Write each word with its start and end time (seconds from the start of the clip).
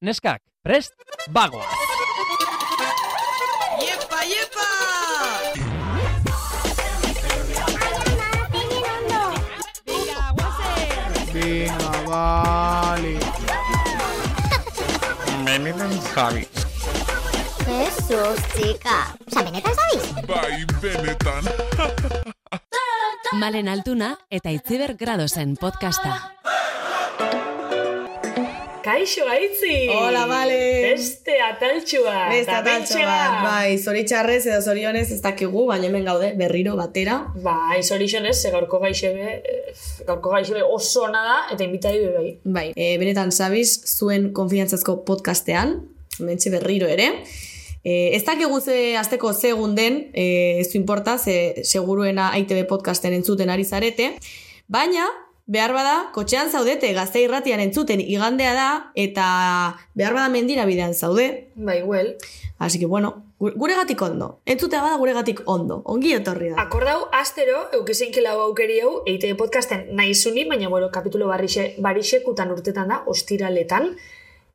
Neskak, 0.00 0.40
prest, 0.64 0.94
bagoa! 1.28 1.66
Iepa, 3.84 4.20
iepa! 4.24 4.68
Venga, 11.34 11.92
vale. 12.08 13.18
Benetan 15.44 15.92
Javi. 16.14 16.48
Jesus, 17.68 18.40
chica. 18.56 19.12
Osa, 19.28 19.44
benetan 19.44 19.74
zabiz? 19.76 20.04
Bai, 20.24 20.64
benetan. 20.80 21.44
Malen 23.36 23.68
Altuna 23.68 24.16
eta 24.30 24.48
Itziber 24.48 24.96
Gradosen 24.96 25.58
podcasta. 25.60 26.39
Kaixo 29.00 29.24
gaitzi! 29.24 29.88
Hola, 29.88 30.26
Male. 30.28 30.56
Beste 30.92 31.38
ataltxua! 31.40 32.26
Beste 32.28 32.52
ataltxo 32.52 32.98
bat, 33.00 33.36
bai, 33.46 33.78
zoritxarrez 33.80 34.42
edo 34.42 34.58
zorionez 34.60 35.06
ez 35.14 35.22
dakigu, 35.24 35.62
baina 35.70 35.88
hemen 35.88 36.04
gaude, 36.04 36.34
berriro 36.36 36.74
batera. 36.76 37.14
Bai, 37.40 37.78
zorixonez, 37.80 38.34
ze 38.42 38.50
gaurko 38.52 38.76
gaixebe, 38.82 39.38
eh, 39.38 39.72
gaurko 40.04 40.34
gaixebe 40.34 40.66
oso 40.76 41.06
ona 41.06 41.22
da, 41.24 41.38
eta 41.54 41.64
inbitai 41.64 41.94
bai. 42.18 42.26
Bai, 42.58 42.66
e, 42.76 42.90
benetan 43.00 43.32
sabiz, 43.32 43.70
zuen 43.88 44.34
konfiantzazko 44.36 44.98
podcastean, 45.08 45.78
mentxe 46.20 46.52
berriro 46.58 46.92
ere. 46.98 47.08
E, 47.80 48.12
ez 48.18 48.20
dakigu 48.28 48.60
ze 48.60 48.98
azteko 49.00 49.32
segun 49.32 49.80
den, 49.80 50.10
e, 50.12 50.28
ez 50.60 50.68
du 50.74 50.76
importa, 50.76 51.16
ze 51.16 51.64
seguruena 51.64 52.34
ITB 52.36 52.66
podcasten 52.68 53.16
entzuten 53.16 53.48
ari 53.48 53.64
zarete, 53.64 54.12
baina 54.68 55.08
behar 55.50 55.72
bada, 55.74 55.94
kotxean 56.14 56.50
zaudete 56.54 56.92
gazte 56.94 57.24
irratian 57.24 57.58
entzuten 57.58 57.98
igandea 58.00 58.52
da, 58.54 58.66
eta 58.94 59.24
behar 59.98 60.14
bada 60.14 60.28
mendira 60.30 60.64
bidean 60.68 60.94
zaude, 60.94 61.48
Bai, 61.56 61.82
well. 61.82 62.14
Así 62.60 62.78
que 62.78 62.86
bueno, 62.86 63.24
gu- 63.40 63.54
guregatik 63.56 64.00
ondo. 64.04 64.40
Entzutea 64.46 64.82
bada 64.84 64.96
guregatik 65.00 65.40
ondo. 65.46 65.80
Ongi 65.86 66.12
etorri 66.14 66.50
da. 66.50 66.60
Akordau, 66.62 67.08
astero, 67.12 67.64
eukizein 67.72 68.12
lau 68.22 68.36
aukeri 68.46 68.78
hau, 68.84 68.92
eite 69.06 69.34
podcasten 69.34 69.88
nahi 69.96 70.14
zuni, 70.14 70.44
baina, 70.44 70.68
bueno, 70.68 70.90
kapitulo 70.92 71.26
barixe, 71.26 71.74
barixekutan 71.78 72.52
urtetan 72.52 72.88
da, 72.92 73.00
ostiraletan, 73.06 73.96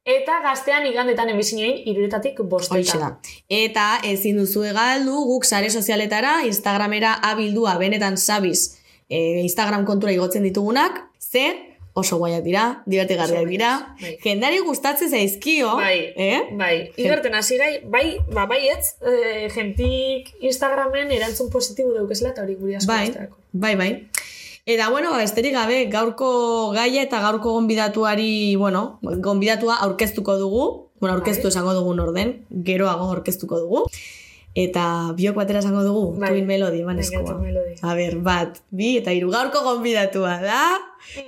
eta 0.06 0.40
gaztean 0.44 0.86
igandetan 0.86 1.30
emizinoin, 1.34 1.82
iruretatik 1.90 2.40
Hoxe 2.40 2.50
bostetan. 2.50 3.02
da. 3.02 3.36
Eta 3.50 3.88
ezin 4.04 4.38
duzu 4.38 4.64
egaldu 4.64 5.18
guk 5.26 5.44
sare 5.46 5.70
sozialetara, 5.70 6.46
Instagramera 6.46 7.16
abildua 7.34 7.78
benetan 7.82 8.18
sabiz 8.18 8.78
e, 9.10 9.42
Instagram 9.42 9.86
kontura 9.86 10.12
igotzen 10.14 10.44
ditugunak, 10.44 11.04
ze 11.20 11.76
oso 11.96 12.18
guaiak 12.20 12.44
dira, 12.44 12.64
divertigarriak 12.92 13.46
dira, 13.48 13.70
bai. 14.02 14.18
jendari 14.20 14.60
gustatzen 14.60 15.10
zaizkio, 15.10 15.78
Bai, 15.80 16.12
eh? 16.20 16.42
bai. 16.60 16.92
Igarten 17.00 17.38
hasi 17.40 17.56
gai, 17.58 17.80
bai, 17.88 18.18
ba, 18.34 18.44
baietz, 18.52 18.98
e, 19.00 19.48
gentik 19.54 20.34
Instagramen 20.42 21.14
erantzun 21.16 21.50
positibo 21.54 21.94
daukezela, 21.96 22.34
eta 22.36 22.44
hori 22.44 22.58
guri 22.60 22.76
asko 22.76 22.92
Bai, 22.92 23.30
bai, 23.54 23.76
bai. 23.80 23.90
Eta, 24.66 24.90
bueno, 24.90 25.14
besterik 25.16 25.54
gabe, 25.54 25.86
gaurko 25.94 26.74
gaia 26.76 27.06
eta 27.06 27.22
gaurko 27.22 27.54
gonbidatuari, 27.54 28.58
bueno, 28.60 29.00
gonbidatua 29.02 29.78
aurkeztuko 29.88 30.36
dugu, 30.42 30.66
bueno, 31.00 31.16
aurkeztu 31.16 31.48
Bai. 31.48 31.54
esango 31.54 31.78
dugun 31.78 32.00
orden, 32.04 32.36
geroago 32.66 33.08
aurkeztuko 33.14 33.60
dugu. 33.62 33.86
Eta 34.56 35.12
biok 35.18 35.36
batera 35.36 35.60
esango 35.60 35.82
dugu, 35.84 36.04
Bai. 36.20 36.30
Twin 36.32 36.46
Melody. 36.48 36.82
Twin 36.84 37.42
Melody. 37.42 37.76
A 37.84 37.94
ber, 37.94 38.16
bat, 38.24 38.62
bi 38.72 38.98
eta 39.02 39.12
hiru 39.12 39.30
gaurko 39.34 39.62
gonbidatua 39.66 40.38
da... 40.42 40.62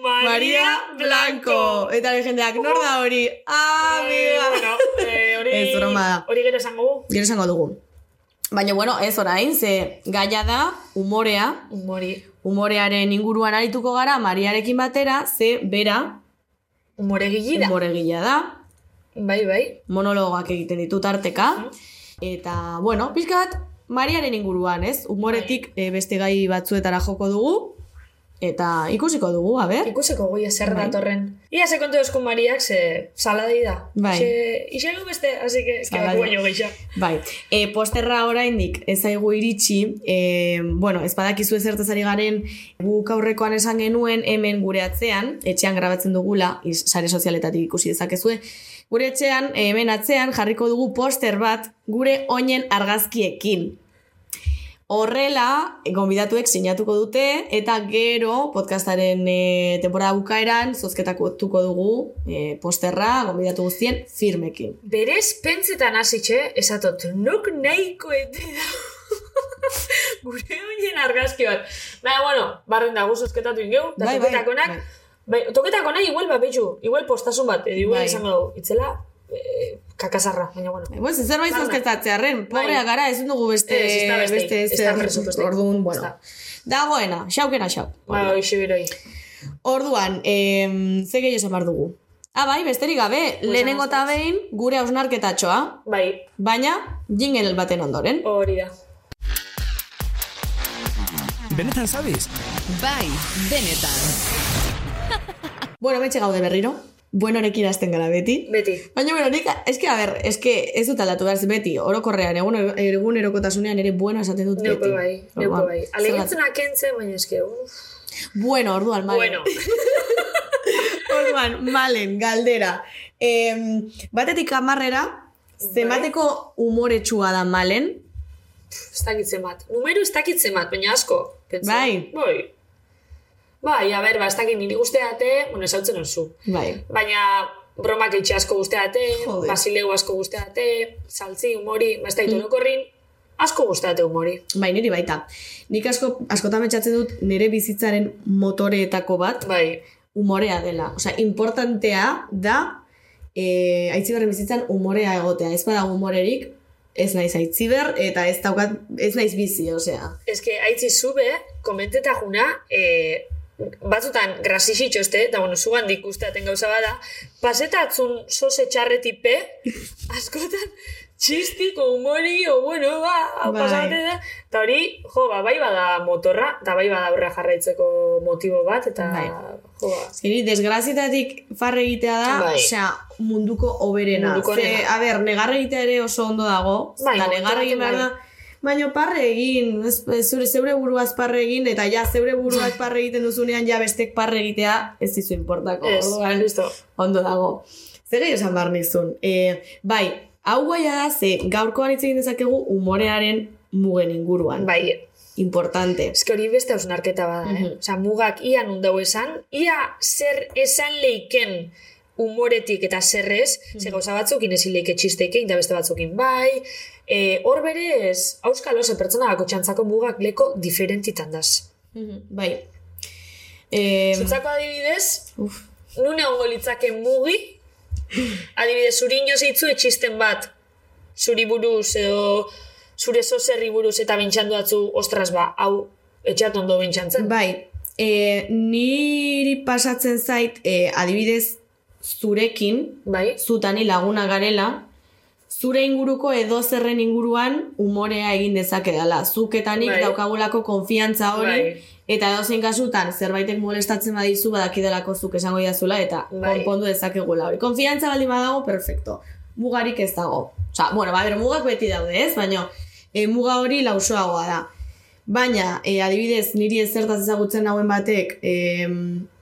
Maria 0.02 0.64
Blanco. 0.98 1.90
Eta 1.92 2.14
hori 2.14 2.24
jendeak, 2.24 2.56
nor 2.64 2.80
da 2.82 3.02
hori? 3.02 3.28
Ah, 3.46 4.00
Eh, 4.08 4.38
amiga. 4.40 4.50
bueno, 4.50 5.12
eh, 5.12 5.36
hori, 5.40 5.50
Ez, 5.60 5.76
broma 5.76 6.26
hori 6.28 6.42
gero 6.44 6.58
esango 6.58 6.84
gu. 6.88 7.06
Gero 7.12 7.24
esango 7.28 7.46
dugu. 7.48 7.68
Baina, 8.50 8.74
bueno, 8.74 8.98
ez 9.00 9.18
orain, 9.20 9.54
ze 9.54 10.02
gaia 10.06 10.44
da, 10.48 10.72
umorea, 10.96 11.68
Humori, 11.70 12.24
umorearen 12.44 13.12
inguruan 13.12 13.54
arituko 13.54 13.92
gara, 13.94 14.18
Mariarekin 14.20 14.78
batera, 14.78 15.26
ze 15.28 15.60
bera, 15.64 16.22
humore 16.96 17.28
gila. 17.30 17.68
umoregila 17.68 18.22
da, 18.22 18.38
Bai, 19.16 19.44
bai. 19.46 19.64
monologoak 19.88 20.50
egiten 20.50 20.78
ditu 20.80 21.02
tarteka, 21.02 21.66
eta, 22.22 22.80
bueno, 22.82 23.14
pixka 23.14 23.36
bat, 23.36 23.58
Mariaren 23.88 24.34
inguruan, 24.34 24.84
ez? 24.84 25.06
Umoretik 25.08 25.72
eh, 25.78 25.92
beste 25.92 26.18
gai 26.20 26.48
batzuetara 26.52 27.00
joko 27.00 27.30
dugu, 27.32 27.52
eta 28.44 28.90
ikusiko 28.92 29.30
dugu, 29.32 29.54
a 29.62 29.66
ber? 29.70 29.88
Ikuseko 29.88 30.28
goia 30.28 30.50
zer 30.52 30.74
Bai. 30.76 30.88
datorren. 30.88 31.22
Ia 31.56 31.66
se 31.68 31.80
kontu 31.80 31.98
eskun 31.98 32.26
mariak, 32.26 32.60
ze 32.60 33.12
saladei 33.16 33.64
da. 33.64 33.78
Bai. 33.96 34.18
Ixe 34.76 34.92
lu 34.94 35.06
beste, 35.06 35.32
así 35.46 35.64
que, 35.64 35.80
eske 35.82 35.96
Saladei. 35.96 36.18
baku 36.20 36.26
baino 36.28 36.44
geixa. 36.44 36.68
Bai, 36.98 37.22
e, 37.50 37.68
posterra 37.72 38.26
oraindik 38.28 38.84
ez 38.88 39.00
zaigu 39.02 39.32
iritsi, 39.32 39.96
e, 40.06 40.62
bueno, 40.74 41.06
ez 41.06 41.16
badakizu 41.16 41.56
ezertaz 41.56 41.90
ari 41.90 42.04
garen, 42.04 42.44
guk 42.84 43.10
aurrekoan 43.10 43.54
esan 43.54 43.80
genuen 43.80 44.26
hemen 44.26 44.62
gure 44.62 44.82
atzean, 44.82 45.38
etxean 45.46 45.76
grabatzen 45.80 46.14
dugula, 46.14 46.58
sare 46.74 47.08
sozialetatik 47.08 47.70
ikusi 47.70 47.96
dezakezue, 47.96 48.42
gure 48.92 49.10
etxean, 49.12 49.52
hemen 49.56 49.92
atzean 49.92 50.32
jarriko 50.36 50.70
dugu 50.72 50.94
poster 50.96 51.38
bat 51.42 51.72
gure 51.88 52.24
oinen 52.34 52.66
argazkiekin. 52.72 53.74
Horrela, 54.88 55.82
gonbidatuek 55.92 56.48
sinatuko 56.48 56.94
dute, 56.96 57.24
eta 57.52 57.74
gero 57.90 58.54
podcastaren 58.54 59.26
e, 59.28 59.80
temporada 59.84 60.14
bukaeran, 60.16 60.72
zozketatuko 60.80 61.64
dugu 61.66 61.90
e, 62.24 62.56
posterra, 62.64 63.26
gonbidatu 63.28 63.66
guztien, 63.68 64.06
firmekin. 64.08 64.78
Berez, 64.88 65.42
pentsetan 65.44 66.00
hasitxe, 66.00 66.40
esatot, 66.64 67.10
nok 67.20 67.52
nahiko 67.60 68.16
ete. 68.16 68.48
Gure 70.24 70.62
oinen 70.70 71.04
argazki 71.04 71.50
bat. 71.50 71.68
Baina, 72.00 72.24
bueno, 72.24 72.48
barren 72.72 72.96
dago 72.96 73.20
zozketatu 73.20 73.68
ingeu, 73.68 73.90
da 74.00 74.08
Bai, 74.08 74.16
bai, 74.22 74.30
toketakonak, 74.32 74.80
bai. 75.28 75.44
bai, 75.44 75.54
toketakonak 75.54 76.02
igual 76.08 76.28
bat 76.32 76.42
betxu, 76.42 76.80
igual 76.82 77.06
postasun 77.06 77.46
bat, 77.48 77.68
edo 77.68 77.78
igual 77.86 78.00
Bai. 78.00 78.08
izango 78.08 78.30
dugu, 78.30 78.54
itzela, 78.58 78.88
eh, 79.30 79.78
kakasarra, 79.98 80.52
baina 80.56 80.72
bueno. 80.72 80.88
Pues, 81.00 81.18
zer 81.28 81.40
bai 81.40 81.52
Barna. 81.52 81.66
zozketatzearen, 81.66 82.48
pobrea 82.48 82.78
Bai. 82.84 82.86
gara, 82.86 83.10
ez 83.10 83.20
dugu 83.28 83.50
beste, 83.50 83.76
Ez, 83.86 83.92
ez 84.04 84.08
da 84.10 84.18
beste, 84.18 84.56
beste 84.64 84.84
ez 84.88 84.98
presupuestorik. 84.98 85.48
orduan, 85.52 85.84
bueno. 85.84 86.02
da. 86.02 86.20
Dagoena, 86.66 87.26
xaukena 87.30 87.68
xau. 87.70 87.88
Ba, 88.08 88.34
hoxe 88.34 88.58
beroi. 88.58 88.86
Orduan, 89.62 90.22
em, 90.24 91.06
ze 91.06 91.20
gehiago 91.22 91.38
esan 91.38 91.52
behar 91.52 91.66
dugu. 91.66 91.96
Ah, 92.34 92.46
bai, 92.46 92.64
besterik 92.64 92.98
gabe, 92.98 93.40
lehenengo 93.42 93.86
eta 93.86 94.06
behin 94.06 94.36
gure 94.52 94.78
hausnarketatxoa, 94.78 95.82
Bai, 95.86 96.22
baina 96.38 96.74
jingle 97.10 97.54
baten 97.54 97.82
ondoren. 97.82 98.22
hori 98.26 98.58
da. 98.58 98.68
Benetan 101.58 101.88
zabiz? 101.88 102.28
Bai, 102.82 103.08
benetan. 103.50 104.47
Bueno, 105.80 106.00
betxe 106.00 106.20
gaude 106.20 106.42
berriro, 106.42 106.74
buenorekin 107.12 107.68
hasten 107.70 107.92
gara 107.92 108.10
beti. 108.10 108.48
Beti. 108.52 108.78
Baina, 108.96 109.14
bueno, 109.14 109.30
nik, 109.30 109.46
eske, 109.70 109.88
a 109.88 109.96
ber, 110.00 110.16
eske 110.26 110.56
ez 110.80 110.88
dut 110.90 111.00
aldatu 111.00 111.28
behar 111.28 111.44
beti, 111.50 111.78
orokorrean, 111.80 112.38
egun, 112.38 112.58
egun 112.82 113.20
erokotasunean 113.22 113.80
ere 113.80 113.92
bueno 113.92 114.22
esaten 114.26 114.50
dut 114.50 114.64
beti. 114.64 114.74
Neuko 114.74 114.96
bai, 114.96 115.12
neuko 115.36 115.62
bai. 115.68 115.84
Alegitzen 116.00 116.42
akentzen, 116.46 116.98
baina 116.98 117.16
eske, 117.22 117.44
uff. 117.44 117.78
Bueno, 118.34 118.76
orduan, 118.76 119.06
male. 119.06 119.18
Bueno, 119.18 119.44
Orduan, 121.18 121.62
malen, 121.72 122.18
galdera. 122.20 122.84
Em, 123.20 123.88
batetik 124.12 124.52
amarrera, 124.54 125.06
zenbateko 125.58 126.54
umoretsua 126.58 127.32
da 127.32 127.46
malen? 127.46 127.94
ez 128.70 129.06
dakitzen 129.06 129.42
bat. 129.42 129.64
Numero 129.72 130.02
ez 130.04 130.12
dakitzen 130.14 130.54
bat, 130.58 130.70
baina 130.72 130.94
asko. 130.94 131.20
Pentsa. 131.52 131.72
Bai. 131.72 132.10
Bai. 132.14 132.38
Bai, 133.62 133.92
a 133.94 134.02
ber, 134.02 134.20
ba, 134.20 134.28
ez 134.28 134.36
dakit 134.38 134.58
niri 134.60 134.76
guzteate, 134.76 135.48
bueno, 135.52 135.66
esautzen 135.66 135.98
oso. 136.02 136.28
Bai. 136.46 136.84
Baina 136.94 137.24
bromak 137.78 138.14
eitxe 138.18 138.34
asko 138.38 138.56
guzteate, 138.58 139.02
basileu 139.48 139.92
asko 139.94 140.14
guzteate, 140.18 140.66
saltzi, 141.08 141.56
humori, 141.56 141.94
ez 142.06 142.16
dakit 142.16 142.34
Mm. 142.34 142.40
orokorrin, 142.40 142.86
asko 143.38 143.66
guzteate 143.68 144.04
humori. 144.04 144.40
Bai, 144.56 144.72
niri 144.74 144.90
baita. 144.90 145.28
Nik 145.70 145.86
asko, 145.86 146.20
askotan 146.30 146.62
metxatzen 146.62 146.94
dut 146.94 147.12
nire 147.22 147.50
bizitzaren 147.50 148.12
motoreetako 148.26 149.18
bat 149.18 149.46
Bai, 149.48 149.82
umorea 150.16 150.62
dela. 150.62 150.92
Osea, 150.96 151.14
importantea 151.18 152.28
da 152.32 152.84
e, 153.36 153.92
aitziberren 153.94 154.30
bizitzan 154.30 154.64
umorea 154.70 155.16
egotea. 155.20 155.52
Ez 155.54 155.64
badago 155.66 155.94
umorerik, 155.94 156.48
ez 156.96 157.14
naiz 157.14 157.36
aitziber, 157.36 157.94
eta 157.98 158.28
ez 158.28 158.40
daukat, 158.42 158.72
ez 158.98 159.14
naiz 159.16 159.36
bizi, 159.38 159.68
osea. 159.72 160.16
eske 160.26 160.58
haitzi 160.60 160.90
zube, 160.90 161.28
komenteta 161.62 162.16
juna, 162.24 162.48
e, 162.72 163.28
batzutan 163.58 164.38
grasixitxoste, 164.46 165.24
eta 165.30 165.40
bueno, 165.42 165.56
zugan 165.58 165.90
ikusteaten 165.90 166.46
gauza 166.46 166.70
bada, 166.70 166.94
pasetatzun 167.42 168.24
sose 168.30 168.68
txarretipe, 168.70 169.34
askotan, 170.18 170.70
txistiko 171.18 171.88
humori, 171.96 172.46
bueno, 172.64 173.00
ba, 173.02 173.16
Bai. 173.50 173.64
pasabate 173.64 174.04
da. 174.06 174.20
Eta 174.48 174.62
hori, 174.62 174.82
jo, 175.02 175.26
ba, 175.32 175.42
bai 175.42 175.56
bada 175.60 175.88
motorra, 176.06 176.52
eta 176.62 176.76
bai 176.78 176.86
bada 176.92 177.10
aurrea 177.10 177.32
jarraitzeko 177.34 177.88
motibo 178.26 178.62
bat, 178.68 178.86
eta, 178.92 179.10
Bai. 179.16 179.26
jo, 179.82 179.90
ba. 179.90 180.04
Zeri, 180.14 180.44
desgrazietatik 180.46 181.34
farre 181.58 181.82
egitea 181.88 182.20
da, 182.22 182.38
Bai. 182.46 182.56
osea, 182.62 182.92
munduko 183.18 183.74
oberena. 183.90 184.36
Munduko 184.36 184.56
Ze, 184.56 184.86
a 184.86 185.00
ber, 185.02 185.22
negarra 185.26 185.58
egitea 185.58 185.84
ere 185.90 186.00
oso 186.06 186.28
ondo 186.30 186.46
dago, 186.46 186.78
Bai, 187.02 187.18
eta 187.18 187.32
negarra 187.34 187.66
egin 187.66 187.82
behar 187.82 187.98
batean 187.98 188.14
da, 188.20 188.27
baina 188.62 188.92
parre 188.94 189.24
egin, 189.32 189.84
ez, 189.86 190.04
ez 190.08 190.30
zure 190.30 190.46
zeure 190.48 190.74
buruaz 190.76 191.14
parre 191.16 191.42
egin, 191.44 191.68
eta 191.68 191.86
ja 191.86 192.06
zeure 192.06 192.36
buruaz 192.36 192.74
parre 192.78 193.00
egiten 193.00 193.24
duzunean 193.24 193.68
ja 193.68 193.80
bestek 193.80 194.14
parre 194.14 194.40
egitea 194.40 194.98
ez 195.00 195.14
dizu 195.16 195.34
importako. 195.34 195.88
Ez, 195.88 196.06
orduan, 196.08 196.40
listo. 196.40 196.70
Ondo 196.98 197.22
dago. 197.24 197.64
Zer 198.10 198.24
gehi 198.24 198.34
esan 198.38 198.54
behar 198.56 198.72
nizun? 198.72 199.14
E, 199.22 199.62
bai, 199.84 200.06
hau 200.44 200.62
guaia 200.66 200.96
da, 201.04 201.10
ze 201.12 201.38
gaurkoan 201.52 201.92
hitz 201.92 202.04
egin 202.04 202.18
dezakegu 202.22 202.56
umorearen 202.78 203.48
mugen 203.72 204.12
inguruan. 204.12 204.66
Bai, 204.66 205.04
Importante. 205.38 206.08
eske 206.16 206.34
hori 206.34 206.48
beste 206.50 206.74
hausnarketa 206.74 207.28
bada, 207.28 207.52
eh? 207.52 207.60
Mhm. 207.60 207.78
Osea, 207.80 207.98
mugak 208.02 208.40
ia 208.42 208.64
nun 208.66 208.82
dau 208.82 208.96
esan, 209.00 209.36
ia 209.52 209.76
zer 210.02 210.48
esan 210.56 210.96
leiken 211.02 211.72
umoretik 212.18 212.84
eta 212.88 213.02
zer 213.02 213.32
ez, 213.32 213.60
Mhm. 213.60 213.80
ze 213.84 213.92
gauza 213.92 214.14
batzukin 214.14 214.52
ezin 214.52 214.74
leike 214.74 214.96
txisteikein, 214.96 215.48
da 215.48 215.56
beste 215.56 215.74
batzukin 215.76 216.16
bai, 216.18 216.50
e, 217.08 217.42
hor 217.44 217.62
berez, 217.64 218.40
auskalo, 218.44 218.84
ze 218.84 218.96
pertsona 219.00 219.30
bako 219.32 219.46
txantzako 219.48 219.86
mugak 219.88 220.20
leko 220.20 220.54
diferentitan 220.56 221.32
daz. 221.32 221.70
Mhm, 221.96 222.22
Bai. 222.30 222.52
E, 223.72 224.14
Zutzako 224.16 224.48
adibidez, 224.48 225.34
uf, 225.38 225.62
nun 225.98 226.20
egongo 226.20 226.46
litzake 226.48 226.92
mugi, 226.92 227.36
adibidez, 228.56 228.94
zuri 229.00 229.22
inoz 229.24 229.42
eitzu 229.44 229.68
etxisten 229.74 230.18
bat, 230.20 230.50
zuri 231.18 231.46
buruz 231.50 231.96
edo 231.96 232.48
zure 232.98 233.24
zozerri 233.24 233.70
buruz 233.70 234.00
eta 234.00 234.16
bintxandu 234.18 234.56
atzu, 234.56 234.80
ostras 234.96 235.32
ba, 235.36 235.52
hau 235.58 235.88
etxat 236.24 236.56
ondo 236.58 236.80
bintxantzen. 236.80 237.28
Bai, 237.30 237.68
e, 237.98 238.48
niri 238.50 239.64
pasatzen 239.66 240.18
zait, 240.20 240.60
e, 240.64 240.92
adibidez, 240.96 241.58
zurekin, 242.04 243.02
Bai? 243.06 243.36
zutani 243.38 243.84
laguna 243.84 244.28
garela, 244.28 244.87
zure 245.58 245.82
inguruko 245.86 246.32
edo 246.34 246.62
zerren 246.62 247.00
inguruan 247.02 247.56
umorea 247.82 248.34
egin 248.36 248.54
dezake 248.58 248.92
dela. 248.94 249.24
Zuketanik 249.26 249.90
Bai. 249.90 250.02
daukagulako 250.04 250.62
konfiantza 250.64 251.34
hori, 251.38 251.62
Bai. 251.62 251.78
eta 252.08 252.30
edozein 252.36 252.62
kasutan 252.62 253.10
zerbaitek 253.14 253.58
molestatzen 253.60 254.16
badizu 254.16 254.52
badakidalako 254.54 255.16
zuk 255.16 255.36
esango 255.40 255.60
idazula, 255.60 256.00
eta 256.00 256.28
Bai. 256.32 256.58
konpondu 256.58 256.86
dezakegula 256.86 257.48
hori. 257.48 257.58
Konfiantza 257.58 258.12
baldin 258.14 258.30
badago, 258.30 258.64
perfecto. 258.66 259.22
Mugarik 259.56 260.00
ez 260.00 260.14
dago. 260.16 260.52
Osa, 260.72 260.92
bueno, 260.94 261.12
ba, 261.12 261.24
ber, 261.24 261.38
mugak 261.40 261.66
beti 261.66 261.88
daude, 261.90 262.14
ez? 262.28 262.36
Baina, 262.36 262.68
e, 263.14 263.26
muga 263.28 263.58
hori 263.58 263.82
lausoagoa 263.82 264.44
da. 264.46 264.60
Baina, 265.26 265.82
e, 265.84 266.02
adibidez, 266.06 266.54
niri 266.54 266.84
ez 266.84 266.92
zertaz 266.94 267.24
ezagutzen 267.24 267.66
nauen 267.66 267.88
batek, 267.90 268.38
e, 268.44 268.86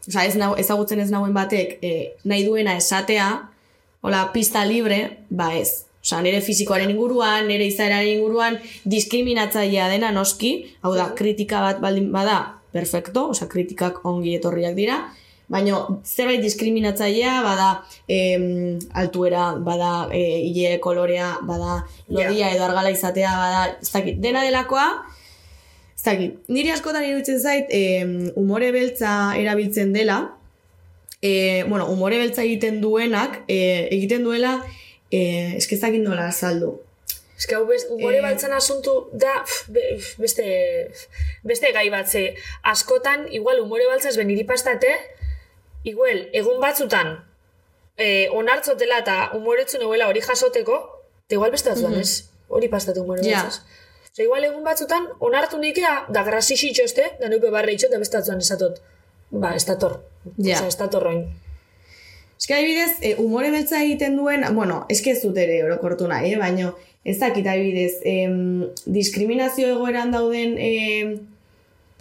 oza, 0.08 0.24
ez 0.24 0.38
nau, 0.40 0.54
ezagutzen 0.56 1.04
ez 1.04 1.10
nauen 1.12 1.36
batek, 1.36 1.76
e, 1.84 1.92
nahi 2.24 2.46
duena 2.48 2.78
esatea, 2.80 3.28
hola, 4.02 4.30
pista 4.32 4.64
libre, 4.64 5.18
ba 5.30 5.52
ez. 5.58 5.84
Osa, 6.06 6.20
nire 6.22 6.38
fisikoaren 6.46 6.92
inguruan, 6.94 7.48
nire 7.50 7.66
izaeraren 7.66 8.20
inguruan, 8.20 8.60
diskriminatzailea 8.86 9.88
dena 9.90 10.12
noski, 10.14 10.52
hau 10.86 10.92
da, 10.94 11.08
kritika 11.18 11.64
bat 11.64 11.80
baldin 11.82 12.12
bada, 12.14 12.60
perfecto, 12.76 13.32
osa, 13.34 13.48
kritikak 13.50 14.04
ongi 14.06 14.36
etorriak 14.38 14.78
dira, 14.78 15.00
baina 15.50 15.80
zerbait 16.06 16.44
diskriminatzailea, 16.46 17.34
bada 17.42 17.72
em, 18.06 18.78
altuera, 18.94 19.48
bada 19.66 20.06
e, 20.14 20.22
ile 20.52 20.78
kolorea, 20.86 21.32
bada 21.42 21.82
lodia 22.14 22.54
edo 22.54 22.70
argala 22.70 22.94
izatea, 22.94 23.34
bada, 23.42 23.66
ez 23.82 23.90
dakit, 23.90 24.22
dena 24.22 24.46
delakoa, 24.46 24.88
ez 25.98 26.06
dakit, 26.06 26.40
niri 26.54 26.70
askotan 26.78 27.10
iruditzen 27.10 27.42
zait, 27.42 27.74
em, 27.74 28.18
umore 28.38 28.70
beltza 28.78 29.34
erabiltzen 29.42 29.98
dela, 29.98 30.22
e, 31.18 31.64
bueno, 31.66 31.90
umore 31.90 32.22
beltza 32.22 32.46
egiten 32.46 32.78
duenak, 32.86 33.42
e, 33.50 33.88
egiten 33.90 34.22
duela, 34.22 34.60
e, 35.12 35.56
eskezakit 35.58 36.02
nola 36.04 36.28
azaldu. 36.28 36.82
Ez 37.38 37.46
hau 37.54 37.66
umore 37.90 38.18
Eh. 38.18 38.22
baltzan 38.22 38.54
asuntu 38.54 39.10
da 39.12 39.44
pf, 39.44 39.68
be- 39.70 39.96
pf, 39.98 40.18
beste, 40.18 40.46
beste 41.44 41.72
gai 41.74 41.90
bat 41.90 42.08
ze. 42.08 42.36
Askotan, 42.64 43.28
igual 43.34 43.60
umore 43.60 43.86
baltzaz 43.88 44.16
beniri 44.18 44.44
pastate, 44.46 44.88
igual, 45.84 46.30
egun 46.34 46.60
batzutan, 46.62 47.26
eh, 47.98 48.30
onartzotela 48.32 49.00
eta 49.00 49.32
umoretzun 49.34 49.82
eguela 49.82 50.08
hori 50.08 50.22
jasoteko, 50.22 50.78
eta 51.26 51.36
igual 51.36 51.52
beste 51.52 51.70
batzutan 51.70 52.00
ez, 52.00 52.24
hori 52.48 52.68
pastatu 52.70 53.02
umore 53.04 53.22
Ja. 53.28 53.42
baltzaz. 53.44 53.62
Osa, 54.14 54.24
igual 54.24 54.44
egun 54.46 54.64
batzutan, 54.64 55.10
onartu 55.20 55.58
nikea, 55.60 56.06
da 56.10 56.24
grasixi 56.24 56.70
itxoste, 56.70 57.18
da 57.20 57.28
neupe 57.28 57.50
barre 57.52 57.74
itxot, 57.74 57.92
da 57.92 57.98
beste 58.00 58.18
batzutan 58.18 58.40
esatot. 58.40 58.80
Ba, 59.32 59.56
ez 59.56 59.66
dator. 59.66 60.00
Ja. 60.38 60.56
Osa, 60.56 60.68
ez 60.68 60.78
dator 60.78 61.04
roin. 61.04 61.26
Eske 62.40 62.54
adibidez, 62.54 62.98
e, 63.02 63.16
umore 63.22 63.52
beltza 63.52 63.82
egiten 63.84 64.18
duen, 64.20 64.44
bueno, 64.56 64.84
eske 64.90 65.14
ez 65.16 65.22
dut 65.24 65.38
ere 65.38 65.62
orokortu 65.64 66.10
nahi, 66.12 66.34
eh? 66.34 66.40
baina 66.42 66.74
ez 67.06 67.20
dakit 67.22 67.48
adibidez, 67.48 68.02
em, 68.04 68.66
diskriminazio 68.86 69.70
egoeran 69.76 70.12
dauden 70.12 70.58
em, 70.60 71.16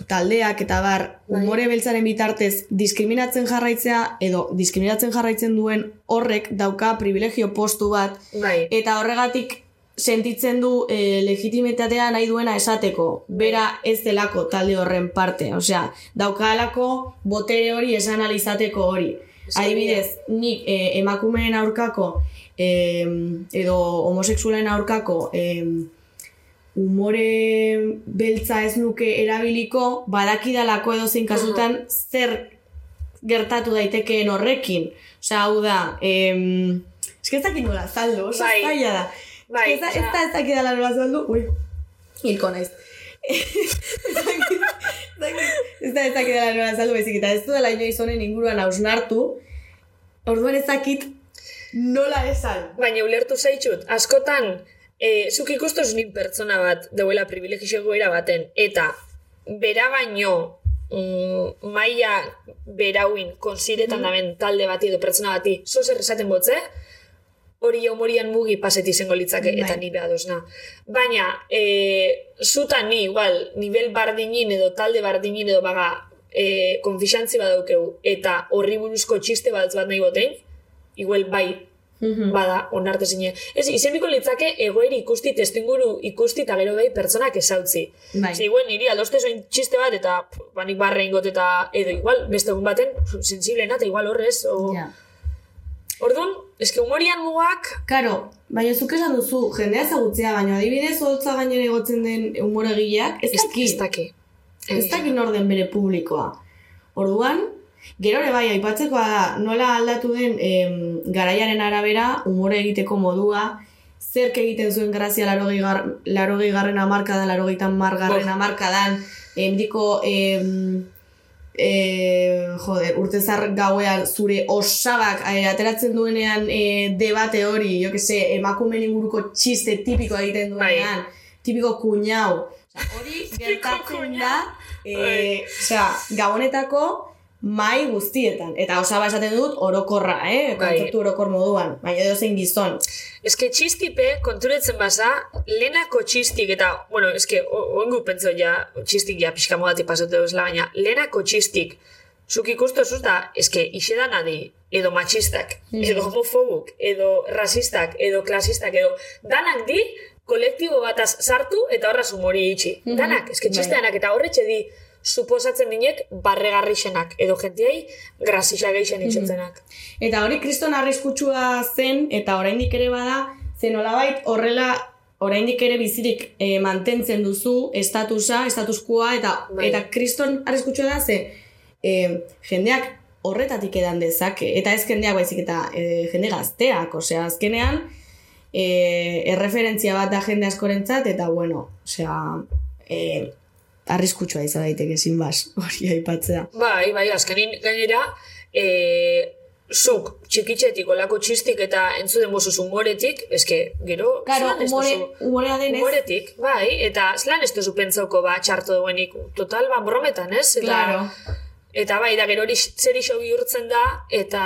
taldeak 0.09 0.61
eta 0.65 0.81
bar, 0.83 1.05
Bai. 1.29 1.43
umore 1.43 1.67
beltzaren 1.71 2.05
bitartez 2.05 2.67
diskriminatzen 2.71 3.47
jarraitzea 3.47 4.01
edo 4.25 4.49
diskriminatzen 4.59 5.13
jarraitzen 5.15 5.55
duen 5.57 5.93
horrek 6.07 6.51
dauka 6.59 6.97
privilegio 6.99 7.53
postu 7.55 7.91
bat 7.93 8.19
Bai. 8.33 8.67
eta 8.75 8.99
horregatik 9.01 9.61
sentitzen 9.97 10.59
du 10.61 10.87
e, 10.91 11.23
legitimitatea 11.23 12.09
nahi 12.11 12.27
duena 12.27 12.57
esateko, 12.59 13.25
bera 13.29 13.79
ez 13.87 14.01
delako 14.03 14.49
talde 14.51 14.75
horren 14.77 15.07
parte, 15.15 15.53
osea, 15.55 15.85
daukalako 16.19 16.89
botere 17.23 17.71
hori 17.77 17.95
esan 17.95 18.21
alizateko 18.25 18.89
hori. 18.91 19.13
Adibidez, 19.57 20.17
nik 20.29 20.65
e, 20.67 20.99
emakumeen 21.01 21.55
aurkako 21.59 22.23
e, 22.57 22.69
edo 23.53 23.77
homosexualen 24.09 24.69
aurkako 24.73 25.19
e, 25.37 25.45
umore 26.75 28.01
beltza 28.07 28.63
ez 28.65 28.77
nuke 28.81 29.11
erabiliko, 29.23 30.05
badakidalako 30.11 30.97
edo 30.97 31.07
zein 31.07 31.27
kasutan 31.29 31.77
zer 31.89 32.35
gertatu 33.27 33.75
daitekeen 33.77 34.31
horrekin. 34.33 34.89
Osea, 35.21 35.45
hau 35.45 35.61
da, 35.65 35.99
em, 36.05 36.83
eske 37.23 37.39
ez 37.39 37.45
dakit 37.45 37.65
nola 37.65 37.85
azaldu, 37.87 38.27
oso 38.33 38.45
Bai. 38.45 38.59
zaila 38.65 38.97
da. 38.99 39.05
Bai, 39.55 39.69
ez 39.75 39.81
da, 39.81 39.93
ez 39.93 40.09
da 40.13 40.25
ez 40.27 40.33
dakit 40.35 40.59
nola 40.59 40.91
azaldu, 40.91 41.25
ui, 41.33 41.47
hilko 42.25 42.51
naiz. 42.53 42.73
Ez 45.85 45.93
da 45.95 46.05
ez 46.05 46.15
dakit 46.15 46.35
dela 46.35 46.53
nola 46.53 46.71
azaldu, 46.73 46.95
baizik 46.97 47.17
eta 47.21 47.33
ez 47.33 47.43
du 47.47 47.53
dela 47.57 47.71
inoiz 47.73 47.97
honen 48.01 48.21
inguruan 48.25 48.61
hausnartu, 48.61 49.21
orduan 50.29 50.59
ez 50.59 50.67
dakit 50.69 51.07
nola 51.75 52.21
esan. 52.31 52.71
Baina 52.79 53.05
ulertu 53.05 53.37
zaitxut, 53.37 53.87
askotan, 53.97 54.45
e, 54.99 55.31
zuk 55.31 55.51
ikustuz 55.57 55.95
nin 55.97 56.13
pertsona 56.15 56.61
bat 56.63 56.89
deuela 56.93 57.25
privilegio 57.31 57.83
goera 57.87 58.11
baten, 58.13 58.47
eta 58.55 58.91
bera 59.61 59.89
baino 59.93 60.35
mm, 60.91 61.73
maila 61.75 62.15
berauin 62.65 63.35
konsidetan 63.39 64.03
daben 64.05 64.37
talde 64.41 64.69
bati 64.71 64.93
edo 64.93 65.01
pertsona 65.03 65.39
bati 65.39 65.63
zozer 65.67 65.99
esaten 66.05 66.29
botze, 66.29 66.57
hori 67.65 67.87
humorian 67.89 68.31
mugi 68.33 68.57
paset 68.63 68.87
izango 68.89 69.17
litzake, 69.19 69.53
Bai. 69.53 69.65
eta 69.65 69.77
ni 69.81 69.91
behadosna. 69.91 70.41
Baina, 70.87 71.29
e, 71.51 72.31
zuta 72.43 72.83
ni, 72.87 73.05
igual, 73.09 73.51
nivel 73.57 73.93
bardinin 73.93 74.53
edo 74.53 74.73
talde 74.79 75.03
bardinin 75.05 75.49
edo 75.49 75.63
baga, 75.65 75.91
e, 76.31 76.81
konfixantzi 76.85 77.39
badaukeu, 77.39 77.99
eta 78.03 78.41
horri 78.51 78.81
buruzko 78.83 79.21
txiste 79.23 79.55
bat 79.55 79.75
bat 79.75 79.89
nahi 79.89 80.03
botein, 80.03 80.35
igual 80.97 81.25
bai, 81.31 81.47
bada, 82.33 82.69
onarte 82.73 83.07
zine. 83.07 83.33
Ez, 83.55 83.69
izenbiko 83.71 84.09
litzake 84.11 84.51
egoeri 84.67 84.99
ikusti, 85.03 85.33
testinguru 85.37 85.99
ikusti, 86.11 86.43
eta 86.45 86.57
gero 86.61 86.75
behi 86.77 86.91
pertsonak 86.95 87.37
esautzi. 87.41 87.87
Bai. 88.15 88.35
Ze, 88.35 88.45
igual, 88.49 88.67
niri 88.69 88.91
aldoste 88.93 89.21
zoin 89.21 89.45
txiste 89.49 89.81
bat, 89.81 89.95
eta 89.97 90.19
pff, 90.29 90.51
banik 90.59 90.79
barre 90.81 91.07
ingot, 91.07 91.27
eta 91.31 91.71
edo 91.73 91.95
igual, 91.95 92.27
beste 92.33 92.53
egun 92.53 92.67
baten, 92.67 92.93
sensiblena, 93.23 93.79
eta 93.79 93.89
igual 93.89 94.11
horrez, 94.13 94.45
o... 94.51 94.75
Ja. 94.77 94.91
Orduan, 96.03 96.31
eske 96.59 96.81
humorian 96.83 97.21
mugak, 97.23 97.69
Karo, 97.87 98.15
baina 98.51 98.75
zuk 98.75 98.93
esan 98.97 99.15
duzu, 99.15 99.47
jendea 99.57 99.85
ezagutzea, 99.87 100.33
baina 100.35 100.57
adibidez 100.59 100.97
holtza 101.03 101.37
gainen 101.39 101.61
egotzen 101.63 102.03
den 102.03 102.25
humoregileak, 102.43 103.21
ez 103.23 103.31
daki, 103.37 103.65
ez 103.69 103.77
daki. 103.79 104.07
ez 104.75 104.87
daki 104.91 105.13
nor 105.15 105.31
den 105.33 105.47
bere 105.49 105.69
publikoa. 105.71 106.33
Orduan, 106.99 107.45
gero 108.03 108.23
ere 108.23 108.33
bai, 108.35 108.49
aipatzekoa 108.57 109.05
da, 109.11 109.23
nola 109.39 109.77
aldatu 109.77 110.13
den 110.17 110.35
em, 110.41 110.81
garaiaren 111.15 111.61
arabera, 111.63 112.09
umore 112.27 112.59
egiteko 112.63 112.99
modua, 112.99 113.45
zerk 114.01 114.39
egiten 114.39 114.73
zuen 114.73 114.91
grazia 114.95 115.27
larogei, 115.27 115.61
gar, 115.63 115.85
larogei 116.07 116.51
garren 116.55 116.79
amarkadan, 116.79 117.29
larogeitan 117.31 117.79
margarren 117.79 118.27
Bof. 118.27 118.35
amarkadan, 118.35 118.99
em, 119.37 119.57
diko, 119.57 120.01
em, 120.05 120.85
e, 121.55 122.57
joder, 122.59 122.99
urtezar 122.99 123.47
gauean 123.55 124.07
zure 124.07 124.45
osabak 124.49 125.23
e, 125.31 125.45
ateratzen 125.47 125.95
duenean 125.95 126.49
e, 126.51 126.95
debate 126.99 127.45
hori, 127.47 127.79
jo 127.85 127.93
que 127.93 128.03
se, 128.03 128.19
emakumeen 128.37 128.89
inguruko 128.89 129.29
txiste 129.33 129.79
tipiko 129.87 130.19
egiten 130.19 130.55
Bai. 130.59 130.75
duenean, 130.75 131.07
tipiko 131.43 131.77
kuñau. 131.81 132.45
Hori 132.75 133.27
gertatzen 133.39 134.19
da, 134.19 134.37
e, 134.85 134.95
Bai. 134.95 135.43
osea, 135.47 135.89
gabonetako 136.19 137.14
mai 137.45 137.87
guztietan. 137.91 138.55
Eta 138.57 138.79
osaba 138.81 139.11
esaten 139.11 139.35
dut 139.37 139.59
orokorra, 139.61 140.17
eh? 140.31 140.55
Bai. 140.57 140.71
Kontzeptu 140.79 141.01
orokor 141.03 141.31
moduan. 141.33 141.75
Baina 141.83 142.07
edo 142.07 142.15
zein 142.17 142.39
gizon. 142.39 142.79
Eske 143.29 143.51
txistipe, 143.53 144.07
konturetzen 144.25 144.79
baza, 144.81 145.11
lehenako 145.51 146.03
txistik, 146.09 146.55
eta, 146.57 146.71
bueno, 146.91 147.13
eske, 147.13 147.43
oengu 147.45 148.01
pentso 148.07 148.33
ja, 148.39 148.57
txistik 148.81 149.21
ja 149.21 149.33
pixka 149.37 149.61
modati 149.61 149.85
pasatu 149.85 150.25
duzla, 150.25 150.49
baina, 150.49 150.71
lehenako 150.79 151.23
txistik, 151.23 151.77
zuk 152.31 152.49
ikustu 152.49 152.85
da, 153.05 153.31
eske, 153.37 153.63
isedan 153.77 154.17
adi, 154.17 154.39
edo 154.73 154.91
matxistak, 154.91 155.59
edo 155.73 156.09
homofobuk, 156.09 156.73
edo 156.79 157.25
rasistak, 157.29 157.95
edo 158.01 158.25
klasistak, 158.25 158.75
edo 158.75 158.97
danak 159.23 159.67
di, 159.69 159.79
kolektibo 160.25 160.81
bataz 160.81 161.19
sartu 161.21 161.67
eta 161.71 161.91
horraz 161.91 162.11
humori 162.17 162.47
itxi. 162.55 162.79
Danak, 162.85 163.29
eske 163.31 163.51
Bai. 163.51 163.59
txisteanak, 163.59 164.01
eta 164.01 164.15
horretxe 164.17 164.47
di, 164.49 164.63
suposatzen 165.05 165.69
dinek 165.71 166.07
barregarrixenak, 166.25 167.15
edo 167.21 167.37
jentiei 167.37 167.85
grasisa 168.25 168.73
geixen 168.73 169.05
itxotzenak. 169.05 169.61
Eta 170.01 170.25
hori 170.25 170.41
kriston 170.41 170.75
arriskutsua 170.75 171.63
zen, 171.77 172.07
eta 172.11 172.39
oraindik 172.41 172.75
ere 172.75 172.89
bada, 172.93 173.21
zen 173.61 173.77
nolabait 173.77 174.25
horrela 174.25 174.73
oraindik 175.25 175.63
ere 175.63 175.77
bizirik 175.81 176.25
eh, 176.39 176.59
mantentzen 176.61 177.23
duzu 177.25 177.71
estatusa, 177.77 178.45
estatuskoa, 178.49 179.15
eta 179.21 179.35
Bai. 179.53 179.69
eta 179.69 179.85
kriston 179.93 180.41
arriskutsua 180.49 180.89
da, 180.89 181.01
ze 181.01 181.21
eh, 181.85 182.21
jendeak 182.49 182.91
horretatik 183.25 183.77
edan 183.81 184.01
dezake, 184.01 184.51
eta 184.59 184.73
ez 184.77 184.85
jendeak 184.89 185.21
baizik 185.21 185.45
eta 185.45 185.69
eh, 185.73 186.09
jende 186.13 186.33
gazteak, 186.33 186.97
osea, 186.97 187.29
azkenean, 187.31 187.81
eh, 188.53 189.23
erreferentzia 189.33 189.95
bat 189.97 190.13
da 190.13 190.21
jende 190.25 190.49
askorentzat, 190.49 191.09
eta 191.13 191.31
bueno, 191.33 191.69
osea, 191.85 192.19
eh, 192.89 193.33
arriskutsua 193.87 194.43
izan 194.43 194.63
daiteke 194.65 194.95
ezin 194.97 195.19
bas, 195.19 195.49
hori 195.61 195.91
aipatzea. 195.99 196.47
Bai, 196.57 196.93
bai, 196.97 197.09
azkenin 197.13 197.57
gainera, 197.63 198.01
e, 198.53 198.65
zuk 199.75 200.11
txikitxetik 200.29 200.89
olako 200.93 201.19
txistik 201.19 201.61
eta 201.65 201.87
entzuden 202.01 202.31
bozuz 202.33 202.55
humoretik, 202.61 203.25
eske, 203.31 203.73
gero, 203.89 204.23
ez 204.29 204.71
humore, 204.71 204.91
duzu- 204.91 205.09
humorea 205.27 205.57
denez, 205.59 205.81
Humoretik, 205.81 206.35
bai, 206.39 206.69
eta 206.87 207.15
zelan 207.19 207.43
ez 207.43 207.53
duzu 207.57 207.75
pentsauko 207.75 208.23
ba 208.23 208.37
txarto 208.41 208.77
duenik, 208.81 209.15
total, 209.37 209.69
ba, 209.73 209.81
brometan, 209.85 210.33
ez? 210.33 210.57
Eta, 210.57 210.67
claro. 210.67 211.09
eta 211.73 211.99
bai, 211.99 212.15
da 212.17 212.27
gero 212.31 212.45
hori 212.45 212.57
zer 212.57 212.97
iso 212.97 213.19
bihurtzen 213.19 213.69
da, 213.69 213.83
eta 214.11 214.45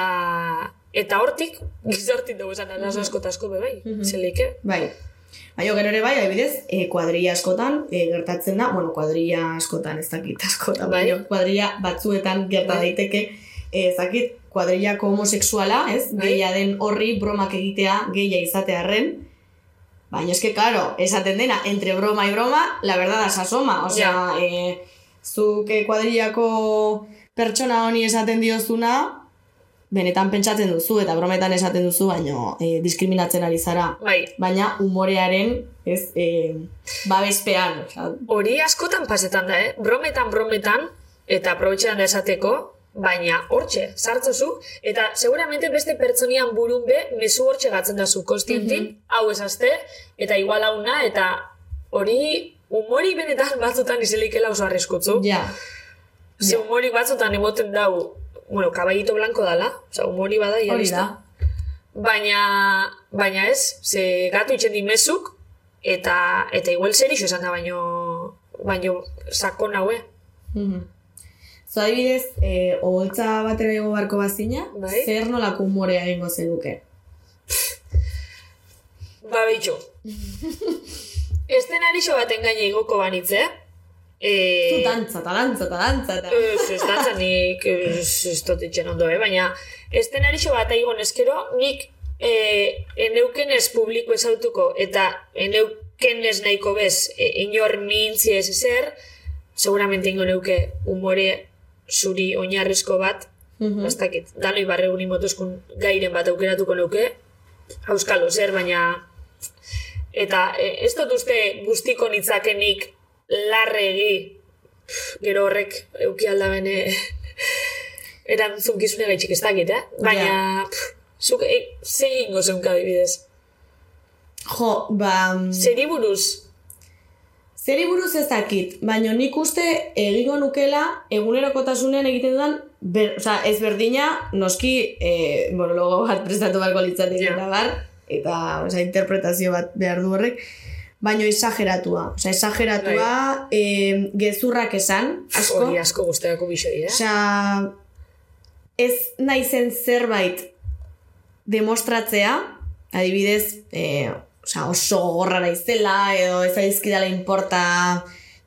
eta 0.98 1.18
hortik, 1.20 1.58
gizartin 1.86 2.38
dugu 2.38 2.54
esan 2.56 2.70
arazo 2.74 3.00
asko 3.04 3.18
eta 3.20 3.28
asko 3.28 3.50
be 3.52 3.60
bai, 3.60 3.74
zelik, 4.02 4.40
eh? 4.40 4.54
Bai. 4.62 4.88
Baina 5.56 5.74
gero 5.74 5.88
ere 5.90 6.00
bai, 6.00 6.14
adibidez, 6.20 6.64
e, 6.68 6.88
kuadrilla 6.88 7.32
askotan 7.32 7.84
e, 7.90 8.06
gertatzen 8.12 8.56
da, 8.58 8.68
bueno, 8.72 8.92
kuadrilla 8.94 9.56
askotan 9.56 9.98
ez 9.98 10.08
dakit 10.10 10.44
askotan, 10.46 10.90
Bai. 10.90 11.04
baina 11.10 11.24
kuadrilla 11.28 11.72
batzuetan 11.82 12.46
gerta 12.48 12.74
Bai. 12.74 12.82
daiteke, 12.94 13.22
e, 13.72 13.88
ez 13.88 13.96
dakit, 13.96 14.36
kuadrillako 14.50 15.08
homosexuala, 15.10 15.86
ez? 15.94 16.12
Bai. 16.12 16.28
Geia 16.28 16.52
den 16.54 16.76
horri 16.78 17.18
bromak 17.20 17.54
egitea, 17.54 17.98
geia 18.14 18.40
izatearren, 18.40 19.10
baina 20.10 20.32
eske, 20.32 20.54
claro, 20.54 20.94
esaten 20.98 21.36
dena, 21.38 21.60
entre 21.66 21.94
broma 21.94 22.26
y 22.28 22.32
broma, 22.32 22.62
la 22.82 22.96
verdad 22.96 23.26
es 23.26 23.36
asoma, 23.38 23.84
osea, 23.84 24.12
Ja. 24.12 24.38
e, 24.40 24.78
zuk 25.22 25.68
e, 25.70 25.84
kuadrillako 25.86 27.06
pertsona 27.34 27.86
honi 27.86 28.04
esaten 28.04 28.40
diozuna, 28.40 29.17
benetan 29.90 30.30
pentsatzen 30.30 30.70
duzu 30.72 30.98
eta 31.00 31.14
brometan 31.16 31.52
esaten 31.56 31.86
duzu, 31.88 32.08
baino 32.10 32.56
e, 32.60 32.80
diskriminatzen 32.84 33.44
ari 33.44 33.58
zara 33.58 33.90
Bai, 34.04 34.20
baina 34.38 34.74
umorearen 34.84 35.54
ez 35.88 36.10
e, 36.14 36.26
babespean. 37.08 37.84
Hori 38.28 38.58
askotan 38.60 39.06
pasetan 39.08 39.48
da, 39.48 39.60
eh? 39.60 39.70
Brometan, 39.78 40.28
brometan, 40.30 40.90
eta 41.26 41.54
aprobetxetan 41.56 41.96
da 42.00 42.04
esateko, 42.04 42.52
baina 42.98 43.40
hortxe, 43.54 43.92
sartzozu, 43.96 44.50
eta 44.82 45.08
seguramente 45.14 45.70
beste 45.70 45.94
pertsonian 45.96 46.52
burun 46.56 46.84
be, 46.84 46.98
mezu 47.20 47.46
hortxe 47.48 47.70
gatzen 47.70 47.96
da 47.96 48.06
zu 48.06 48.24
kostientin, 48.28 48.90
hau 49.08 49.30
esazte, 49.30 49.70
eta 50.18 50.36
igual 50.36 50.64
hauna, 50.66 51.00
eta 51.06 51.30
hori, 51.90 52.54
humori 52.68 53.14
benetan 53.16 53.56
batzutan 53.60 54.02
izelikela 54.02 54.50
oso 54.50 54.64
arriskutzu. 54.68 55.20
ja, 55.24 55.46
Ze 56.40 56.56
humori 56.56 56.90
batzutan 56.94 57.34
emoten 57.34 57.72
dau, 57.72 58.17
bueno, 58.50 58.70
kaballito 58.72 59.14
blanco 59.14 59.44
dala, 59.44 59.72
oza, 59.90 60.06
humori 60.06 60.38
bada, 60.38 60.58
ja 60.64 60.76
da. 60.90 61.22
Baina, 61.94 62.90
baina 63.10 63.48
ez, 63.48 63.78
ze 63.82 64.30
gatu 64.32 64.54
itxen 64.54 64.72
di 64.72 64.82
mezuk, 64.82 65.34
eta, 65.82 66.46
eta 66.52 66.70
igual 66.70 66.94
zer 66.94 67.12
iso 67.12 67.26
esan 67.26 67.42
da, 67.42 67.50
baino, 67.50 68.38
baino 68.64 69.04
sakon 69.30 69.74
haue. 69.74 70.02
Mhm. 70.54 70.84
Zo 71.68 71.80
adibidez, 71.80 72.32
e, 72.40 72.78
oholtza 72.80 73.42
batera 73.44 73.74
ego 73.74 73.90
barko 73.92 74.16
bazina, 74.16 74.64
Bai. 74.74 75.04
zer 75.04 75.28
nolako 75.28 75.64
umorea 75.64 76.06
egingo 76.06 76.30
zenuke. 76.30 76.80
Ba, 79.28 79.44
behitxo. 79.44 79.76
Estenarixo 81.58 82.16
baten 82.16 82.42
gaine 82.42 82.68
igoko 82.68 82.96
banitz, 82.98 83.32
eh? 83.32 83.48
Zu 84.18 84.26
E, 84.26 84.82
dantza, 84.82 85.20
eta 85.20 85.32
dantza, 85.32 85.66
dantza, 85.70 86.16
eta... 86.18 86.30
Ez, 86.34 86.70
ez 86.74 86.80
dantza 86.82 87.12
nik 87.14 87.62
ez, 87.70 88.08
ez 88.26 88.40
dut 88.42 88.64
itxen 88.66 88.88
ondo, 88.90 89.06
eh? 89.06 89.18
baina 89.18 89.52
estenarixo 89.94 90.50
bat 90.50 90.72
aigon 90.74 90.98
eskero, 90.98 91.36
nik 91.56 91.84
e, 92.18 92.32
eneukenez 92.96 93.68
publiko 93.76 94.16
ezautuko 94.16 94.72
eta 94.76 95.04
eneukenez 95.34 96.40
nahiko 96.42 96.74
bez 96.74 97.12
e, 97.16 97.30
inor 97.44 97.76
mintzi 97.84 98.34
ez 98.34 98.48
ezer, 98.50 98.90
seguramente 99.54 100.10
ingo 100.10 100.26
neuke 100.26 100.72
umore 100.86 101.46
zuri 101.88 102.34
oinarrizko 102.36 102.98
bat, 102.98 103.28
Mhm. 103.58 103.86
ez 103.86 103.96
dakit, 103.98 104.28
danoi 104.38 104.64
barregun 104.64 105.00
imotuzkun 105.02 105.56
gairen 105.82 106.12
bat 106.14 106.28
aukeratuko 106.30 106.76
neuke, 106.78 107.08
auskalo 107.90 108.28
zer, 108.30 108.52
baina 108.54 109.08
eta 110.12 110.52
e, 110.58 110.68
ez 110.86 110.94
dut 110.94 111.10
uste 111.12 111.34
guztiko 111.66 112.08
nitzakenik 112.08 112.92
larregi 113.28 114.38
gero 115.22 115.44
horrek 115.46 115.74
euki 116.06 116.28
aldaben 116.30 116.66
e, 116.66 116.78
erantzunkizune 118.34 119.08
gaitxik 119.10 119.32
ez 119.36 119.40
dakit, 119.44 119.70
eh? 119.70 119.82
Baina, 120.04 120.64
pff, 120.68 120.92
zuk 121.20 121.44
e, 121.44 121.58
ze 121.84 122.08
egingo 122.08 122.42
zeunka 122.42 122.72
adibidez. 122.72 123.24
Jo, 124.48 124.86
ba... 124.90 125.12
Zeri 125.52 125.86
buruz, 125.90 126.48
Zeri 127.68 127.84
buruz 127.84 128.14
ez 128.16 128.24
dakit, 128.30 128.78
baina 128.80 129.12
nik 129.12 129.34
uste 129.36 129.64
egingo 129.98 130.38
nukela 130.40 130.86
egunerokotasunean 131.12 132.06
egiten 132.08 132.32
dudan, 132.32 132.54
ber, 132.80 133.10
oza, 133.18 133.34
ez 133.44 133.58
berdina, 133.60 134.06
noski 134.32 134.70
e, 135.04 135.10
monologo 135.58 136.06
bat 136.08 136.22
prestatu 136.24 136.62
balko 136.62 136.80
litzateke 136.86 137.26
Ja. 137.26 137.34
eta 137.34 137.48
bar, 137.50 137.68
eta 138.08 138.38
oza, 138.64 138.80
interpretazio 138.80 139.52
bat 139.52 139.76
behar 139.76 140.00
du 140.00 140.14
horrek, 140.16 140.40
baina 141.00 141.24
exageratua. 141.24 142.12
Oza, 142.16 142.30
exageratua, 142.30 143.48
e, 143.54 144.10
gezurrak 144.18 144.74
esan, 144.74 145.12
asko. 145.34 145.64
hori 145.64 145.78
asko 145.78 146.06
guzteako 146.08 146.48
bisoi, 146.50 146.82
eh? 146.82 146.92
Osea, 146.92 147.72
ez 148.78 148.94
naizen 149.22 149.70
zerbait 149.70 150.48
demostratzea, 151.48 152.34
adibidez, 152.92 153.60
e, 153.70 154.10
osea, 154.44 154.66
oso 154.66 155.00
gogorra 155.04 155.40
naizela, 155.44 156.14
edo 156.18 156.42
ez 156.46 156.56
aizkidala 156.58 157.08
importa, 157.10 157.60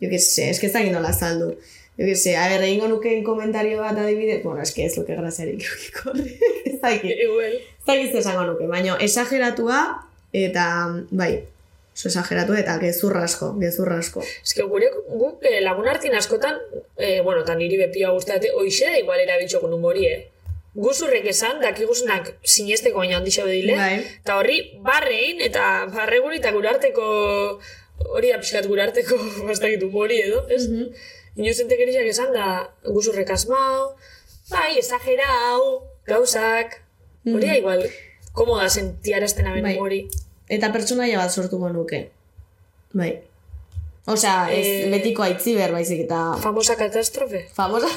jo 0.01 0.09
que 0.09 0.19
se, 0.19 0.49
es 0.49 0.59
que 0.59 0.67
ez 0.67 0.73
dakit 0.73 0.91
nola 0.93 1.13
saldu. 1.13 1.53
Jo 1.97 2.07
que 2.07 2.15
se, 2.15 2.35
a 2.35 2.49
ver, 2.49 2.63
egingo 2.65 2.87
nukeen 2.89 3.23
komentario 3.23 3.79
bat 3.81 3.97
adibidez, 3.97 4.41
bueno, 4.43 4.61
es 4.61 4.71
que 4.71 4.85
ez 4.85 4.97
luke 4.97 5.15
graziarik 5.15 5.63
eukiko 5.63 6.15
ez 6.67 6.79
dakit. 6.83 7.15
Ez 7.15 7.87
dakit 7.87 8.11
zer 8.11 8.21
esango 8.25 8.43
nuke, 8.49 8.67
baina 8.67 8.99
exageratua, 8.99 9.81
eta, 10.35 10.65
bai, 11.11 11.33
oso 11.93 12.07
exageratua 12.07 12.59
eta 12.61 12.77
gezurra 12.79 13.23
asko, 13.27 13.51
gezurra 13.59 13.97
asko. 13.99 14.23
Que 14.55 14.63
gure, 14.63 14.89
guk 15.09 15.43
eh, 15.47 15.59
lagun 15.61 15.87
hartin 15.91 16.15
askotan, 16.15 16.59
eh, 16.97 17.21
bueno, 17.21 17.43
eta 17.43 17.55
niri 17.55 17.77
bepia 17.77 18.11
guztate, 18.15 18.51
hoxe 18.55 18.87
da 18.87 18.99
igual 18.99 19.19
erabiltxokun 19.19 19.73
humori, 19.75 20.07
eh? 20.07 20.21
Guzurrek 20.71 21.25
esan, 21.27 21.59
dakiguzunak 21.59 22.29
sinesteko 22.47 23.01
baina 23.03 23.17
handi 23.19 23.33
xabe 23.35 23.51
dile, 23.51 23.75
Bai. 23.75 23.97
eta 24.23 24.37
horri 24.39 24.61
barrein, 24.85 25.41
eta 25.43 25.87
barreguri 25.91 26.39
eta 26.39 26.53
gure 26.55 26.71
arteko, 26.71 27.07
hori 28.07 28.31
da 28.31 28.39
pixkat 28.39 28.69
gure 28.71 28.85
arteko, 28.87 29.17
bastakit 29.49 29.83
humori 29.83 30.21
edo, 30.23 30.45
ez? 30.47 30.67
Mm 30.69 30.77
-hmm. 30.77 31.09
Inozentek 31.43 31.79
erizak 31.79 32.07
esan 32.07 32.31
da, 32.33 32.47
guzurrek 32.87 33.29
asmau, 33.29 33.95
bai, 34.49 34.79
esagerau, 34.79 35.83
gauzak, 36.07 36.81
hori 37.27 37.47
da 37.47 37.55
igual, 37.57 37.85
komoda 38.31 38.69
sentiarazten 38.69 39.47
aben 39.47 39.63
Bai. 39.63 39.75
humori. 39.75 40.07
Eta 40.51 40.69
pertsonaia 40.73 41.17
bat 41.21 41.31
sortuko 41.31 41.69
nuke. 41.71 42.09
Bai. 42.93 43.11
Osea, 44.11 44.49
ez 44.51 44.65
Eh, 44.67 44.89
betiko 44.91 45.23
aitziber 45.23 45.71
baizik 45.71 46.01
eta... 46.07 46.21
Famosa 46.43 46.75
katastrofe. 46.75 47.45
Famosa... 47.55 47.87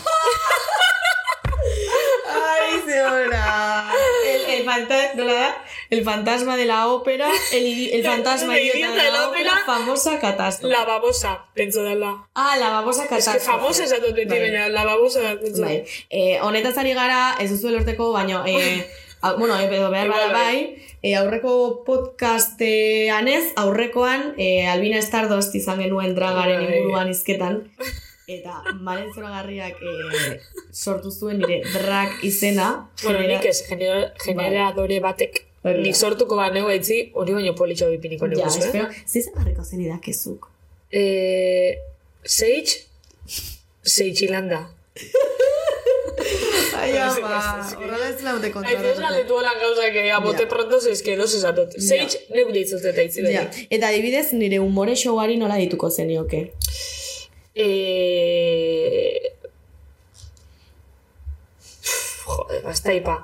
Ay, 2.28 2.80
señora. 2.86 3.90
El, 4.26 4.40
el, 4.60 4.64
fanta- 4.64 5.14
nola 5.14 5.32
da? 5.34 5.64
el 5.90 6.04
fantasma 6.04 6.56
de 6.56 6.64
la 6.66 6.88
ópera, 6.88 7.28
el, 7.52 7.90
el 7.92 8.04
fantasma 8.04 8.58
idiota 8.58 9.02
de 9.04 9.10
la 9.10 9.28
ópera, 9.28 9.52
famosa 9.66 10.18
catástrofe. 10.18 10.72
La 10.74 10.84
babosa, 10.84 11.44
pentso 11.54 11.82
dela. 11.82 12.26
Ah, 12.34 12.56
la 12.58 12.70
babosa 12.70 13.02
Ez 13.04 13.08
catástrofe. 13.08 13.38
que 13.38 13.44
famosa 13.44 13.84
esatut 13.84 14.14
beti, 14.14 14.28
Bai. 14.28 14.40
baina 14.40 14.68
la 14.68 14.84
babosa, 14.84 15.20
pentso. 15.40 15.62
Bai. 15.62 15.84
Eh, 16.10 16.38
honetaz 16.42 16.76
ari 16.78 16.94
gara, 16.94 17.36
ez 17.40 17.50
duzu 17.50 17.70
lorteko, 17.70 18.12
baina, 18.12 18.42
eh, 18.46 18.86
au- 19.26 19.36
bueno, 19.40 19.58
eh, 19.58 19.68
edo 19.78 19.90
behar 19.90 20.08
bada 20.12 20.28
bai, 20.32 20.58
eh, 21.02 21.14
aurreko 21.20 21.82
podcastean 21.86 23.28
ez, 23.28 23.44
aurrekoan, 23.56 24.34
eh, 24.38 24.66
Albina 24.68 25.00
Stardust 25.02 25.54
izan 25.54 25.80
genuen 25.82 26.14
dragaren 26.14 26.64
Bai. 26.66 26.78
inguruan 26.78 27.10
izketan, 27.10 27.58
eta 28.26 28.62
Malen 28.80 29.10
Zoragarriak 29.14 29.76
eh, 29.82 30.38
sortu 30.72 31.10
zuen 31.12 31.38
nire 31.42 31.62
drag 31.74 32.08
izena. 32.24 32.68
Bueno, 33.02 33.18
genera- 33.18 33.40
nik 33.40 33.50
ez, 33.50 33.64
genera- 33.68 34.12
generadore 34.24 35.00
batek. 35.00 35.42
Da. 35.64 35.72
Nik 35.80 35.96
sortuko 35.96 36.36
ba 36.36 36.50
neu 36.52 36.66
gaitzi, 36.68 37.10
hori 37.16 37.32
baino 37.32 37.54
politxo 37.56 37.86
bipiniko 37.88 38.26
Ja, 38.26 38.34
neguzu, 38.36 38.58
eh? 38.58 38.64
espero, 38.66 38.88
zizen 39.08 39.32
barriko 39.34 39.64
zen 39.64 39.80
idakezuk. 39.80 40.50
Eh, 40.90 41.78
Sage, 42.22 42.82
Sage 43.82 44.24
Ilanda. 44.26 44.60
Ai, 46.74 46.96
ama, 46.98 47.40
horrela 47.78 48.08
ez 48.08 48.22
laute 48.26 48.50
Aizu 48.50 48.86
ez 48.90 48.98
galdetu 48.98 49.36
holan 49.38 49.58
gauza 49.60 49.90
que 49.92 50.10
a 50.10 50.18
bote 50.20 50.46
pronto 50.46 50.80
dos 50.80 51.34
esatut. 51.34 51.76
Sage, 51.78 52.24
neuk 52.34 52.52
deitzut 52.52 52.84
eta 52.84 53.02
itzi 53.02 53.22
Ja. 53.30 53.44
Eta 53.70 53.88
adibidez, 53.88 54.32
nire 54.32 54.58
umore 54.60 54.96
showari 54.96 55.36
nola 55.36 55.56
dituko 55.56 55.90
zenioke. 55.90 56.52
Eh... 57.54 59.30
Joder, 62.24 62.62
basta 62.64 62.92
ipa. 62.92 63.16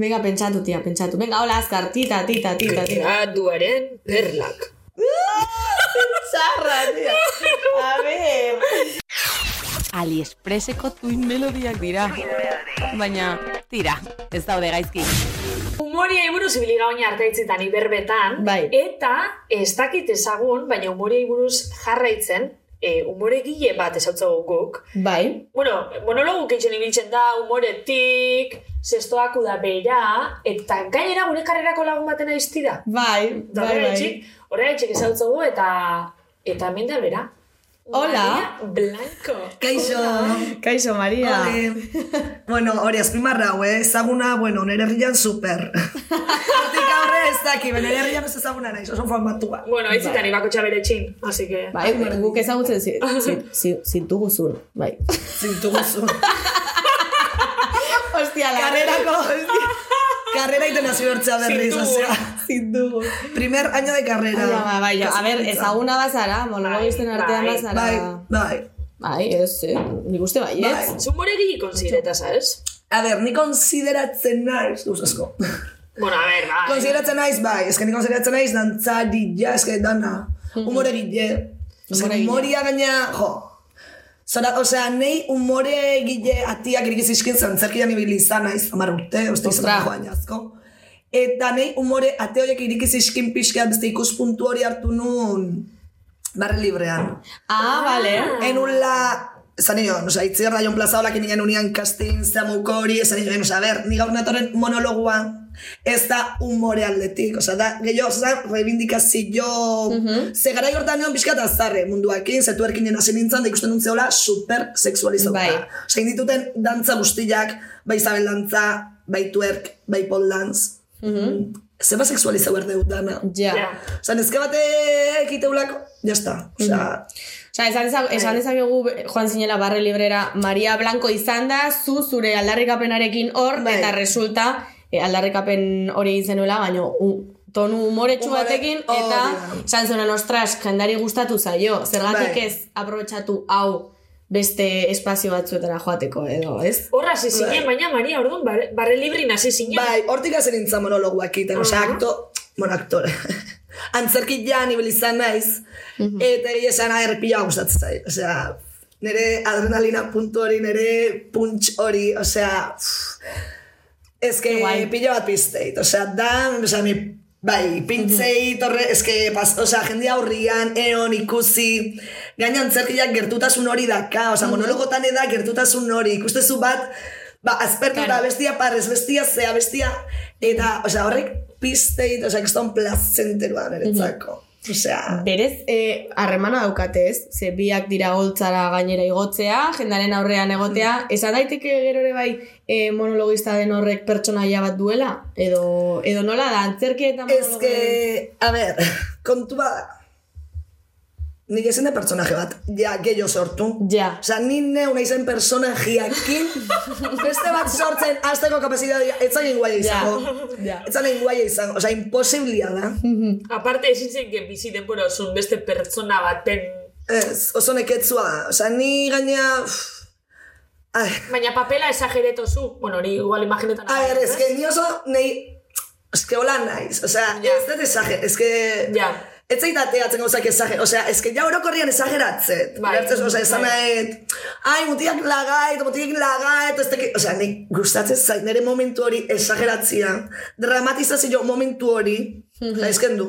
Venga, 0.00 0.22
pentsatu, 0.22 0.62
tia, 0.64 0.80
pentsatu. 0.82 1.18
Venga, 1.18 1.42
hola, 1.42 1.58
azkar, 1.58 1.92
tita, 1.92 2.24
tita, 2.26 2.56
tita, 2.56 2.84
tita. 2.84 3.02
Graduaren 3.02 4.00
perlak. 4.04 4.72
Txarra, 6.30 6.80
tia. 6.96 7.14
A 7.84 7.92
ver. 8.02 9.00
AliExpresseko 9.92 10.90
tuin 11.00 11.26
melodiak 11.26 11.78
dira. 11.80 12.08
Baina, 12.98 13.32
tira, 13.70 13.96
ez 14.32 14.44
daude 14.46 14.70
gaizki. 14.70 15.02
Umoria 15.80 16.30
buruz 16.32 16.54
ibili 16.60 16.76
gauna 16.78 17.08
arteitzitan 17.12 17.62
iberbetan, 17.64 18.44
Bai. 18.46 18.68
eta 18.72 19.12
ez 19.50 19.74
dakit 19.76 20.10
ezagun, 20.14 20.66
baina 20.68 20.90
umoria 20.92 21.26
buruz 21.26 21.70
jarraitzen, 21.84 22.50
e, 22.80 23.02
umore 23.04 23.40
gile 23.44 23.72
bat 23.76 23.96
ezautzagu 23.96 24.42
guk. 24.46 24.78
Bai. 24.94 25.48
Bueno, 25.54 25.88
monologu 26.06 26.46
keitzen 26.52 26.74
ibiltzen 26.78 27.10
da, 27.10 27.24
umoretik, 27.42 28.60
zestoak 28.84 29.34
da 29.44 29.56
bera, 29.60 30.00
eta 30.44 30.84
gainera 30.92 31.26
gure 31.28 31.42
karrerako 31.44 31.84
lagun 31.84 32.06
baten 32.06 32.28
aiztida. 32.28 32.82
Bai, 32.86 33.42
Da 33.52 33.62
bai, 33.62 33.68
bai. 33.68 33.76
horretxik, 33.76 34.24
horretxik 34.50 34.90
ezautzagu 34.96 35.42
eta 35.42 35.68
eta 36.44 36.70
hemen 36.70 36.86
da 36.88 37.00
bera. 37.00 37.26
Hola. 37.92 38.56
Maria 38.62 38.72
Blanco. 38.72 39.34
Kaixo. 39.58 39.98
Kaixo, 40.62 40.94
Maria. 40.94 41.42
Ole. 41.42 41.72
bueno, 42.46 42.72
hori 42.82 42.98
azpimarra 42.98 43.48
hau, 43.50 43.64
eh? 43.64 43.80
ezaguna, 43.80 44.36
bueno, 44.36 44.64
nire 44.64 44.84
herrian 44.84 45.14
super. 45.16 45.72
Hortik 45.74 46.90
aurre 46.98 47.22
ez 47.30 47.40
daki, 47.44 47.72
nire 47.72 47.96
herrian 47.98 48.24
ez 48.24 48.36
ezaguna 48.36 48.72
naiz, 48.72 48.90
oso 48.90 49.06
famatua. 49.08 49.64
Bueno, 49.66 49.88
aitzitan 49.90 50.26
ibako 50.30 50.48
txabere 50.48 50.80
txin, 50.82 51.16
así 51.26 51.48
que... 51.48 51.66
Bai, 51.74 51.92
guk 52.22 52.36
ezagutzen 52.38 52.80
zi- 52.80 52.98
zi- 53.26 53.38
zi- 53.52 53.78
zintuguzun, 53.84 54.58
bai. 54.74 54.96
Zintu 55.10 55.70
guzu. 55.74 56.06
Ostia, 58.20 58.52
la 58.52 58.60
Karrerako, 58.60 59.14
hostia. 59.24 59.69
Karrera 60.40 60.66
iten 60.72 60.86
hasi 60.90 61.04
bertzea 61.04 61.36
berriz, 61.42 61.74
Zintugu. 61.74 61.84
osea. 61.94 62.16
zintugu. 62.46 63.02
Primer 63.34 63.66
año 63.78 63.92
de 63.92 64.04
carrera. 64.04 64.46
Bai, 64.46 64.80
bai, 64.80 64.98
bai, 64.98 65.02
a 65.02 65.22
ver, 65.22 65.40
ezaguna 65.48 65.96
bazara, 65.96 66.46
monologisten 66.46 67.06
Bai, 67.06 67.18
artean 67.20 67.44
bai, 67.46 67.54
bazara. 67.54 67.80
Bai, 67.80 67.96
bai. 68.28 68.70
Bai, 69.00 69.28
ez, 69.32 69.62
eh? 69.64 69.76
nik 70.12 70.20
uste 70.20 70.40
bai, 70.44 70.60
Bai. 70.60 70.72
ez? 70.72 71.04
Zumore 71.04 71.32
gili 71.38 71.58
konsidereta, 71.60 72.12
sabes? 72.14 72.62
A 72.92 73.00
ver, 73.02 73.22
ni 73.24 73.32
konsideratzen 73.32 74.42
naiz, 74.44 74.82
duz 74.84 75.00
asko. 75.06 75.30
Bueno, 75.98 76.16
a 76.16 76.26
ver, 76.28 76.48
bai. 76.50 76.66
konsideratzen 76.68 77.16
naiz, 77.16 77.38
bai, 77.44 77.62
eske 77.70 77.86
ni 77.88 77.92
konsideratzen 77.96 78.32
naiz 78.36 78.52
dantzari, 78.52 79.22
ja, 79.40 79.54
eske 79.56 79.78
dana. 79.80 80.26
Humore 80.54 80.92
gile. 80.92 81.28
Eske 81.88 82.02
Humore 82.02 82.18
gile. 82.18 82.28
humoria 82.28 82.62
gaina, 82.66 82.92
jo. 83.16 83.30
Zora, 84.30 84.52
osea, 84.60 84.90
nei 84.94 85.24
humore 85.28 86.04
gile 86.06 86.36
atiak 86.46 86.86
irikiz 86.86 87.08
iskin 87.16 87.34
zantzerkian 87.34 87.90
ibili 87.90 88.14
izan 88.20 88.44
naiz, 88.46 88.68
amar 88.70 88.92
urte, 88.92 89.24
oste 89.32 89.50
izan 89.50 89.82
joan 89.82 90.04
asko. 90.12 90.38
Eta 91.10 91.48
nei 91.56 91.72
humore 91.80 92.12
ate 92.22 92.44
horiek 92.44 92.60
irikiz 92.62 92.92
iskin 92.94 93.32
pixkat 93.34 93.72
beste 93.72 93.88
ikuspuntu 93.88 94.46
hori 94.52 94.62
hartu 94.62 94.94
nun 94.94 95.48
barre 96.38 96.60
librean. 96.62 97.16
Ah, 97.50 97.82
vale. 97.88 98.14
Enula, 98.46 98.94
esan 99.58 99.82
nion, 99.82 100.06
osea, 100.06 100.28
itziar 100.30 100.54
da 100.54 100.62
jon 100.62 100.78
plaza 100.78 101.00
holak 101.00 101.18
inen 101.18 101.42
unian 101.42 101.72
casting, 101.74 102.22
zamuko 102.22 102.78
hori, 102.84 103.00
esan 103.02 103.18
nion, 103.24 103.42
osea, 103.42 103.58
ber, 103.66 103.82
ni 103.90 103.98
gaur 103.98 104.14
natorren 104.14 104.52
monologua, 104.54 105.18
ez 105.84 106.02
da 106.08 106.20
humore 106.40 106.84
aldetik, 106.84 107.38
osea, 107.40 107.56
da, 107.60 107.70
gehiago, 107.82 108.08
osea, 108.10 108.42
reivindikazio, 108.50 109.50
ze 110.34 110.54
gara 110.56 110.72
hortan 110.76 111.00
nion 111.00 111.14
pixka 111.16 111.34
eta 111.36 111.48
zarre 111.48 111.86
munduakin, 111.88 112.42
zetu 112.42 112.66
erkinen 112.68 112.96
hasi 112.96 113.14
nintzen, 113.16 113.42
da 113.42 113.52
ikusten 113.52 113.70
nuntzeola 113.74 114.10
super 114.10 114.70
sexualizauta. 114.74 115.38
Bai. 115.38 115.84
Osea, 115.86 116.04
indituten 116.04 116.50
dantza 116.56 116.98
guztiak, 117.00 117.56
bai 117.84 118.00
Isabel 118.02 118.28
dantza, 118.28 118.66
bai 119.10 119.28
twerk, 119.34 119.74
bai 119.90 120.04
pole 120.10 120.28
dance, 120.30 120.80
Zeba 121.80 122.04
sexualizau 122.04 122.52
erdeu 122.58 122.82
dana. 122.84 123.20
Ja. 123.36 123.54
Ja. 123.56 123.68
Osa, 124.02 124.14
nezke 124.14 124.40
batek 124.40 125.30
iteulako, 125.32 125.78
jazta. 126.04 126.34
Osa, 126.60 126.80
Osa, 127.50 127.68
esan, 127.70 127.86
dezak, 127.88 128.10
esan 128.12 128.36
dezakegu 128.36 128.82
joan 129.08 129.30
zinela 129.32 129.56
barre 129.60 129.80
librera 129.80 130.26
Maria 130.34 130.76
Blanco 130.76 131.08
izan 131.08 131.48
da, 131.48 131.62
zu 131.72 132.02
zure 132.04 132.34
aldarrikapenarekin 132.36 133.32
hor, 133.34 133.62
Bai. 133.64 133.78
eta 133.78 133.94
resulta 133.96 134.46
eh, 134.92 135.02
aldarrikapen 135.04 135.90
hori 135.94 136.10
egin 136.16 136.26
zenuela, 136.34 136.58
baina 136.58 136.82
tonu 137.52 137.86
umoretsu 137.88 138.28
Umore- 138.28 138.44
batekin, 138.44 138.82
hori 138.86 139.06
eta 139.06 139.20
esan 139.64 139.86
zuen, 139.88 140.10
ostras, 140.10 140.58
jendari 140.62 140.94
gustatu 141.00 141.38
zaio, 141.38 141.80
zergatik 141.86 142.34
Bai. 142.36 142.44
ez 142.46 142.56
aprobetxatu 142.74 143.44
hau 143.48 143.90
beste 144.30 144.90
espazio 144.92 145.32
batzuetara 145.32 145.78
joateko, 145.82 146.26
edo, 146.30 146.60
ez? 146.62 146.84
Horra 146.94 147.16
hasi 147.16 147.30
zinen, 147.34 147.64
baina 147.66 147.88
Maria, 147.92 148.20
orduan, 148.20 148.44
barre, 148.46 148.68
barre 148.74 148.96
librin 148.96 149.30
hasi 149.34 149.50
zinen. 149.50 149.74
bai, 149.76 150.04
hortik 150.06 150.36
hazen 150.38 150.54
nintzen 150.54 150.82
monologuak 150.82 151.34
egiten, 151.36 151.58
osea, 151.58 151.80
Aha. 151.80 151.92
akto, 151.96 152.30
bueno, 152.56 152.74
aktore. 152.74 153.10
Antzerkit 153.98 154.46
ja 154.46 154.64
nivel 154.66 154.86
izan 154.86 155.18
naiz, 155.18 155.62
eta 155.98 156.50
egia 156.54 156.70
esan 156.70 156.92
aher 156.94 157.16
pila 157.20 157.42
gustatzen 157.42 157.80
zait. 157.80 158.06
Osea, 158.06 158.56
nire 159.02 159.42
adrenalina 159.46 160.04
puntu 160.12 160.44
hori, 160.44 160.60
nire 160.62 160.86
punch 161.34 161.72
hori, 161.82 162.12
osea, 162.14 162.76
ez 164.20 164.40
que 164.40 164.58
Guai. 164.60 164.86
pila 164.90 165.14
bat 165.16 165.24
pizteit, 165.24 165.78
osea, 165.80 166.04
da, 166.16 166.32
osea, 166.60 166.82
mi, 166.84 166.94
bai, 167.40 167.80
pintzeit, 167.88 168.62
horre, 168.62 168.84
ez 168.92 169.00
que, 169.02 169.16
pas, 169.34 169.54
osea, 169.58 169.80
jende 169.88 170.10
aurrian, 170.12 170.74
eon, 170.76 171.14
ikusi, 171.16 171.96
gaina 172.40 172.60
antzerkiak 172.66 173.14
gertutasun 173.16 173.68
hori 173.72 173.88
daka, 173.88 174.30
osea, 174.34 174.50
monologotan 174.52 175.06
eda 175.08 175.24
gertutasun 175.30 175.88
hori, 175.96 176.18
ikustezu 176.20 176.60
bat, 176.60 176.90
ba, 177.42 177.56
azpertu 177.64 178.04
da, 178.10 178.20
bestia 178.24 178.58
parrez, 178.60 178.84
bestia 178.92 179.24
zea, 179.24 179.54
bestia, 179.56 179.88
eta, 180.40 180.80
osea, 180.84 181.08
horrek 181.08 181.32
pizteit, 181.60 182.20
osea, 182.28 182.44
kriston 182.44 182.74
plazenterua 182.76 183.70
niretzako. 183.72 184.42
Osea, 184.68 185.22
Berez, 185.24 185.64
eh, 185.66 186.10
harremana 186.16 186.60
daukate 186.60 187.06
ez, 187.08 187.28
ze 187.32 187.48
biak 187.56 187.86
dira 187.88 188.10
holtzara 188.12 188.66
gainera 188.74 189.06
igotzea, 189.08 189.60
jendaren 189.78 190.12
aurrean 190.12 190.52
egotea, 190.52 191.06
esan 191.08 191.32
daiteke 191.32 191.78
gero 191.86 192.02
ere 192.02 192.12
bai 192.12 192.28
eh, 192.68 192.90
monologista 192.92 193.54
den 193.56 193.72
horrek 193.72 194.04
pertsonaia 194.04 194.60
bat 194.60 194.76
duela? 194.76 195.14
Edo, 195.34 196.02
edo 196.04 196.26
nola 196.26 196.50
da, 196.52 196.66
antzerki 196.68 197.08
eta 197.08 197.24
Ez 197.24 197.46
monologo... 197.48 197.60
que, 197.64 198.36
a 198.40 198.52
ver, 198.52 198.76
kontua 199.30 199.70
da. 199.78 199.99
Nik 201.50 201.66
ezin 201.66 201.88
de 201.88 201.90
personaje 201.90 202.34
bat, 202.38 202.52
ja, 202.78 202.92
gehiago 203.02 203.26
sortu. 203.28 203.64
Ja. 203.90 204.12
Osa, 204.22 204.36
ni 204.38 204.60
neu 204.62 204.92
naizen 204.94 205.24
personajiakin, 205.26 206.44
beste 207.24 207.50
bat 207.50 207.70
sortzen, 207.72 208.20
azteko 208.30 208.60
kapazitatea, 208.62 209.16
ez 209.26 209.32
zain 209.34 209.58
guaia 209.58 209.80
izango. 209.80 210.36
Ja. 210.62 210.76
Ez 210.86 210.94
zain 210.94 211.18
guaia 211.24 211.48
izango, 211.48 211.74
osa, 211.80 211.90
imposiblia 211.90 212.70
da. 212.70 212.92
Aparte, 213.56 213.90
ezin 213.90 214.12
zen 214.12 214.28
que 214.30 214.44
bizi 214.46 214.70
denbora 214.70 215.08
osun 215.10 215.32
beste 215.34 215.58
pertsona 215.66 216.20
baten... 216.22 216.62
Ez, 217.10 217.50
oso 217.58 217.74
neketzua 217.74 218.28
da. 218.28 218.44
Osa, 218.52 218.70
ni 218.70 219.10
gaina... 219.10 219.48
Ai, 221.00 221.10
Baina 221.32 221.50
papela 221.54 221.90
esagereto 221.90 222.46
zu. 222.46 222.76
Bueno, 222.78 222.98
hori 223.02 223.16
igual 223.16 223.42
imaginetan... 223.42 223.90
a 223.90 223.98
ver, 224.06 224.22
ez 224.22 224.38
que 224.38 224.52
ni 224.54 224.70
oso, 224.70 224.86
nei... 225.10 225.58
Ez 226.14 226.24
que 226.26 226.38
hola 226.38 226.56
naiz, 226.62 227.02
osea, 227.06 227.36
ez 227.42 227.66
dut 227.66 227.82
esager, 227.82 228.22
ez 228.26 228.36
que... 228.38 228.54
Ja. 228.94 229.10
Ez 229.50 229.58
zait 229.58 229.76
ateatzen 229.80 230.20
gauzak 230.22 230.44
esager, 230.46 230.78
osea, 230.80 231.00
ez 231.10 231.18
que 231.24 231.32
ja 231.34 231.42
orokorrian 231.48 231.88
esageratzet. 231.90 232.76
Bai. 232.80 232.92
Bai. 233.02 233.16
Osea, 233.26 233.40
esan 233.42 233.64
Bai. 233.64 233.70
nahet, 233.70 234.34
ai, 234.70 234.84
mutiak 234.86 235.18
lagait, 235.26 235.80
mutiak 235.82 236.12
lagait, 236.22 236.78
ez 236.78 236.86
teki... 236.92 237.08
Osea, 237.18 237.32
nik 237.40 237.64
gustatzen 237.74 238.16
zait, 238.20 238.44
nire 238.46 238.62
momentu 238.62 239.02
hori 239.08 239.24
esageratzia, 239.34 240.12
dramatizazio 240.62 241.42
momentu 241.42 241.90
hori, 241.96 242.18
Mhm. 242.60 242.78
jaizken 242.84 243.16
du. 243.18 243.26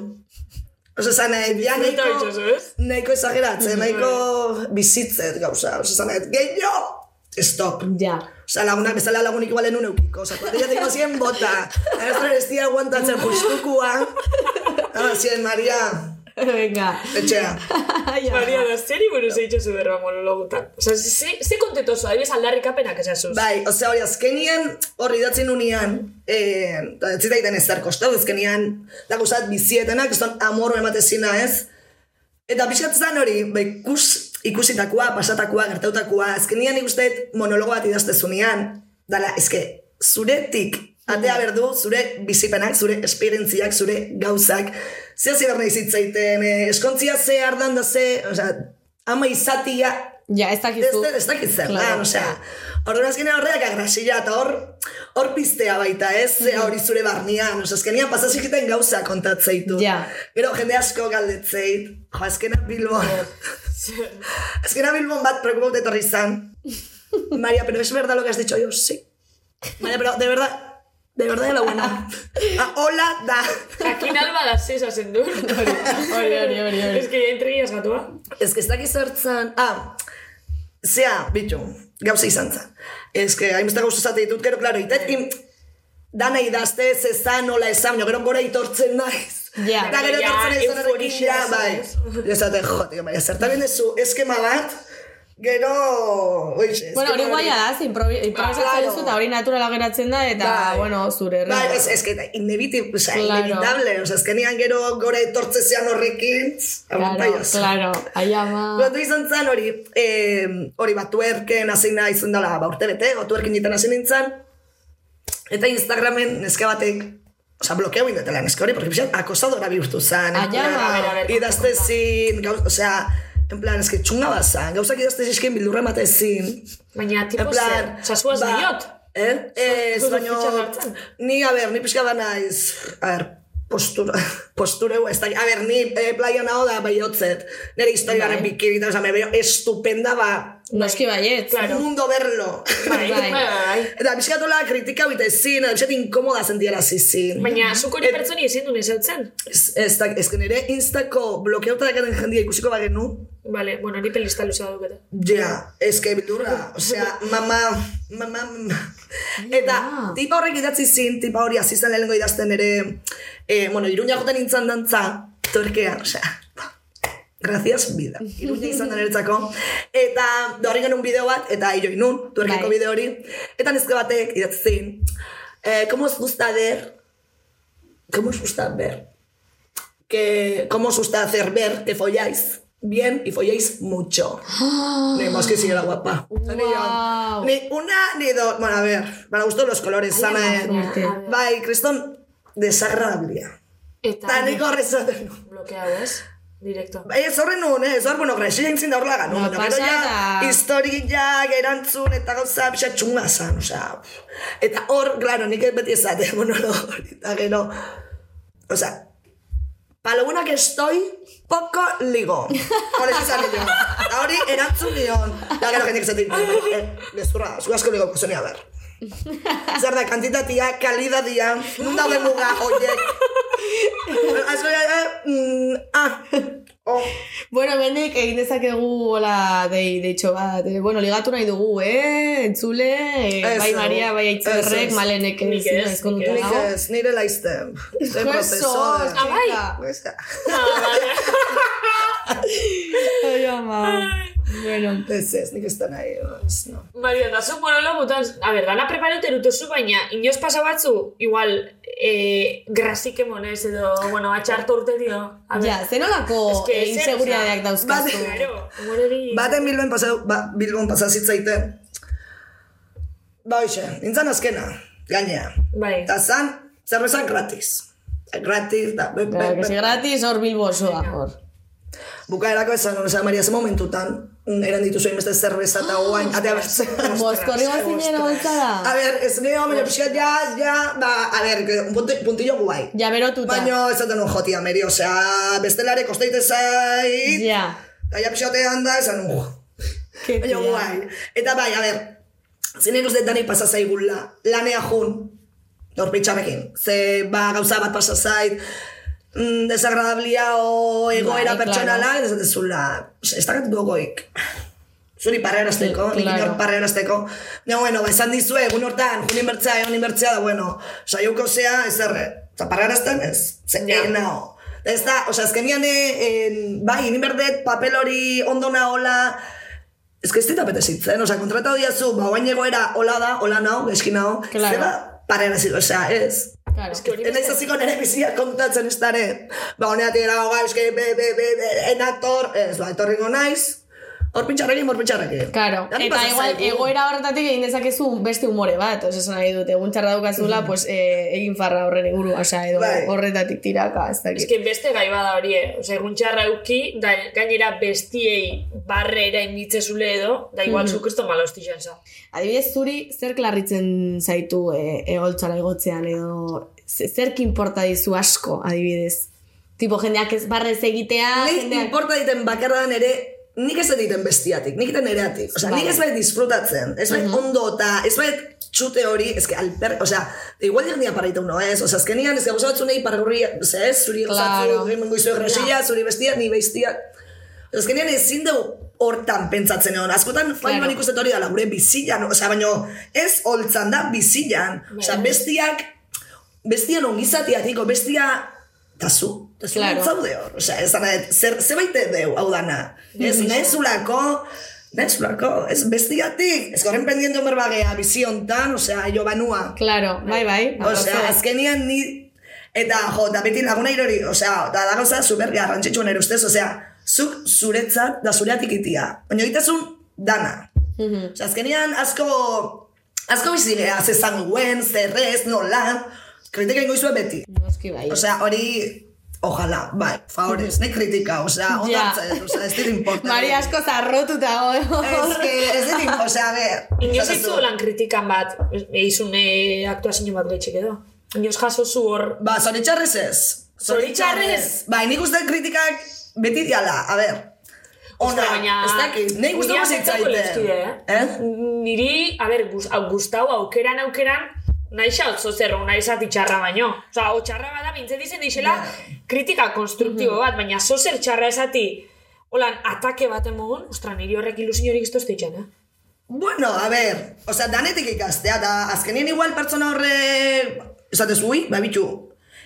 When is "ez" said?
2.56-2.64, 11.98-12.14, 12.36-12.48, 27.16-27.22, 27.58-27.66, 30.14-30.22, 31.44-31.66, 50.54-50.60, 50.60-50.64, 51.18-51.26, 56.16-56.38, 77.00-77.08, 78.40-78.54, 78.62-78.68, 83.14-83.36, 86.92-87.04, 101.78-101.88, 101.88-102.04, 129.68-130.08, 135.12-135.20, 149.52-149.74, 149.76-149.98, 150.16-150.30, 155.80-156.00, 196.02-196.24, 197.24-197.38, 197.98-198.06, 233.54-233.58, 233.72-233.76, 234.28-234.34, 234.90-234.94, 235.42-235.66, 235.68-236.02, 236.74-236.90, 245.10-245.34, 245.34-245.54, 245.66-245.78, 246.46-246.58, 279.28-279.34, 283.92-283.98, 302.20-302.32, 303.22-303.46, 311.86-312.00, 313.22-313.60, 314.84-315.04, 320.24-320.32, 320.38-320.46, 326.14-326.52, 328.88-328.98, 332.56-332.78, 344.12-344.22, 351.12-351.16, 360.38-360.48, 363.78-363.90, 365.92-365.98, 366.98-367.10, 368.08-368.16, 369.36-369.44, 371.60-371.82, 372.40-372.46, 373.90-374.06, 383.14-383.42, 390.86-390.92, 393.18-393.40, 395.74-395.84, 396.78-396.84, 422.66-422.76, 425.04-425.38, 425.80-425.86, 433.16-433.38, 438.86-438.92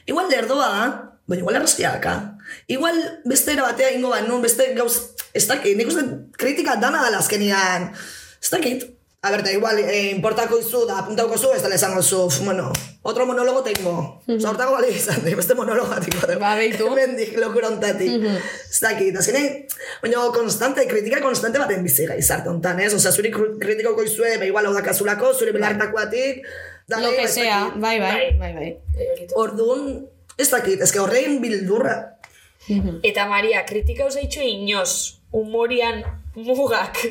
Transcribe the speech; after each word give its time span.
igual 0.06 0.30
lerdoa 0.30 0.72
baina 1.26 1.42
igual 1.42 1.56
errazkiaka. 1.58 2.14
Igual 2.70 2.98
beste 3.26 3.54
era 3.54 3.66
batea 3.66 3.92
ingo 3.96 4.12
bat, 4.14 4.28
nun 4.28 4.44
beste 4.44 4.68
gauz, 4.78 5.16
ez 5.34 5.46
dakit, 5.50 5.78
nik 5.78 5.90
uste 5.90 6.04
kritika 6.38 6.78
dana 6.82 7.02
dela 7.06 7.22
azkenian, 7.24 7.90
ez 8.42 8.52
dakit. 8.54 8.86
A 9.26 9.32
ber, 9.34 9.42
da 9.42 9.52
igual, 9.52 9.80
eh, 9.80 10.12
importako 10.14 10.60
izu, 10.62 10.84
da 10.86 11.00
apuntauko 11.02 11.38
zu, 11.42 11.50
ez 11.56 11.62
dela 11.64 11.74
esango 11.80 12.04
zu, 12.06 12.20
bueno, 12.46 12.68
otro 13.02 13.26
monólogo 13.26 13.64
tengo. 13.66 14.22
Osa, 14.30 14.52
hortako 14.52 14.76
bali 14.78 14.92
izan, 14.94 15.24
de, 15.26 15.34
beste 15.40 15.56
monólogo 15.58 15.96
tingo. 16.04 16.28
de- 16.30 16.36
Ba, 16.38 16.52
beitu. 16.60 16.92
Bendik, 16.94 17.32
lokura 17.42 17.72
ontatik. 17.74 18.22
Ez 18.70 18.80
dakit, 18.84 19.18
azkenean, 19.18 19.66
baina 20.04 20.28
konstante, 20.36 20.86
kritika 20.92 21.24
konstante 21.26 21.58
baten 21.58 21.82
bizi 21.88 22.06
gaizarte 22.06 22.50
hontan, 22.54 22.80
ez? 22.86 22.92
Osea, 22.94 23.12
zuri 23.18 23.32
kritikoko 23.34 24.06
izue, 24.06 24.36
ba 24.38 24.46
igual 24.46 24.70
hau 24.70 24.76
dakazulako, 24.78 25.34
zure 25.34 25.56
belartakoatik, 25.58 26.46
da, 26.88 27.00
Lo 27.02 27.10
que 27.18 27.28
sea, 27.28 27.72
bai, 27.82 27.98
bai, 28.00 28.14
Bai. 28.14 28.38
bai, 28.38 28.54
bai. 28.54 29.28
Orduan, 29.34 30.06
ez 30.38 30.52
dakit, 30.54 30.82
ez 30.86 30.92
que 30.94 31.02
horrein 31.02 31.40
bildurra. 31.42 31.98
Eta 33.02 33.26
Maria, 33.26 33.66
kritika 33.66 34.06
usaitxo 34.06 34.46
inoz, 34.46 35.18
humorian 35.34 36.04
mugak 36.36 37.02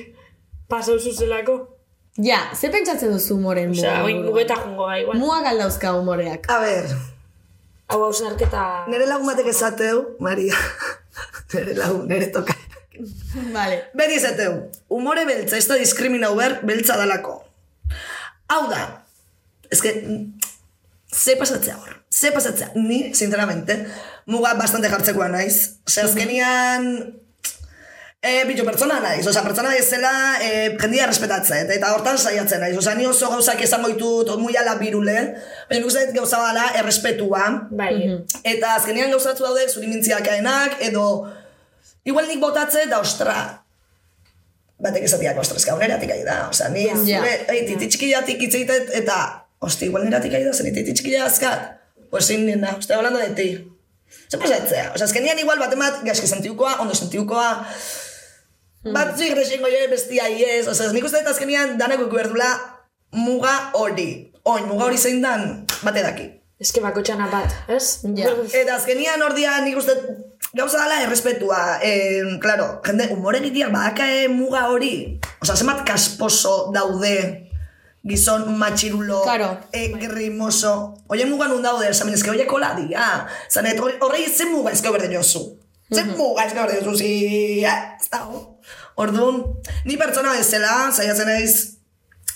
pasau 0.68 1.00
zuzelako. 1.00 1.73
Ja, 2.22 2.38
ze 2.54 2.70
pentsatzen 2.70 3.10
duzu 3.10 3.34
humoren 3.34 3.72
Osea, 3.74 3.96
muga 3.96 4.04
oin 4.06 4.20
mugeta 4.22 4.54
jungo 4.60 4.86
gai, 4.86 5.00
igual. 5.02 5.18
Muak 5.18 5.48
aldauzka 5.50 5.90
humoreak. 5.96 6.46
A 6.46 6.60
ber, 6.62 6.92
Hau 7.90 7.98
hausnarketa... 8.06 8.60
nire 8.88 9.08
lagun 9.08 9.26
batek 9.28 9.50
esateu, 9.50 10.04
Maria, 10.22 10.54
nire 11.54 11.74
lagun, 11.76 12.06
nire 12.08 12.30
toka. 12.32 12.54
Vale. 13.52 13.80
Beti 13.98 14.20
esateu, 14.20 14.54
humore 14.94 15.26
beltza, 15.26 15.58
ez 15.58 15.66
da 15.66 15.80
diskriminau 15.80 16.32
ber, 16.38 16.60
beltza 16.62 16.96
dalako. 17.00 17.40
Hau 18.54 18.62
da, 18.70 18.86
ez 19.74 19.82
que, 19.82 19.92
ze 21.10 21.34
pasatzea 21.40 21.76
hor, 21.80 21.98
ze 22.14 22.30
pasatzea, 22.32 22.70
ni, 22.78 23.08
sinceramente, 23.14 23.80
muga 24.30 24.54
bastante 24.54 24.88
jartzekoa 24.92 25.32
naiz. 25.34 25.80
Ose, 25.82 26.06
azkenian, 26.06 26.88
e, 28.24 28.44
bitu 28.48 28.64
pertsona 28.64 28.96
naiz, 29.04 29.26
osea, 29.28 29.42
pertsona 29.44 29.70
bezala 29.76 30.12
e, 30.40 30.50
jendia 30.80 31.06
respetatzen, 31.10 31.68
eta 31.76 31.90
hortan 31.94 32.16
saiatzen 32.18 32.62
naiz, 32.64 32.76
osea, 32.80 32.94
ni 32.96 33.04
oso 33.06 33.28
gauzak 33.30 33.60
esango 33.66 33.90
ditut, 33.92 34.30
muy 34.40 34.56
ala 34.56 34.78
birule, 34.80 35.16
baina 35.68 35.80
nik 35.80 35.88
uste 35.90 36.06
gauza 36.16 36.40
bala 36.40 36.70
errespetua, 36.80 37.44
Bai, 37.70 37.94
Eta 38.44 38.74
azkenean 38.78 39.12
gauzatzu 39.12 39.44
daude 39.44 39.66
zuri 39.68 39.90
mintziakaenak, 39.92 40.78
edo 40.88 41.04
igual 42.08 42.26
nik 42.30 42.40
botatze 42.40 42.86
da 42.90 43.00
ostra. 43.04 43.36
Batek 44.84 45.04
esatiak, 45.06 45.38
ostra, 45.40 45.60
eska 45.60 45.76
horreratik 45.76 46.10
ari 46.10 46.24
da. 46.26 46.48
Osea, 46.50 46.68
ni 46.72 46.86
Ja. 46.88 46.96
zure, 46.96 47.34
ei, 47.52 47.60
titi 47.68 47.88
txikiatik 47.92 48.42
itzeitet, 48.48 48.90
eta, 49.02 49.18
hosti, 49.60 49.86
igual 49.92 50.04
neratik 50.04 50.34
ari 50.34 50.48
da, 50.48 50.52
zen 50.52 50.72
titi 50.74 50.92
txikia 50.96 51.24
azkat. 51.28 51.70
Pues 52.10 52.26
sin 52.26 52.46
nena, 52.46 52.76
estoy 52.78 52.96
hablando 52.96 53.18
de 53.18 53.30
ti. 53.34 53.48
Zer 54.30 54.40
pasatzea? 54.40 54.92
Osea, 54.94 55.06
azkenean 55.06 55.38
igual 55.38 55.58
bat 55.58 55.72
emat, 55.72 56.02
gaizki 56.06 56.26
sentiukoa, 56.30 56.76
ondo 56.80 56.94
sentiukoa, 56.94 57.48
bat 58.92 59.16
zuik 59.18 59.34
resengo 59.38 59.68
jo 59.72 59.88
bestia 59.90 60.28
iez, 60.28 60.66
osea, 60.68 60.92
nik 60.92 61.04
uste 61.04 61.20
dut 61.22 61.30
azkenean 61.32 61.78
danako 61.78 62.06
berdula 62.12 62.50
muga 63.12 63.70
hori. 63.74 64.30
Oin, 64.44 64.66
muga 64.68 64.84
hori 64.90 64.98
zein 64.98 65.22
dan, 65.22 65.64
bate 65.82 66.02
daki. 66.04 66.30
eske 66.60 66.80
bako 66.80 67.02
txana 67.02 67.26
bat, 67.32 67.50
ez? 67.68 68.00
Ja. 68.16 68.30
Eta 68.52 68.76
azkenian 68.76 69.22
ordia 69.22 69.56
nik 69.64 69.76
uste 69.76 69.92
gauza 70.54 70.78
dela 70.78 71.00
errespetua. 71.02 71.78
Eh, 71.82 72.22
claro, 72.40 72.80
jende, 72.86 73.08
humore 73.12 73.38
egiteak 73.42 73.72
badakae 73.72 74.28
muga 74.28 74.66
hori. 74.70 75.18
Osa, 75.42 75.56
zenbat 75.56 75.82
kasposo 75.86 76.70
daude 76.72 77.16
gizon 78.06 78.46
matxirulo, 78.58 79.22
Claro. 79.24 79.58
e, 79.72 79.88
grimoso. 79.96 80.94
Oie 81.08 81.24
muga 81.26 81.48
nun 81.48 81.62
daude, 81.64 81.88
esan 81.88 82.12
eske 82.12 82.30
oie 82.30 82.46
kola 82.46 82.74
dia. 82.76 83.26
Zan, 83.50 83.66
et, 83.66 83.80
horrei 83.80 84.26
zen 84.28 84.52
muga 84.52 84.70
ezkeo 84.72 84.92
berde 84.92 85.08
jozu. 85.14 85.58
Zen 85.92 86.14
muga 86.16 86.46
ezkeo 86.46 86.64
berde 86.64 86.80
jozu, 86.80 86.96
zi, 86.96 87.64
eh, 87.64 87.74
ez 88.00 88.08
dago. 88.12 88.58
Orduan, 88.96 89.42
ni 89.84 89.96
pertsona 90.00 90.32
bezala, 90.38 90.90
saiatzen 90.92 91.28
naiz, 91.28 91.54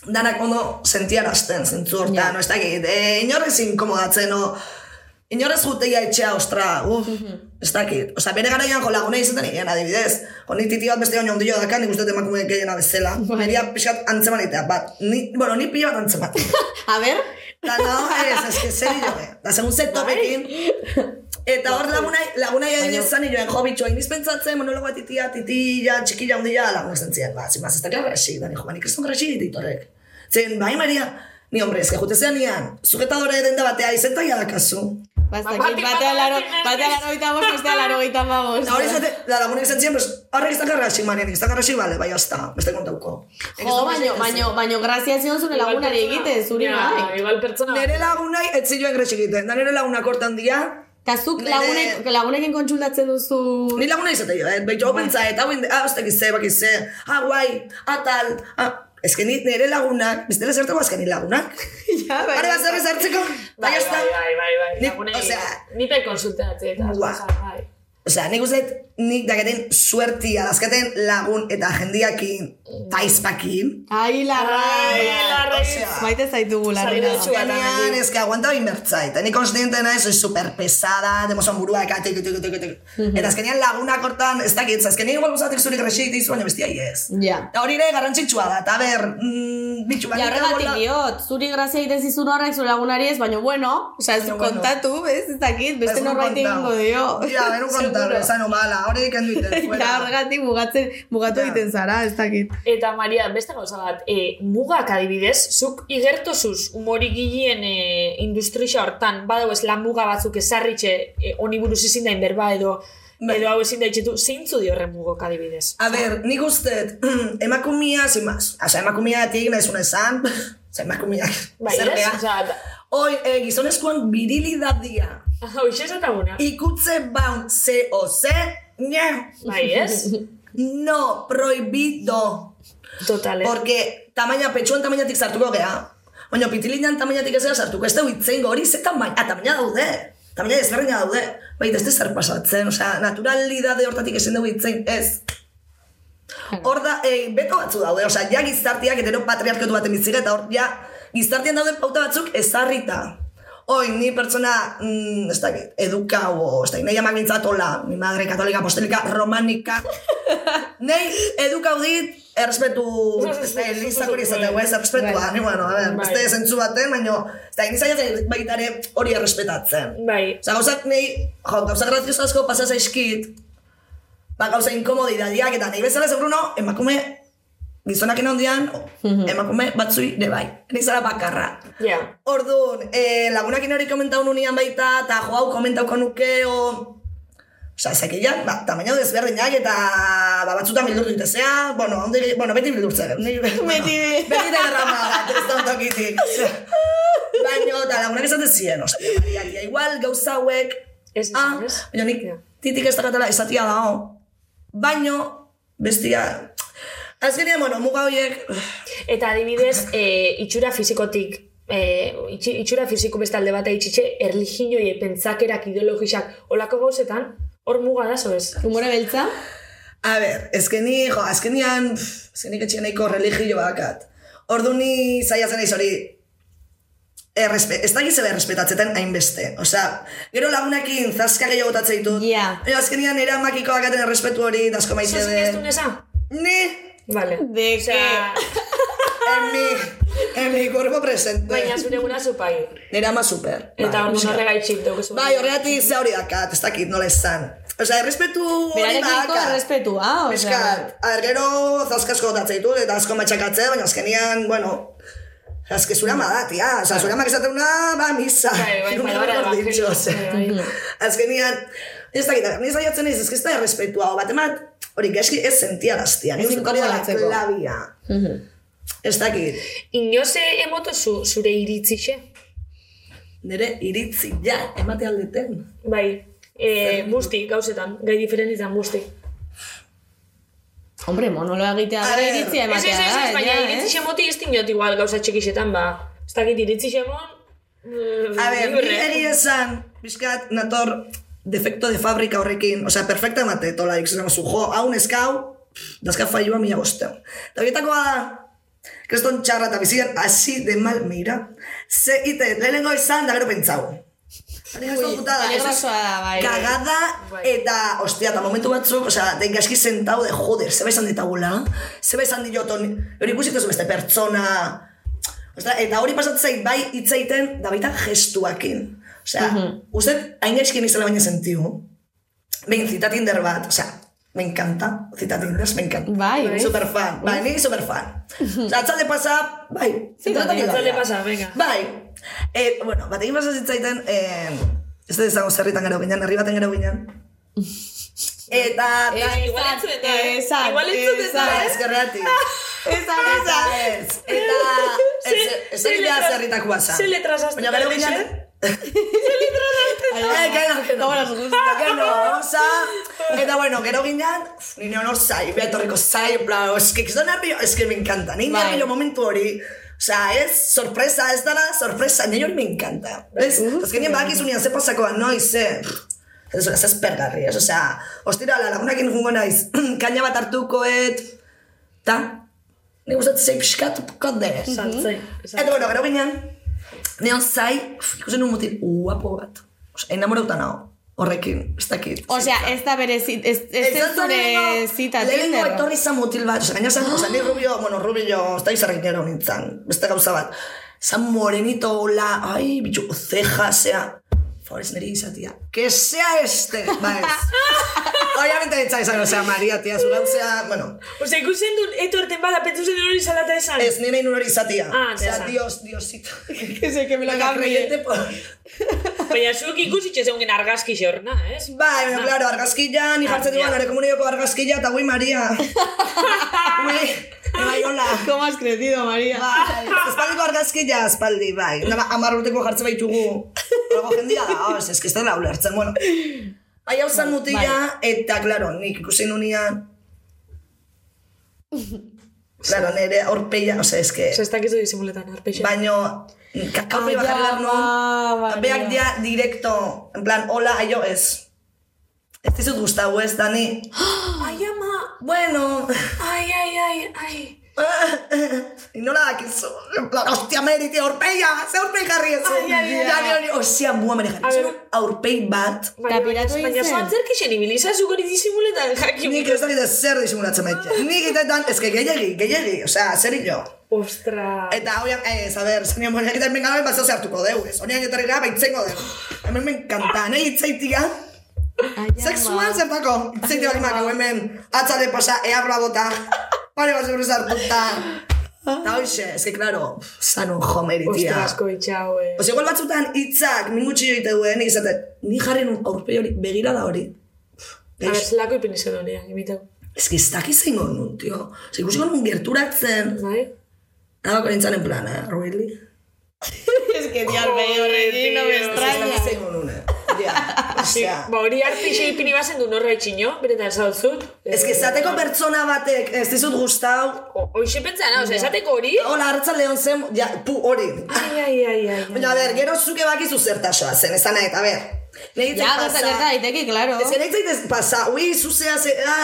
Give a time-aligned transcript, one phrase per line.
[0.07, 2.33] danak ondo sentiarazten, zentzu hortan, Ja.
[2.33, 4.57] no, ez dakit, e, inorrez inkomodatzen, no,
[5.31, 7.09] inorrez juteia etxea, ostra, uf,
[7.61, 8.13] ez dakit.
[8.17, 10.23] Osa, bere garaian jo laguna izaten egin, adibidez.
[10.49, 13.17] Jo, ni titi bat beste baino ondillo dakan, nik uste dut emakume gehiena bezala.
[13.19, 16.31] Neria pixkat antzeman egitea, bat, ni, bueno, ni pila bat antzeman.
[16.95, 17.23] A ber,
[17.61, 19.37] Ta no, ez, ez eh.
[19.43, 20.47] Da, segun ze topekin.
[21.49, 26.37] Eta hor lagunai, lagunai adibidez zan joen jo bitxoa, iniz pentsatzen monologoa titia, titilla, txikilla,
[26.43, 29.07] hundilla, lagun ez zentzien, ba, zin, ez da garrasi, da, nijo, ba, nik ez dut
[29.07, 29.87] garrasi ditorek.
[30.29, 31.07] Zen, bai, Maria,
[31.51, 34.91] ni hombre, ez que jute zean nian, sujetadore denda batea, izenta ya dakazu.
[35.29, 38.23] bastakit, batik batea bat laro, batea laro gita bost, bestea laro gita.
[38.61, 41.77] Eta hori zate, da, lagunek zen pues, horrek ez da garrasi, manen, ez da garrasi,
[41.81, 43.15] bale, bai, hasta, beste kontauko.
[43.61, 47.09] Jo, baino, baino, baino, grazia zion zure lagunari egite, zuri bai.
[47.21, 47.77] Igual pertsona.
[47.77, 50.61] Nere lagunai, ez zioen gresi egiten, da nere lagunak hortan dia,
[51.09, 53.39] Eta zuk Nere- lagunek, lagunekin kontsultatzen duzu...
[53.81, 54.59] Ni laguna izate jo, eh?
[54.69, 56.69] Behitu hau pentsa, eta hau inde, ah, ostek ize, bak ize,
[57.09, 58.69] ah, guai, ah, tal, ah,
[59.01, 61.53] Ez que ni nire lagunak, bestela zertu azken ni lagunak.
[62.09, 62.35] Ja, bai.
[62.41, 63.21] Ara bat zerrez hartzeko,
[63.63, 63.93] Bai, bai, ez da.
[63.93, 64.71] bai, bai, bai, bai.
[64.83, 65.47] Nik, Lagunei, osea,
[65.79, 66.89] ni pe konsultatze eta.
[66.99, 67.15] Buah.
[67.23, 67.63] osea, bai.
[68.11, 72.49] Osea, nik uste, dut nik daketen suertia, dazkaten lagun eta jendiakin,
[72.91, 73.87] taizpakin.
[73.91, 74.59] Ai, larra.
[74.93, 75.61] Ai, larra.
[75.63, 78.01] Osea, Maite zaitugu, Ganean, amendik.
[78.01, 79.15] ez que aguanta bin bertzait.
[79.23, 82.75] Ni konstiente naiz, soy super pesada, demosan burua, eka, tek, tek, tek.
[83.15, 87.09] Eta azkenean lagunak hortan, ez dakit, azkenean igual guzatik zuri grexik dizu, baina bestia ez.
[87.23, 87.39] Ja.
[87.53, 90.19] Eta hori ere garrantzitsua da, eta ber, mm, bitxu bat.
[90.19, 94.23] Ja, horregatik diot, zuri grazia egiten zizun horrek zure lagunari ez, baina bueno, osea, ez
[94.27, 94.55] Baina bueno.
[94.61, 97.07] kontatu, ez, ez dakit, beste Ez nun norbait egingo dio.
[97.33, 98.21] Ja, benu kontar, Seguro.
[98.21, 99.89] esan omala, hori ikendu iten, Ja, fuera.
[100.01, 101.47] horregatik mugatzen, mugatu Ja.
[101.47, 102.53] egiten zara, ez dakit.
[102.65, 107.75] Eta Maria, beste gauza bat, e, mugak adibidez, zuk igertozuz humori gilien e,
[108.25, 112.79] industrixa hortan, badau ez lan muga batzuk ezarritxe, e, honi buruz ezin da berba edo,
[113.21, 113.37] Bai.
[113.41, 115.75] edo hau ezin da itxetu, zeintzu di horren mugok adibidez?
[115.83, 116.99] A ber, nik uste,
[117.47, 118.57] emakumia, sin más.
[118.65, 120.21] Osa, emakumiatik nahi zuen esan,
[120.71, 122.45] osa, emakumiak, Bai, zer gea.
[122.91, 125.09] Hoi, eh, gizonezkoan virilidadia.
[125.43, 126.37] Hoxe ez eta una.
[126.39, 128.33] Ikutze baun, ze o ze,
[128.79, 130.13] nye, Bai, ez?
[130.55, 132.57] no, prohibido.
[133.07, 133.45] Total, eh?
[133.47, 135.73] Porque tamaina, petxuan tamainatik sartuko gea.
[136.31, 139.87] Baina pitilinan tamainatik ez sartuko, ez da huitzen hori ze tamaina, ah, tamaina daude.
[140.35, 141.23] Tamaina ezberdina daude.
[141.59, 145.23] Baita ez zer pasatzen, osea, naturalidade hortatik ezin dugu hitzen, ez.
[146.63, 150.47] Hor da, eh, beto batzu daude, osea, ja gizartiak etero patriarkatu baten biziga, eta hor,
[150.53, 150.69] ja,
[151.15, 153.01] gizartian daude pauta batzuk ezarrita.
[153.69, 158.25] Hoi, ni pertsona, mm, ez dakit, eduka, o, ez dakit, nahi amak bintzatola, mi madre
[158.25, 159.83] katolika, apostolika, romanika,
[160.89, 161.11] Nei,
[161.43, 162.85] eduka dit, errespetu,
[163.43, 166.07] ez da, elizak hori izateko, ez, errespetua, ni bueno, a ver, Bai.
[166.07, 167.19] beste zentzu baten, baina,
[167.51, 169.97] ez da, ni zaiatzen baita ere hori errespetatzen.
[170.09, 170.23] Bai.
[170.39, 171.11] Osa, gauzak nahi,
[171.43, 173.33] jo, gauza grazioso asko pasa zaizkit,
[174.39, 176.97] ba, gauza inkomodidadiak, eta nahi bezala seguru no, emakume,
[177.89, 178.69] gizonak ondian,
[179.03, 181.49] emakume batzui, de bai, nahi zara bakarra.
[181.81, 181.97] Ja.
[182.29, 186.95] Orduan, eh, lagunakin hori komentau nunian baita, eta jo hau komentauko nuke, o...
[187.79, 189.73] Osa, ezakilan, ba, tamaina desberdinak eta
[190.47, 193.07] ba, batzutan bildurtu ditezea, bueno, ondi, bueno, beti bildurtze.
[193.23, 193.99] Ni, bueno, Beti.
[194.29, 196.19] beti da garrama bat, ez da ontokitik.
[197.39, 200.75] Baina, eta lagunak esaten ziren, Maria, tia, igual gauza hauek,
[201.39, 201.55] ah,
[201.93, 202.35] baina nik Ja.
[202.61, 204.19] titik ez dakatela esatia dago.
[204.75, 205.49] Baino,
[205.79, 206.51] bestia,
[207.21, 208.39] azkenean, bueno, muga horiek,
[209.15, 210.03] Eta adibidez, e,
[210.45, 211.79] itxura fizikotik, e,
[212.35, 217.33] itxi- itxura fiziko beste alde bat itxitxe, erligioi, pentsakerak, ideologisak, olako gauzetan,
[217.65, 218.55] hor muga da, zo ez?
[218.65, 219.27] Humore beltza?
[220.07, 224.05] A ber, ezkeni, jo, azkenian, pff, ezkenik etxean nahiko religio bakat.
[224.49, 225.91] Ordu ni zaiatzen naiz hori,
[227.39, 229.51] errespe, ez da gizela errespetatzetan hainbeste.
[229.63, 230.05] Osea,
[230.35, 232.23] gero lagunekin zaska gehiago botatzen ditut.
[232.27, 232.47] Ja.
[232.65, 235.67] Baina azkenian era makiko bakaten errespetu hori, dasko maite Zo zineztu de.
[235.69, 235.85] nesa?
[236.31, 236.57] Ni,
[237.09, 237.39] Vale.
[237.57, 238.35] De Osea,
[239.35, 239.67] en mi,
[240.37, 241.47] en mi cuerpo presente.
[241.49, 242.69] baina zure guna zupai.
[242.93, 243.73] Nera ama super.
[243.77, 244.31] Eta Bai, pixka.
[244.35, 247.49] horregaitxik dugu Bai, horregatik ze hori dakat, ez dakit nola esan.
[247.81, 248.45] Osea, errespetu
[248.75, 249.49] hori bakat.
[249.49, 250.35] errespetua, osea.
[250.35, 251.45] Piskat, a ber, gero
[251.89, 254.73] zaskasko botatzen ditut, eta asko matxakatze, baina azkenian, bueno,
[255.71, 257.69] azke zure ama da, tia, oza, zure amak esaten una,
[258.01, 258.51] ba, misa.
[258.51, 260.33] Bai, bai, mejor del dicho, evangelio, osea.
[260.33, 261.57] bai, bai.
[262.19, 264.59] Ez da gita, ni zaiatzen ez, ez da errespetua, bat emat,
[264.99, 267.29] hori gaizki ez sentiaraztia, ni Ez uste hori da la inkomodatzeko.
[267.29, 267.77] klabia.
[269.05, 269.57] Ez dakit,
[269.95, 272.17] Inoze emoto zu, zure iritzixe?
[273.49, 275.61] nire iritzi ja, emate aldeten.
[275.87, 276.25] Bai.
[276.59, 278.99] E, busti, gauzetan, gai diferentizan busti.
[281.07, 283.93] Hombre, monoloa egitea gara iritzia Ez, ez, ematea ez, da, ez, baina ja, iritzi eh?
[283.95, 285.85] xemoti ez dinot igual gauza txikixetan, ba.
[286.27, 287.29] Ez dakit iritzi xemon...
[287.87, 288.91] mm, A ver, libre.
[288.91, 290.93] ni egia esan, bizkat, nator,
[291.51, 295.57] defecto de fábrica horrekin, osea, perfecta emate, tola, esan zu, jo, hau neskau,
[296.03, 297.17] dazka failua mila bostean.
[297.53, 298.19] Eta horietakoa da,
[299.09, 301.41] kreston txarra eta bizigan así de mal, mira,
[301.89, 303.89] ze ite, lehenengo izan, da gero pentsau.
[304.69, 306.41] Ez putada, ez peligrosoa da, bai, bai.
[306.45, 306.99] Kagada
[307.49, 311.55] eta, ostia, eta momentu batzuk, osea, den gaizki sentau de, joder, zeba izan ditagula,
[312.05, 312.93] zeba izan dioton,
[313.23, 314.45] hori ikusiko zu beste pertsona,
[315.59, 318.85] Ostra, eta hori pasatzei bai hitzaiten da baita gestuakin.
[319.29, 319.49] Osea,
[319.93, 321.85] uste, hain gaizkin izela baina sentiu.
[322.67, 323.85] Behin, zita Tinder bat, osea,
[324.35, 326.13] me encanta, zita Tinder, me encanta.
[326.17, 326.61] Bai, bai.
[326.61, 328.25] Super fan, bai, ni super fan.
[328.41, 330.71] Osea, atzalde pasa, bai, zita Tinder.
[330.71, 331.51] Atzalde pasa, venga.
[331.55, 331.81] Bai.
[332.55, 334.51] Eh, bueno, bat egin pasa zitzaiten, eh,
[335.09, 337.05] ez da izango zerritan gero ginen, herri baten gero ginen.
[338.51, 340.69] Eta, Eh, igual entzuten da, eh?
[340.71, 341.67] Igual entzuten da, eh?
[341.69, 342.23] eskerreatik.
[342.89, 343.73] Esan, Eta esan.
[343.77, 344.59] ez, eta
[345.25, 346.97] ez, Ze- ez ze egitea letra- zerritakoa zan.
[346.97, 348.48] ze letras has Baina gero ginen...
[348.61, 348.71] Que
[350.67, 351.09] no, que no.
[351.79, 352.59] Que no, oza.
[353.37, 357.59] Eta bueno, gero ginen, uf, ni hor zai, beatorriko zai, en plan, es que nervio,
[357.61, 358.71] es que me encanta, ni Bai.
[358.71, 359.61] nervio momentu hori.
[359.61, 363.29] O sea, es sorpresa, ez dara sorpresa, ni hori me encanta.
[363.37, 363.61] Es
[363.93, 365.83] que nien badakizu nian ze pasakoa noiz, eh.
[366.53, 369.69] Ez ez aspergarri, ez, osea, ostirala lagunakin jungo naiz,
[370.01, 371.21] kaina bat hartukoet,
[372.03, 372.47] ta,
[373.05, 374.65] ni gustatzen zei pixkat kodere.
[374.65, 375.19] Saltzei.
[375.45, 376.33] Eta bueno, gero ginen,
[377.21, 379.63] neon zai, ikusen un mutil guapo bat.
[379.95, 382.25] Osea, enamorauta nao, horrekin, ez dakit.
[382.31, 385.73] Osea, ez da bere, zit- ez, ez, ez zure zita Tinder.
[385.75, 389.25] etorri zan mutil bat, osea, gaina zan, osea, ni rubio, bueno, rubio, ez da izarrinero
[389.27, 390.53] nintzen, beste gauza bat.
[391.01, 394.18] Zan morenito, hola, ai, bitxu, ceja, zea,
[394.69, 395.55] Favorez niri izatia.
[395.73, 396.85] Que sea este!
[397.01, 397.27] Ba ez.
[398.39, 402.61] Obviamente ditza izango, osea, Maria, tia, zu gauzea, bueno, Ose, ikusten dut, eto erten bada,
[402.63, 403.81] pentsu zen hori salata esan.
[403.83, 404.87] ez nire inun hori izatia.
[404.95, 405.39] Ah, osea.
[405.49, 406.31] Dios, Diosito.
[406.81, 407.65] Que se que me Venga, cambie.
[407.65, 408.15] creyente por...
[409.33, 411.65] Baina zuek ikusi txezeungen argazki xorna, ez?
[411.75, 413.79] Bai, baina, claro, argazkilla, ni jartzen Ah, duan, ja.
[413.79, 415.49] nire komunioko argazkilla, eta ui, Maria.
[417.53, 418.05] Bai, hola.
[418.27, 419.39] ¿Cómo has crecido, María?
[419.39, 421.81] Bai, espaldiko argazkilla, espaldi, bai.
[421.89, 423.53] Nama, amar urteko jartzen baitugu.
[423.93, 425.95] Horako jendia da, oh, ez que ez dela ulertzen, bueno.
[426.89, 429.85] Bai, hau zan mutila, eta, claro, nik ikusi nunean...
[432.59, 434.31] Claro, nire horpeia, ose, ez que...
[434.33, 435.63] Osa, ez dakizu disimuletan, arpeixe.
[435.63, 436.27] Baino,
[436.75, 438.61] kakaupe Ah, ja, bakarrak non, Maria.
[438.65, 441.48] beak dia directo, en plan, hola, aio, ez.
[442.47, 443.65] Ez dizut gustau, ez, Dani?
[444.47, 444.93] Ai, ama!
[445.21, 445.87] Bueno,
[446.23, 447.39] Ai, ai, ai, ai.
[448.95, 449.67] y nola dakizu.
[450.31, 452.45] Hostia, meriti, aurpeia, ze aurpei jarri ez.
[452.47, 453.05] Ai, ai, ai.
[453.09, 454.53] Ja, ni hori, ostia, mua mene jarri.
[454.55, 454.77] Zer ver.
[454.99, 456.91] aurpei bat, Baina, piratu egin baina zen?
[456.95, 459.31] zoan zerkixen ibiliza zuk hori disimuletan, jakin.
[459.35, 460.99] nik ez dakit zer disimulatzen maite.
[461.11, 463.61] Nik itetan, ez que gehiagi, gehiagi, osea, zer jo.
[463.99, 464.69] Ostra.
[464.75, 467.79] Eta hoian, ez, a ber, zenian moneak eta hemen gabe, bazau hartuko deu, ez.
[467.83, 469.07] Honean etorri gara, baitzengo deu.
[469.47, 471.05] Hemen me encanta, nahi itzaitia,
[472.17, 473.33] Sexual zertako.
[473.39, 474.41] Itzaitia bali mako, hemen,
[474.73, 476.09] atzade pasa, earra bota,
[476.75, 477.83] pare bat zebru zartuta.
[478.69, 481.31] Eta hoxe, ez que, claro, sano jo meritia.
[481.31, 482.35] Ostra, asko itxau, eh.
[482.41, 486.35] Osa, igual batzutan hitzak min gutxi joite duen, nik izaten, ni jarri nun aurpegi hori,
[486.43, 487.07] begira da hori.
[487.09, 489.61] A ber, zelako ipini zen hori, imitau.
[489.97, 491.39] Ez que ez dakiz zeingo nun, tio.
[491.71, 493.15] Osa, ikusiko nun gerturatzen.
[493.23, 493.47] Bai?
[494.27, 495.71] Nagako nintzen en plan, eh, really?
[496.99, 499.07] Es que tío, el bello horrekin no me Ez extraña.
[499.07, 499.83] dakiz zeingo nun, eh.
[500.19, 500.35] Ja,
[500.83, 501.15] osea.
[501.31, 504.25] Ba, hori arpixe ipini bazen du norra itxino, beretan zauzut.
[504.45, 507.11] Ez que zateko pertsona batek ez dizut gustau,
[507.59, 508.95] Hoxe pentsa, na, oza, esateko hori.
[509.05, 510.89] hola hartza lehon zen, ja, pu, hori.
[511.09, 512.05] Ai, ai, ai, ai.
[512.13, 514.79] Baina, a ber, gero zuke bakizu zertasoa zen, esan nahi, a ber.
[515.37, 516.99] Nahi Ya, gerta, gerta, daiteke, claro.
[517.03, 519.19] Ez que nahi zaitez pasa, ui, zuzea, zera...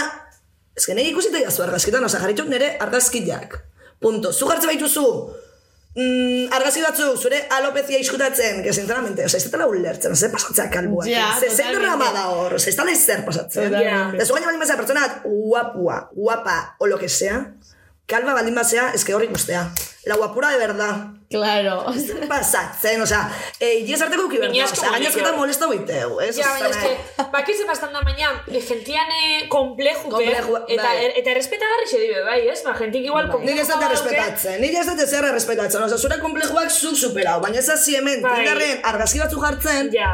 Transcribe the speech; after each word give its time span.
Ez 0.75 0.87
que 0.87 0.95
nahi 0.97 1.13
ikusita 1.13 1.39
jazu 1.39 1.63
argazkitan, 1.63 2.03
oza, 2.05 2.19
jarritxot 2.19 2.49
nire 2.51 2.73
argazkiak. 2.83 3.61
Punto. 4.03 4.33
Zu 4.33 4.49
jartze 4.51 4.67
baituzu, 4.67 5.05
mm, 5.97 6.53
argazki 6.53 6.83
batzu, 6.83 7.17
zure 7.17 7.41
alopezia 7.51 7.99
iskutatzen, 7.99 8.63
que 8.63 8.73
sinceramente, 8.73 9.25
oza, 9.25 9.37
ez 9.39 9.51
dela 9.51 9.67
ulertzen, 9.71 10.13
oza, 10.13 10.31
pasatzea 10.33 10.69
kalbuak. 10.71 11.09
Ja, 11.09 11.29
Ze- 11.41 11.49
Zer 11.51 11.57
totalmente. 11.57 11.81
drama 11.87 12.13
da 12.13 12.27
hor, 12.29 12.55
oza, 12.55 12.71
ez 12.71 12.77
dela 12.77 12.93
ezer 12.93 13.25
pasatzen. 13.25 13.71
Totalmente. 13.71 14.17
Eta 14.17 14.27
zu 14.27 14.35
gaina 14.35 14.47
baldin 14.51 14.61
bazea 14.67 14.77
pertsona 14.77 15.07
guapua, 15.25 15.99
guapa, 16.15 16.77
o 16.79 16.87
lo 16.87 16.99
que 16.99 17.09
sea, 17.09 17.55
kalba 18.07 18.35
baldin 18.35 18.55
bazea, 18.55 18.91
ez 18.95 19.05
que 19.05 19.15
hor 19.15 19.25
ikustea. 19.25 19.71
La 20.05 20.17
guapura 20.17 20.51
de 20.51 20.59
verdad. 20.59 21.14
Claro. 21.35 21.77
Pasatzen, 22.31 23.03
oza, 23.03 23.21
e, 23.59 23.73
ies 23.83 24.01
arteko 24.05 24.27
uki 24.29 24.39
berda, 24.39 24.53
Miñasko 24.55 24.79
oza, 24.81 24.91
gainazketa 24.95 25.33
moliko. 25.33 25.41
molesta 25.43 25.67
buiteu, 25.71 26.21
ez? 26.23 26.37
Ja, 26.39 26.51
baina 26.55 26.69
Oza, 26.71 26.81
eske, 26.81 27.27
bakize 27.35 27.67
bastan 27.69 27.93
da 27.97 28.03
baina, 28.07 28.31
gentian 28.69 29.11
eh, 29.19 29.47
komplejuke, 29.53 30.11
Kompleju, 30.15 30.59
eta, 30.77 30.83
bai. 30.89 31.09
eta 31.21 31.33
errespetagarri 31.35 31.89
xe 31.91 32.03
dibe, 32.05 32.23
bai, 32.29 32.39
ez? 32.53 32.61
Ba, 32.67 32.75
gentik 32.79 33.09
igual 33.11 33.27
Nik 33.27 33.59
ez 33.59 33.67
dut 33.67 33.75
komplejo 33.75 33.91
errespetatzen, 33.91 34.61
nik 34.63 34.77
ez 34.81 34.87
dut 34.91 35.03
ezer 35.07 35.27
errespetatzen, 35.33 35.83
oza, 35.89 35.99
zure 35.99 36.21
komplejuak 36.23 36.71
zuk 36.71 36.97
superau, 36.97 37.41
baina 37.45 37.59
ez 37.59 37.69
hasi 37.75 37.97
hemen, 37.99 38.23
Bai. 38.25 38.37
Tinderren 38.39 38.87
argazki 38.93 39.19
batzu 39.25 39.43
jartzen, 39.43 39.91
Ja, 39.95 40.13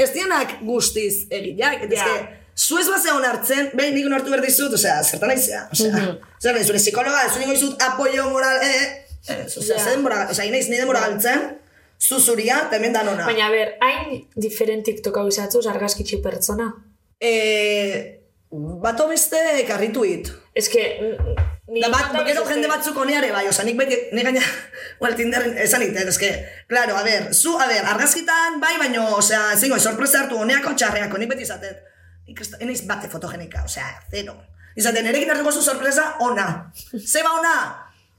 ez 0.00 0.10
dianak 0.16 0.56
guztiz 0.62 1.26
eta 1.30 1.44
Ja. 1.60 1.74
eske, 1.74 2.40
zu 2.56 2.78
ez 2.78 2.88
bazea 2.88 3.14
onartzen, 3.18 3.70
behin 3.74 3.94
nik 3.94 4.06
onartu 4.06 4.30
behar 4.30 4.44
dizut, 4.44 4.72
osea, 4.74 5.00
zertan 5.04 5.30
aizea, 5.30 5.68
osea, 5.72 6.02
zer, 6.40 6.58
zure 6.64 6.78
psikologa, 6.78 7.24
ez 7.26 7.36
niko 7.40 7.52
izut 7.52 7.82
apoio 7.82 8.28
moral, 8.30 8.60
eh, 8.62 9.03
ez, 9.28 9.56
osea, 9.58 9.76
Ja. 9.78 9.84
zen 9.84 10.02
mora, 10.02 10.28
osea, 10.30 10.44
inaiz 10.44 10.68
nire 10.68 10.86
mora 10.86 11.00
galtzen, 11.00 11.60
Zuzuria, 12.00 12.68
temen 12.70 12.92
danona. 12.92 13.24
Baina, 13.24 13.48
ber, 13.50 13.76
hain 13.80 14.26
diferent 14.36 14.84
TikTok 14.84 15.16
hau 15.16 15.28
izatzuz 15.30 15.64
argazkitxi 15.70 16.18
pertsona. 16.24 16.66
E, 17.20 18.20
bato 18.82 19.08
beste 19.08 19.38
karrituit. 19.68 20.30
Ez 20.54 20.68
que... 20.68 20.84
ni 21.66 21.80
Da 21.80 21.88
bat, 21.88 22.12
gero 22.26 22.44
jende 22.44 22.68
batzuk 22.68 22.98
oneare 23.00 23.30
bai, 23.32 23.46
oza, 23.48 23.64
nik 23.64 23.78
beti, 23.78 23.96
nik 24.12 24.26
gaina, 24.26 24.42
well, 25.00 25.16
Tinderren, 25.16 25.56
esan 25.58 25.82
ite, 25.86 26.04
ez 26.06 26.18
que, 26.20 26.30
claro, 26.68 26.96
a 26.98 27.02
ver, 27.02 27.32
zu, 27.32 27.56
a 27.58 27.66
ver, 27.70 27.86
argazkitan, 27.94 28.60
bai, 28.60 28.74
baino, 28.78 29.06
osea, 29.16 29.56
zingo, 29.56 29.78
sorpresa 29.80 30.20
hartu 30.20 30.36
honeako 30.42 30.74
txarreako, 30.76 31.18
nik 31.18 31.32
beti 31.32 31.46
izatet, 31.48 31.80
nik 32.28 32.44
ez, 32.44 32.82
bate 32.86 33.08
fotogenika, 33.08 33.64
osea, 33.64 33.88
zero. 34.12 34.36
Izaten, 34.76 35.06
erekin 35.06 35.30
hartuko 35.30 35.52
zu 35.54 35.62
sorpresa, 35.62 36.16
ona. 36.20 36.46
Zeba 36.92 37.32
ona? 37.38 37.56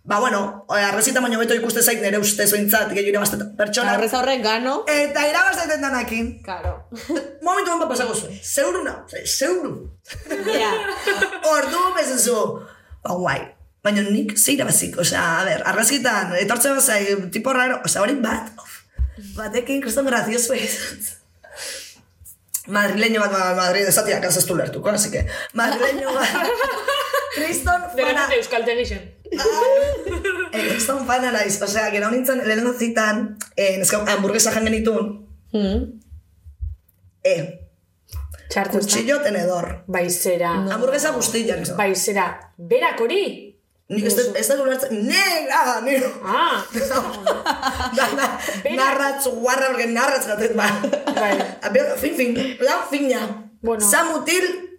Ba, 0.05 0.19
bueno, 0.19 0.67
eh, 0.69 0.83
arrezita 0.85 1.19
baino 1.19 1.39
beto 1.41 1.55
ikuste 1.57 1.81
zait 1.81 1.97
nire 1.97 2.19
ustez 2.21 2.51
ointzat, 2.53 2.91
gehiago 2.93 3.09
irabazte 3.09 3.39
pertsona. 3.57 3.95
Arrez 3.97 4.11
horrek 4.13 4.43
gano. 4.43 4.75
Eta 4.85 5.23
irabazten 5.25 5.81
danakin. 5.81 6.27
Claro. 6.45 6.75
Momentu 7.47 7.73
honpa 7.73 7.87
pasako 7.89 8.13
zuen. 8.13 8.37
Zeuru 8.37 8.83
na, 8.85 8.99
zeuru. 9.25 9.73
Ja. 10.45 10.69
Ordu 11.55 11.81
bezezu. 11.97 12.37
Ba, 13.01 13.17
guai. 13.17 13.39
Baina 13.85 14.05
nik 14.05 14.37
ze 14.37 14.53
irabazik, 14.53 14.95
osea, 15.01 15.23
a 15.39 15.43
ber, 15.45 15.65
arrazkitan, 15.69 16.31
etortze 16.39 16.71
bazai, 16.73 17.01
tipo 17.33 17.53
raro, 17.53 17.81
osea, 17.85 18.01
hori 18.01 18.15
bat, 18.17 18.47
of, 18.57 18.79
batekin, 19.35 19.81
kriston 19.83 20.09
grazioso 20.09 20.57
izan. 20.57 21.03
Madrileño 22.77 23.21
bat, 23.21 23.35
ba, 23.35 23.51
Madrid, 23.59 23.85
esatia, 23.85 24.17
ez 24.17 24.45
du 24.47 24.57
lertuko, 24.57 24.89
así 24.89 25.11
que, 25.13 25.27
madrileño 25.53 26.15
bat, 26.17 26.33
kriston 27.35 27.81
De 27.95 28.01
fana, 28.03 28.21
repente 28.25 28.35
Euskal 28.39 28.65
Tegixen. 28.65 29.01
eh, 30.51 30.67
kriston 30.69 31.05
fana 31.07 31.31
naiz, 31.31 31.61
osea, 31.61 31.89
gero 31.91 32.09
nintzen, 32.11 32.41
lehen 32.47 32.73
zitan, 32.79 33.37
eh, 33.55 33.77
neska, 33.77 34.03
hamburguesa 34.07 34.51
jan 34.51 34.65
genitun, 34.65 35.27
Hmm. 35.53 35.99
eh, 37.23 37.61
Txartu 38.49 38.77
ez 38.77 38.87
tenedor, 39.23 39.83
Baizera. 39.87 40.51
hamburguesa 40.71 41.11
guztiak, 41.11 41.61
izan. 41.61 41.77
Baizera. 41.77 42.25
Berak 42.57 42.99
hori? 43.01 43.51
Nik 43.87 44.05
ez 44.05 44.15
dut- 44.17 44.35
ez 44.37 44.47
dut 44.47 44.59
ulertzen, 44.63 45.05
nega, 45.07 45.81
nega. 45.85 46.09
Ah, 46.23 46.63
Da, 47.95 48.05
da, 48.17 48.39
narratz, 48.75 49.27
guarra, 49.27 49.67
porque 49.71 49.85
narratz 49.87 50.25
gatet, 50.27 50.55
ba. 50.55 50.69
Bai. 51.15 51.37
A 51.61 51.69
ver, 51.69 51.95
fin, 51.97 52.15
fin, 52.15 52.33
lau, 52.61 52.79
fina. 52.89 53.49
Bueno. 53.61 53.81
Samutil, 53.89 54.74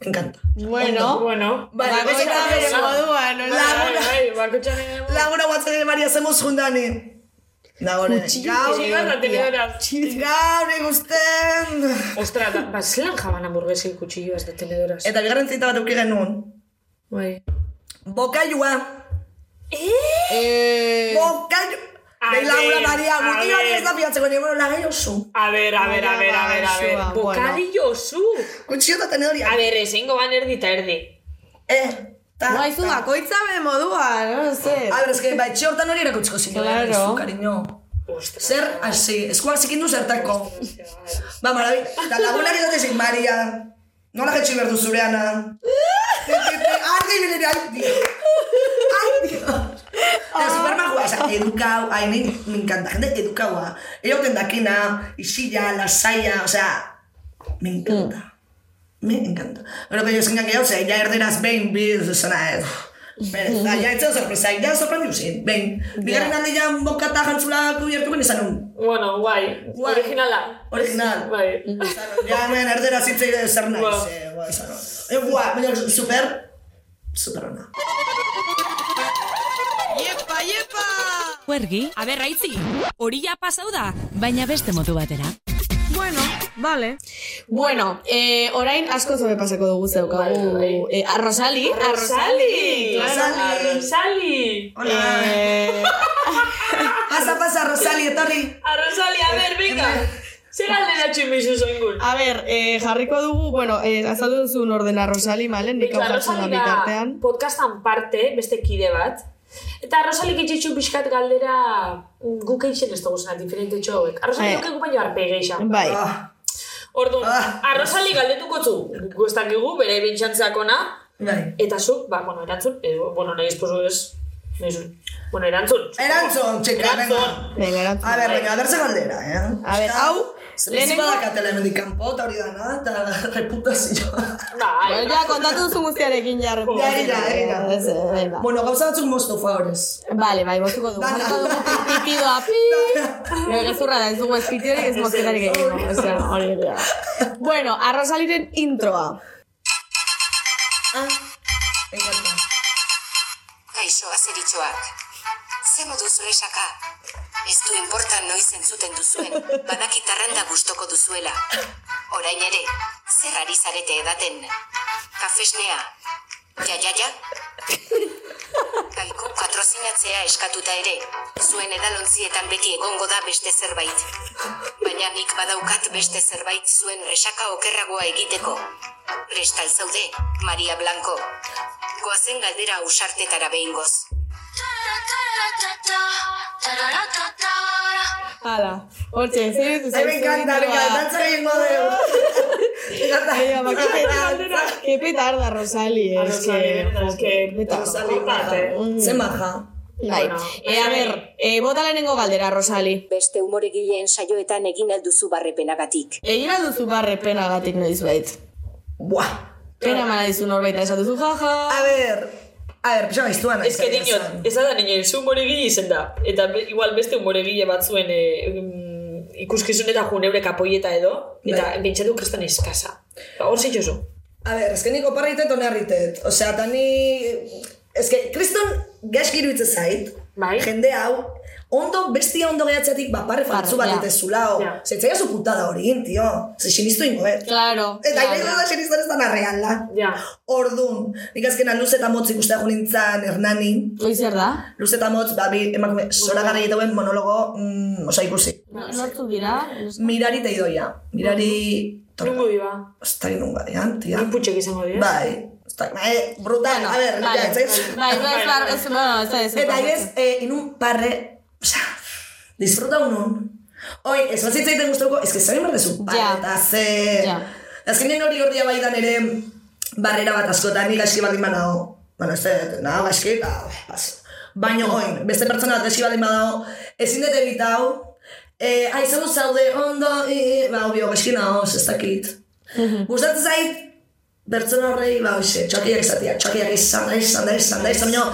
me 0.00 0.06
encanta. 0.08 0.40
Bueno. 0.54 1.20
bueno. 1.20 1.70
Vale, 1.72 1.92
Bakoitza 1.92 2.24
bakoitza 2.24 2.48
bere 2.50 2.66
bere 2.66 2.82
moduan, 2.82 3.38
no? 3.38 3.44
Bai, 3.54 3.94
bai, 4.00 4.30
bakotxan 4.36 4.78
ere. 4.78 5.00
Laguna 5.14 5.46
guatzen 5.46 5.74
ere 5.74 5.84
Maria 5.84 6.08
zemuz 6.08 6.42
jundani. 6.42 6.86
Nagore, 7.80 8.16
gaur, 8.44 8.76
gaur 10.20 10.68
ikusten. 10.78 11.68
Ostra, 12.20 12.50
ba, 12.72 12.82
zelan 12.82 13.16
jaban 13.16 13.44
hamburguesi 13.44 13.94
kutsilloaz 13.96 14.44
de 14.46 14.52
tenedoras. 14.52 15.06
Eta 15.06 15.22
bigarren 15.24 15.48
zita 15.48 15.66
bat 15.66 15.76
euki 15.80 15.94
genuen. 15.96 16.42
Bai. 17.10 17.42
Bokailua. 18.04 19.00
Eh, 19.70 21.14
Bokailu. 21.14 21.76
A 21.76 21.89
Dei 22.20 22.44
Laura 22.44 22.80
Maria, 22.86 23.16
a 23.16 23.20
gutio 23.22 23.56
hori 23.56 23.68
ver. 23.70 23.78
ez 23.78 23.84
da 23.84 23.94
piatzeko, 23.96 24.28
nire 24.28 24.40
bueno, 24.40 24.54
lagai 24.60 24.84
oso. 24.84 25.30
A 25.32 25.48
ver, 25.50 25.74
a 25.74 25.86
ver, 25.88 26.04
a 26.04 26.18
ver, 26.18 26.34
a 26.34 26.48
ver, 26.48 26.64
a 26.66 26.76
ver. 26.78 26.96
Bueno. 27.14 27.14
Bokadillo 27.14 27.94
zu. 27.94 28.20
Kutxio 28.66 28.96
eta 28.96 29.08
tenedoria. 29.08 29.48
A 29.50 29.56
ver, 29.56 29.78
ezingo 29.80 30.16
ban 30.16 30.30
erdi 30.30 30.58
eta 30.58 30.68
erdi. 30.68 30.98
Eh, 31.66 31.88
ta, 32.36 32.50
no, 32.50 32.60
aizu 32.60 32.82
ta. 32.82 33.00
bakoitza 33.00 33.40
bere 33.48 33.64
moduan, 33.64 34.36
no 34.36 34.54
sé. 34.54 34.90
A 34.92 35.00
ver, 35.00 35.10
es 35.16 35.20
que, 35.24 35.34
bai, 35.34 35.48
txe 35.54 35.70
hortan 35.70 35.88
hori 35.96 36.04
erakutziko 36.04 36.38
zinu. 36.38 36.60
Claro. 36.60 36.92
Zu, 36.92 37.16
cariño. 37.22 37.56
Zer, 38.20 38.68
hasi, 38.82 39.24
eskuak 39.32 39.56
zikindu 39.56 39.88
zertako. 39.88 40.42
Ba, 41.40 41.54
marabi, 41.54 41.80
eta 42.04 42.20
lagunak 42.20 42.60
izatezik, 42.60 42.92
Maria. 43.00 43.36
Nola 44.12 44.36
jetxi 44.36 44.60
berdu 44.60 44.76
zureana. 44.76 45.24
Argi 46.28 47.20
bilere, 47.24 47.46
ai, 47.46 47.68
dio. 47.72 47.86
Ai, 47.88 47.94
dio. 48.04 48.19
Eta 50.30 50.48
super 50.48 50.76
majua, 50.78 51.04
esa, 51.04 51.26
edukau, 51.26 51.88
ai, 51.90 52.06
ni, 52.10 52.20
me 52.46 52.62
encanta, 52.62 52.90
jende 52.94 53.12
edukaua. 53.18 53.74
Egoten 54.02 54.34
dakina, 54.34 54.76
isilla, 55.18 55.72
lasaia, 55.76 56.42
o 56.44 56.48
sea, 56.48 57.00
me 57.60 57.70
encanta. 57.70 58.34
Me 59.00 59.18
encanta. 59.18 59.64
Pero 59.88 60.04
que 60.04 60.12
yo 60.12 60.20
esan 60.20 60.38
gehiago, 60.38 60.62
ose, 60.62 60.86
ja 60.86 61.00
erderaz 61.02 61.40
behin, 61.42 61.72
biz, 61.72 62.08
esana, 62.08 62.52
ez. 62.52 62.64
Berez, 63.20 63.58
da, 63.60 63.74
ja, 63.76 63.90
etzen 63.92 64.14
sorpresa, 64.16 64.48
ja 64.62 64.70
sorprendiu 64.72 65.12
zin, 65.12 65.42
behin. 65.44 65.74
Bigarren 66.00 66.32
handi 66.32 66.54
ja 66.56 66.70
bokata 66.80 67.24
jantzula 67.26 67.74
kubiertu 67.76 68.14
ben 68.14 68.22
izan 68.24 68.40
un. 68.46 68.54
Bueno, 68.78 69.18
guai. 69.20 69.42
Guai. 69.76 69.92
Originala. 69.92 70.38
Original. 70.72 71.26
Bai. 71.28 71.60
Ja, 72.28 72.46
hemen 72.46 72.70
erdera 72.72 73.02
zitzei 73.04 73.34
zer. 73.46 73.68
Wow. 73.74 74.06
eh, 74.08 74.30
guai, 74.32 74.48
esan. 74.48 74.72
Eh, 75.10 75.20
guai, 75.26 75.46
baina 75.58 75.76
super, 75.76 76.30
super 77.12 77.50
ona. 77.50 77.68
Huergi, 81.46 81.90
aber 82.00 82.16
raitzi, 82.16 82.48
hori 82.96 83.18
ja 83.20 83.34
pasau 83.36 83.66
da, 83.74 83.90
baina 84.22 84.46
beste 84.48 84.72
modu 84.72 84.94
batera. 84.96 85.26
Bueno, 85.92 86.20
vale. 86.56 86.96
Bueno, 87.48 88.00
eh, 88.08 88.48
orain 88.56 88.86
asko 88.94 89.18
zobe 89.18 89.36
pasako 89.36 89.66
dugu 89.68 89.88
zeukagu. 89.88 90.54
Bai, 90.56 90.70
Eh, 90.92 91.04
a 91.04 91.18
Rosali. 91.18 91.66
A 91.70 91.90
Rosali! 91.92 92.96
claro. 92.96 93.74
Rosali! 93.74 94.72
Hola. 94.76 95.22
Eh, 95.26 95.82
Pasa, 97.10 97.36
pasa, 97.38 97.64
Rosali, 97.68 98.06
etorri. 98.06 98.40
A 98.64 98.76
Rosali, 98.80 99.20
a 99.30 99.34
ver, 99.34 99.58
venga. 99.58 99.88
Zer 100.50 100.66
galdera 100.72 101.12
tximizu 101.12 101.58
zoingun? 101.58 102.00
a 102.00 102.14
ver, 102.16 102.44
eh, 102.48 102.80
jarriko 102.80 103.20
dugu, 103.22 103.50
bueno, 103.50 103.82
eh, 103.84 104.06
azaldu 104.08 104.40
duzun 104.46 104.72
ordena 104.72 105.04
Rosali, 105.06 105.48
malen, 105.48 105.78
nik 105.78 105.92
hau 105.94 106.00
jartzen 106.00 106.40
da 106.40 106.46
bitartean. 106.48 107.18
podcastan 107.20 107.82
parte, 107.82 108.32
beste 108.36 108.62
kide 108.62 108.88
bat. 108.90 109.20
Eta 109.82 110.02
Rosalik 110.06 110.38
itxitxu 110.42 110.74
pixkat 110.76 111.06
galdera 111.10 111.54
mm, 112.20 112.40
guk 112.44 112.64
eixen 112.68 112.92
ez 112.92 113.00
dugu 113.02 113.16
zena, 113.18 113.36
diferente 113.38 113.80
txoek. 113.80 114.18
Arrosali 114.22 114.52
Eh. 114.52 114.60
duke 114.60 114.78
baino 114.82 115.00
arpe 115.00 115.24
geixa. 115.30 115.56
Bai. 115.62 115.88
Ah, 115.94 116.30
Orduan, 116.92 117.22
Ah. 117.24 117.60
arrosali 117.72 118.12
galdetuko 118.12 118.62
zu, 118.64 118.74
guk 119.14 119.26
ez 119.28 119.34
dakigu, 119.34 119.76
bere 119.78 120.00
bintxantzeakona, 120.02 120.76
bai. 121.20 121.54
eta 121.58 121.78
zuk, 121.78 122.08
ba, 122.10 122.22
bueno, 122.26 122.42
erantzun, 122.42 122.80
eh, 122.82 122.98
bueno, 123.14 123.34
nahi 123.36 123.46
esposo 123.46 123.82
ez, 123.86 124.16
bueno, 125.30 125.46
erantzun. 125.46 125.88
Erantzun, 125.98 126.60
txeka, 126.62 126.96
venga. 126.96 127.04
Erantzun. 127.06 127.56
Venga, 127.56 127.80
erantzun. 127.86 128.08
A 128.08 128.16
ver, 128.16 128.30
venga, 128.36 128.66
ze 128.66 128.78
galdera, 128.78 129.18
eh? 129.30 129.42
A 129.64 129.78
ver, 129.78 129.90
hau, 129.90 130.14
Lehenengo... 130.68 131.02
badakatela 131.02 131.48
hemendik 131.48 131.76
kanpo, 131.78 132.10
eta 132.12 132.24
hori 132.26 132.36
dana, 132.36 132.74
eta 132.80 132.92
reputazioa. 133.38 134.24
Bai, 134.60 135.06
ja, 135.08 135.22
kontatu 135.28 135.64
duzu 135.64 135.80
guztiarekin 135.86 136.42
ja. 136.42 136.56
Ja, 136.66 136.90
eh, 136.98 137.06
venga. 138.12 138.42
Bueno, 138.42 138.64
gauza 138.66 138.90
batzuk 138.90 139.08
moztu 139.08 139.38
favorez. 139.40 140.02
Vale, 140.12 140.44
bai, 140.44 140.58
moztuko 140.60 140.92
dugu. 140.92 141.06
Moztuko 141.06 141.40
dugu 141.46 141.56
pitidoa, 141.88 142.36
pi. 142.44 142.60
Gero 143.32 143.62
gezurra 143.70 144.02
da, 144.02 144.10
ez 144.10 144.18
dugu 144.20 144.36
ez 144.36 144.44
pitiorik, 144.50 144.84
ez 144.92 144.96
mozketarik 145.00 145.48
egingo. 145.54 145.80
Osea, 145.94 146.18
hori 146.28 146.52
egia. 146.58 146.76
Bueno, 147.38 147.78
arrosaliren 147.80 148.50
introa. 148.66 149.06
Ah, 150.90 151.06
Kaixo, 153.90 154.10
azeritxoak. 154.14 154.82
Ze 155.74 155.84
modu 155.84 156.08
zure 156.08 156.32
saka? 156.32 156.66
Ez 157.52 157.56
du 157.66 157.72
importan 157.74 158.28
noiz 158.28 158.52
entzuten 158.58 158.94
duzuen, 158.94 159.34
badakit 159.70 160.12
arranda 160.14 160.44
gustoko 160.50 160.86
duzuela. 160.92 161.32
Orain 162.18 162.44
ere, 162.50 162.60
zer 163.16 163.40
ari 163.42 163.56
zarete 163.56 163.96
edaten? 164.04 164.38
Kafesnea? 165.18 165.80
Ja, 166.68 166.76
ja, 166.86 166.94
ja? 167.02 167.10
Kaiku 167.60 169.28
patrozinatzea 169.36 170.22
eskatuta 170.24 170.76
ere, 170.80 170.94
zuen 171.42 171.72
edalontzietan 171.76 172.48
beti 172.52 172.72
egongo 172.76 173.08
da 173.10 173.18
beste 173.26 173.52
zerbait. 173.52 174.04
Baina 174.80 175.10
nik 175.16 175.34
badaukat 175.36 175.90
beste 175.96 176.20
zerbait 176.20 176.72
zuen 176.76 177.04
resaka 177.10 177.50
okerragoa 177.56 178.06
egiteko. 178.12 178.56
Prestal 179.34 179.68
zaude, 179.68 180.06
Maria 180.48 180.76
Blanco. 180.80 181.18
Goazen 182.06 182.40
galdera 182.46 182.80
ausartetara 182.80 183.52
behingoz. 183.52 183.92
Hala, 188.42 188.88
hortxe, 189.12 189.52
zer 189.52 189.82
ditu 189.82 189.96
Ai, 189.96 190.04
me 190.04 190.14
encanta, 190.18 190.60
me 190.60 190.66
encanta, 190.66 190.94
dantza 190.94 191.26
egingo 191.28 191.50
dugu. 191.60 191.90
Me 192.90 193.06
encanta. 193.06 193.34
Venga, 193.38 193.62
ba, 193.62 193.72
qué 194.82 194.98
petarda, 194.98 195.50
Rosali, 195.50 196.16
es 196.16 196.24
Rosali, 196.24 196.62
que... 196.62 196.80
es 196.80 197.16
que 197.16 197.54
petarda. 197.56 197.84
Rosali, 197.84 198.18
Aparte. 198.18 198.76
Ze 199.00 199.14
maja. 199.14 199.66
Bai, 200.02 200.28
Bueno, 200.28 200.42
eh, 200.64 200.80
a 200.80 200.88
ber, 200.88 201.34
eh, 201.36 201.60
bota 201.60 201.82
lehenengo 201.82 202.16
galdera, 202.16 202.48
Rosali. 202.48 203.06
Beste 203.10 203.42
umoregileen 203.42 204.08
saioetan 204.08 204.64
egin 204.64 204.90
alduzu 204.90 205.28
barrepenagatik. 205.28 206.20
Egin 206.22 206.50
duzu 206.64 206.86
barre 206.86 207.18
penagatik 207.20 207.76
noiz 207.76 208.00
bait. 208.02 208.38
Buah. 208.96 209.28
Pena 209.78 210.06
mana 210.06 210.24
dizu 210.24 210.46
norbait 210.48 210.76
esan 210.80 211.04
duzu, 211.04 211.18
jaja. 211.20 211.52
A 211.76 211.82
ver, 211.84 212.24
A 212.82 212.94
ber, 212.96 213.08
pixo 213.10 213.24
gaiztuan. 213.26 213.62
Ez 213.66 213.76
que 213.76 213.90
dinot, 213.92 214.46
ez 214.46 214.54
da 214.56 214.70
nire, 214.78 215.02
zu 215.04 215.20
humoregile 215.20 215.66
izen 215.68 215.90
da. 215.90 216.14
Eta 216.24 216.46
be, 216.52 216.64
igual 216.72 216.94
beste 216.96 217.18
humoregile 217.18 217.66
batzuen 217.68 218.08
e, 218.08 218.22
mm, 218.48 219.26
ikuskizun 219.44 219.90
eta 219.92 220.06
jun 220.08 220.24
eurek 220.30 220.48
apoieta 220.48 220.92
edo, 220.96 221.12
eta 221.44 221.66
Bai. 221.66 221.82
bentsatu 221.84 222.14
kristan 222.16 222.46
eskasa. 222.46 222.94
Ba, 223.38 223.50
Hor 223.50 223.60
zitxozu. 223.60 223.98
A 224.46 224.56
ber, 224.56 224.72
ez 224.72 224.80
que 224.82 224.94
niko 224.94 225.12
parritet 225.16 225.52
onerritet. 225.52 226.22
Osea, 226.24 226.54
eta 226.54 226.66
ni... 226.72 226.86
Ez 228.00 228.06
que, 228.08 228.22
kriston 228.32 228.72
gaizki 229.12 229.42
iruditzen 229.42 229.68
zait. 229.68 230.14
Bai. 230.40 230.56
Jende 230.64 230.94
hau, 230.96 231.26
ondo, 231.70 232.10
bestia 232.12 232.50
ondo 232.50 232.66
gehatzetik, 232.66 233.12
ba, 233.14 233.22
parre 233.28 233.44
faltzu 233.46 233.78
bat 233.78 233.88
ja. 233.88 233.98
ditezula, 233.98 234.42
o. 234.54 234.58
Ja. 234.62 234.72
Zeitzaia 234.84 235.14
zu 235.14 235.28
putada 235.30 235.68
hori, 235.70 235.92
tio. 236.04 236.26
Ze 236.58 236.70
sinistu 236.70 237.06
ingo, 237.06 237.26
eh? 237.26 237.38
Claro. 237.46 238.00
Eta 238.02 238.26
claro. 238.26 238.40
ire 238.40 238.56
da 238.58 238.66
sinisten 238.66 239.04
ez 239.04 239.08
da 239.08 239.18
narreala. 239.20 239.76
Ja. 239.96 240.10
Ordun, 240.50 241.14
nik 241.34 241.46
azkenan 241.46 241.78
luz 241.78 241.92
eta 241.94 242.10
motz 242.10 242.26
ikustea 242.34 242.58
jo 242.62 242.66
nintzen 242.66 243.22
Hernani. 243.28 243.70
Zer 244.10 244.34
da? 244.34 244.50
Luz 244.82 244.92
eta 244.98 245.12
motz, 245.14 245.30
ba, 245.38 245.46
bi 245.54 245.70
emakume, 245.70 246.08
zora 246.10 246.42
gara 246.42 246.58
egiteuen 246.58 246.94
monologo, 246.96 247.54
mm, 247.54 248.10
osa 248.10 248.26
ikusi. 248.26 248.56
Nortu 248.74 249.30
dira? 249.30 249.62
Mirari 250.02 250.42
teidoia. 250.46 250.90
Mirari... 251.14 251.52
Nungo 252.20 252.50
diba. 252.50 252.74
Ez 253.00 253.14
da 253.16 253.30
nunga 253.32 253.62
dian, 253.64 253.94
tia. 254.02 254.18
Nik 254.20 254.28
putxek 254.34 254.58
izango 254.60 254.84
dira. 254.84 255.00
Bai. 255.00 255.46
Bai, 255.80 256.34
brutal, 256.44 256.84
a 256.84 256.98
ver, 256.98 257.22
vale. 257.22 257.40
ja, 257.40 257.46
ez 257.46 257.54
zaiz. 257.56 257.96
Bai, 257.96 258.10
bai, 258.20 258.34
ez 258.36 258.44
bar, 258.44 258.62
ez, 258.68 258.82
bueno, 258.90 259.22
ez 259.22 259.54
da, 260.76 261.39
eh, 261.60 261.66
osea, 261.66 261.86
disfruta 262.58 262.98
unun. 263.06 263.38
Oi, 264.04 264.18
ez 264.34 264.42
bat 264.44 264.52
zitzaiten 264.52 264.88
guztuko, 264.92 265.20
ez 265.24 265.32
que 265.32 265.40
zain 265.40 265.62
berdezu 265.64 266.04
Ja. 266.12 266.36
eta 266.38 266.56
ze... 266.70 266.84
Ja. 267.24 267.40
Azkenean 267.86 268.22
hori 268.22 268.40
hori 268.40 268.60
baidan 268.66 268.94
ere 268.94 269.14
barrera 269.96 270.32
bat 270.36 270.50
askotan, 270.52 270.90
ni 270.90 270.96
gaizki 270.96 271.20
baldin 271.24 271.42
badago. 271.42 271.96
Bueno, 272.18 272.34
ez 272.34 272.42
dut, 272.44 272.82
nahi 272.84 273.02
gaizki, 273.08 273.32
eta, 273.38 273.48
pas. 273.88 274.04
Baina 274.54 274.86
oin, 274.86 275.26
beste 275.26 275.46
pertsona 275.48 275.78
bat 275.78 275.88
gaizki 275.88 276.04
baldin 276.04 276.20
badago, 276.20 276.64
ezin 276.98 277.24
dut 277.24 277.34
evitau, 277.40 277.88
eh, 278.60 278.90
ai, 278.92 279.06
zau 279.08 279.24
zaude, 279.26 279.64
ondo, 279.74 280.10
i, 280.28 280.68
ba, 280.70 280.84
obio, 280.90 281.08
gaizki 281.08 281.32
nago, 281.32 281.64
ez 281.64 281.86
dakit. 281.88 282.28
Gustatzen 283.08 283.42
zait, 283.42 283.80
pertsona 284.50 284.92
horrei, 284.92 285.16
ba, 285.24 285.38
hoxe, 285.40 285.64
txokiak 285.72 286.04
izatea, 286.04 286.36
txokiak 286.38 286.72
izan 286.76 287.08
da, 287.08 287.16
izan 287.16 287.48
da, 287.48 287.56
izan 287.56 287.82
da, 287.82 287.90
izan 287.96 288.12
da, 288.14 288.26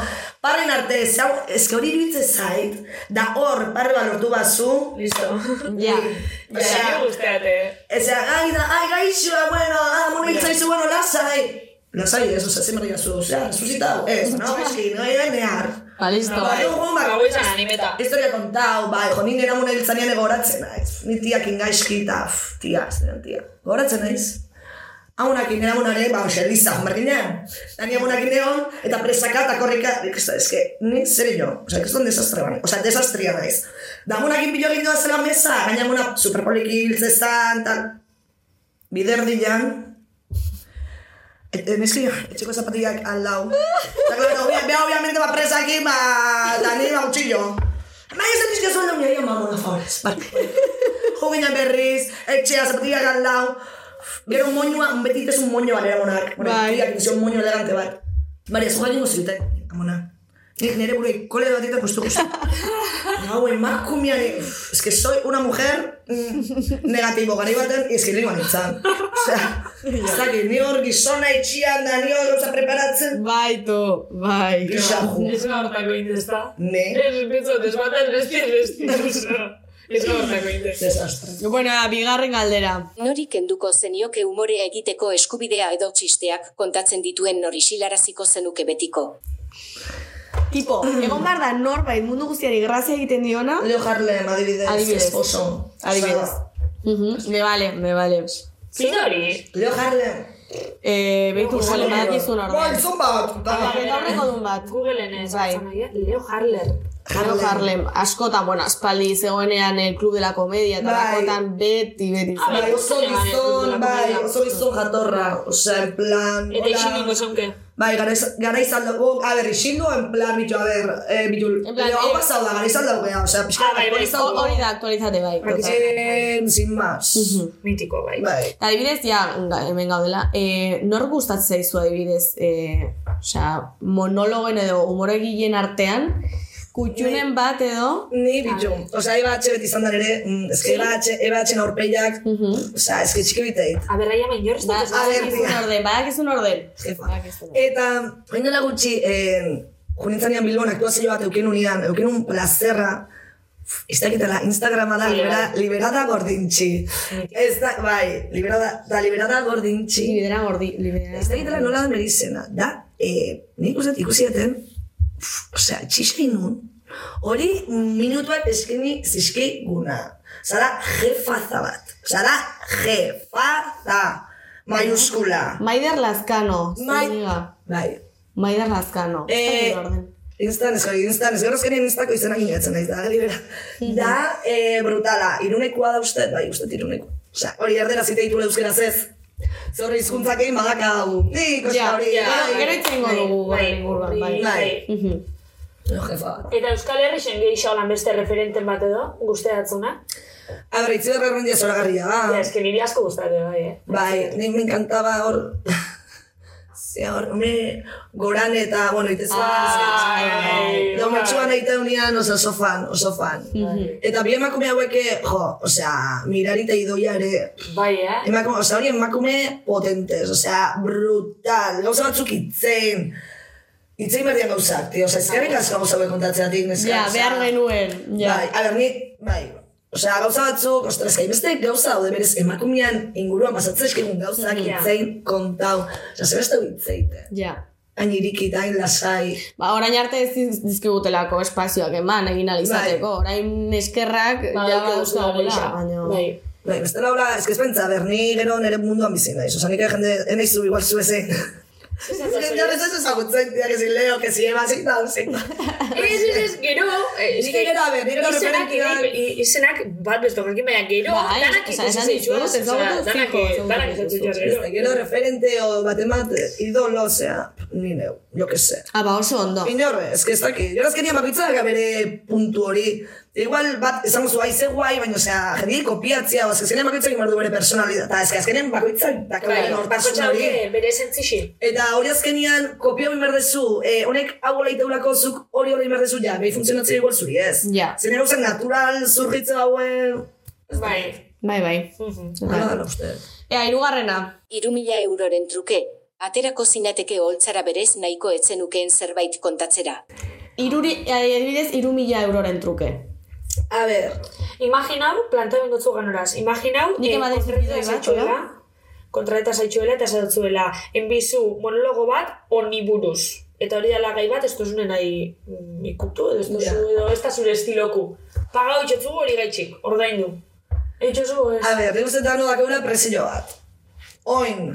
parren 0.44 0.70
arte, 0.70 1.00
zau, 1.06 1.28
ezke 1.48 1.76
hori 1.78 1.92
iruditzen 1.92 2.26
zait, 2.26 2.80
da 3.10 3.28
hor, 3.36 3.70
parre 3.76 3.94
balortu 3.96 4.30
bazu, 4.32 4.72
Listo. 5.00 5.36
Ja. 5.86 5.96
Osea, 6.54 6.98
guzteate. 7.04 7.54
Ezea, 7.88 8.20
ai, 8.38 8.50
da, 8.54 8.66
ai, 8.78 8.84
gaixoa, 8.94 9.46
bueno, 9.50 9.80
ah, 9.80 10.10
mono 10.14 10.28
hiltzaizu, 10.30 10.68
bueno, 10.70 10.86
lasai. 10.90 11.46
Lasai, 11.96 12.26
ez, 12.34 12.44
osea, 12.46 12.62
zemer 12.62 12.90
gazu, 12.92 13.18
osea, 13.18 13.46
resucitau, 13.48 14.04
ez, 14.06 14.34
no, 14.36 14.56
eski, 14.62 14.90
no, 14.94 15.04
era 15.04 15.30
near. 15.32 15.70
Ba, 15.98 16.10
listo. 16.12 16.36
Ba, 16.36 16.56
dugu, 16.60 16.90
ba, 16.94 17.06
Gau 17.08 17.22
izan 17.24 17.46
animeta. 17.54 17.94
Historia 17.98 18.28
kontau, 18.34 18.90
bai, 18.92 19.06
jo, 19.14 19.24
nire 19.24 19.48
amuna 19.54 19.72
hiltzanean 19.72 20.12
egoratzen 20.12 20.60
naiz. 20.60 20.90
Ni 21.08 21.16
tiak 21.22 21.46
ingaizki 21.48 22.02
eta, 22.04 22.26
tia, 22.60 22.84
zelan 22.92 23.22
tia. 23.24 23.40
Goratzen 23.64 24.04
naiz. 24.04 24.45
Amunak 25.16 25.48
nire 25.48 25.70
amunare, 25.72 26.10
ba, 26.12 26.26
hoxe, 26.26 26.42
liza, 26.44 26.74
jomerginean. 26.76 27.38
Da 27.78 27.86
ni 27.88 27.96
amunak 27.96 28.20
egon, 28.26 28.66
eta 28.84 28.98
presaka 29.00 29.46
eta 29.46 29.54
korrika, 29.56 29.94
da, 30.04 30.34
eske, 30.36 30.60
ni 30.84 31.06
zer 31.08 31.30
jo, 31.38 31.46
osea, 31.64 31.80
kriston 31.80 32.04
desastre 32.04 32.42
bani, 32.44 32.58
osea, 32.60 32.82
desastria 32.84 33.32
naiz. 33.32 33.62
Da 34.04 34.18
amunak 34.18 34.44
inpilo 34.44 34.68
egin 34.74 34.84
doa 34.84 34.96
zela 35.00 35.22
mesa, 35.24 35.62
gaina 35.70 35.86
amuna 35.86 36.10
superpoliki 36.20 36.82
hiltzezan, 36.82 37.62
tal. 37.64 37.80
Bider 38.92 39.24
dilan, 39.24 39.72
Et, 41.56 41.68
neski, 41.80 42.02
etxeko 42.34 42.52
zapatillak 42.52 43.06
al 43.08 43.22
lau. 43.24 43.46
Eta, 43.48 44.16
claro, 44.18 44.42
obvia, 44.44 44.60
vea, 44.66 44.82
obviamente, 44.84 45.20
va 45.22 45.30
presa 45.32 45.62
aquí, 45.62 45.78
ba, 45.84 45.94
da 46.60 46.74
ni 46.76 46.90
ba, 46.92 47.06
utxillo. 47.08 47.54
Baina 48.10 48.28
ez 48.34 48.50
dizke 48.50 48.72
sueldo 48.74 48.98
mi 48.98 49.06
aia 49.08 49.24
mamona, 49.24 49.56
favores, 49.56 49.96
barke. 50.04 50.44
Jo 51.16 51.32
ginen 51.32 51.56
berriz, 51.56 52.10
etxea, 52.36 52.66
zapatillak 52.66 53.08
al 53.14 53.22
lau. 53.24 53.46
Gero 54.28 54.50
moñua, 54.50 54.90
betit 55.02 55.28
es 55.28 55.38
un 55.38 55.52
moño 55.52 55.74
balera 55.74 55.98
monak. 55.98 56.36
Bai. 56.36 56.78
bai. 56.78 57.08
un 57.14 57.20
moño 57.20 57.40
elegante 57.40 57.72
bat. 57.72 58.02
Maria, 58.48 58.70
zuga 58.70 58.90
jingo 58.90 59.06
zilute, 59.06 59.38
amona. 59.70 60.12
Nik 60.60 60.76
nire 60.80 60.94
burui 60.96 61.26
kole 61.28 61.50
batita 61.52 61.80
kustu 61.80 62.00
kustu. 62.00 62.22
Gau, 63.28 63.42
emakumean, 63.48 64.20
uf, 64.38 64.72
es 64.72 64.80
que 64.80 64.90
soy 64.90 65.18
una 65.24 65.40
mujer 65.40 66.00
mm, 66.08 66.86
negatibo, 66.94 67.36
gari 67.36 67.54
baten, 67.54 67.84
es 67.90 68.04
que 68.04 68.14
nire 68.14 68.26
banitzan. 68.26 68.80
Osea, 68.80 69.64
ez 69.84 70.16
dakit, 70.16 70.46
ni 70.48 70.58
hor 70.58 70.80
gizona 70.84 71.34
itxian 71.36 71.84
da, 71.84 71.98
ni 72.04 72.14
hor 72.14 72.30
gauza 72.30 72.54
preparatzen. 72.54 73.20
Bai, 73.26 73.64
to, 73.68 74.08
bai. 74.10 74.64
Gixajo. 74.70 75.28
Ez 75.28 75.44
gaurtako 75.44 75.92
indezta. 76.00 76.42
Ne. 76.56 76.86
Ez 77.04 77.28
bitzo, 77.28 77.58
desbaten 77.60 78.12
besti, 78.14 78.42
besti. 78.54 79.36
Ez. 79.88 80.80
Desastre. 80.80 81.48
Bueno, 81.48 81.70
bigarren 81.90 82.32
galdera. 82.32 82.90
Nori 82.96 83.26
kenduko 83.30 83.72
zenioke 83.72 84.24
umorea 84.24 84.64
egiteko 84.66 85.12
eskubidea 85.12 85.72
edo 85.76 85.90
txisteak 85.92 86.52
kontatzen 86.56 87.02
dituen 87.02 87.40
nori 87.40 87.60
silaraziko 87.60 88.24
zenuke 88.26 88.64
betiko. 88.64 89.06
Tipo, 90.52 90.80
egon 91.02 91.22
behar 91.24 91.38
da 91.40 91.52
norbait 91.58 92.04
mundu 92.04 92.26
guztiari 92.30 92.60
grazia 92.60 92.94
egiten 92.96 93.22
diona. 93.22 93.60
Leo 93.64 93.80
Harlem, 93.82 94.28
adibidez, 94.28 94.68
Adibidez. 94.68 95.04
esposo. 95.04 95.70
Adibidez. 95.82 96.30
Mhm, 96.84 97.30
Me 97.30 97.42
vale, 97.42 97.72
me 97.72 97.94
vale. 97.94 98.24
Zin 98.72 98.94
hori? 98.94 99.50
Leo 99.54 99.72
Harlem. 99.74 100.24
Eh, 100.82 101.32
behitu 101.34 101.58
jale, 101.60 101.88
badakizun 101.90 102.38
Bai, 102.38 102.50
orden. 102.50 102.80
zon 102.80 102.98
bat. 102.98 103.32
Ba, 103.44 103.56
Ba, 103.58 103.72
Betaurreko 103.74 104.26
dun 104.26 104.42
bat. 104.44 104.68
Googleen 104.70 105.14
ez. 105.14 105.32
Bai. 105.32 105.56
Bai. 105.58 105.90
Leo 105.92 106.20
Harler. 106.28 106.68
Leo 107.08 107.38
Harlem, 107.46 107.84
askotan, 107.94 108.46
bueno, 108.46 108.62
aspaldi 108.62 109.16
zegoenean 109.16 109.78
el 109.78 109.94
Club 109.96 110.14
de 110.14 110.20
la 110.20 110.34
Comedia, 110.34 110.78
eta 110.78 110.90
Bai. 110.92 111.14
askotan 111.14 111.56
beti, 111.58 112.10
beti. 112.12 112.34
bai, 112.34 112.72
oso 112.72 112.96
gizon, 113.00 113.78
bai, 113.80 114.14
oso 114.24 114.42
gizon 114.44 114.74
jatorra. 114.74 115.42
Osea, 115.46 115.84
en 115.84 115.94
plan... 115.96 116.52
Eta 116.52 116.68
isilingo 116.68 117.14
zonke. 117.14 117.54
Bai, 117.76 117.94
garaiz, 117.96 118.22
garaiz 118.40 118.72
aldago, 118.72 119.22
a 119.22 119.34
ber, 119.36 119.50
isildu, 119.50 119.84
en 119.92 120.06
plan, 120.10 120.36
bitu, 120.40 120.56
a 120.56 120.64
ber, 120.64 120.86
eh, 121.12 121.26
bitu, 121.28 121.50
plan, 121.62 121.76
Leo, 121.76 121.98
hau 122.00 122.08
eh, 122.08 122.14
pasau 122.14 122.40
da, 122.44 122.54
garaiz 122.56 122.74
aldago, 122.80 123.02
gea, 123.04 123.20
osea, 123.22 123.42
pixka, 123.46 123.64
Ah, 123.68 123.74
bai, 123.76 123.90
bai. 123.90 124.06
Hori 124.42 124.56
da, 124.58 124.70
aktualizate 124.70 125.20
bai. 125.20 125.40
total. 125.44 125.72
Eh, 125.72 126.42
sin 126.48 126.74
más. 126.74 127.12
Mitiko, 127.62 128.02
bai. 128.06 128.22
Bai. 128.24 128.42
Eta 128.54 128.66
adibidez, 128.72 129.02
ja, 129.04 129.36
hemen 129.68 129.88
gaudela, 129.92 130.30
eh, 130.32 130.80
nor 130.84 131.06
gustatzen 131.12 131.58
zaizu 131.60 131.78
adibidez, 131.78 132.32
eh, 132.38 132.94
osea, 133.20 133.74
monologoen 133.80 134.56
edo 134.58 134.82
humoregileen 134.88 135.54
artean, 135.54 136.22
kutxunen 136.76 137.30
bat 137.36 137.60
edo, 137.64 137.86
Ni 138.12 138.42
bitu, 138.44 138.68
osea, 138.98 139.14
eba 139.22 139.32
atxe 139.38 139.54
beti 139.54 139.64
izan 139.70 139.86
da 139.86 139.92
ere, 139.96 140.10
mm, 140.26 140.50
eske 140.56 140.74
eba 140.76 140.90
atxe, 140.98 141.16
eba 141.28 141.40
atxen 141.40 141.62
aurpeiak, 141.64 142.20
osea, 142.76 142.98
eske 143.06 143.24
txiki 143.24 143.46
biteit. 143.48 143.88
A 143.88 143.96
ber, 144.00 144.10
aia 144.12 144.28
main 144.28 144.44
jorz. 144.44 144.66
ba, 144.68 144.82
A 144.84 145.06
ber, 145.08 145.82
badakizun 145.88 146.28
tia. 146.28 146.36
orden. 146.38 146.62
Jefa. 146.84 147.02
Badakizun 147.08 147.48
orden. 147.48 147.62
Eta, 147.64 147.88
hain 148.36 148.44
dela 148.50 148.60
gutxi, 148.66 148.92
eh, 149.04 149.64
junintzanean 149.96 150.44
Bilbon 150.44 150.68
aktuazio 150.74 151.10
bat 151.14 151.22
euken 151.24 151.48
unian, 151.48 151.84
euken 151.88 152.06
un 152.12 152.24
plazerra, 152.28 153.08
ez 153.88 153.98
dakitela, 153.98 154.42
Instagrama 154.46 154.98
da, 155.00 155.08
libera, 155.10 155.40
liberada 155.56 156.04
gordintxi. 156.06 156.68
Ez 157.32 157.56
da, 157.64 157.72
bai, 157.82 158.28
liberada, 158.36 158.84
da 158.90 159.00
liberada 159.02 159.40
gordintxi. 159.48 160.04
Libera 160.12 160.42
gordi, 160.44 160.74
libera. 160.78 161.18
Ez 161.18 161.28
dakitela 161.32 161.58
nola 161.64 161.80
da 161.82 161.88
nire 161.90 162.04
izena, 162.04 162.44
da, 162.50 162.68
eh, 163.00 163.40
nik 163.64 163.78
uste 163.80 163.96
ikusieten, 164.04 164.54
osea, 165.54 165.82
txixein 165.86 166.34
nun, 166.34 166.56
hori 167.22 167.50
minutuak 167.68 168.46
eskeni 168.50 169.00
zizkiguna. 169.04 169.98
Zara 170.46 170.76
jefaza 171.00 171.62
bat. 171.64 171.94
Zara 172.06 172.34
jefaza. 172.82 174.02
Mayuskula. 174.66 175.58
Maider 175.60 175.98
Lazkano, 176.02 176.74
Mai-. 176.86 177.22
Bai. 177.70 178.00
Maider 178.34 178.68
Lazkano. 178.68 179.26
Eh. 179.28 179.74
Instan, 180.38 180.74
hori, 180.76 181.06
instan, 181.08 181.36
gaur 181.40 181.54
azkenean 181.56 181.86
instako 181.86 182.12
izena 182.12 182.36
ginetzen 182.36 182.74
naiz, 182.76 182.88
da, 182.90 183.06
libera. 183.08 183.38
Da, 183.96 184.16
eh, 184.44 184.82
brutala, 184.84 185.38
irunekoa 185.46 185.94
da 185.94 186.02
uste, 186.02 186.26
bai, 186.34 186.44
uste 186.52 186.68
iruneko. 186.76 187.08
Osea, 187.32 187.54
hori 187.62 187.78
erdera 187.80 188.04
zite 188.04 188.26
ditu 188.26 188.42
euskeraz 188.44 188.76
ez. 188.84 188.94
Zorri 189.76 189.98
hizkuntzak 190.00 190.40
egin 190.40 190.54
badaka. 190.56 190.90
Ni, 191.30 191.62
koska 191.62 191.76
Ja, 191.76 191.88
hori, 191.94 192.12
ja, 192.14 192.26
bai. 192.28 192.54
gero 192.60 192.76
itzengo 192.80 193.08
dugu 193.18 193.40
Bai, 193.50 193.58
horren 193.58 193.74
inguruan, 193.78 194.20
bai. 194.20 194.42
Bai. 194.42 194.84
Mhm. 194.88 195.18
Jefa 195.86 196.16
bat. 196.22 196.54
Eta 196.54 196.70
Euskal 196.74 196.98
Herri 196.98 197.20
zen 197.20 197.36
gehi 197.40 197.58
holan 197.70 197.88
beste 197.88 198.12
referenten 198.16 198.66
bat 198.66 198.82
edo, 198.82 199.02
guzteatzuna. 199.20 199.92
A 200.72 200.80
ber, 200.82 200.92
itzi 200.94 201.10
berra 201.12 201.28
errendia 201.32 201.56
zoragarria 201.56 202.06
da. 202.06 202.22
Ja, 202.32 202.40
eske 202.40 202.60
niri 202.62 202.80
asko 202.80 203.02
guztate, 203.04 203.42
bai, 203.50 203.60
eh? 203.60 203.76
Bai, 203.86 204.30
ni 204.36 204.48
me 204.48 204.62
encantaba 204.62 205.18
hor... 205.26 205.38
Zea 206.96 207.10
hor, 207.12 207.26
hombre, 207.32 207.82
goran 208.16 208.54
eta, 208.56 208.86
bueno, 208.92 209.10
itez 209.12 209.28
Ai, 209.36 210.96
Da, 210.96 211.02
bai. 211.04 211.10
matxuan 211.12 211.50
eite 211.52 211.76
unian, 211.76 212.16
oso, 212.16 212.34
oso 212.38 212.52
fan, 212.56 212.86
oso 212.88 213.12
fan. 213.12 213.42
Eta 214.00 214.22
bi 214.24 214.32
emakume 214.38 214.70
haueke, 214.70 215.02
jo, 215.26 215.42
osea, 215.68 215.92
mirarita 216.26 216.72
idoia 216.72 217.18
ere, 217.20 217.52
Bai, 217.76 217.94
eh? 218.00 218.22
emakume, 218.30 218.62
osea, 218.64 218.78
hori 218.78 218.88
emakume 218.94 219.36
potentes, 219.66 220.30
osea, 220.32 220.62
brutal, 220.84 221.82
gauza 221.84 222.08
batzuk 222.08 222.32
itzen. 222.32 223.10
Itzei 224.00 224.22
berdian 224.24 224.48
gauzak, 224.54 224.88
tio, 224.92 225.04
oza, 225.08 225.20
ezkerrik 225.20 225.52
asko 225.60 225.82
gauza 225.82 225.96
hauek 226.00 226.10
kontatzeatik, 226.16 226.66
neska. 226.72 226.88
Ja, 226.94 227.04
osea, 227.10 227.28
behar 227.28 227.38
genuen. 227.44 227.94
Ja. 228.24 228.40
Bai, 228.40 228.48
a 228.56 228.64
ber, 228.70 228.80
ni, 228.80 228.88
bai, 229.20 229.42
osea, 229.92 230.18
gauza 230.20 230.50
batzuk, 230.50 230.86
ostras, 230.90 231.16
kai 231.16 231.28
beste 231.28 231.54
gauza 231.62 231.94
daude 231.94 232.10
berez 232.10 232.34
emakumean 232.42 233.12
inguruan 233.14 233.54
pasatzen 233.54 233.86
eskigun 233.86 234.18
gauzak 234.20 234.58
Ja. 234.58 234.78
itzein 234.80 235.22
kontau. 235.24 235.84
Osea, 236.14 236.26
zebeste 236.26 236.56
itzeite. 236.74 237.26
Ja. 237.32 237.54
Hain 237.96 238.10
irikit, 238.12 238.52
hain 238.54 238.74
lasai. 238.76 239.38
Ba, 239.58 239.70
orain 239.72 239.94
arte 239.96 240.18
ez 240.22 240.34
diz- 240.34 240.60
dizkigutelako 240.66 241.40
espazioak 241.40 241.94
eman 241.96 242.28
egin 242.28 242.50
alizateko. 242.52 243.14
Orain 243.22 243.72
eskerrak 243.72 244.42
Ba, 244.54 244.66
ja 244.68 244.80
gauza 244.84 245.30
gula. 245.32 245.70
Bai. 246.10 246.26
Bai, 246.66 246.80
beste 246.82 247.00
laura, 247.00 247.36
ez 247.38 247.46
que 247.46 247.52
ez 247.52 247.58
pentsa, 247.58 247.86
ber, 247.88 248.04
ni 248.04 248.34
gero 248.34 248.58
nire 248.58 248.76
munduan 248.82 249.12
bizi 249.14 249.32
naiz. 249.34 249.54
Osea, 249.56 249.68
nik 249.70 249.80
jende, 249.80 250.16
enaiz 250.28 250.52
zu 250.52 250.64
igual 250.66 250.82
zu 250.82 250.98
Jendea 251.96 252.66
ez 252.74 252.82
ez 252.82 252.94
ezagutzen, 252.98 253.52
tia, 253.54 253.66
que 253.66 253.78
si 253.78 253.88
leo, 253.88 254.18
que 254.20 254.30
si 254.30 254.44
eba, 254.46 254.66
zin 254.68 254.84
da, 254.84 254.96
zin 255.08 255.32
da. 255.32 255.40
Ez, 255.96 256.20
ez, 256.22 256.36
ez, 256.42 256.52
gero... 256.60 256.84
Nik 257.16 257.56
gero, 257.56 257.80
a 257.80 257.90
ber, 257.90 258.04
nik 258.04 258.70
gero 258.70 258.90
izenak, 259.42 259.80
bat 260.04 260.20
bestokekin, 260.22 260.66
baina 260.68 260.84
gero, 260.90 261.16
danak 261.16 261.70
ikusi 261.72 262.30
osea, 262.36 262.64
danak, 262.66 263.96
Beste, 263.96 264.28
gero. 264.36 264.62
gero 264.76 264.94
referente 265.00 265.54
o 265.62 265.82
bat 265.86 266.00
emat, 266.04 266.36
idolo, 266.60 267.06
osea, 267.08 267.38
ni 267.72 267.94
neu, 267.96 268.18
jo 268.36 268.46
que 268.46 268.58
sé. 268.58 268.82
Ah, 268.92 269.02
ba, 269.02 269.16
oso 269.16 269.40
ondo. 269.40 269.66
Inorre, 269.66 270.12
ez 270.12 270.24
que 270.24 270.32
ez 270.36 270.40
daki. 270.44 270.74
Jo 270.76 270.86
azkenia 270.86 271.16
bakoitzak 271.16 271.62
bere 271.64 271.86
puntu 272.28 272.68
hori. 272.68 272.90
Igual 273.36 273.66
bat, 273.82 274.00
esango 274.08 274.30
zu, 274.32 274.38
aize 274.40 274.70
guai, 274.72 274.94
baina, 274.96 275.18
osea, 275.18 275.38
jendik 275.60 275.82
kopiatzia, 275.84 276.46
oz, 276.48 276.54
azkenean 276.64 276.86
bakoitzak 276.88 277.12
imar 277.12 277.28
du 277.28 277.36
bere 277.36 277.50
personalidad. 277.52 278.08
Ez 278.16 278.30
azkenean 278.38 278.70
bakoitzak 278.72 279.18
daka 279.28 279.50
bere 279.50 279.66
Claro, 279.66 279.74
nortasun 279.82 280.14
bakotxa 280.14 280.28
hori. 280.30 280.70
bere 280.72 280.92
zentzixi. 280.92 281.40
Eta 281.60 281.90
hori 281.98 282.08
azkenean, 282.14 282.68
kopia 282.80 283.10
hori 283.10 283.18
merdezu, 283.20 283.64
eh, 283.84 284.04
honek 284.08 284.38
hau 284.40 284.54
hola 284.62 284.70
iteulako 284.72 285.12
zuk 285.14 285.42
hori 285.52 285.74
hori 285.76 285.88
merdezu, 285.92 286.20
ja, 286.24 286.38
behi 286.40 286.52
funtzionatzea 286.54 286.96
igual 287.02 287.12
zuri 287.12 287.36
ez. 287.36 287.66
Ja. 287.76 287.90
Zene 288.00 288.16
gauzak 288.16 288.40
natural, 288.40 289.02
zurgitze 289.06 289.52
hauen... 289.54 290.22
Bai. 290.80 291.02
Bai, 291.42 291.60
bai. 291.60 291.74
Hala 292.00 292.70
dala 292.70 292.84
uste. 292.88 293.10
Ea, 293.50 293.66
irugarrena. 293.68 294.16
Iru 294.48 294.72
mila 294.72 294.96
euroren 295.02 295.44
truke, 295.52 295.82
aterako 296.24 296.64
zinateke 296.64 297.20
holtzara 297.20 297.62
berez 297.68 297.90
nahiko 298.00 298.32
etzenukeen 298.32 298.88
zerbait 298.90 299.36
kontatzera. 299.44 299.98
Iruri, 300.56 300.94
adibidez, 301.04 301.68
iru 301.76 301.92
mila 301.92 302.24
euroren 302.30 302.58
truke. 302.64 302.88
A 303.70 303.86
ber, 303.86 304.12
Imaginau, 304.58 305.28
planteamendu 305.30 305.80
zu 305.80 305.92
ganoraz. 305.92 306.36
Imaginau, 306.36 306.96
Nik 306.98 307.10
eh, 307.10 307.16
ematen 307.16 307.42
kontrata 307.42 307.76
bat, 307.76 307.84
zaitxuela, 307.84 308.36
kontrata 309.10 309.52
zaitxuela 309.52 309.96
eta 309.96 310.06
esatzuela, 310.08 310.70
enbizu 310.94 311.42
monologo 311.60 312.06
bat 312.08 312.32
honi 312.50 312.82
buruz. 312.88 313.42
Eta 313.60 313.78
hori 313.78 313.92
dela 313.92 314.12
gai 314.16 314.26
bat, 314.28 314.44
ez 314.44 314.52
duzune 314.56 314.84
nahi 314.88 315.12
mm, 315.32 315.84
ikutu, 315.92 316.28
ez 316.40 316.48
duzu, 316.50 316.74
edo 316.92 317.06
ez 317.12 317.20
da 317.24 317.30
zure 317.30 317.54
estiloku. 317.56 318.08
Paga 318.52 318.82
itxotzu 318.84 319.14
hori 319.22 319.36
gaitxik, 319.38 319.78
ordaindu. 319.82 320.34
Eitxozu, 321.00 321.50
ez? 321.56 321.62
A 321.64 321.76
ber, 321.78 321.96
nik 321.96 322.08
uste 322.08 322.20
dakeula 322.24 322.82
presio 322.84 323.24
bat. 323.24 323.56
Oin, 324.36 324.74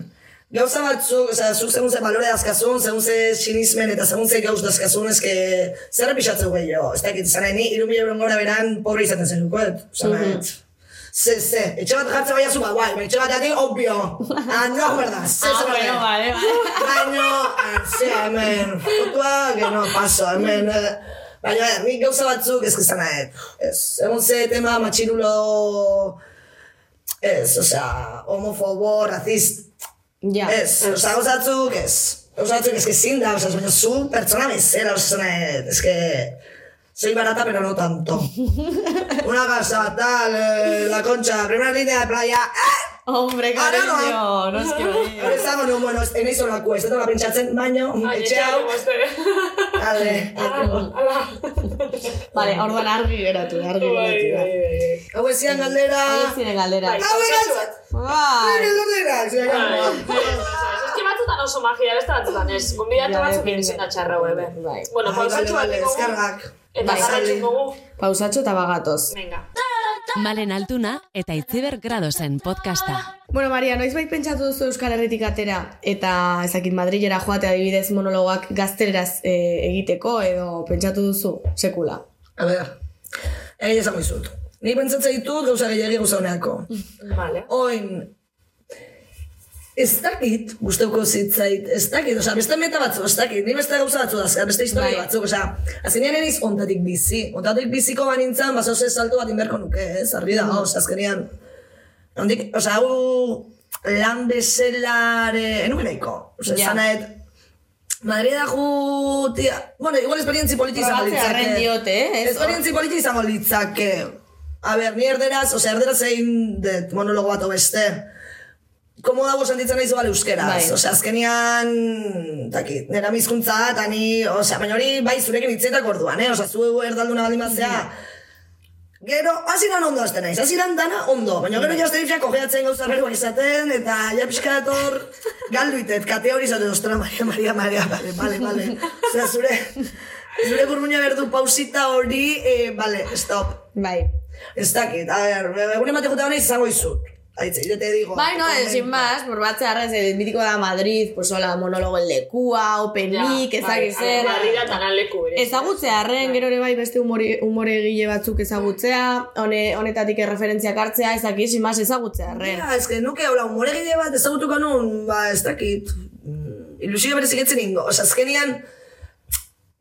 gauza 0.52 0.82
batzuk, 0.84 1.30
osea, 1.32 1.54
zuk 1.54 1.72
segun 1.72 1.92
ze 1.92 2.02
balore 2.04 2.28
dazkazun, 2.28 2.80
segun 2.84 3.02
ze 3.02 3.36
sinismen 3.40 3.94
eta 3.94 4.06
segun 4.06 4.28
ze 4.28 4.42
gauz 4.44 4.60
dazkazun, 4.64 5.08
eske 5.12 5.36
zer 5.92 6.12
pixatzeu 6.18 6.52
gehiago. 6.56 6.92
Ez 6.96 7.04
dakit, 7.06 7.30
nahi, 7.40 7.54
ni 7.56 7.70
iru 7.76 7.88
mila 7.88 8.04
euron 8.04 8.20
gora 8.20 8.40
beran 8.42 8.82
pobre 8.84 9.08
izaten 9.08 9.28
zen 9.28 9.46
dukoet. 9.46 9.86
Zan 9.96 10.12
nahi, 10.16 10.34
ze, 11.14 11.38
ze, 11.40 11.64
etxe 11.84 11.96
bat 11.96 12.12
jartzen 12.16 12.36
baina 12.36 12.52
zu, 12.52 12.64
ba, 12.66 12.74
guai, 12.76 12.90
etxe 13.06 13.22
bat 13.24 13.38
ati, 13.38 13.54
obvio. 13.64 13.96
Ah, 14.58 14.68
no, 14.76 14.92
berda, 15.00 15.24
ze, 15.28 15.48
Ah, 15.48 15.56
ze, 15.62 15.72
bueno, 15.72 15.96
vale, 16.04 16.36
vale. 16.36 16.52
Baina, 16.84 17.26
ah, 17.64 17.80
ze, 17.98 18.12
hemen, 18.12 18.78
fotua, 18.84 19.34
que 19.56 19.72
no, 19.78 19.88
paso, 19.96 20.28
hemen, 20.36 20.70
eh, 20.70 20.94
Baina, 21.42 21.68
nik 21.82 22.04
gauza 22.04 22.28
batzuk, 22.28 22.68
ez 22.68 22.76
gizan 22.78 23.00
nahi, 23.02 23.24
ez, 23.66 23.78
egon 24.06 24.20
ze 24.22 24.44
tema 24.52 24.76
matxirulo, 24.84 25.32
ez, 27.18 27.58
osea, 27.58 27.88
homofobo, 28.28 28.92
racist, 29.10 29.71
Ja. 30.22 30.52
ez, 30.54 30.84
osea, 30.86 31.16
gauza 31.16 31.38
batzuk, 31.40 31.76
ez, 31.76 31.94
gauza 32.38 32.60
batzuk, 32.60 32.76
ez 32.78 32.86
que 32.86 32.94
zin 32.94 33.22
da, 33.24 33.34
osea, 33.40 33.50
baina 33.56 33.72
zu 33.74 33.94
pertsona 34.14 34.52
bezera, 34.52 34.94
nahi, 35.18 35.48
ez 35.74 35.80
que, 35.82 35.96
soy 37.02 37.14
barata 37.14 37.44
pero 37.46 37.60
no 37.62 37.74
tanto. 37.76 38.20
Una 39.26 39.46
casa, 39.48 39.96
tal, 39.98 40.32
eh, 40.36 40.88
la 40.90 41.02
concha, 41.02 41.48
primera 41.48 41.72
línea 41.72 42.02
de 42.02 42.08
playa, 42.08 42.38
¡eh! 42.46 42.88
Hombre, 43.06 43.54
Ara 43.58 43.78
cariño, 43.80 44.52
no 44.52 44.60
es 44.60 44.74
que 44.74 44.84
Hori 44.84 45.20
bai. 45.22 45.40
zango 45.44 45.64
nu, 45.64 45.80
bueno, 45.80 46.02
ez 46.04 46.12
nahi 46.14 46.36
zolako, 46.36 46.76
ez 46.76 46.84
dut 46.90 47.02
pentsatzen, 47.10 47.48
baino, 47.58 47.88
etxe 48.14 48.38
hau, 48.40 48.60
ale, 49.90 50.12
Ala. 50.38 51.18
Vale, 52.38 52.54
orduan 52.62 52.88
argi 52.88 53.18
geratu, 53.26 53.58
argi 53.72 53.90
geratu. 53.90 53.96
bai, 53.98 54.32
da. 54.32 54.44
bai. 54.46 55.02
hau 55.18 55.26
ezian 55.34 55.58
galdera, 55.64 56.04
Haiek 56.12 56.38
ziren 56.38 56.56
galdera. 56.62 56.94
Hau 57.10 57.20
egan, 57.26 57.52
bat. 57.58 57.72
Bai. 57.98 58.54
nire 58.62 58.72
galdera, 58.80 59.18
Ez 59.26 60.94
que 60.96 61.04
batzutan 61.10 61.40
oso 61.50 61.60
magia, 61.66 61.98
beste 61.98 62.12
batzutan 62.14 62.50
ez. 62.50 62.64
Gonbidatu 62.78 63.14
Ja, 63.14 63.20
batzuk 63.26 63.44
depende. 63.44 63.66
izin 63.66 63.78
da 63.82 63.90
txarra 63.90 64.22
webe. 64.22 64.46
Bai. 64.70 64.82
Bueno, 64.94 65.14
pausatxo 65.18 65.54
bat 65.58 65.68
dugu. 65.74 65.90
eskargak. 65.90 66.52
Eta 66.74 66.94
Bai. 66.94 67.02
jarraitzen 67.02 67.42
dugu. 67.44 67.74
Pausatxo 68.00 68.42
eta 68.42 68.54
bagatoz. 68.56 69.14
Venga. 69.16 69.46
Malen 70.20 70.52
Altuna 70.52 70.98
eta 71.14 71.34
Itziber 71.34 71.78
Gradosen 71.80 72.40
podcasta. 72.40 73.18
Bueno, 73.32 73.50
Maria, 73.50 73.78
noiz 73.80 73.94
pentsatu 74.10 74.50
duzu 74.50 74.66
Euskal 74.66 74.92
Herritik 74.92 75.22
atera 75.24 75.80
eta 75.82 76.44
ezakit 76.44 76.74
Madrilera 76.74 77.20
joate 77.24 77.48
adibidez 77.48 77.92
monologoak 77.92 78.50
gazteleraz 78.52 79.22
eh, 79.24 79.70
egiteko 79.70 80.22
edo 80.22 80.66
pentsatu 80.68 81.06
duzu 81.12 81.38
sekula. 81.56 82.02
A 82.36 82.46
ber, 82.46 82.74
egin 83.60 83.80
esango 83.80 84.00
izut. 84.00 84.28
Ni 84.62 84.76
pentsatzen 84.76 85.16
ditut 85.22 85.46
gauza 85.46 85.70
gehiagi 85.72 85.98
gauza 85.98 86.18
honeako. 86.20 86.58
Vale. 87.16 87.46
Oin, 87.50 88.16
ez 89.82 90.02
dakit, 90.04 90.56
guzteuko 90.62 91.04
zitzait, 91.06 91.68
ez 91.76 91.86
dakit, 91.92 92.18
osea, 92.22 92.36
beste 92.38 92.58
meta 92.62 92.82
batzu, 92.82 93.04
ez 93.08 93.16
dakit, 93.18 93.46
ni 93.46 93.56
beste 93.58 93.78
gauza 93.82 94.04
batzu 94.04 94.20
dazka, 94.22 94.46
beste 94.50 94.68
historia 94.68 94.90
Bai. 94.90 95.06
batzuk, 95.06 95.26
osea, 95.28 95.44
azkenean 95.88 96.18
eniz 96.22 96.38
ontatik 96.48 96.84
bizi, 96.86 97.24
ontatik 97.38 97.72
biziko 97.74 98.06
banintzan, 98.10 98.54
baso 98.58 98.76
ze 98.76 98.90
salto 98.90 99.20
bat 99.22 99.32
inberko 99.34 99.60
nuke, 99.62 99.88
ez, 100.02 100.12
argi 100.18 100.38
da, 100.40 100.46
osea, 100.60 100.84
azkenean, 100.84 101.26
ondik, 102.24 102.48
osea, 102.58 102.78
hau 102.78 103.48
lan 103.98 104.28
bezelare, 104.30 105.48
enuke 105.66 105.90
nahiko, 105.90 106.16
osea, 106.40 106.60
yeah. 106.60 106.72
zanaet, 106.72 107.10
Madrida 108.02 108.48
jutia, 108.50 109.76
bueno, 109.78 110.00
igual 110.00 110.18
esperientzi 110.20 110.56
politi 110.58 110.82
izango 110.82 111.06
litzake. 111.06 111.44
diote, 111.54 111.98
eh? 112.02 112.24
Esperientzi 112.32 112.74
politi 112.74 112.98
izango 112.98 113.22
litzake. 113.22 113.92
A 114.62 114.74
ber, 114.78 114.96
ni 114.98 115.06
erderaz, 115.06 115.52
osea, 115.54 115.76
erderaz 115.76 116.00
egin 116.08 116.32
dut 116.66 116.96
monologo 116.98 117.30
bat 117.30 117.46
beste. 117.50 117.84
Komo 119.02 119.26
dago 119.26 119.46
sentitzen 119.46 119.80
nahi 119.80 119.90
bale 119.98 120.12
euskeraz. 120.12 120.48
Bai. 120.52 120.72
Osea, 120.76 120.92
azkenian, 120.94 121.70
dakit, 122.54 122.90
nera 122.94 123.10
mizkuntza 123.14 123.58
eta 123.72 123.88
ni, 123.90 124.24
osea, 124.30 124.60
baina 124.62 124.78
hori 124.78 125.02
bai 125.06 125.18
zurekin 125.22 125.54
hitzetak 125.56 125.88
orduan, 125.90 126.22
eh? 126.22 126.30
Osea, 126.34 126.48
zu 126.48 126.82
erdalduna 126.86 127.26
baldin 127.26 127.42
bazea. 127.42 127.82
Gero, 129.02 129.32
hasiran 129.50 129.88
ondo 129.88 130.04
hasten 130.04 130.22
naiz, 130.28 130.38
hasiran 130.44 130.76
dana 130.78 131.08
ondo, 131.10 131.40
baina 131.42 131.58
gero 131.64 131.78
jazte 131.80 132.04
difia 132.04 132.20
kogeatzen 132.22 132.68
gauza 132.68 132.90
berroak 132.92 133.16
izaten, 133.16 133.72
eta 133.74 133.96
ja 134.14 134.28
pixka 134.30 134.60
dator 134.60 135.00
galduitet, 135.56 136.06
kate 136.06 136.36
hori 136.36 136.46
izaten, 136.46 136.70
ostra, 136.70 137.00
Maria, 137.02 137.26
Maria, 137.26 137.56
Maria, 137.58 137.88
bale, 137.90 138.14
bale, 138.20 138.38
bale. 138.44 138.68
Osea, 139.10 139.26
zure, 139.26 139.56
zure 140.46 140.68
burmuina 140.70 141.02
berdu 141.02 141.26
pausita 141.34 141.88
hori, 141.96 142.28
eh, 142.46 142.70
bale, 142.78 143.08
stop. 143.18 143.72
Bai. 143.74 144.04
Ez 144.54 144.70
dakit, 144.76 145.10
a 145.10 145.24
ber, 145.50 145.74
egunen 145.80 145.98
bat 145.98 146.06
egotea 146.12 146.30
honez 146.30 146.44
izango 146.44 146.70
izut. 146.70 147.10
Aitze, 147.42 147.68
yo 147.68 147.78
te 147.80 147.92
digo. 147.92 148.16
Bai, 148.16 148.38
no, 148.38 148.46
más, 148.86 149.24
probatzea 149.24 149.72
arren, 149.72 149.94
el 149.96 150.16
mítico 150.16 150.38
da 150.38 150.58
Madrid, 150.58 151.12
pues 151.16 151.32
hola, 151.32 151.56
monologo 151.58 151.98
el 151.98 152.08
lekua, 152.08 152.84
openik, 152.84 153.54
ezagik 153.54 153.98
zer. 153.98 154.26
Barrira 154.26 154.66
eta 154.68 154.78
lan 154.80 154.96
leku 154.96 155.26
ere. 155.28 155.42
Ezagutzea 155.42 156.02
arren, 156.02 156.34
gero 156.36 156.52
ere 156.52 156.60
bai 156.62 156.76
beste 156.76 157.02
umore, 157.02 157.40
umore 157.42 157.80
egile 157.80 158.08
batzuk 158.12 158.44
ezagutzea, 158.46 159.06
hone, 159.42 159.62
honetatik 159.78 160.22
erreferentziak 160.26 160.78
hartzea, 160.78 161.16
ezakit, 161.18 161.50
sin 161.56 161.66
más 161.66 161.80
ezagutzea 161.82 162.36
arren. 162.36 162.60
Ja, 162.62 162.76
ez 162.78 162.86
que 162.88 163.02
nuke 163.02 163.26
hola 163.28 163.48
humoregile 163.50 163.98
bat 163.98 164.14
ezagutuko 164.22 164.60
nun, 164.62 164.92
ba, 165.10 165.24
ez 165.32 165.42
dakit, 165.48 165.90
mm, 166.22 166.78
ilusio 166.88 167.18
berezik 167.18 167.42
etzen 167.46 167.64
ingo. 167.66 167.88
Osa, 167.90 168.06
azkenian, 168.06 168.60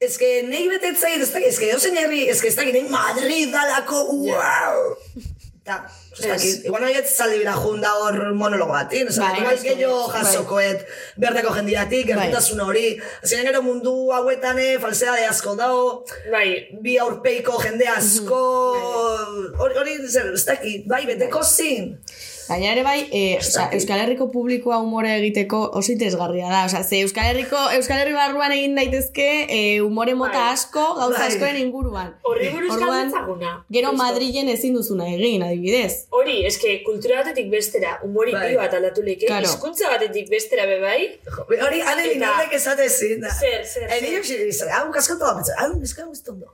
ez 0.01 0.17
que 0.17 0.33
nahi 0.49 0.71
betetzait, 0.73 1.21
ez 1.21 1.59
que 1.59 1.73
dozen 1.75 2.01
herri, 2.01 2.25
ez 2.29 2.41
que 2.41 2.49
ez 2.49 2.57
dakit, 2.57 2.81
Madrid 2.89 3.53
dalako, 3.53 4.07
wow! 4.25 4.97
Ta, 5.71 6.35
ez 6.35 6.45
igual 6.67 6.83
nahi 6.83 6.97
ez 6.99 7.05
zaldi 7.15 7.39
bira 7.43 7.53
junda 7.55 7.93
hor 8.01 8.17
monologo 8.35 8.73
batin, 8.75 9.07
ez 9.09 9.19
Bai, 9.19 9.29
igual 9.39 9.55
asko, 9.55 9.65
gehiago 9.69 10.01
bai. 10.09 10.17
jasokoet 10.25 10.81
bertako 11.23 11.55
jendiatik, 11.59 12.07
Bai. 12.11 12.17
gertutasun 12.27 12.61
hori. 12.65 12.87
Azkenean 13.23 13.47
gero 13.51 13.63
mundu 13.63 13.95
hauetan, 14.17 14.59
eh, 14.59 14.79
falsea 14.83 15.15
de 15.21 15.25
asko 15.31 15.55
dago, 15.61 15.85
Bai. 16.33 16.49
bi 16.83 16.99
aurpeiko 16.99 17.61
jende 17.63 17.87
asko, 17.95 18.41
hori, 19.59 19.75
hori, 19.85 19.97
zer, 20.09 20.33
ez 20.35 20.45
dakit, 20.45 20.87
bai, 20.91 21.05
beteko 21.07 21.43
zin. 21.45 21.95
Gaina 22.51 22.73
ere 22.73 22.83
bai, 22.83 23.09
e, 23.15 23.37
osea, 23.39 23.69
Euskal 23.77 24.01
Herriko 24.03 24.27
publikoa 24.33 24.81
umore 24.83 25.13
egiteko 25.21 25.61
oso 25.79 25.93
interesgarria 25.93 26.49
da. 26.51 26.65
Osea, 26.67 26.83
ze 26.83 26.99
Euskal 27.05 27.29
Herriko, 27.31 27.61
Euskal 27.77 28.01
Herri 28.03 28.13
barruan 28.17 28.51
egin 28.57 28.75
daitezke 28.75 29.27
e, 29.49 29.61
umore 29.87 30.17
mota 30.19 30.41
Bai. 30.41 30.53
asko, 30.57 30.83
gauza 30.99 31.19
Bai. 31.21 31.29
askoren 31.31 31.61
inguruan. 31.63 32.11
Horri 32.27 32.49
buruz 32.51 32.73
Orduan. 32.75 33.13
Gero. 33.71 33.93
Madrilen 34.01 34.49
ezin 34.51 34.75
duzuna 34.75 35.07
egin, 35.15 35.45
adibidez. 35.47 36.07
Hori, 36.11 36.41
eske 36.49 36.81
kultura 36.87 37.21
batetik 37.23 37.51
bestera, 37.55 37.99
humori 38.03 38.33
Bai. 38.35 38.57
bat 38.59 38.75
aldatu 38.75 39.03
leke, 39.07 39.27
Claro. 39.31 39.47
hizkuntza 39.47 39.91
batetik 39.95 40.29
bestera 40.31 40.67
be 40.67 40.81
bai. 40.83 41.01
Hori, 41.47 41.81
ane 41.81 42.03
Eta- 42.03 42.15
ninaldek 42.15 42.53
esate 42.59 42.85
ezin. 42.91 43.21
da. 43.21 43.31
Zer, 43.31 43.65
zer, 43.65 43.87
Eh, 43.91 44.73
hau 44.75 44.91
kaskatu 44.91 45.21
da 45.21 45.55
hau 45.63 45.75
bizkai 45.79 46.05
guztondo. 46.05 46.47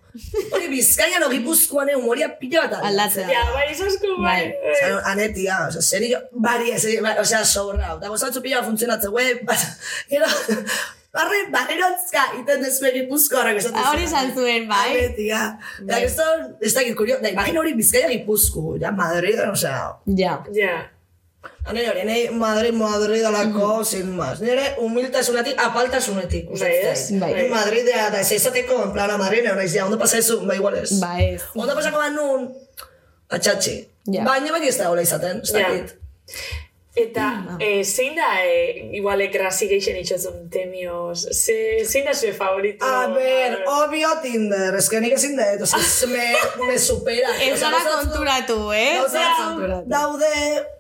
Hori, 0.52 0.68
bizkaian 0.72 1.22
o 1.26 1.30
gipuzkoan 1.32 1.90
humoria 1.96 2.28
pila 2.40 2.66
bat 2.66 2.84
Aldatzea. 2.90 3.28
Ja, 3.30 3.44
bai, 3.54 3.68
esasko 3.72 4.16
bai. 4.16 4.24
Bai. 4.26 4.42
bai. 4.62 4.72
Osea, 4.74 5.00
anetia, 5.12 5.60
osea, 5.68 5.82
serio, 5.82 6.20
bari, 6.32 6.72
serio, 6.78 7.02
bai, 7.06 7.16
osea, 7.22 7.44
sobra. 7.44 7.94
Eta 7.96 8.12
gozatzu 8.12 8.42
pila 8.44 8.62
funtzionatzen, 8.66 9.12
güey, 9.14 9.36
gero, 10.12 10.30
barre, 11.16 11.42
barrerontzka, 11.54 12.24
iten 12.40 12.64
dezue 12.66 12.92
gipuzko 12.96 13.40
horrek 13.42 13.62
esaten 13.62 13.80
Ah, 13.82 13.92
hori 13.92 14.04
esan 14.08 14.34
zuen, 14.34 14.66
bai. 14.68 14.90
Anetia. 14.96 15.44
Eta 15.84 16.02
esto, 16.08 16.26
ez 16.60 16.74
dakit, 16.76 16.96
kurio, 16.98 17.20
da, 17.22 17.32
imagina 17.32 17.62
hori 17.62 17.76
bizkaia 17.78 18.10
gipuzko, 18.12 18.76
ja, 18.82 18.92
Madrid, 18.92 19.40
osea, 19.50 19.80
Ja. 20.16 20.40
Ja. 20.56 20.76
Hane 21.66 21.82
hori, 21.90 22.04
nahi 22.06 22.28
Madrid, 22.30 22.72
Madrid 22.78 23.24
alako, 23.26 23.84
sin 23.84 24.14
más. 24.16 24.40
Nire 24.40 24.74
humiltasunetik, 24.78 25.58
apaltasunetik. 25.60 26.48
Bai, 26.60 26.72
ez? 26.92 27.08
Bai. 27.18 27.32
Ni 27.34 27.48
Madridea, 27.50 28.10
da 28.14 28.20
ez 28.20 28.30
izateko, 28.36 28.82
en 28.84 28.92
plana 28.94 29.16
Madrid, 29.18 29.48
hori 29.50 29.64
izia, 29.66 29.84
ondo 29.86 29.98
pasa 29.98 30.18
eso, 30.18 30.40
ba 30.46 30.54
igual 30.54 30.76
ez. 30.78 30.92
Ba 31.00 31.16
ez. 31.22 31.42
Ondo 31.54 31.74
pasako 31.74 31.98
ba 31.98 32.10
nun, 32.14 32.46
atxatxi. 33.28 33.80
Ja. 34.14 34.22
Baina 34.28 34.52
bai 34.54 34.68
ez 34.68 34.76
da 34.78 34.90
hola 34.92 35.02
izaten, 35.02 35.42
ez 35.42 35.50
Ja. 35.50 35.58
dakit. 35.66 35.96
Eta, 36.96 37.24
eh, 37.60 37.82
zein 37.84 38.14
da, 38.16 38.28
eh, 38.40 38.88
igual 38.96 39.20
ekrasi 39.20 39.66
geixen 39.68 39.98
itxozun 40.00 40.46
temioz? 40.48 41.26
Ze, 41.34 41.82
zein 41.84 42.06
da 42.06 42.14
zure 42.14 42.32
favorito? 42.32 42.86
A 42.86 43.08
ver, 43.12 43.58
obvio 43.68 44.08
Tinder, 44.22 44.74
es 44.78 44.88
que 44.88 45.00
nik 45.00 45.12
ezin 45.12 45.36
sea, 45.36 45.78
se 45.82 46.06
me, 46.14 46.24
me 46.66 46.78
supera. 46.78 47.28
Ez 47.42 47.52
O 47.52 47.56
sea, 47.58 47.68
zara 47.70 47.76
gauza 47.82 47.90
batzuk- 47.90 48.08
konturatu, 48.08 48.72
eh? 48.72 48.94
Gauza 48.96 49.18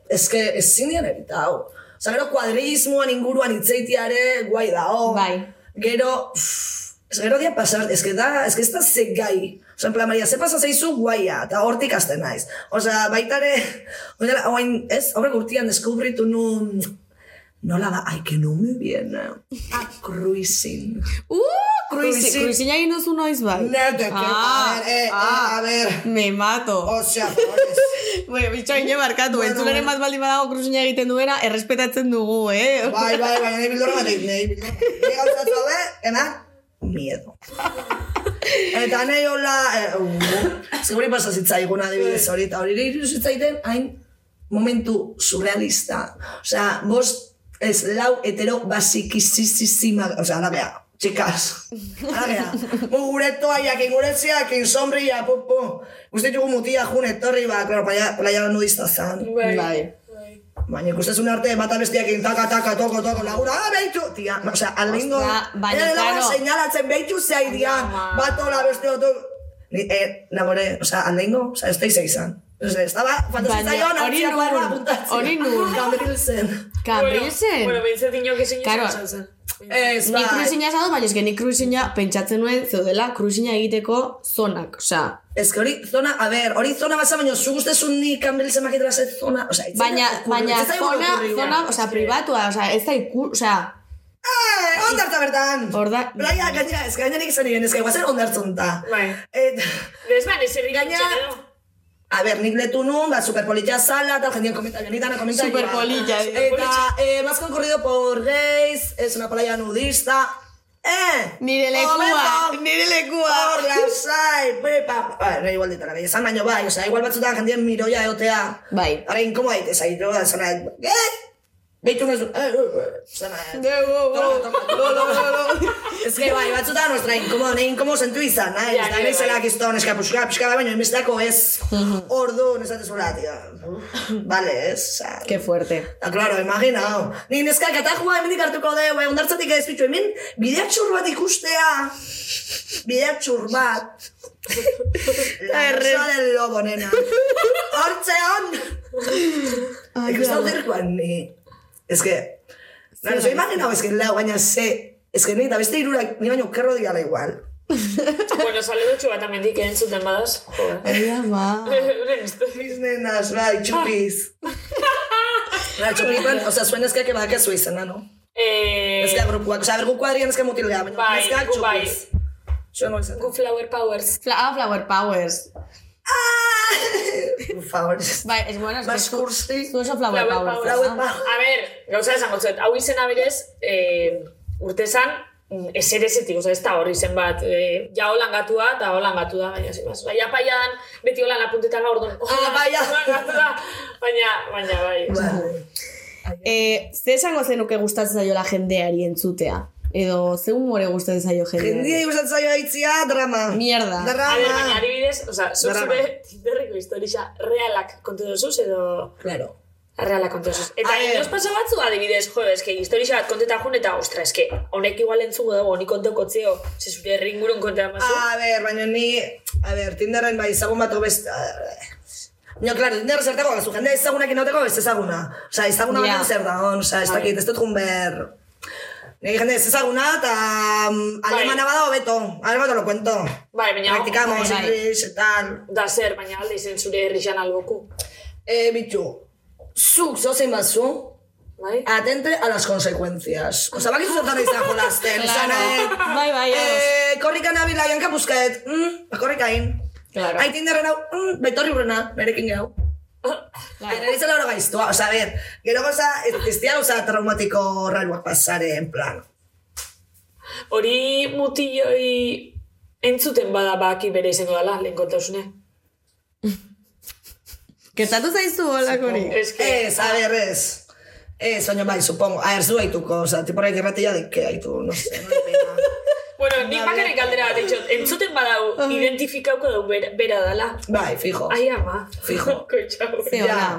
Ez 0.08 0.28
que 0.28 0.42
ezin 0.58 0.92
dian 0.92 1.08
erita 1.08 1.44
hau. 1.44 1.66
Osa, 1.96 2.12
gero 2.12 2.28
kuadrismoan 2.30 3.10
inguruan 3.10 3.54
itzeitiare 3.56 4.48
guai 4.50 4.68
dao. 4.70 5.12
Bai. 5.16 5.46
Gero, 5.82 6.32
uff, 6.36 6.96
ez 7.10 7.20
gero 7.20 7.38
dia 7.38 7.54
pasar, 7.56 7.90
es 7.92 8.02
que 8.02 8.12
da, 8.14 8.46
es 8.46 8.56
que 8.56 8.62
ez 8.62 8.72
da 8.72 8.82
ze 8.82 9.12
gai. 9.14 9.60
Osa, 9.76 9.88
en 9.88 9.92
plan, 9.92 10.08
Maria, 10.08 10.26
ze 10.26 10.38
pasa 10.38 10.58
zeizu 10.58 10.94
guaia, 10.96 11.42
eta 11.44 11.62
hortik 11.64 11.92
hasten 11.92 12.22
naiz. 12.24 12.46
Osa, 12.70 13.08
baitare, 13.12 13.54
oain, 14.52 14.86
ez, 14.90 15.10
aurrek 15.14 15.34
urtian 15.36 15.68
deskubritu 15.68 16.24
nun, 16.28 16.80
nola 17.66 17.90
da, 17.90 18.04
ai, 18.06 18.22
que 18.22 18.38
no 18.38 18.54
me 18.54 18.78
viene. 18.78 19.18
A 19.18 19.80
cruising. 20.00 21.02
Uh, 21.28 21.40
cruising. 21.90 22.22
Cruising. 22.22 22.42
Cruising 22.44 22.70
egin 22.70 22.94
duzu 22.94 23.14
noiz 23.18 23.40
bai? 23.42 23.64
Nete, 23.66 24.06
que, 24.06 24.26
a 24.30 24.78
ver, 24.78 24.92
eh, 24.92 25.04
eh, 25.06 25.10
a 25.12 25.60
ver. 25.64 25.90
Me 26.06 26.30
mato. 26.30 26.78
Osea, 26.86 27.28
pobres. 27.34 27.82
Bueno, 28.28 28.50
bitxoin 28.50 28.88
barkatu, 28.96 29.36
Bueno, 29.36 29.52
entzuleren 29.52 29.84
bueno. 29.84 29.98
bat 29.98 30.00
baldin 30.00 30.20
badago 30.20 30.48
krusina 30.50 30.80
egiten 30.82 31.08
duena, 31.08 31.36
errespetatzen 31.42 32.10
dugu, 32.10 32.50
eh? 32.50 32.88
Bai, 32.90 33.18
bai, 33.20 33.34
bai, 33.42 33.52
nahi 33.52 33.68
bildorra 33.68 33.98
bat 33.98 34.08
nahi 34.08 34.46
bildorra. 34.50 34.72
Nahi 35.02 35.16
gauzatu 35.18 35.54
hau, 35.58 35.76
eman, 36.10 36.32
miedo. 36.96 37.36
Eta 38.80 39.04
nahi 39.10 39.28
hola, 39.30 39.54
eh, 39.78 40.00
uh, 40.00 40.82
seguri 40.82 41.10
pasa 41.12 41.30
zitzaigun 41.34 41.82
adibidez 41.82 42.24
hori, 42.32 42.48
eta 42.48 42.62
hori 42.62 42.74
iriru 42.74 43.06
zitzaiten, 43.06 43.60
hain 43.64 43.88
momentu 44.50 45.14
surrealista. 45.18 46.02
Osea, 46.40 46.66
bost, 46.86 47.35
ez, 47.60 47.84
lau 47.96 48.18
hetero 48.24 48.60
basikizizizima, 48.68 50.10
osea, 50.20 50.38
ala 50.38 50.50
bea, 50.50 50.68
txikas. 51.00 51.46
Ala 52.06 52.26
bea, 52.30 52.46
mu 52.92 53.02
gure 53.12 53.30
toaiak, 53.42 53.82
gure 53.92 54.12
ziak, 54.14 54.52
sombria, 54.64 55.22
pu, 55.26 55.38
pu. 55.48 55.60
Uste 56.12 56.32
ditugu 56.32 56.48
mutia 56.50 56.86
jun 56.88 57.06
etorri, 57.08 57.46
ba, 57.50 57.64
klaro, 57.68 57.84
playa, 57.86 58.14
playa 58.18 58.48
nudista 58.48 58.88
zan. 58.88 59.24
Bai. 59.36 59.92
Baina 60.66 60.90
ikustezun 60.90 61.28
arte 61.30 61.52
bata 61.54 61.76
bestiakin 61.78 62.22
taka 62.24 62.48
taka 62.50 62.72
toko 62.78 63.02
toko 63.04 63.22
lagura, 63.22 63.52
ah, 63.54 63.70
behitu, 63.70 64.02
tia, 64.16 64.40
osea, 64.50 64.72
alingo, 64.82 65.20
baina, 65.60 65.84
eh, 65.84 65.94
lagura 65.94 66.16
claro. 66.16 66.32
señalatzen 66.32 66.88
behitu 66.88 67.20
zei 67.20 67.52
dia, 67.52 67.76
bato 68.16 68.50
la 68.50 68.64
beste 68.66 68.90
oto, 68.90 69.06
ni, 69.70 69.86
eh, 69.86 70.26
nagore, 70.32 70.78
osea, 70.80 71.04
alingo, 71.12 71.52
osea, 71.52 71.70
ez 71.70 71.78
teize 71.78 72.04
izan. 72.04 72.40
Osea, 72.60 72.82
estaba 72.88 73.14
fantasizaion, 73.32 73.92
Baina, 73.92 74.04
hori 74.06 74.20
nun, 74.24 74.86
hori 75.10 75.34
nun. 75.36 75.74
Kamrilzen. 75.74 76.46
Kambilzen. 76.86 77.64
Bueno, 77.64 77.82
bintzat 77.84 78.14
inok 78.14 78.40
ezin 78.40 78.62
Claro. 78.64 78.86
zen. 79.06 79.26
Ez, 79.70 80.06
Ni 80.08 80.12
bai. 80.12 80.24
kruzina 80.28 80.68
esatu, 80.68 80.90
baina 80.92 81.06
eske 81.06 81.22
ni 81.24 81.34
kruzina 81.36 81.84
pentsatzen 81.96 82.40
nuen 82.40 82.66
zeudela 82.68 83.06
kruzina 83.16 83.52
egiteko 83.56 84.20
zonak, 84.24 84.76
osea. 84.80 85.20
Ez 85.34 85.50
que 85.52 85.60
hori 85.60 85.74
zona, 85.90 86.16
a 86.20 86.28
ver, 86.28 86.52
hori 86.56 86.74
zona 86.74 86.96
basa, 86.96 87.16
baina 87.16 87.36
zu 87.36 87.52
guztezun 87.56 87.94
ni 88.00 88.18
kamrilzen 88.20 88.64
makitela 88.64 88.92
ze 88.92 89.06
zona, 89.20 89.46
osea, 89.50 89.66
Baina, 89.76 90.08
baina 90.26 90.60
zona, 90.78 91.14
zona, 91.36 91.62
osea, 91.68 91.88
privatua, 91.90 92.48
osea, 92.48 92.70
ez 92.72 92.84
da 92.86 92.92
iku, 92.94 93.30
osea, 93.32 93.56
Eh, 94.26 94.78
ondarta 94.90 95.18
bertan. 95.20 95.68
hor 95.72 95.88
da, 95.90 96.10
Playa, 96.16 96.50
gaina, 96.52 96.84
ez 96.86 96.96
que 96.96 97.02
gainerik 97.02 97.28
izan 97.28 97.44
nien, 97.46 97.64
ez 97.64 97.72
que 97.72 97.80
guazen 97.80 98.04
ondartzon 98.04 98.54
da. 98.54 98.82
Bai. 98.90 99.14
Eta, 99.32 99.62
Bez 100.08 100.24
ban, 100.26 100.40
ez 100.42 100.56
errik 100.56 100.74
Gaina-. 100.74 101.45
A 102.08 102.22
ber, 102.22 102.38
nik 102.38 102.54
letu 102.54 102.84
nun, 102.86 103.10
ba, 103.10 103.18
superpolitia 103.22 103.80
sala, 103.82 104.20
tal, 104.22 104.30
jendean 104.30 104.54
komentario, 104.54 104.90
ni 104.90 105.00
dana 105.02 105.18
komentario. 105.18 105.50
Superpolitia, 105.50 106.22
Eta, 106.22 106.94
eh, 106.98 107.22
más 107.24 107.38
concurrido 107.38 107.82
por 107.82 108.22
gays, 108.24 108.94
es 108.96 109.16
una 109.16 109.28
playa 109.28 109.56
nudista. 109.56 110.28
Eh! 110.86 111.36
nire 111.40 111.72
lekua, 111.72 112.52
nire 112.62 112.86
lekua. 112.86 113.26
Hor, 113.26 113.62
lasai, 113.64 114.62
pepa. 114.62 115.16
Ba, 115.18 115.40
re, 115.40 115.54
igual 115.54 115.70
ditara, 115.70 115.98
esan 115.98 116.22
baino 116.22 116.44
bai, 116.44 116.64
osea, 116.66 116.86
igual 116.86 117.02
batzutan 117.02 117.34
jendien 117.34 117.66
miroia 117.66 118.04
egotea. 118.04 118.62
Bai. 118.70 119.04
Ara, 119.08 119.20
inkomo 119.20 119.50
daite, 119.50 119.74
zaitu, 119.74 120.12
da, 120.12 120.22
zona, 120.24 120.52
eh? 120.52 121.25
Beitu 121.86 122.06
nezu, 122.08 122.26
eh, 122.34 122.50
eh, 122.50 122.52
eh, 122.82 123.26
Ez 126.06 126.14
que 126.18 126.30
bai, 126.32 126.50
batzutan, 126.50 126.92
ostra, 126.96 127.14
inkomo, 127.14 127.52
nahi 127.54 127.66
inkomo 127.70 127.96
sentu 127.96 128.20
izan, 128.22 128.52
nahi, 128.54 128.74
Ja, 128.76 128.82
ez 128.86 128.90
da, 128.90 128.96
nahi 128.96 129.04
bai. 129.06 129.14
zela 129.14 129.40
kizto, 129.42 129.68
neska, 129.74 129.94
puxka, 129.98 130.24
pixka, 130.30 130.48
baina 130.58 130.72
inbestako 130.74 131.20
ez, 131.22 131.38
ordu, 132.08 132.46
nesatez 132.58 132.90
hola, 132.90 133.12
tio. 133.14 133.34
Vale, 134.32 134.54
ez. 134.72 134.82
Qué 135.28 135.38
fuerte. 135.38 135.80
Ta, 136.00 136.10
claro, 136.14 136.40
imagina, 136.42 136.80
hau. 136.90 137.02
Ni 137.30 137.42
neska, 137.46 137.70
katajua 137.78 138.18
hemendik 138.18 138.42
hartuko 138.44 138.74
deu, 138.78 138.98
eh, 139.00 139.08
ondartzatik 139.12 139.50
ez 139.58 139.66
bitu, 139.70 139.86
hemen, 139.86 140.10
bideatxur 140.42 140.90
bat 140.94 141.06
ikustea, 141.14 141.70
bideatxur 142.90 143.46
bat, 143.54 144.10
la 145.52 145.64
rosa 145.78 146.04
del 146.16 146.34
lobo, 146.34 146.62
nena. 146.66 146.90
Hortze 147.80 148.20
hon! 148.26 148.46
Ikusten 150.10 150.46
dirkoan, 150.50 150.94
ni. 150.98 151.18
Ez 151.88 152.02
que, 152.02 152.40
claro, 153.00 153.20
soy 153.20 153.32
imaginado, 153.32 153.72
ez 153.72 153.82
que 153.82 153.90
lau, 153.92 154.14
baina 154.14 154.38
ze, 154.38 155.00
ez 155.12 155.26
que 155.26 155.34
ni, 155.34 155.44
eta 155.46 155.58
beste 155.58 155.78
irurak, 155.78 156.20
ni 156.20 156.28
baino 156.28 156.50
kerro 156.50 156.74
diala 156.74 157.00
igual. 157.00 157.42
Bueno, 158.36 158.62
saledotxu 158.62 159.08
bat 159.10 159.22
amendik 159.26 159.56
entzuten 159.58 160.04
badaz. 160.04 160.44
Joder. 160.56 160.76
Ai, 160.86 161.08
ama. 161.10 161.66
Mis 162.58 162.76
nenas, 162.78 163.32
bai, 163.34 163.62
txupiz. 163.62 164.20
Bai, 165.80 165.90
txupiz, 165.92 166.20
o 166.46 166.52
sea, 166.54 166.64
zuen 166.64 166.84
eskak 166.86 167.10
badakezu 167.12 167.52
izena, 167.52 167.84
no? 167.84 167.98
Eh, 168.36 169.02
Ez 169.04 169.14
que 169.16 169.24
grupuak, 169.28 169.60
o 169.60 169.66
sea, 169.66 169.76
bergu 169.80 169.96
kuadrian 169.98 170.30
eske 170.30 170.44
mutil 170.46 170.68
geha, 170.70 170.84
baina 170.86 170.96
Bai, 170.96 171.18
eskak 171.24 171.50
gu 171.50 171.58
bai. 171.60 171.80
txupiz. 171.82 172.22
Zuen 172.76 172.92
no. 172.92 173.00
Gu 173.20 173.32
Flower 173.32 173.68
Powers. 173.72 174.18
Fla 174.22 174.38
ah, 174.46 174.54
Flower 174.54 174.86
Powers. 174.88 175.36
Por 177.54 177.64
favor. 177.64 177.98
Bai, 178.24 178.44
es 178.48 178.58
bueno, 178.60 178.80
es 178.80 178.86
que 178.86 178.92
Más 178.92 179.10
zu- 179.10 179.22
oso 179.24 179.96
Flower. 179.96 180.28
Powers. 180.28 180.58
Flower 180.62 180.90
ah. 181.00 181.14
A 181.34 181.38
ber, 181.38 181.60
gauza 181.88 182.14
esango 182.14 182.40
zuet, 182.40 182.58
hau 182.58 182.74
izena 182.76 183.06
berez, 183.06 183.36
eh, 183.60 184.24
urtezan, 184.60 185.10
mm, 185.50 185.68
ezer 185.74 186.04
ezetik, 186.04 186.38
oza, 186.38 186.50
ez 186.50 186.62
da 186.62 186.76
horri 186.78 186.94
zen 186.94 187.14
bat, 187.14 187.42
eh, 187.42 187.90
ja 187.96 188.10
holan 188.12 188.32
gatua, 188.32 188.70
eta 188.76 188.92
holan 188.96 189.16
gatu 189.16 189.38
da, 189.38 189.50
baina 189.56 189.72
zimaz. 189.72 190.00
Oza, 190.02 190.14
ja 190.18 190.28
paiadan, 190.32 190.76
beti 191.04 191.22
holan 191.22 191.42
apuntetaga 191.48 191.90
orduan, 191.90 192.16
Ah, 192.28 192.52
paia. 192.54 192.80
holan 192.82 193.06
gatu 193.12 193.32
da, 193.32 193.48
baina, 194.00 194.34
baina, 194.52 194.82
bai. 194.82 195.08
Eh, 196.44 196.90
ze 196.92 197.14
esango 197.14 197.44
zenuke 197.44 197.76
gustatzen 197.78 198.18
zaiola 198.18 198.42
jendeari 198.44 199.04
entzutea? 199.04 199.60
Edo 199.96 200.36
ze 200.36 200.52
humore 200.52 200.86
gustatzen 200.92 201.22
zaio 201.24 201.44
jendeari? 201.48 201.76
Jendia 201.78 202.00
gustatzen 202.08 202.32
zaio 202.36 202.50
aitzia, 202.52 202.90
drama. 203.08 203.42
Mierda. 203.56 204.00
A 204.02 204.08
ber, 204.08 204.18
baina 204.18 204.48
Drama. 204.48 204.74
adibidez, 204.80 205.22
oza, 205.32 205.46
zu 205.54 205.70
Drama. 205.70 205.86
zure 205.86 206.18
Tinderreko 206.28 206.76
historia 206.76 207.22
realak 207.38 207.94
kontu 208.04 208.26
dozuz, 208.28 208.58
edo... 208.66 209.14
Claro. 209.22 209.54
Realak 209.96 210.34
kontu. 210.34 210.52
Eta 210.76 210.98
inoz 211.00 211.28
pasa 211.32 211.48
batzu 211.54 211.80
adibidez, 211.86 212.26
jo, 212.34 212.42
eske 212.52 212.74
historia 212.76 213.22
bat 213.22 213.30
konteta 213.30 213.56
jun, 213.62 213.78
eta 213.78 213.94
ostra, 213.96 214.26
eske, 214.28 214.44
honek 214.76 215.00
igual 215.00 215.22
entzugu 215.24 215.54
dago, 215.56 215.72
honi 215.72 215.86
konteko 215.88 216.26
zeo, 216.28 216.58
ze 216.78 216.90
zure 216.92 217.14
herringurun 217.16 217.62
kontera 217.64 217.88
mazu. 217.94 218.12
A 218.12 218.36
ver, 218.42 218.60
baina 218.66 218.84
ni, 218.90 219.06
a 219.64 219.74
ver, 219.78 219.96
Tinderren 219.96 220.36
bai, 220.36 220.50
zagun 220.54 220.78
bat 220.84 220.92
obest... 220.98 221.30
No, 222.60 222.72
claro, 222.74 222.96
Tinder 223.00 223.22
zertako 223.22 223.50
gazu, 223.56 223.72
jendea 223.72 223.92
ezagunak 223.96 224.30
inauteko 224.32 224.62
ez 224.68 224.76
ezaguna. 224.80 225.22
Osa, 225.50 225.66
ezaguna 225.68 226.00
Ja. 226.04 226.06
baino 226.12 226.24
zer 226.24 226.44
da, 226.44 226.54
on, 226.68 226.78
osa, 226.84 227.02
ez 227.04 227.10
dakit, 227.12 227.38
ez 227.40 227.44
dut 227.48 227.56
jun 227.60 227.72
behar. 227.76 228.20
Nire 229.22 229.38
jende 229.38 229.54
ez 229.56 229.66
ezaguna, 229.66 230.04
eta 230.18 230.32
mm, 230.90 231.20
alemana 231.24 231.64
bada 231.64 231.86
hobeto, 231.86 232.16
alemana 232.44 232.68
te 232.72 232.74
lo 232.76 232.84
cuento. 232.84 233.14
Bai, 233.52 233.72
baina... 233.72 233.94
Practicamos, 233.94 234.50
bai, 234.50 234.62
bai. 234.66 235.12
tal. 235.16 235.48
Da 235.72 235.86
zer, 235.88 236.14
baina 236.18 236.38
alde 236.42 236.54
izen 236.58 236.78
zure 236.78 237.06
herrixan 237.06 237.38
alboku. 237.40 237.78
Eh, 238.46 238.70
bitu, 238.76 239.02
zuk 239.74 240.18
zozein 240.20 240.52
bazu, 240.52 241.12
Bai? 241.56 241.82
atente 241.88 242.34
a 242.36 242.48
las 242.52 242.66
consecuencias. 242.68 243.70
Osa, 243.72 243.90
bakizu 243.90 244.12
zertan 244.20 244.38
izan 244.44 244.62
jolasten, 244.68 245.22
Claro. 245.24 245.32
izan, 245.32 245.50
eh, 245.50 246.14
Bai, 246.14 246.30
bai, 246.32 246.50
eh, 246.52 247.18
korrika 247.22 247.52
nabila 247.56 247.88
janka 247.88 248.12
busket, 248.12 248.66
mm, 248.66 249.08
ba, 249.10 249.18
korrika 249.18 249.48
in. 249.50 249.72
Claro. 250.12 250.38
Ai, 250.40 250.52
tinderren 250.52 250.86
hau, 250.92 250.96
mm, 251.12 251.40
betorri 251.40 251.72
urrena, 251.72 252.12
nerekin 252.16 252.52
gau. 252.52 252.74
Izan 254.14 254.30
hori 254.30 254.46
gaiztua, 254.50 254.90
osa, 254.90 255.06
a 255.08 255.10
ver, 255.10 255.32
gero 255.64 255.82
goza, 255.82 256.06
ez, 256.28 256.34
ez 256.48 256.60
dira 256.60 256.76
goza 256.78 256.98
traumatiko 257.06 257.90
raruak 257.90 258.22
pasare, 258.24 258.76
en 258.76 258.90
plan. 258.90 259.22
Hori 260.70 261.26
mutilloi 261.34 262.54
entzuten 263.02 263.52
bada 263.52 263.76
baki 263.80 264.10
bere 264.14 264.30
izango 264.34 264.56
dela, 264.56 264.78
lehen 264.82 264.96
kontausune. 264.98 265.44
Gertatu 267.96 268.32
zaizu 268.32 268.68
holako 268.70 269.10
hori? 269.10 269.24
Es 269.40 269.52
que... 269.56 269.68
Ez, 269.86 269.98
a 269.98 270.12
ver, 270.12 270.34
ez. 270.34 270.86
Ez, 271.38 271.66
baina 271.66 271.84
bai, 271.84 272.00
supongo. 272.02 272.40
A 272.40 272.54
ver, 272.54 272.64
zu 272.64 272.78
haituko, 272.80 273.22
osa, 273.26 273.44
tiporrak 273.44 273.76
irratia 273.76 274.12
de 274.12 274.28
que 274.30 274.46
haitu, 274.46 274.80
no 274.82 274.92
sé, 274.92 275.22
no. 275.24 275.95
Bueno, 276.38 276.56
nik 276.68 276.82
bakarrik 276.84 277.16
galdera 277.16 277.46
bat 277.48 277.58
eitxot, 277.62 277.86
entzuten 277.96 278.34
badau, 278.36 278.90
identifikauko 278.92 279.70
dau 279.72 279.82
bera, 279.88 280.10
bera 280.18 280.40
dala. 280.44 280.66
Bai, 280.92 281.14
fijo. 281.16 281.48
Ai, 281.54 281.68
ama. 281.72 282.02
Fijo. 282.26 282.54
Koitxau. 282.70 283.22
Ze 283.30 283.40
ona. 283.46 283.78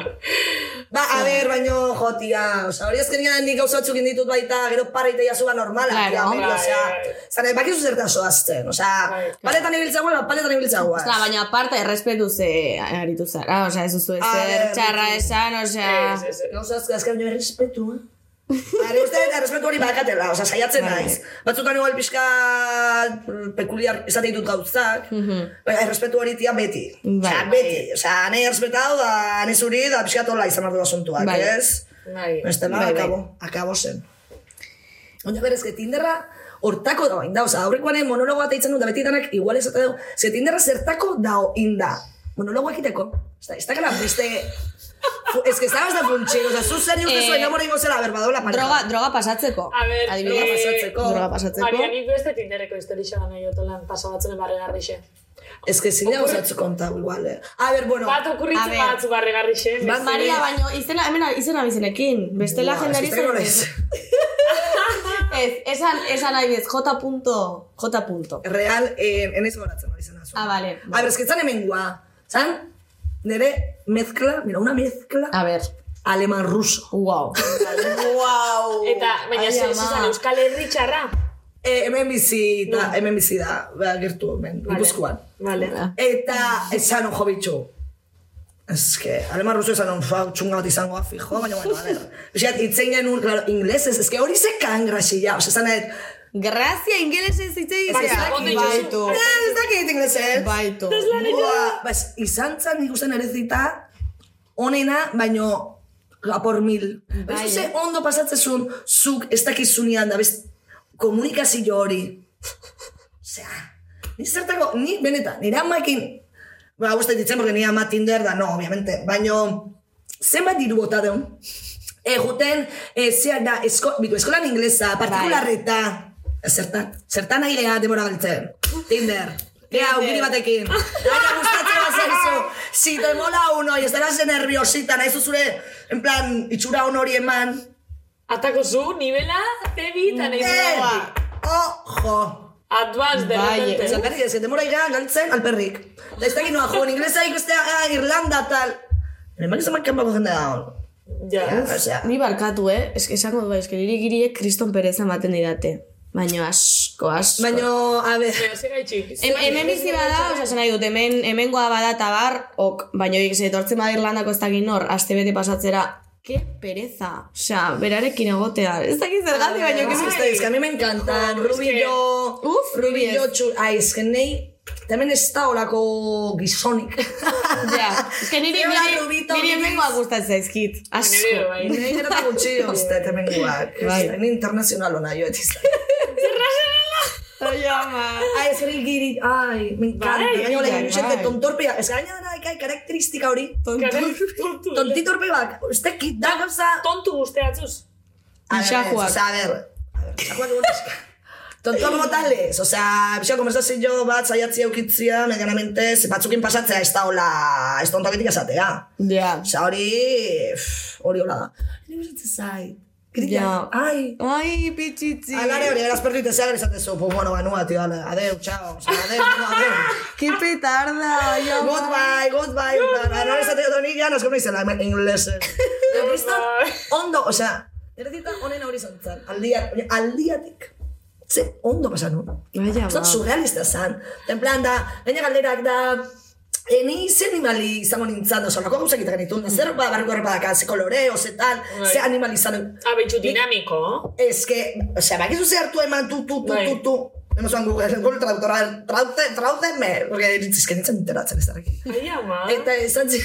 Ba, 0.90 1.04
a 1.18 1.20
ver, 1.28 1.48
baino, 1.52 1.78
jotia, 2.00 2.44
osa, 2.70 2.88
hori 2.88 3.00
azkenean 3.04 3.46
nik 3.46 3.60
gauza 3.60 3.82
batzuk 3.82 4.00
inditut 4.02 4.28
baita, 4.30 4.64
gero 4.74 4.88
parreita 4.96 5.22
jazuba 5.28 5.54
normala, 5.54 5.92
Claro. 5.94 6.10
tia, 6.12 6.24
amigo, 6.24 6.50
bai. 6.50 7.14
zara, 7.30 7.54
bakizu 7.60 7.80
zertan 7.92 8.10
soazten, 8.10 8.68
osea, 8.74 8.92
Bai, 9.12 9.24
paletan 9.44 9.78
ibiltza 9.78 10.02
guaz, 10.02 10.24
paletan 10.34 10.52
ibiltza 10.58 10.82
guaz. 10.88 11.02
Ostra, 11.06 11.20
baina 11.28 11.42
aparte 11.46 11.78
errespetu 11.84 12.30
ze 12.30 12.50
aritu 12.80 13.26
zara, 13.28 13.66
osea, 13.68 13.86
ez 13.86 13.94
duzu 13.94 14.14
A 14.18 14.18
ezer 14.18 14.48
ver, 14.54 14.70
txarra 14.74 15.08
esan, 15.16 15.62
osea... 15.64 15.96
Ez, 16.14 16.24
ez, 16.24 16.40
ez. 16.48 16.54
Gauza 16.54 16.78
azka, 16.82 16.96
azka 16.96 17.14
baino 17.14 17.30
errespetu, 17.34 17.92
eh? 17.98 18.06
Are 18.48 19.02
uste, 19.04 19.20
errespetu 19.36 19.68
hori 19.68 19.80
bakatela, 19.82 20.30
osea, 20.32 20.46
saiatzen 20.48 20.86
Bai. 20.88 21.02
naiz. 21.04 21.18
Batzutan 21.44 21.76
igual 21.76 21.96
pixka 21.98 22.22
mm, 23.10 23.50
pekuliar 23.58 24.06
esate 24.08 24.32
ditut 24.32 24.48
gauzak, 24.48 25.10
baina 25.12 25.82
errespetu 25.84 26.22
hori 26.22 26.38
tia 26.40 26.54
beti. 26.56 26.86
Bai. 27.04 27.18
Osea, 27.28 27.42
beti. 27.52 27.82
Osea, 27.98 28.16
nahi 28.32 28.46
errespetau 28.48 28.96
da, 29.02 29.10
nahi 29.44 29.56
zuri, 29.56 29.84
da 29.92 30.00
pixka 30.08 30.24
tola 30.30 30.48
izan 30.48 30.64
behar 30.64 30.78
du 30.80 30.86
asuntuak, 30.86 31.28
Bai. 31.28 31.42
ez? 31.58 31.84
Bai. 32.08 32.32
Bai, 32.46 32.56
bai. 32.72 32.86
akabo, 32.94 33.20
akabo 33.44 33.76
zen. 33.76 34.00
Oina 35.28 35.44
berez, 35.44 35.60
que 35.64 35.76
Tinderra 35.76 36.16
hortako 36.62 37.10
da 37.12 37.26
inda, 37.28 37.44
oza, 37.44 37.66
aurrekoan 37.68 38.00
monologo 38.08 38.40
bat 38.46 38.56
eitzen 38.56 38.72
dut, 38.72 38.80
da 38.80 38.88
beti 38.88 39.04
danak 39.04 39.28
igual 39.36 39.60
esate 39.60 39.90
dugu, 39.90 40.00
ze 40.16 40.32
Tinderra 40.32 40.60
zertako 40.64 41.18
dao 41.20 41.52
inda. 41.60 41.98
Monologo 42.38 42.72
egiteko. 42.72 43.10
Ez 43.42 43.48
da, 43.50 43.56
ez 43.58 43.68
da 43.68 43.92
beste... 44.00 44.30
Ez 45.46 45.60
que 45.60 45.66
estabas 45.68 45.94
da 45.94 46.04
funtxik, 46.08 46.46
oza, 46.50 46.62
zu 46.64 46.78
zer 46.80 46.98
uste 47.04 47.18
Eh, 47.20 47.28
zuen 47.28 47.44
amore 47.44 47.66
ingo 47.66 47.78
zela, 47.78 48.00
ber, 48.02 48.12
badola 48.16 48.42
pareja. 48.44 48.62
Droga, 48.64 48.78
droga 48.90 49.12
pasatzeko. 49.12 49.70
A 49.74 49.86
ver, 49.86 50.10
Adibidez. 50.10 50.44
eh, 50.44 50.54
pasatzeko. 50.56 51.10
Droga 51.12 51.30
pasatzeko. 51.30 51.66
Maria, 51.68 51.88
nik 51.92 52.08
beste 52.08 52.34
tinderreko 52.34 52.76
historia 52.80 53.20
gana 53.20 53.40
jotolan 53.44 53.86
pasabatzen 53.88 54.34
emarregarrixe. 54.38 55.00
Ez 55.68 55.82
que 55.82 55.92
zine 55.92 56.16
gauzatzu 56.18 56.56
kontau, 56.56 56.98
igual, 56.98 57.26
eh. 57.28 57.42
A 57.58 57.72
ber, 57.74 57.86
bueno, 57.86 58.08
Bat 58.08 58.28
A 58.28 58.32
okurritzen 58.34 58.70
ver. 58.72 58.80
batzu 58.80 59.10
barregarrixe. 59.10 59.78
Bat, 59.86 60.04
Maria, 60.04 60.40
baino, 60.40 60.70
izena, 60.80 61.08
hemen 61.10 61.24
izena 61.38 61.64
bizenekin. 61.64 62.30
Bestela 62.38 62.76
jendari 62.78 63.08
ez 63.08 63.14
que 63.14 63.24
nola 63.28 63.40
zen. 63.40 63.46
ez. 63.46 63.68
Ez, 65.38 65.54
esan, 65.76 65.98
esan 66.10 66.34
nahi 66.34 66.48
bez, 66.50 66.66
J. 66.68 67.00
punto, 67.00 67.70
J. 67.76 68.06
punto. 68.08 68.42
Real, 68.44 68.94
eh, 68.98 69.30
enaiz 69.36 69.56
goratzen 69.58 69.92
hori 69.92 70.02
zen 70.04 70.16
Ah, 70.34 70.48
vale. 70.48 70.80
A 70.92 71.02
ber, 71.02 71.06
ez 71.10 71.18
que 71.18 71.26
zan 71.26 71.40
hemen 71.40 71.68
gua. 71.68 72.02
Zan, 72.28 72.74
nire 73.28 73.52
mezcla, 73.86 74.42
mira, 74.46 74.60
una 74.60 74.74
mezcla 74.74 75.30
A 75.32 75.44
ver. 75.44 75.62
alemán-ruso. 76.04 76.88
Wow. 76.92 77.34
wow. 78.16 78.84
Eta, 78.88 79.14
baina 79.30 79.48
ama. 79.48 79.74
zizan 79.74 80.06
Euskal 80.10 80.40
Herri 80.40 80.68
txarra. 80.72 81.08
Eh, 81.64 81.82
hemen 81.88 82.08
bizi, 82.08 82.70
da, 82.72 82.92
hemen 82.96 83.18
bizi 83.18 83.38
da, 83.42 83.66
ba, 83.76 83.98
gertu 84.00 84.38
hemen, 84.38 84.62
Gipuzkoan. 84.64 85.18
Vale. 85.44 85.68
Eta 86.00 86.38
esan 86.78 87.10
on 87.10 87.16
jo 87.18 87.26
bitxu. 87.28 87.58
Ez 88.72 88.98
que, 89.00 89.18
alemán 89.32 89.56
ruso 89.56 89.74
esan 89.76 89.90
on 89.92 90.04
fau 90.04 90.30
txunga 90.36 90.62
bat 90.62 90.68
izango 90.68 91.00
fijo, 91.08 91.42
baina 91.44 91.60
bueno, 91.60 91.76
a 91.76 91.84
ver. 91.84 92.00
Osea, 92.36 92.54
itzen 92.64 92.94
genuen, 92.96 93.22
claro, 93.24 93.44
inglesez, 93.52 93.98
ez 94.00 94.10
que 94.12 94.20
hori 94.20 94.36
ze 94.36 94.54
kangrasilla, 94.62 95.38
osea, 95.40 95.54
esan 95.54 95.68
nahet, 95.68 95.92
Grazia, 96.42 96.98
ingelesez 97.02 97.56
hitz 97.58 97.72
Ez 97.72 97.78
egitea. 97.78 98.16
dakit, 98.16 98.38
ondo 98.38 98.62
Baitu. 98.62 99.02
eh, 99.10 99.38
ez 99.48 99.54
dakit 99.56 99.92
inglesez. 99.92 100.44
Baitu. 100.46 100.90
Buah, 100.90 101.84
bas, 101.84 102.14
izan 102.18 102.60
zan 102.60 102.82
nik 102.82 102.92
usten 102.92 103.14
erezita, 103.14 103.90
onena, 104.56 104.98
baino, 105.14 105.80
apor 106.34 106.62
mil. 106.62 107.02
Bai, 107.10 107.36
Bai, 107.36 107.50
ze 107.50 107.64
eh? 107.66 107.72
ondo 107.76 108.02
pasatzezun, 108.04 108.68
zuk 108.86 109.26
ez 109.32 109.44
dakizunean, 109.46 110.10
da, 110.10 110.18
bez, 110.18 110.44
komunikazio 110.98 111.78
hori. 111.78 112.02
Osea, 113.22 113.50
ni 114.18 114.26
zertako, 114.26 114.72
ni 114.78 115.00
benetan, 115.04 115.40
nire 115.42 115.58
amaekin, 115.62 116.04
ba, 116.78 116.96
uste 116.96 117.16
ditzen, 117.16 117.38
porque 117.38 117.54
nire 117.54 117.66
ama 117.70 117.90
Tinder 117.90 118.24
da, 118.24 118.36
no, 118.36 118.54
obviamente, 118.56 119.04
baino, 119.08 119.74
zenbat 120.22 120.58
diru 120.58 120.76
bota 120.84 121.02
deun? 121.02 121.26
E, 122.08 122.16
juten, 122.18 122.68
e, 122.96 123.12
zea 123.12 123.40
da, 123.44 123.58
esko, 123.68 123.96
bitu, 124.00 124.16
eskolan 124.16 124.46
inglesa, 124.48 124.94
partikularreta, 125.00 125.80
zertan, 126.46 126.94
zertan 127.10 127.42
nahi 127.42 127.58
geha 127.58 127.80
demora 127.80 128.04
galtzen. 128.04 128.52
Tinder. 128.90 129.34
Gea, 129.72 129.88
aukiri 129.98 130.22
batekin. 130.24 130.68
Baina 130.68 131.32
gustatzen 131.40 131.80
bat 131.84 131.96
zaizu. 132.00 132.36
Si 132.72 132.98
te 132.98 133.14
mola 133.16 133.42
uno 133.60 133.78
y 133.78 133.86
estarás 133.86 134.20
nerviosita, 134.26 134.98
nahi 134.98 135.10
zure, 135.10 135.62
en 135.90 136.02
plan, 136.02 136.48
itxura 136.52 136.86
on 136.86 136.96
hori 136.96 137.16
eman. 137.20 137.56
Atako 138.28 138.64
zu, 138.64 138.94
nivela, 139.00 139.40
tebi, 139.76 140.10
eta 140.16 140.30
nahi 140.30 140.44
zua. 140.44 141.14
ojo. 141.44 142.44
Advance, 142.70 143.28
de 143.28 143.38
Bai, 143.38 143.60
repente. 143.60 143.88
Zergatik 143.88 144.26
ez, 144.26 144.34
que 144.34 144.40
demora 144.44 144.64
ira 144.68 144.88
galtzen 144.92 145.32
alperrik. 145.32 145.78
Da 146.20 146.26
ez 146.28 146.34
dakit 146.36 146.52
noa 146.52 146.68
jo, 146.68 146.82
en 146.84 146.90
inglesa 146.92 147.24
ikustea, 147.26 147.60
ah, 147.64 147.86
Irlanda, 147.96 148.42
tal. 148.50 148.74
Hemen 149.40 149.60
izan 149.64 149.78
makan 149.78 149.96
bako 149.96 150.12
jende 150.18 150.34
da 150.34 150.50
hon. 150.52 150.66
Ja. 151.32 151.46
Osea, 151.64 152.02
Ni 152.04 152.18
barkatu, 152.20 152.68
eh? 152.70 152.92
Ez 152.96 153.06
esango 153.12 153.46
du, 153.46 153.54
ez 153.56 153.70
que 153.72 153.80
niri 153.80 153.96
giriek 154.02 154.36
kriston 154.36 154.74
pereza 154.76 155.04
ematen 155.04 155.32
didate. 155.32 155.87
Baina 156.18 156.48
asko, 156.48 157.12
asko. 157.14 157.44
Baino, 157.46 157.72
a 158.02 158.16
ber, 158.18 158.34
hemen 159.44 159.70
bizi 159.70 159.94
bada, 159.94 160.32
osea, 160.32 160.48
esan 160.48 160.58
nahi 160.58 160.74
dut, 160.74 160.88
hemen, 160.88 161.20
hemengoa 161.30 161.68
bada 161.70 161.94
eta 161.94 162.10
bar, 162.10 162.40
ok, 162.64 162.88
baina 162.98 163.22
ik 163.22 163.38
etortzen 163.50 163.78
bada 163.78 163.94
Irlandako 163.94 164.34
ez 164.34 164.42
dakit 164.42 164.66
nor, 164.66 164.88
aste 164.98 165.18
bete 165.20 165.36
pasatzera, 165.38 165.86
ke 166.26 166.42
pereza, 166.64 167.12
osea, 167.38 167.64
berarekin 167.84 168.34
egotea, 168.34 168.80
ez 168.90 168.98
dakit 169.04 169.30
zergatik, 169.30 169.62
baina 169.62 169.86
Es 169.86 170.02
que, 170.02 170.18
que 170.18 170.32
es 170.34 170.42
que 170.42 170.48
a 170.48 170.50
mí 170.50 170.60
me 170.60 170.74
encantan. 170.74 171.38
Rubillo. 171.38 171.96
Uf, 172.42 172.76
Rubillo 172.76 173.28
Rubi 173.28 173.34
txu... 173.34 174.57
Es 174.88 174.94
que. 174.94 174.94
Hemen 174.96 175.12
ez 175.12 175.34
da 175.34 175.48
olako 175.50 176.38
gizonik. 176.40 176.96
Ja, 177.78 177.90
ez 178.22 178.30
que 178.30 178.40
niri, 178.40 178.62
niri, 178.64 178.82
niri 178.88 179.00
Rubis. 179.02 179.54
hemengoa 179.54 179.88
gustatzen 179.96 180.28
zaizkit, 180.28 180.76
asko. 180.92 181.32
Bai. 181.50 181.64
Gero 181.72 182.08
eta 182.08 182.20
gutxi 182.28 182.52
uste, 182.70 183.00
hemen 183.10 183.26
guak. 183.34 183.80
Bai. 183.88 184.02
Ni 184.22 184.28
internacional 184.36 184.96
ona 184.96 185.14
jo, 185.18 185.26
etiz. 185.28 185.50
Ai, 187.40 187.66
ama. 187.70 188.04
Ai, 188.40 188.48
ez 188.52 188.62
hori 188.66 188.80
giri... 188.86 189.10
Ai, 189.22 189.76
me 189.80 189.92
encanta. 189.92 190.24
Bai, 190.24 190.44
Gaino, 190.44 190.62
bai, 190.62 190.70
lehen, 190.72 190.88
xente, 190.94 191.16
bai. 191.16 191.24
tontorpea. 191.24 191.76
Ez 191.82 191.88
gaina 191.90 192.16
dara, 192.18 192.38
ikai, 192.40 192.56
karakteristika 192.62 193.30
hori. 193.30 193.48
Tontu. 193.66 194.14
Tontitorpe 194.74 195.30
bak, 195.34 195.58
ez 195.70 195.82
tekit 195.86 196.18
da 196.24 196.34
gauza... 196.42 196.70
Tontu 196.86 197.18
guzteatzuz. 197.20 197.74
A 198.50 198.62
ver. 198.62 198.96
O 198.96 199.10
sea, 199.10 199.28
a 199.28 199.32
ver, 199.36 199.52
a 199.52 200.06
ver, 200.08 200.16
ixajuak 200.18 200.96
egun 201.64 201.76
eska. 201.76 201.90
Tonto 201.90 201.92
como 201.92 202.10
tales, 202.10 202.60
o 202.60 202.66
sea, 202.66 203.18
pixo, 203.20 203.38
konversazio 203.38 204.06
bat 204.06 204.26
zaiatzi 204.26 204.62
eukitzia, 204.62 205.28
medianamente, 205.28 205.96
ze 205.98 206.08
batzukin 206.08 206.42
pasatzea 206.42 206.82
ez 206.82 206.94
da 206.94 207.06
hola, 207.06 207.80
ez 207.82 207.92
tontoketik 207.92 208.28
esatea. 208.28 208.88
Ja. 209.10 209.40
Osa, 209.42 209.64
hori, 209.64 209.92
pff, 210.56 211.00
hori 211.04 211.22
hola 211.22 211.36
da. 211.36 211.52
Ni 211.88 211.98
gustatzen 211.98 212.30
zait. 212.30 212.78
Ja. 213.18 213.68
ai. 213.74 214.16
Ai, 214.20 214.72
pitxitzi. 214.78 215.34
Alare 215.34 215.72
hori, 215.72 215.82
eraz 215.82 216.02
perdu 216.02 216.20
itezeak 216.20 216.54
esatezu, 216.54 216.98
pues 217.00 217.16
bueno, 217.16 217.32
banua, 217.32 217.66
tío, 217.66 217.82
ale, 217.82 218.04
adeu, 218.06 218.38
chao, 218.40 218.78
o 218.78 218.82
sea, 218.82 218.94
adeu, 218.94 219.18
no, 219.18 219.48
adeu. 219.48 219.72
Ke 220.20 220.32
petarda, 220.38 221.16
ama. 221.58 221.66
Goodbye, 221.72 222.30
goodbye. 222.32 222.78
Ahora 223.10 223.40
esate 223.42 223.66
dut 223.66 223.80
honi, 223.80 223.96
ya 223.98 224.12
nos 224.12 224.24
como 224.24 224.36
izela, 224.36 224.62
ingleses. 224.80 225.40
Goodbye. 225.98 226.74
ondo, 226.92 227.24
o 227.26 227.34
sea, 227.34 227.72
eredita 227.96 228.30
honen 228.44 228.64
hori 228.64 228.80
zantzan, 228.80 229.24
aldia, 229.28 229.72
aldiatik. 229.90 230.77
Ze, 231.28 231.60
ondo 231.62 231.90
pasan 231.92 232.14
nun. 232.16 232.30
Ai, 232.56 232.70
ama. 232.80 232.90
Zot 232.90 233.06
surrealista 233.06 233.64
zan. 233.64 234.00
En 234.28 234.40
plan 234.40 234.64
da, 234.64 234.78
gaina 235.06 235.22
galderak 235.22 235.64
da, 235.64 235.78
E 236.70 236.84
ni 236.84 237.08
ze 237.10 237.30
animali 237.32 237.80
izango 237.80 238.06
nintzen, 238.06 238.44
oza, 238.46 238.60
lako 238.60 238.82
gauzak 238.82 239.00
egiten 239.00 239.16
genitun, 239.16 239.46
zer 239.50 239.70
ba, 239.78 239.86
barruko 239.88 240.12
errepadaka, 240.12 240.50
ze 240.56 240.66
koloreo, 240.68 241.16
ze 241.16 241.32
tal, 241.40 241.62
Bai. 241.80 241.92
ze 241.92 242.00
animali 242.04 242.36
izan. 242.36 242.58
Ah, 242.84 242.96
betxu 242.98 243.22
dinamiko. 243.24 243.78
Ez 244.20 244.44
que, 244.46 244.58
osea, 245.00 245.18
bakizu 245.22 245.46
ze 245.46 245.62
hartu 245.62 245.80
eman 245.80 246.10
tu, 246.10 246.26
tu, 246.28 246.44
tu, 246.44 246.58
tu, 246.66 246.74
tu. 246.84 246.96
Hemos 247.38 247.54
en 247.54 247.66
Google, 247.66 248.02
Google 248.02 248.20
Traductora, 248.20 248.84
trauze, 248.86 249.30
trauzeme, 249.36 250.08
porque 250.10 250.36
es 250.36 250.68
que 250.68 250.76
nintzen 250.76 250.98
enteratzen 250.98 251.38
ez 251.40 251.48
darrekin. 251.48 251.80
Ai, 251.94 252.10
ama. 252.10 252.42
Eta 252.52 252.76
esan 252.76 253.10
zi, 253.10 253.22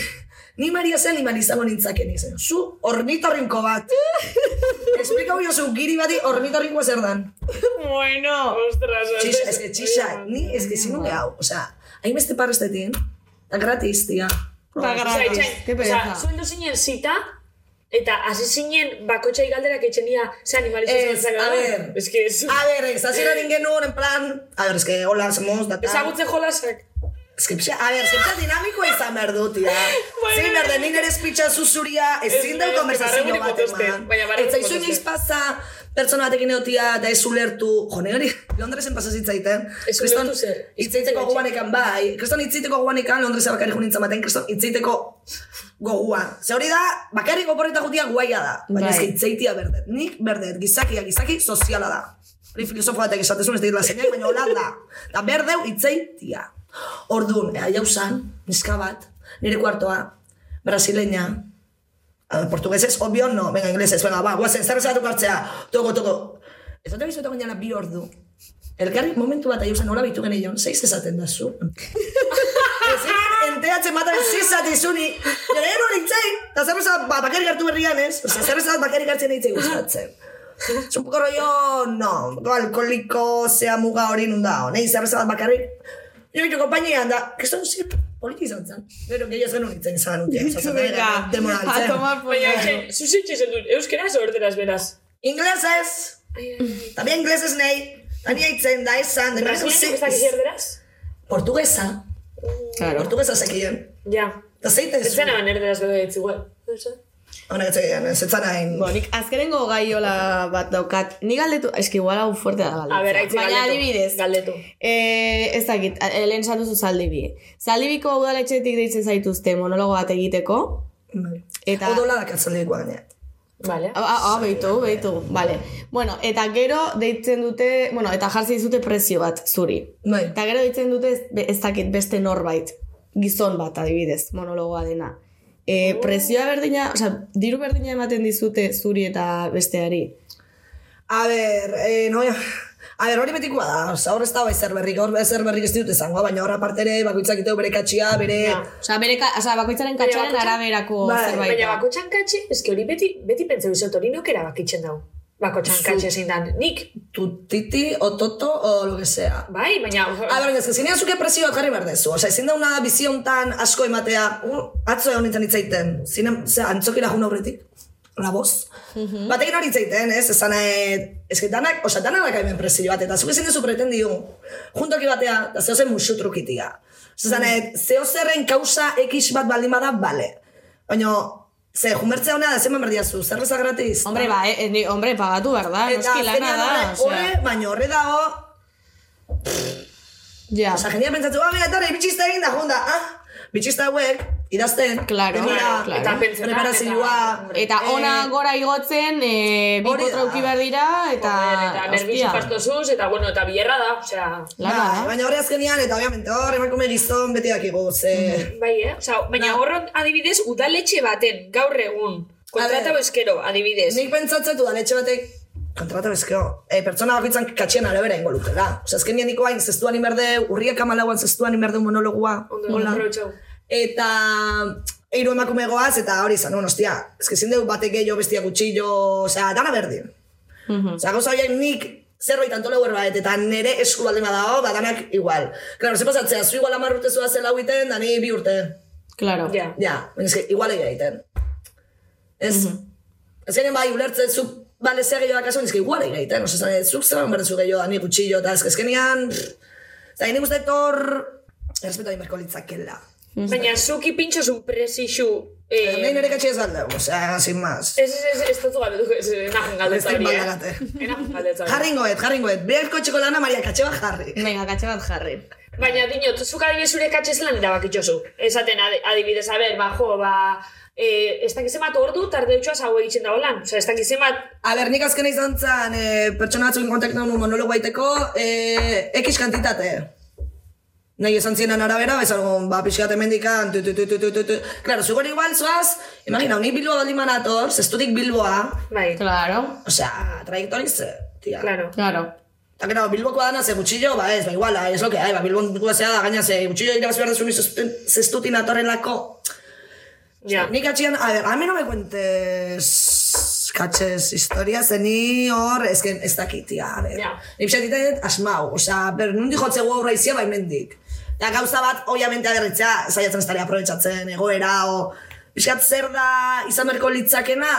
ni 0.57 0.71
Maria 0.71 0.99
zen 0.99 1.15
animali 1.17 1.41
izango 1.41 1.65
nintzaken 1.65 2.11
izan. 2.13 2.35
Zu 2.39 2.79
ornitorrinko 2.83 3.63
bat. 3.65 3.91
Esplikau 5.03 5.41
jo 5.43 5.53
zu 5.53 5.69
giri 5.75 5.97
bati 5.97 6.19
ornitorrinko 6.29 6.83
zer 6.85 7.01
dan. 7.01 7.25
Bueno. 7.83 8.57
Ostras, 8.69 9.09
Txisa, 9.23 9.51
es 9.51 9.59
que 9.59 9.71
txisa, 9.71 10.09
ni 10.27 10.55
es 10.57 10.67
que 10.69 10.77
zinu 10.77 11.05
hau. 11.09 11.35
Osea, 11.41 11.65
hainbeste 12.05 12.35
parrestetin, 12.39 12.93
da 13.51 13.59
gratis, 13.59 14.07
tia. 14.07 14.29
Da 14.75 14.93
Osa, 14.93 14.95
gratis. 15.05 15.39
itxain, 15.39 15.65
Qué 15.67 15.73
osa, 15.75 15.83
pereza. 15.83 16.15
zueldo 16.21 16.45
zinen 16.45 16.77
zita, 16.77 17.15
eta 17.91 18.15
hasi 18.29 18.47
zinen 18.49 19.03
bakotxai 19.09 19.51
galderak 19.51 19.83
etxenia, 19.85 20.31
ze 20.45 20.57
animalizo 20.59 20.95
Ez, 20.95 21.27
a 21.27 21.51
ver. 21.51 21.93
Es 21.97 22.09
que 22.09 22.25
ez... 22.27 22.45
A 22.49 22.65
ver, 22.71 22.85
ez 22.95 23.05
hasiera 23.05 23.35
genuen, 23.51 23.85
en 23.85 23.95
plan, 23.95 24.49
a 24.57 24.67
ver, 24.67 24.77
es 24.77 24.85
que 24.85 25.05
hola, 25.07 25.31
somos, 25.33 25.69
da 25.69 25.81
tal. 25.81 25.91
Ezagutze 25.91 26.25
jolasak. 26.25 26.85
Es 27.43 27.49
que, 27.49 27.57
pixa, 27.57 27.75
a 27.75 27.91
ver, 27.91 28.07
zentza 28.07 28.37
dinamiko 28.39 28.85
izan 28.87 29.17
behar 29.17 29.33
du, 29.35 29.49
tia. 29.51 29.73
Bai, 30.23 30.35
Zein 30.37 30.45
bai, 30.45 30.51
behar 30.53 30.69
bai. 30.69 30.77
den, 30.77 30.93
nire 30.93 31.09
espitxa 31.11 31.49
zuzuria, 31.51 32.21
ezin 32.23 32.61
Ez, 32.63 32.69
ez, 32.69 32.77
konversazio 32.77 33.39
bat 33.43 33.63
eman. 33.65 34.05
Ez 34.39 34.45
zaizu 34.53 34.77
inoiz 34.77 35.01
pasa, 35.03 35.41
pertsona 35.97 36.29
batekin 36.29 36.53
egotia, 36.55 36.93
da 37.03 37.11
ez 37.11 37.25
ulertu, 37.27 37.73
jo, 37.91 38.05
hori, 38.15 38.31
Londresen 38.61 38.95
pasa 38.95 39.11
zitzaiten. 39.11 39.67
Ez 39.91 39.97
ulertu 40.05 40.39
zer? 40.39 40.63
Itzaiteko 40.87 41.27
goguanekan, 41.33 41.75
bai, 41.75 42.13
kriston 42.23 42.45
itzaiteko 42.47 42.79
goguanekan, 42.79 43.27
Londresa 43.27 43.57
bakarrik 43.57 43.75
junintzen 43.81 44.07
baten, 44.07 44.23
kriston 44.23 44.47
itzaiteko 44.55 44.97
gogua. 45.83 46.23
Ze 46.47 46.55
hori 46.55 46.71
da, 46.71 46.81
bakarrik 47.11 47.51
oporreta 47.51 47.83
jutia 47.83 48.07
guaia 48.15 48.39
da. 48.39 48.57
Baina 48.71 48.87
Bai. 48.87 48.95
ez 48.95 49.03
que 49.03 49.11
itzaitia 49.17 49.59
berdet. 49.59 49.91
Nik 49.91 50.23
berdet, 50.23 50.63
gizakia, 50.63 51.03
gizaki 51.11 51.41
soziala 51.43 51.91
da. 51.91 52.01
Hori 52.55 52.71
filosofo 52.71 53.03
batek 53.03 53.27
esatezun 53.27 53.59
ez 53.59 53.67
dira 53.67 53.83
zeinak, 53.83 54.15
baina 54.15 54.31
hola 54.31 54.47
da. 54.55 54.73
Da 55.11 55.27
berdeu 55.27 55.67
itzaitia. 55.75 56.53
Orduan, 57.13 57.55
jauzan, 57.75 58.23
niska 58.47 58.77
bat, 58.81 59.09
nire 59.41 59.59
kuartoa, 59.61 59.99
brasileña, 60.65 61.45
a 62.33 62.49
portuguesez, 62.49 62.97
obvio 63.01 63.29
no, 63.29 63.53
venga, 63.53 63.71
inglesez, 63.71 64.03
venga, 64.03 64.23
ba, 64.23 64.35
guazen, 64.35 64.65
zer 64.65 64.79
esatu 64.81 65.05
hartzea, 65.07 65.37
toko, 65.71 65.93
toko. 65.93 66.15
Ez 66.83 66.93
dut 66.93 67.03
egizu 67.05 67.21
eta 67.21 67.31
gainera 67.31 67.55
bi 67.61 67.73
ordu. 67.77 68.07
Elkarri 68.81 69.13
momentu 69.17 69.53
bat 69.53 69.61
aiusan 69.63 69.91
hola 69.93 70.03
bitu 70.03 70.25
geneion, 70.25 70.57
zeiz 70.57 70.81
esaten 70.83 71.21
da 71.21 71.29
zu. 71.29 71.53
Enteatzen 73.53 73.95
matan 73.95 74.17
zizat 74.23 74.67
izuni, 74.73 75.11
jere 75.21 75.69
ero 75.69 75.89
nintzen, 75.93 76.39
eta 76.51 76.65
zer 76.65 76.79
bezala 76.79 77.07
ba, 77.07 77.21
bakarrik 77.21 77.53
hartu 77.53 77.69
berrian 77.69 78.01
ez, 78.01 78.23
Osea, 78.25 78.43
zer 78.43 78.81
bakarrik 78.81 79.13
hartzen 79.13 79.31
nintzen 79.35 79.55
gustatzen. 79.59 80.15
Es 80.63 80.97
un 80.97 81.05
poco 81.05 81.19
rollo, 81.19 81.87
no, 81.93 82.41
alkoholiko, 82.55 83.49
zea 83.49 83.77
muga 83.77 84.09
hori 84.15 84.29
nunda, 84.31 84.71
nahi 84.73 84.89
zer 84.89 85.05
bezala 85.05 85.29
bakarrik. 85.29 85.69
Jo 86.33 86.43
bitu 86.47 86.59
kompainia 86.59 87.05
da, 87.11 87.19
kriston 87.39 87.65
zir, 87.67 87.89
poliki 88.21 88.47
izan 88.47 88.63
zen. 88.67 88.85
Gero, 89.09 89.27
gehiago 89.29 89.49
ez 89.51 89.53
genuen 89.57 89.73
nintzen 89.75 89.99
izan 89.99 90.23
utia. 90.27 90.45
Venga, 90.77 91.09
a 91.17 91.27
demoraltzen. 91.33 91.91
Baina, 92.25 92.53
zuzitxe 92.93 93.37
zen 93.37 93.51
dut, 93.53 93.69
euskeraz 93.77 94.15
o 94.17 94.23
erderaz 94.25 94.55
beraz. 94.57 94.83
Inglesez, 95.21 95.91
también 96.97 97.21
inglesez 97.21 97.53
nahi, 97.59 97.83
tania 98.25 98.49
itzen 98.55 98.85
da 98.89 98.97
esan, 99.03 99.37
de 99.37 99.45
Brasileño 99.45 99.93
ez 99.95 100.01
dakiz 100.01 100.23
erderaz? 100.33 100.65
Portuguesa, 101.29 102.05
Claro. 102.79 102.99
portuguesa 103.05 103.37
zekien. 103.37 103.77
Ja. 104.11 104.31
Eta 104.61 104.71
zeite 104.71 104.97
Ez 105.03 105.15
zen 105.15 105.29
eban 105.29 105.49
erderaz 105.49 105.81
bebe 105.81 106.01
ditz 106.07 106.17
igual. 106.17 106.47
Honek 107.53 107.69
ez 107.69 107.75
zekien, 107.75 108.07
ez 108.07 108.23
etzan 108.25 108.45
hain. 108.49 108.75
Bo, 108.81 108.89
nik 108.95 109.09
azkenengo 109.13 109.67
gaiola 109.69 110.49
bat 110.53 110.71
daukat. 110.73 111.19
Ni 111.23 111.37
galdetu, 111.37 111.71
eski 111.77 111.99
igual 112.01 112.19
hau 112.23 112.33
fuerte 112.35 112.63
da 112.63 112.71
galdetu. 112.71 112.97
A 112.99 113.03
ber, 113.07 113.17
aitzi 113.23 113.37
Baina 113.37 113.51
galdetu. 113.59 113.77
adibidez, 113.77 114.17
Galdetu. 114.17 114.53
Eh, 114.81 115.51
ez 115.59 115.65
dakit, 115.67 115.97
eh, 116.01 116.27
lehen 116.27 116.41
esan 116.47 116.59
duzu 116.63 116.77
zaldibi. 116.77 117.25
Zaldibiko 117.61 118.15
udaletxetik 118.21 118.77
deitzen 118.77 119.05
zaituzte 119.05 119.57
monologo 119.57 119.93
bat 119.93 120.11
egiteko. 120.11 120.59
Eta... 121.67 121.91
Odola 121.93 122.21
da 122.23 122.25
katzaldikoa 122.29 122.85
gaina. 122.85 123.03
Vale. 123.63 123.93
Ah, 123.95 124.35
ah, 124.35 124.39
behitu, 124.43 124.81
behitu, 124.81 125.11
vale. 125.31 125.59
Bueno, 125.93 126.17
eta 126.23 126.49
gero 126.55 126.79
deitzen 126.99 127.43
dute, 127.43 127.91
bueno, 127.93 128.11
eta 128.11 128.29
jartzen 128.29 128.57
dizute 128.57 128.81
prezio 128.83 129.21
bat 129.21 129.39
zuri. 129.47 129.77
Bai. 130.05 130.25
Eta 130.33 130.47
gero 130.49 130.59
deitzen 130.65 130.91
dute 130.91 131.13
ez, 131.13 131.21
ez 131.47 131.61
dakit 131.63 131.93
beste 131.95 132.19
norbait, 132.19 132.73
gizon 133.15 133.59
bat 133.61 133.79
adibidez, 133.79 134.33
monologoa 134.35 134.83
dena. 134.89 135.13
E, 135.67 135.95
prezioa 136.03 136.45
berdina, 136.49 136.91
osea, 136.95 137.13
diru 137.39 137.59
berdina 137.63 137.93
ematen 137.95 138.25
dizute 138.27 138.73
zuri 138.73 139.05
eta 139.07 139.49
besteari. 139.53 140.03
A 141.13 141.27
ber, 141.29 141.75
eh, 141.87 142.09
no, 142.11 142.23
a 142.23 143.07
ber, 143.07 143.21
hori 143.23 143.33
betikoa 143.37 143.67
da, 143.69 143.79
oza, 143.93 144.15
hor 144.17 144.23
ez 144.27 144.33
da 144.35 144.43
bai 144.47 144.55
zer 144.55 144.75
berrik, 144.75 144.99
hor 144.99 145.15
zer 145.25 145.45
berrik 145.47 145.65
ez 145.69 145.73
ditut 145.75 145.93
izango, 145.95 146.23
baina 146.25 146.43
hor 146.43 146.51
aparte 146.57 146.83
ere, 146.83 146.97
bakoitzak 147.07 147.45
iteu 147.45 147.55
bere 147.59 147.71
katxia, 147.71 148.11
bere... 148.19 148.41
Ja. 148.49 148.59
Osea, 148.81 148.99
bere, 149.03 149.19
ka- 149.21 149.33
osea, 149.39 149.55
bakoitzaren 149.63 149.97
katxaren 150.01 150.39
araberako 150.43 151.07
Bai, 151.13 151.19
zerbait. 151.31 151.53
Baina 151.55 151.67
da. 151.69 151.75
bako 151.77 151.93
txankatxe, 151.95 152.43
eski 152.57 152.75
hori 152.75 152.85
beti, 152.89 153.13
beti 153.29 153.47
pentsa 153.51 153.71
bizot 153.71 153.95
hori 154.01 154.11
nok 154.15 154.29
erabakitzen 154.35 154.83
dau. 154.89 154.99
Bako 155.43 155.63
txankatxe 155.67 156.11
zein 156.13 156.29
dan. 156.31 156.53
Nik, 156.61 156.85
Tutiti, 157.13 157.97
o 157.99 158.13
toto, 158.17 158.49
o 158.49 158.87
lo 158.87 158.97
que 158.97 159.07
sea. 159.07 159.47
bai, 159.51 159.81
baina... 159.83 160.07
A 160.07 160.39
ber, 160.41 160.53
ez 160.55 160.67
que 160.67 160.75
zinean 160.75 160.99
zuke 160.99 161.17
presio 161.19 161.49
bat 161.49 161.59
jarri 161.59 161.73
behar 161.75 161.89
dezu. 161.89 162.13
Osa, 162.15 162.31
ezin 162.31 162.47
dauna 162.47 162.77
biziontan 162.85 163.51
asko 163.65 163.89
ematea, 163.89 164.23
uh, 164.47 164.63
atzo 164.87 165.11
egon 165.11 165.27
nintzen 165.27 165.47
hitzaiten, 165.49 165.91
zine, 166.07 166.37
ze, 166.47 166.63
antzokira 166.63 167.11
jun 167.11 167.27
aurretik, 167.27 167.59
la 168.23 168.31
voz. 168.31 168.69
Batekin 168.95 169.59
hori 169.59 169.73
hitzaiten, 169.73 170.15
ez, 170.15 170.29
esan, 170.31 170.55
eh, 170.55 171.19
ez 171.29 171.41
que 171.41 171.51
danak, 171.51 171.83
osa, 171.89 172.05
danak 172.05 172.39
hemen 172.39 172.57
presio 172.61 172.93
bat, 172.93 173.03
eta 173.03 173.19
zuk 173.19 173.35
ezin 173.35 173.49
dezu 173.49 173.65
pretendiu, 173.67 174.15
juntoki 174.79 175.11
batea, 175.11 175.39
eta 175.51 175.65
zeo 175.65 175.75
zen 175.75 175.91
musu 175.91 176.17
trukitia. 176.21 176.71
Zezan, 177.19 177.45
eh, 177.45 177.73
zeo 177.77 178.07
zerren 178.07 178.47
kausa 178.47 178.93
X 179.09 179.33
bat 179.35 179.51
baldin 179.51 179.75
bada, 179.75 179.91
bale. 179.93 180.37
Baina, 180.89 181.13
ze, 181.75 181.95
jumertzea 181.95 182.35
honea 182.37 182.51
da, 182.53 182.59
zeman 182.61 182.81
berdiazu, 182.85 183.23
zer 183.25 183.39
bezak 183.41 183.61
gratis? 183.63 184.03
Hombre, 184.07 184.27
ba, 184.29 184.43
eh, 184.49 184.69
ni- 184.71 184.85
hombre, 184.85 185.15
pagatu 185.17 185.53
behar 185.57 185.71
da, 185.73 185.91
Eta 185.91 186.03
noski 186.03 186.23
lana 186.27 186.57
da. 186.57 186.67
horre, 186.67 186.97
horre, 187.05 187.41
baina 187.45 187.69
horre 187.71 187.89
dago, 187.89 188.23
Ja, 190.53 190.75
Osa, 190.75 190.91
jendia 190.93 191.11
pentsatu, 191.11 191.41
ah, 191.41 191.49
mira, 191.53 191.65
etorri, 191.71 191.89
bitxista 191.97 192.27
egin 192.29 192.43
da, 192.45 192.51
jonda, 192.53 192.77
ah, 192.77 193.05
bitxista 193.55 193.87
hauek, 193.89 194.21
idazten, 194.53 194.99
Claro, 195.09 195.41
begira, 195.41 195.83
claro. 195.85 196.01
Eta 196.03 196.13
preparazioa, 196.45 197.49
eta- 197.55 197.61
Eta 197.63 197.79
ona 197.95 198.13
eh, 198.25 198.29
gora 198.29 198.53
igotzen, 198.57 199.21
e, 199.23 199.81
bi 199.85 199.89
hori 199.91 200.05
da. 200.05 200.11
potrauki 200.11 200.41
behar 200.45 200.59
dira, 200.59 200.85
eta... 201.13 201.33
Joder, 201.33 201.63
eta 201.71 201.87
nervioso 201.95 202.33
pastosuz, 202.33 202.91
eta 202.93 203.09
bueno, 203.09 203.29
eta 203.33 203.45
bierra 203.49 203.79
da, 203.79 203.91
osea... 203.99 204.27
lana 204.59 204.77
Bai, 204.77 204.97
da. 204.99 205.05
baina 205.09 205.27
horre 205.27 205.39
azkenian, 205.41 205.81
eta 205.81 205.97
obviamente 205.97 206.31
hor, 206.31 206.55
emakume 206.55 206.89
gizon 206.89 207.33
beti 207.33 207.49
dakigu, 207.55 207.87
ze... 207.93 208.57
Bai, 208.61 208.75
eh? 208.83 208.95
Osea, 208.99 209.23
baina 209.33 209.55
horron 209.57 209.89
adibidez, 209.95 210.43
udaletxe 210.47 211.01
baten, 211.05 211.47
gaur 211.55 211.79
egun, 211.81 212.19
kontratau 212.53 212.99
eskero, 213.01 213.39
adibidez. 213.43 213.95
Nik 213.97 214.11
pentsatzen 214.13 214.59
du 214.59 214.67
daletxe 214.69 214.99
batek, 215.01 215.31
kontrata 215.79 216.11
bezkeo, 216.13 216.43
e, 216.69 216.83
pertsona 216.85 217.15
bakoitzan 217.17 217.47
katxien 217.57 217.87
arabera 217.89 218.19
ingo 218.21 218.35
lukela. 218.35 218.83
Osa, 218.85 218.99
azkenian 219.01 219.27
niko 219.33 219.47
hain 219.49 219.61
zestuan 219.65 219.97
inberde, 219.97 220.27
urriak 220.53 220.85
amalauan 220.85 221.17
zestuan 221.19 221.57
inberde 221.57 221.81
monologua. 221.81 222.35
Ondo. 222.51 222.77
Eta 223.73 224.09
eiru 225.13 225.33
emakume 225.33 225.65
goaz, 225.69 225.97
eta 226.01 226.19
hori 226.25 226.37
izan, 226.37 226.53
no, 226.53 226.61
hostia, 226.69 226.95
eske 227.21 227.37
ezin 227.39 227.53
dugu 227.53 227.65
batek 227.69 227.95
gehiago 227.95 228.19
bestia 228.21 228.43
gutxillo, 228.45 228.89
osea, 229.29 229.53
dana 229.57 229.73
berdin. 229.73 230.09
Osea, 230.69 231.13
gauza 231.13 231.33
horiek 231.33 231.53
nik 231.57 231.87
zerbait 232.23 232.53
antoleu 232.55 232.85
erbait, 232.87 233.17
eta 233.19 233.35
nere 233.41 233.75
esku 233.83 234.07
baldin 234.07 234.25
badao, 234.25 234.61
badanak 234.65 235.09
igual. 235.17 235.51
Claro, 235.81 235.97
ze 235.97 236.07
pasatzea, 236.09 236.45
zu 236.45 236.57
igual 236.61 236.77
amar 236.77 236.95
urte 236.97 237.11
zua 237.11 237.29
zela 237.29 237.53
huiten, 237.53 237.89
da 237.89 237.99
ni 237.99 238.19
bi 238.21 238.33
urte. 238.33 238.57
Claro. 239.19 239.49
Ja. 239.55 239.73
Ja, 239.81 239.97
baina 240.17 240.31
eske, 240.31 240.47
igual 240.55 240.73
egiten. 240.77 241.21
Ez, 242.39 242.57
ez 243.47 243.57
genen 243.57 243.75
bai, 243.75 243.89
ulertzen, 243.93 244.31
zu, 244.31 244.47
bale, 244.83 245.05
zer 245.05 245.25
gehiago 245.25 245.41
dakasun, 245.41 245.67
eske, 245.69 245.83
igual 245.83 246.05
egiten. 246.07 246.47
Osa, 246.47 246.61
zan, 246.61 246.77
zuk 246.85 247.05
zer 247.05 247.25
behar 247.27 247.45
zu 247.45 247.59
gehiago, 247.59 247.83
da 247.83 247.89
ni 247.91 248.01
gutxillo, 248.03 248.41
eta 248.45 248.55
eske, 248.57 248.73
eskenean, 248.73 249.27
eta 250.15 250.31
nik 250.31 250.47
uste 250.47 250.63
tor, 250.69 251.03
errespetu 251.83 252.15
egin 252.15 252.23
berko 252.23 252.41
litzakela. 252.41 253.01
Baina 253.35 253.77
zuki 253.77 254.13
pintxo 254.19 254.43
zu 254.43 254.63
presixu... 254.65 255.29
Eh, 255.73 255.79
Eh, 255.89 255.93
Nahi 256.03 256.13
nire 256.13 256.29
katxe 256.29 256.51
ez 256.53 256.59
aldeu, 256.61 256.85
osea, 256.97 257.39
sin 257.41 257.57
más. 257.59 257.95
Ez, 257.97 258.11
ez, 258.13 258.25
ez, 258.35 258.41
ez 258.51 258.59
dut 258.61 258.75
galdetu, 258.77 259.07
ez, 259.17 259.29
enajun 259.49 259.79
galdetza 259.81 260.11
hori, 260.13 260.27
eh? 260.29 260.75
Enajun 261.07 261.31
galdetza 261.33 261.65
hori. 261.65 261.71
Jarringoet, 261.73 262.19
jarringoet, 262.21 262.67
behar 262.69 262.91
kotxeko 262.93 263.23
lana 263.23 263.41
Maria 263.41 263.63
katxe 263.65 263.87
bat 263.87 263.97
jarri. 264.03 264.35
Venga, 264.37 264.67
katxe 264.69 264.91
bat 264.91 265.01
jarri. 265.07 265.39
Baina, 265.81 266.05
dinot, 266.13 266.45
zuk 266.45 266.61
adibidez 266.69 266.91
zure 266.93 267.09
katxe 267.15 267.33
zelan 267.39 267.57
erabakitxozu. 267.57 268.19
Esaten 268.37 268.85
adi- 268.85 269.01
adibidez, 269.15 269.47
a 269.49 269.57
ber, 269.65 269.73
ba, 269.81 269.89
jo, 269.97 270.11
ba, 270.21 270.35
eh, 270.95 271.41
ez 271.49 271.55
dakiz 271.57 271.73
emat 271.81 271.97
ordu, 271.97 272.29
tarde 272.29 272.61
utxoa 272.61 272.75
zau 272.77 272.93
egiten 273.01 273.25
da 273.25 273.33
holan. 273.33 273.63
Osa, 273.65 273.79
ez 273.81 273.87
dakiz 273.89 274.11
emat, 274.13 274.45
A 274.69 274.75
ber, 274.77 274.91
nik 274.93 275.09
azkena 275.09 275.33
izan 275.33 275.57
zen, 275.57 275.95
e, 275.97 276.33
pertsona 276.37 276.69
batzukin 276.69 276.91
kontaktu 276.93 277.17
nuen 277.17 277.41
monologo 277.41 277.73
baiteko, 277.73 278.11
e, 278.37 279.09
X 279.25 279.39
kantitate. 279.41 279.95
Nahi 281.23 281.37
esan 281.39 281.55
zienan 281.57 281.81
arabera, 281.87 282.17
ba, 282.19 282.23
esan, 282.27 282.69
ba, 282.69 282.83
pixkat 282.83 283.15
emendikan, 283.15 283.71
tu, 283.73 283.83
tu, 283.87 283.95
tu, 283.95 284.07
tu, 284.11 284.19
tu, 284.19 284.31
tu, 284.35 284.43
tu. 284.51 284.57
Claro, 284.83 285.03
zugor 285.07 285.27
igual 285.31 285.55
zoaz, 285.55 285.97
imagina, 286.27 286.59
nik 286.59 286.75
Bilboa 286.75 286.99
baldin 287.03 287.17
manator, 287.17 287.71
zestutik 287.71 288.13
Bilboa, 288.15 288.57
Bai, 288.91 289.15
Claro, 289.17 289.65
osea, 289.87 290.43
trajektori 290.47 290.89
ze, 290.89 291.11
tia. 291.41 291.61
claro. 291.61 291.91
claro. 291.95 292.23
Eta 292.77 292.89
gero, 292.91 293.03
Bilbokoa 293.13 293.53
dana, 293.53 293.63
ze 293.63 293.75
gutxillo, 293.79 294.17
ba 294.19 294.33
ez, 294.35 294.45
ba 294.45 294.53
iguala, 294.57 294.89
ez 294.91 295.01
lo 295.03 295.09
que 295.11 295.19
hai, 295.19 295.33
ba, 295.33 295.41
Bilbokoa 295.45 295.95
zea 295.95 296.09
da, 296.11 296.23
gaina, 296.25 296.43
ze 296.43 296.67
gutxillo 296.67 296.97
irabaz 296.99 297.17
behar 297.21 297.31
dezu 297.31 297.47
zestutin 298.11 298.57
atorrelako. 298.59 299.15
Ja. 300.51 300.65
Nik 300.75 300.89
atxian, 300.91 301.15
a 301.15 301.29
ver, 301.33 301.45
a 301.47 301.55
mí 301.57 301.67
no 301.71 301.75
me 301.77 301.85
cuentes 301.87 303.71
caches 303.73 304.33
historias, 304.33 304.89
ze 304.89 304.99
ni 304.99 305.49
hor, 305.51 305.87
ez 305.87 306.03
que 306.03 306.11
ez 306.23 306.35
dakit, 306.37 306.67
tia, 306.67 306.89
a 306.99 307.03
ver. 307.03 307.19
Ja. 307.21 307.31
Ni 307.59 307.67
pixatitet 307.67 308.19
asmau, 308.27 308.73
osea, 308.75 309.13
ber, 309.17 309.31
nundi 309.35 309.57
jotze 309.57 309.81
gu 309.87 309.93
aurra 309.95 310.13
izia 310.13 310.35
baimendik. 310.35 310.99
Eta 311.39 311.51
gauza 311.51 311.81
bat, 311.83 312.05
obviamente 312.07 312.49
agerritzea, 312.49 313.11
saiatzen 313.11 313.43
ez 313.43 313.47
tari 313.49 313.63
aprobetsatzen, 313.63 314.29
egoera, 314.37 314.73
o, 314.93 315.13
pixkat 315.57 315.83
zer 315.83 316.09
da 316.15 316.27
izan 316.69 316.91
berko 316.93 317.11
litzakena, 317.11 317.73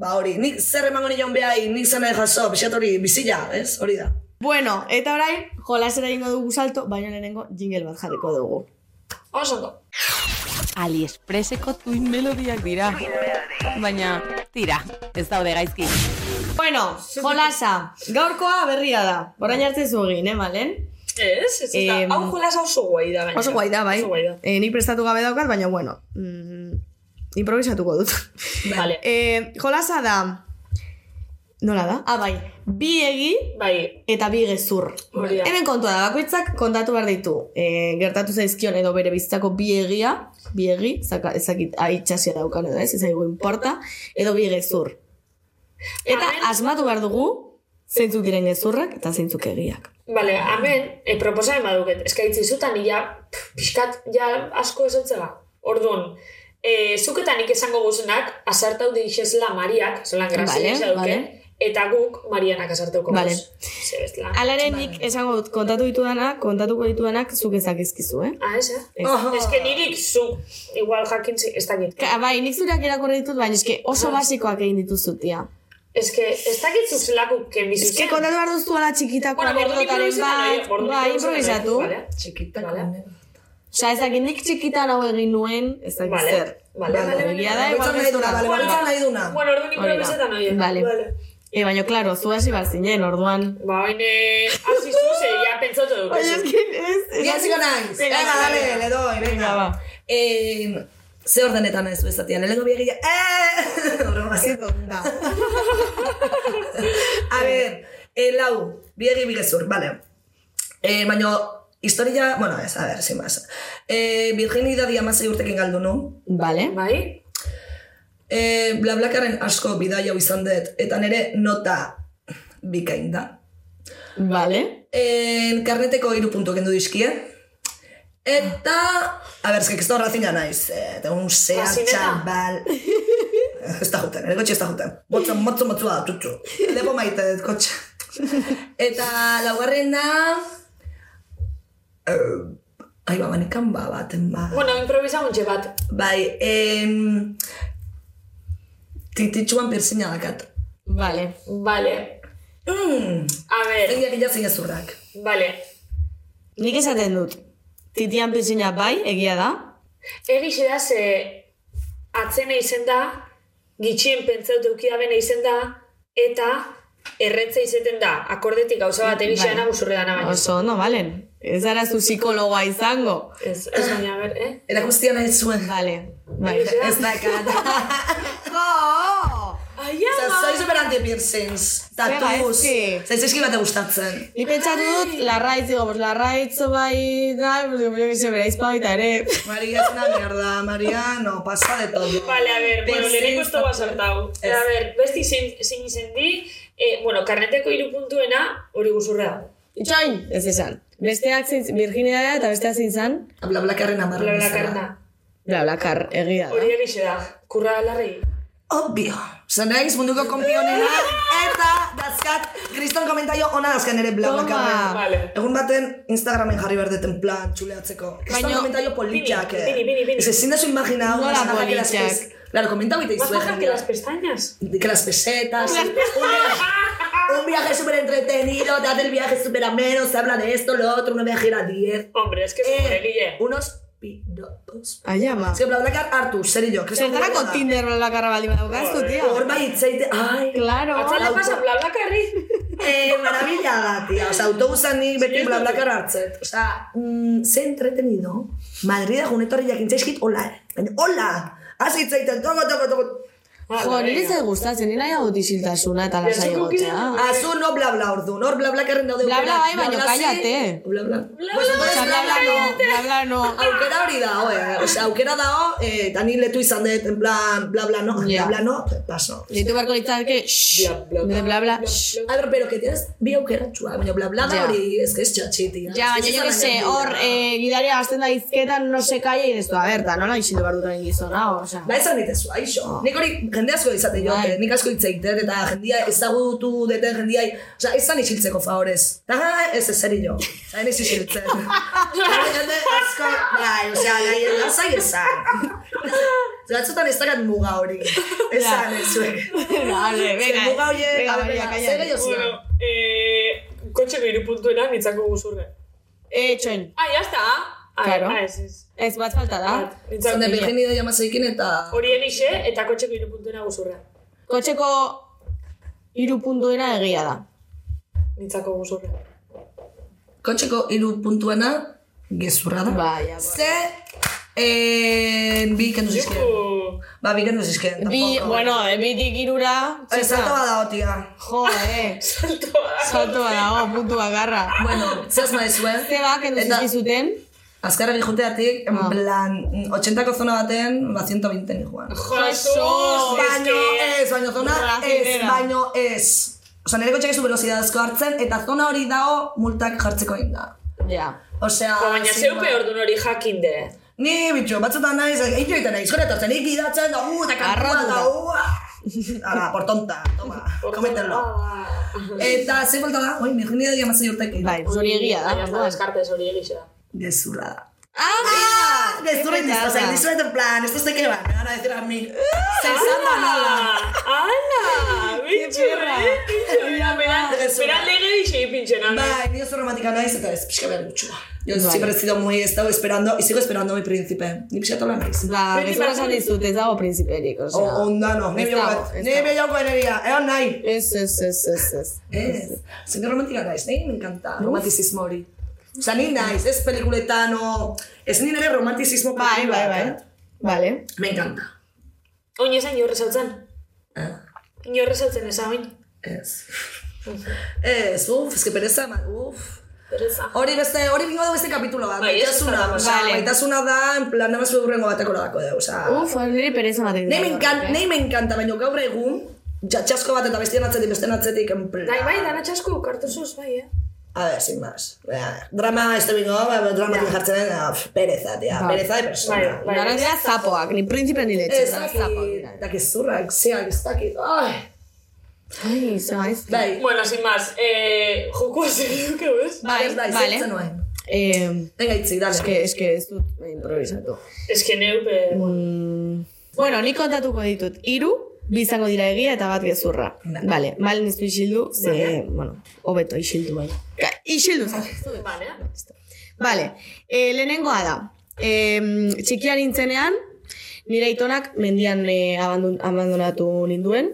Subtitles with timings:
[0.00, 3.98] ba hori, nik zer emango nion behai, nik nahi jaso, pixkat hori, bizila, ez, hori
[4.00, 4.10] da.
[4.44, 8.66] Bueno, eta orain, jolasera ingo dugu salto, baina lehenengo jingle bat jarriko dugu.
[9.30, 9.70] Oso ondo.
[10.76, 12.90] Aliexpreseko tuin melodiak dira.
[13.80, 14.16] Baina,
[14.52, 14.80] tira,
[15.14, 15.86] ez daude gaizki.
[16.56, 16.82] Bueno,
[17.22, 19.16] jolasa, gaurkoa berria da.
[19.42, 20.74] Orain arte zu egin, eh, malen?
[21.18, 21.98] Ez, ez, ez da.
[22.14, 23.40] Hau jolasa oso guai da, baina.
[23.40, 23.98] Oso guai da, bai.
[24.02, 24.34] Oso guai da.
[24.42, 26.80] Eh, nik prestatu gabe daukat, baina bueno, mm,
[27.36, 28.10] improvisatuko dut.
[28.74, 28.98] Vale.
[29.12, 30.16] eh, jolasa da,
[31.64, 31.96] nola da?
[32.06, 32.34] Ah, bai,
[32.66, 34.90] bi egi Bai, eta bi gezur.
[35.14, 35.46] Hori da.
[35.48, 37.36] Hemen kontua da, bakoitzak kontatu behar ditu.
[37.54, 40.14] E, gertatu zaizkion edo bere bizitzako bi egia,
[40.56, 43.78] bi egi, zaka, ezakit aitxasia daukan edo ez, ez importa,
[44.14, 44.92] edo bi gezur.
[46.04, 47.53] Eta asmatu behar dugu,
[47.94, 49.90] zeintzuk diren gezurrak eta zeintzuk egiak.
[50.14, 53.00] Bale, hemen, e, proposamen baduket, eskaitzi zutan, ja,
[53.56, 55.30] pixkat, ja, asko esotzega.
[55.64, 56.10] Orduan,
[56.60, 61.40] e, zuketan nik esango guzunak, asartau dirixezla Mariak, zelan grazia Vale, vale, vale.
[61.64, 63.32] eta guk Marianak asartauko Vale.
[64.42, 68.32] Alare nik esango dut, kontatu ditudanak, kontatuko ditudanak zuk ezakizkizu, eh?
[68.44, 68.84] Ah, ez, eh?
[69.06, 69.48] Ez.
[69.48, 70.26] Que nirik zu,
[70.76, 71.96] igual jakin ez dakit.
[72.20, 75.46] Bai, nik zureak irakurri ditut, baina eske oso basikoak egin dituzu, tia.
[75.94, 80.72] Que ez dakit zu zelako kenbizu Eske kontatu behar duzu ala txikitako Bueno, anekdotaren bat,
[80.88, 81.76] bai, improvisatu?
[82.18, 82.86] Txikitako.
[83.74, 86.50] Osa, ez dakit nik txikitan hau egin nuen, ez dakit Vale, zer.
[86.74, 87.36] vale, vale, vale.
[87.36, 89.22] Egia da, igual nahi duna, bale, nahi duna.
[89.36, 90.50] Bueno, orduan improvisetan oie.
[90.58, 90.82] Vale.
[91.54, 93.46] E, baina, klaro, zu hasi bat zinen, orduan.
[93.66, 94.10] Ba, oine,
[94.50, 96.08] hasi zu, ze, ja pentsatu.
[96.10, 97.22] Baina, eske, ez, ez.
[97.22, 97.94] Ni hasiko naiz.
[98.02, 99.30] Venga, dale, le doy, venga.
[99.30, 99.66] Venga, ba.
[100.08, 100.86] Eh,
[101.26, 103.64] ze ordenetan ez bezatian, lehenengo biegia, eh!
[104.06, 105.02] Horren hasiko da.
[107.36, 110.00] A ver, eh, lau, biegi bigezur, vale.
[110.82, 111.38] Eh, baina,
[111.80, 113.48] historia, bueno, ez, a ver, sin más.
[113.88, 116.22] Eh, virginidadi amasei urtekin galdu nu.
[116.26, 116.70] Vale.
[116.76, 117.22] Bai?
[118.28, 121.96] Eh, blablakaren asko bidai hau izan dut, eta nere nota
[122.62, 123.40] bikain da.
[124.16, 124.86] Vale.
[124.92, 127.33] En karneteko hiru puntu kendu dizkie.
[128.24, 128.74] Eta,
[129.44, 132.62] a ber, eskek ez da horrazina naiz, eh, eta un sea txabal.
[133.82, 134.94] ez da juten, ere kotxe ez da juten.
[135.12, 136.32] Motzo, motzo, motzua da, tutxu.
[136.72, 137.74] Lepo maite kotxe.
[138.88, 139.04] eta
[139.44, 140.04] laugarrena...
[142.08, 142.56] Uh,
[143.08, 144.48] ai, ba, manikan ba, baten ba.
[144.56, 145.68] Bueno, improvisa muntxe bat.
[145.92, 147.36] Bai, em...
[149.14, 150.48] Tititxuan piercina dakat.
[150.86, 151.28] Vale.
[151.64, 151.94] Vale.
[152.66, 154.96] Mm, A ver, zein egila zein ezurrak.
[155.24, 155.52] vale.
[156.56, 157.36] Nik esaten dut.
[157.94, 159.50] Titian pisina bai, egia da.
[160.28, 161.02] Egixe da, ze
[162.24, 163.00] atzena izen da,
[163.82, 165.54] gitxien pentsatu eukia bena izen da,
[166.14, 166.48] eta
[167.22, 169.70] erretza izeten da, akordetik gauza bat egixeana Bai.
[169.70, 170.34] guzurre dana baino.
[170.34, 171.14] Oso, no, valen.
[171.44, 173.16] Ez ara zu psikologoa izango.
[173.44, 174.52] Ez, ez baina, ber, eh?
[174.74, 175.66] Erakustia nahi zuen.
[175.68, 175.98] Vale.
[176.26, 176.56] Bai.
[176.60, 176.88] Egixe da?
[176.88, 177.54] Ez dakat.
[178.54, 179.23] Oh!
[179.76, 180.12] Aia!
[180.40, 181.90] Soy super anti piercings.
[181.96, 182.64] Tatuz.
[182.64, 183.16] eski.
[183.18, 184.30] Zaiz bat gustatzen.
[184.36, 188.94] Ni pentsatu dut, larraitz, digo, pues larraitz bai, da, pues yo que se bereiz baita
[188.94, 189.26] ere.
[189.46, 192.26] Maria es una mierda, Maria, no, pasa de todo.
[192.26, 193.66] Vale, a ver, bueno, lehenengo esto tatu.
[193.66, 194.30] basartau.
[194.42, 194.52] Ez.
[194.52, 199.40] A ver, besti zein, zein izen di, eh, bueno, karneteko hiru puntuena, hori guzurre da.
[199.74, 200.28] Itxoin!
[200.30, 200.82] Ez esan.
[200.98, 204.22] Besteak zein, virginidadea eta besteak zein zan, Bla bla karren amarra.
[204.24, 204.86] Bla, bla, karna.
[205.44, 206.54] bla, bla, kar, egia da.
[206.54, 207.18] Hori egixe da.
[207.48, 208.33] Kurra larrei.
[208.80, 209.14] Obvio.
[209.54, 210.86] Zan naiz munduko konpionena
[211.44, 211.68] eta
[211.98, 214.48] dazkat kriston komentario ona dazkan ere bla bla Toma.
[214.48, 214.94] karren.
[215.00, 215.18] Vale.
[215.36, 218.18] Egun baten Instagramen jarri berdeten plan txuleatzeko.
[218.24, 219.52] Kriston Baina- komentario politxak.
[219.52, 220.18] Bini, bini, bini, bini.
[220.18, 221.16] Ez ezin da zu imagina.
[221.16, 221.44] Nola
[221.90, 224.58] pes- Claro, comenta ahorita Más bajas que las pestañas.
[224.80, 225.88] que las pesetas, un,
[227.40, 230.94] un viaje súper entretenido, te hace el viaje súper ameno, se habla de esto, lo
[230.94, 232.10] otro, uno viaje a 10.
[232.14, 233.36] Hombre, es que es Eh, eh, Guille.
[233.40, 235.00] unos piropos.
[235.04, 235.52] Ai, ama.
[235.52, 237.52] Ez que BlaBlaCar hartu, zer jo, Zertarako da.
[237.52, 239.30] Tinder bla, bla, karra baldin badaukaztu, tio.
[239.34, 240.98] Hor bai itzaite, ai, Claro.
[241.02, 242.22] Atzalde pasa, bla, bla, karri.
[242.90, 244.30] eh, maravilla da, tia.
[244.30, 245.50] Osa, autobusan nik beti Sinestu.
[245.50, 246.40] BlaBlaCar hartzet.
[246.46, 246.64] Osa,
[246.94, 248.46] mm, ze entretenido.
[248.90, 250.48] Madrid egun etorri jakintzaizkit, hola.
[250.76, 251.30] Baina, hola!
[251.84, 253.23] Hasi itzaiten, toko, toko, toko.
[253.64, 257.04] Jo, nire zait gustatzen, nire nahi dut isiltasuna eta lasai egotea.
[257.30, 259.86] Azu no bla bla ordu, nor bla bla kerren daude Bla bla aukerak.
[260.04, 261.20] bai, baina Bla bla.
[261.38, 261.64] Bla bla.
[262.04, 263.40] Bla bla no, bla bla no.
[263.44, 264.84] Aukera hori da, eh.
[264.84, 265.36] Osea, aukera
[265.80, 269.46] eh, eta ni letu izan dut, en plan, bla bla no, bla bla no, paso.
[269.48, 271.80] Ditu barko litzateke, shh, bla bla bla.
[272.28, 275.22] A ver, pero que tienes bi aukera txua, baina bla bla da hori, es que
[275.22, 275.86] es txatxiti.
[275.96, 279.52] Ja, baina jo que se, hor, eh, gidaria gazten da izketan, no se calla, y
[279.52, 281.84] esto, a ver, ta, nola isildu behar duten gizona, osea.
[281.88, 283.00] Ba, esan ditezu, aixo.
[283.04, 284.58] Nik hori jende asko izate jote, Bai.
[284.60, 287.46] nik asko hitz egiten, eta jendia ezagutu deten jendiai,
[287.78, 289.00] osea, esan isiltzeko favorez.
[289.26, 289.38] Ta,
[289.72, 290.34] ez ez eri jo.
[290.38, 291.46] Osea, ez isiltzen.
[292.56, 295.46] Jende asko, bai, osea, nahi, lasai esan.
[296.72, 297.98] Batzutan ez dakat muga hori.
[298.00, 299.38] Esan, ez zuen.
[299.92, 302.24] Vale, venga, Muga hori, zer gehiago ziren?
[302.24, 305.66] Bueno, eh, kotxeko irupuntuena nitzako guzurre.
[306.30, 306.88] Eh, txoin.
[306.96, 307.42] Ah, ya está.
[307.42, 308.26] Ah, Claro.
[308.28, 308.74] ah, ez, ez.
[308.96, 309.74] Ez bat falta da.
[310.20, 311.68] Zende virginidad jamazeikin eta...
[311.94, 313.94] Hori elixe eta kotxeko irupuntuena guzurre.
[314.50, 314.88] Kotxeko
[316.18, 317.36] hiru puntuena egia da.
[318.38, 319.08] Nitzako guzurre.
[320.42, 320.88] Kotxeko
[321.22, 321.70] puntuena,
[322.30, 322.90] gezurra da.
[322.98, 323.70] Bai, ja, Ze,
[324.56, 326.36] eh, bi kendu zizken.
[326.42, 326.98] Juhu.
[327.22, 328.04] Ba, bi kendu zizken.
[328.10, 331.14] Bi, bueno, eh, bitik irura, Eh, Salto badago, tia.
[331.38, 332.18] Jo, eh.
[333.10, 334.66] Salto badago, puntu bakarra.
[334.82, 336.04] Bueno, zehaz nahi zuen.
[336.08, 337.32] Zeba, kendu Eta- zizkizuten.
[337.84, 339.08] Azkarra gijuteatik, en Ah.
[339.12, 339.52] plan,
[339.98, 342.08] 80ko zona baten, ba, 120 ni joan.
[342.08, 342.76] Jesus!
[343.40, 343.76] Baino
[344.20, 346.26] ez, baino zona ez, baino ez.
[346.86, 350.64] Osa, nire kotxek ez du velocidadezko hartzen, eta zona hori dago multak jartzeko inda.
[351.08, 351.28] Ja.
[351.60, 353.74] Osea, Jo, baina zeu peor dun hori jakinde.
[354.24, 358.18] Ni, bitxo, batzutan naiz, egin joiten naiz, joretortzen, nik gidatzen, da, uh, eta kantua, da,
[358.28, 358.80] uh,
[359.50, 360.62] Ara, por tonta, toma,
[360.94, 361.40] kometelo.
[362.40, 364.62] Eta, ze falta da, oi, virginidad jamazei urtekin.
[364.64, 365.48] Bai, hori egia da.
[365.50, 365.90] Baina ez da orduan.
[365.90, 366.78] deskartez hori egixe
[367.18, 367.90] Gezurra da.
[368.16, 371.72] Ah, Gezurra indiz, o sea, indizuet en plan, estos de qué van, me van a
[371.76, 372.20] decir a mí.
[372.82, 373.98] Zezanda nola.
[374.38, 375.42] Ala!
[375.44, 376.38] Bitxo, eh?
[376.48, 379.22] Bitxo, mira, beran, beran lege dixe ipintzen, ala.
[379.22, 381.34] Bai, ni oso romántica naiz eta ez pixka behar gutxua.
[381.66, 381.90] Yo Vale.
[381.90, 384.62] siempre he sido muy, he estado esperando, y sigo esperando a mi príncipe.
[384.70, 385.46] Ni pixka tola naiz.
[385.48, 387.94] Ba, gezura esan dizut, ez dago prinsiperik, O, osea.
[388.04, 389.48] onda no, ni Ez bilauko, dago, ez ni dago.
[389.48, 390.70] bilauko energia, egon nahi.
[390.84, 392.12] Ez, ez, ez, ez, ez.
[392.30, 392.78] Ez,
[393.08, 395.44] zinke romántica naiz, nahi me encanta romanticismo hori.
[395.98, 397.96] Osa, ni naiz, ez pelikuletan, o...
[398.26, 400.04] Ez ni nire romanticismo Bai, bai, bai.
[400.64, 400.90] Vale.
[401.18, 401.62] Me encanta.
[402.58, 403.50] Oin esan inorre zautzen.
[404.16, 404.30] Eh?
[404.90, 405.86] Inorre zautzen eza oin.
[406.22, 406.54] Ez.
[407.82, 409.64] Ez, uf, ez que pereza, ma- uf.
[410.10, 410.46] Pereza.
[410.54, 412.20] Hori beste, hori bingo da beste kapitulo bat.
[412.22, 413.32] Bai, ez osea, vale.
[413.32, 416.04] maitasuna da, en plan, nabaz urrengo bateko lagako da, osea.
[416.20, 419.40] Uf, nire pereza batek Nei me encanta, nei me encanta, baina gaur egun,
[419.82, 422.06] jatxasko bat eta bestian atzetik, bestean atzetik, en plan.
[422.12, 423.88] Bai, bai, dana txasko, kartuzuz, bai, eh?
[424.36, 425.20] A ver, sin más.
[425.24, 427.30] Bea, drama, este bingo, ba, drama ja.
[427.30, 428.96] jartzen den, pereza, tia, Bai.
[428.96, 429.56] pereza de persona.
[429.76, 429.96] Bai, bai.
[429.96, 431.82] Dara dira zapoak, ni prinsipe ni letxe.
[431.84, 434.72] Ez daki, daki zurrak, zeak, ez daki, ai.
[435.86, 436.64] Ai, zaiz.
[436.68, 439.80] Bai, Bueno, sin más, eh, joku segituko, ez?
[439.82, 440.46] Bai, ez da, vale.
[440.56, 440.90] izeltzen nuen.
[441.26, 442.54] Eh, Venga, itzi, dale.
[442.54, 444.36] es que, es que ez dut improvisatu.
[444.68, 445.54] Ez que neupe...
[445.56, 446.44] Mm,
[446.76, 447.96] bueno, ni kontatuko ditut.
[448.02, 448.34] Hiru,
[448.68, 450.30] bi izango dira egia eta bat gezurra.
[450.44, 450.66] Vale.
[450.70, 453.88] Vale, mal niztu isildu, ze, bueno, hobeto isildu bai.
[454.44, 455.36] Isildu zakezu.
[455.44, 455.68] Vale.
[456.58, 456.90] Vale,
[457.28, 458.14] e, lehenengoa da.
[458.62, 458.70] E,
[459.42, 460.36] txikia nintzenean,
[461.10, 464.30] nire aitonak mendian e, abandon, abandonatu ninduen.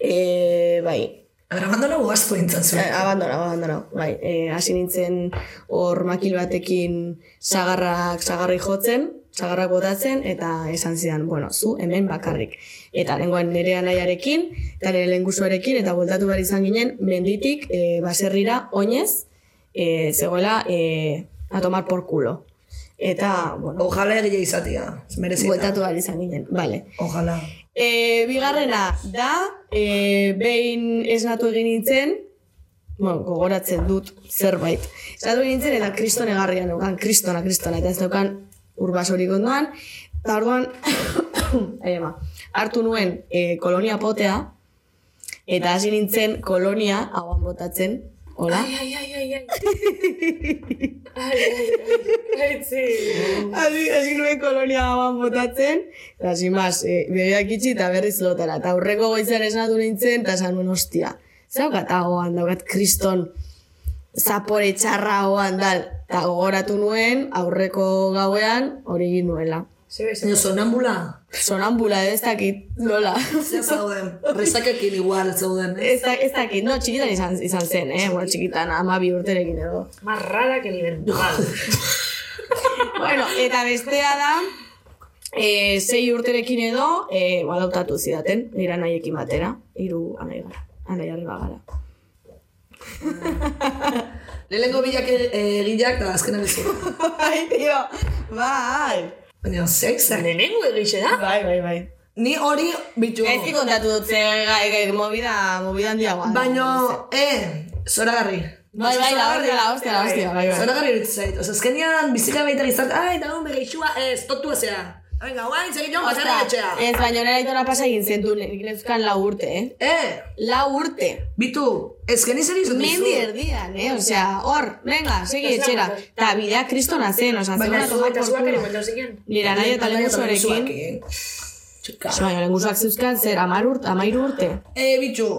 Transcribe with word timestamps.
E, 0.00 0.80
bai, 0.84 1.00
abandona 1.54 1.98
guaztu 2.02 2.36
intzen 2.38 2.60
Eh, 2.60 2.64
zuen. 2.70 2.92
abandona, 2.94 3.34
abandona. 3.42 3.76
Bai, 3.94 4.12
eh, 4.22 4.48
hasi 4.50 4.74
nintzen 4.74 5.30
hor 5.68 6.04
makil 6.04 6.34
batekin 6.38 7.20
sagarrak, 7.40 8.22
sagarri 8.22 8.58
jotzen, 8.58 9.10
sagarrak 9.34 9.70
botatzen, 9.70 10.22
eta 10.24 10.70
esan 10.70 10.96
zidan, 10.96 11.26
bueno, 11.26 11.50
zu 11.50 11.76
hemen 11.80 12.06
bakarrik. 12.06 12.56
Eta 12.92 13.18
nengoen 13.18 13.50
nire 13.52 13.74
anaiarekin, 13.80 14.48
eta 14.78 14.92
nire 14.94 15.10
lengusuarekin, 15.10 15.80
eta 15.82 15.94
voltatu 15.98 16.30
behar 16.30 16.40
izan 16.40 16.64
ginen, 16.64 16.96
menditik, 17.00 17.66
eh, 17.70 18.00
baserrira, 18.02 18.68
oinez, 18.72 19.26
eh, 19.74 20.12
zegoela, 20.14 20.64
eh, 20.68 21.26
a 21.50 21.60
tomar 21.60 21.84
por 21.86 22.06
culo. 22.06 22.44
Eta, 22.96 23.56
bueno, 23.60 23.84
Ojalá 23.84 24.20
egia 24.20 24.38
izatia, 24.38 25.04
merezita. 25.18 25.48
voltatu 25.48 25.80
behar 25.80 25.96
izan 25.96 26.20
ginen, 26.20 26.46
vale. 26.50 26.84
Ojalá. 26.98 27.40
E, 27.74 28.24
bigarrena 28.28 28.96
da, 29.10 29.32
e, 29.72 30.32
behin 30.38 31.02
esnatu 31.10 31.50
egin 31.50 31.66
nintzen, 31.66 32.14
bueno, 32.98 33.24
gogoratzen 33.26 33.88
dut 33.88 34.14
zerbait. 34.30 34.80
Esnatu 35.16 35.42
egin 35.42 35.58
nintzen 35.58 35.74
eta 35.74 35.90
kriston 35.92 36.30
egarrian 36.30 36.70
neukan, 36.70 36.94
kristona, 36.96 37.42
kristona, 37.42 37.82
eta 37.82 37.90
ez 37.90 37.98
neukan 37.98 38.36
urbasorik 38.80 39.30
ondoan, 39.34 39.70
eta 40.22 40.38
orduan, 40.38 40.66
ama, 41.96 42.14
hartu 42.52 42.82
nuen 42.82 43.20
e, 43.30 43.56
kolonia 43.62 43.98
potea, 44.02 44.38
eta 45.46 45.74
hasi 45.76 45.92
nintzen 45.94 46.40
kolonia 46.44 47.04
hauan 47.12 47.42
botatzen, 47.44 48.00
hola? 48.36 48.62
Ai, 48.64 48.74
ai, 48.80 48.94
ai, 48.94 49.10
ai, 49.14 49.34
ai. 49.34 49.44
ai, 51.14 51.38
ai, 51.38 51.52
ai, 51.54 51.68
ai. 51.70 52.54
Hasi, 53.54 53.82
hasi 53.94 54.16
nuen 54.18 54.40
kolonia 54.42 54.88
hauan 54.90 55.20
botatzen, 55.22 55.86
eta 56.18 56.34
sin 56.38 56.56
más, 56.56 56.82
e, 56.82 57.04
begiak 57.12 57.54
itxi 57.58 57.76
eta 57.76 57.92
berriz 57.94 58.18
lotara. 58.24 58.58
Eta 58.62 58.74
aurreko 58.74 59.14
goizan 59.14 59.46
esnatu 59.46 59.78
nintzen, 59.78 60.26
eta 60.26 60.34
esan 60.38 60.58
nuen, 60.58 60.72
ostia, 60.74 61.14
zaukat 61.54 61.90
hagoan, 61.94 62.34
daukat 62.34 62.64
kriston 62.66 63.28
zapore 64.18 64.72
txarra 64.74 65.20
hagoan 65.24 65.58
dal. 65.60 65.84
Eta 66.08 66.24
gogoratu 66.26 66.76
nuen, 66.78 67.28
aurreko 67.32 67.86
gauean, 68.12 68.82
hori 68.84 69.08
egin 69.12 69.30
nuela. 69.32 69.64
Zer 69.94 70.16
sonambula, 70.36 71.20
Sonambula, 71.30 72.00
ez 72.10 72.20
dakit, 72.24 72.64
nola. 72.76 73.12
zer 73.42 73.62
zauden, 73.62 74.08
resakekin 74.34 74.94
igual 74.98 75.30
zauden, 75.36 75.76
eh? 75.78 75.92
Ez, 75.92 76.00
da, 76.02 76.14
ez 76.14 76.32
dakit, 76.34 76.64
no, 76.66 76.74
txikitan 76.82 77.12
izan, 77.12 77.36
izan 77.38 77.62
zen, 77.62 77.92
eh? 77.94 78.08
Bueno, 78.10 78.26
txikitan, 78.26 78.72
ama 78.74 78.98
bi 78.98 79.12
urterekin 79.14 79.60
edo. 79.62 79.84
Más 80.02 80.22
rara 80.26 80.60
que 80.62 80.72
el 80.72 80.80
eventual. 80.80 81.38
bueno, 82.98 83.24
eta 83.46 83.64
bestea 83.70 84.16
da, 84.18 84.34
E, 85.34 85.80
sei 85.82 86.12
urterekin 86.14 86.60
edo, 86.68 87.08
e, 87.10 87.42
badautatu 87.42 87.96
zidaten, 87.98 88.50
nire 88.54 88.76
anaiekin 88.76 89.16
batera, 89.18 89.48
hiru 89.74 90.14
anai 90.22 90.44
gara, 90.44 90.60
anai 90.86 91.08
arreba 91.10 91.38
gara. 91.42 91.58
Lehenengo 94.54 94.82
bilak 94.86 95.08
egileak 95.10 95.96
eta 95.98 96.12
azkenan 96.14 96.44
ez 96.46 96.54
Bai, 97.18 97.46
tio, 97.50 97.78
bai. 98.30 99.00
Baina, 99.42 99.66
zen. 99.66 100.22
Lehenengo 100.22 100.62
egixe 100.70 101.00
da? 101.02 101.16
Bai, 101.18 101.40
bai, 101.42 101.60
bai. 101.64 101.78
Ni 102.22 102.36
hori 102.38 102.68
bitu. 102.94 103.26
Ez 103.26 103.40
kontatu 103.56 103.90
dut, 103.90 104.06
ze, 104.06 104.92
movida, 104.94 105.34
movida 105.64 105.90
handiagoa. 105.90 106.30
Baina, 106.36 106.66
eh, 107.10 107.66
zoragarri. 107.90 108.44
Bai, 108.74 108.94
bai, 108.98 109.10
la 109.14 109.26
hostia, 109.34 109.54
la 109.54 109.72
hostia, 109.72 109.92
la 109.92 110.04
hostia, 110.04 110.30
bai, 110.34 110.46
bai. 110.48 110.58
Zoragarri 110.58 110.92
iruditzen 110.92 111.24
zait. 111.24 111.40
Osa, 111.42 111.50
azkenean 111.54 112.12
bizika 112.14 112.46
baita 112.46 112.66
gizarte, 112.66 112.94
ai, 112.94 113.18
da 113.22 113.34
hon 113.34 113.44
begeixua, 113.46 113.90
ez, 114.06 114.26
totu 114.30 114.54
ezea. 114.54 114.80
Venga, 115.24 115.44
guain, 115.48 115.70
Ostra, 115.70 116.00
pasaren 116.04 116.40
etxea. 116.44 116.70
ez, 116.84 116.96
baina 117.00 117.22
nera 117.24 117.38
itona 117.40 117.62
pasa 117.64 117.86
egin 117.86 118.02
zentu, 118.04 118.34
ginezkan 118.36 119.00
lau 119.06 119.14
urte, 119.24 119.46
eh? 119.58 119.62
Eh, 119.80 120.10
Lau 120.50 120.74
urte. 120.76 121.08
bitu, 121.40 121.64
ez 122.06 122.18
geni 122.26 122.42
zer 122.44 122.58
izan 122.60 122.76
Mendi 122.76 123.12
erdian, 123.22 123.72
eh? 123.76 123.92
Osea, 123.94 124.40
hor, 124.44 124.68
venga, 124.84 125.22
segi 125.26 125.54
etxera. 125.54 125.86
Ta 126.14 126.34
bidea 126.36 126.66
kristona 126.68 127.12
zen, 127.14 127.38
osea, 127.40 127.56
Baina 127.56 127.86
zegoela 127.86 127.88
zu 127.88 127.94
tomar 127.94 128.10
Eta 128.10 128.20
por 128.20 128.28
zuak 128.28 128.42
ere 128.42 128.56
culo. 128.58 128.66
kontau 128.66 128.82
ziken. 128.84 129.16
Nire 129.26 129.54
nahi 129.56 129.70
eta 129.78 129.88
lehengusuarekin. 129.88 131.00
Txika. 131.84 132.12
Baina 132.20 132.40
lehengusuak 132.40 132.76
zeuzkan 132.76 133.18
zer, 133.18 133.38
amar 133.38 133.66
urte, 133.66 133.88
amairu 133.88 134.24
urte. 134.28 134.50
Eh, 134.74 134.98
bitxu, 135.00 135.30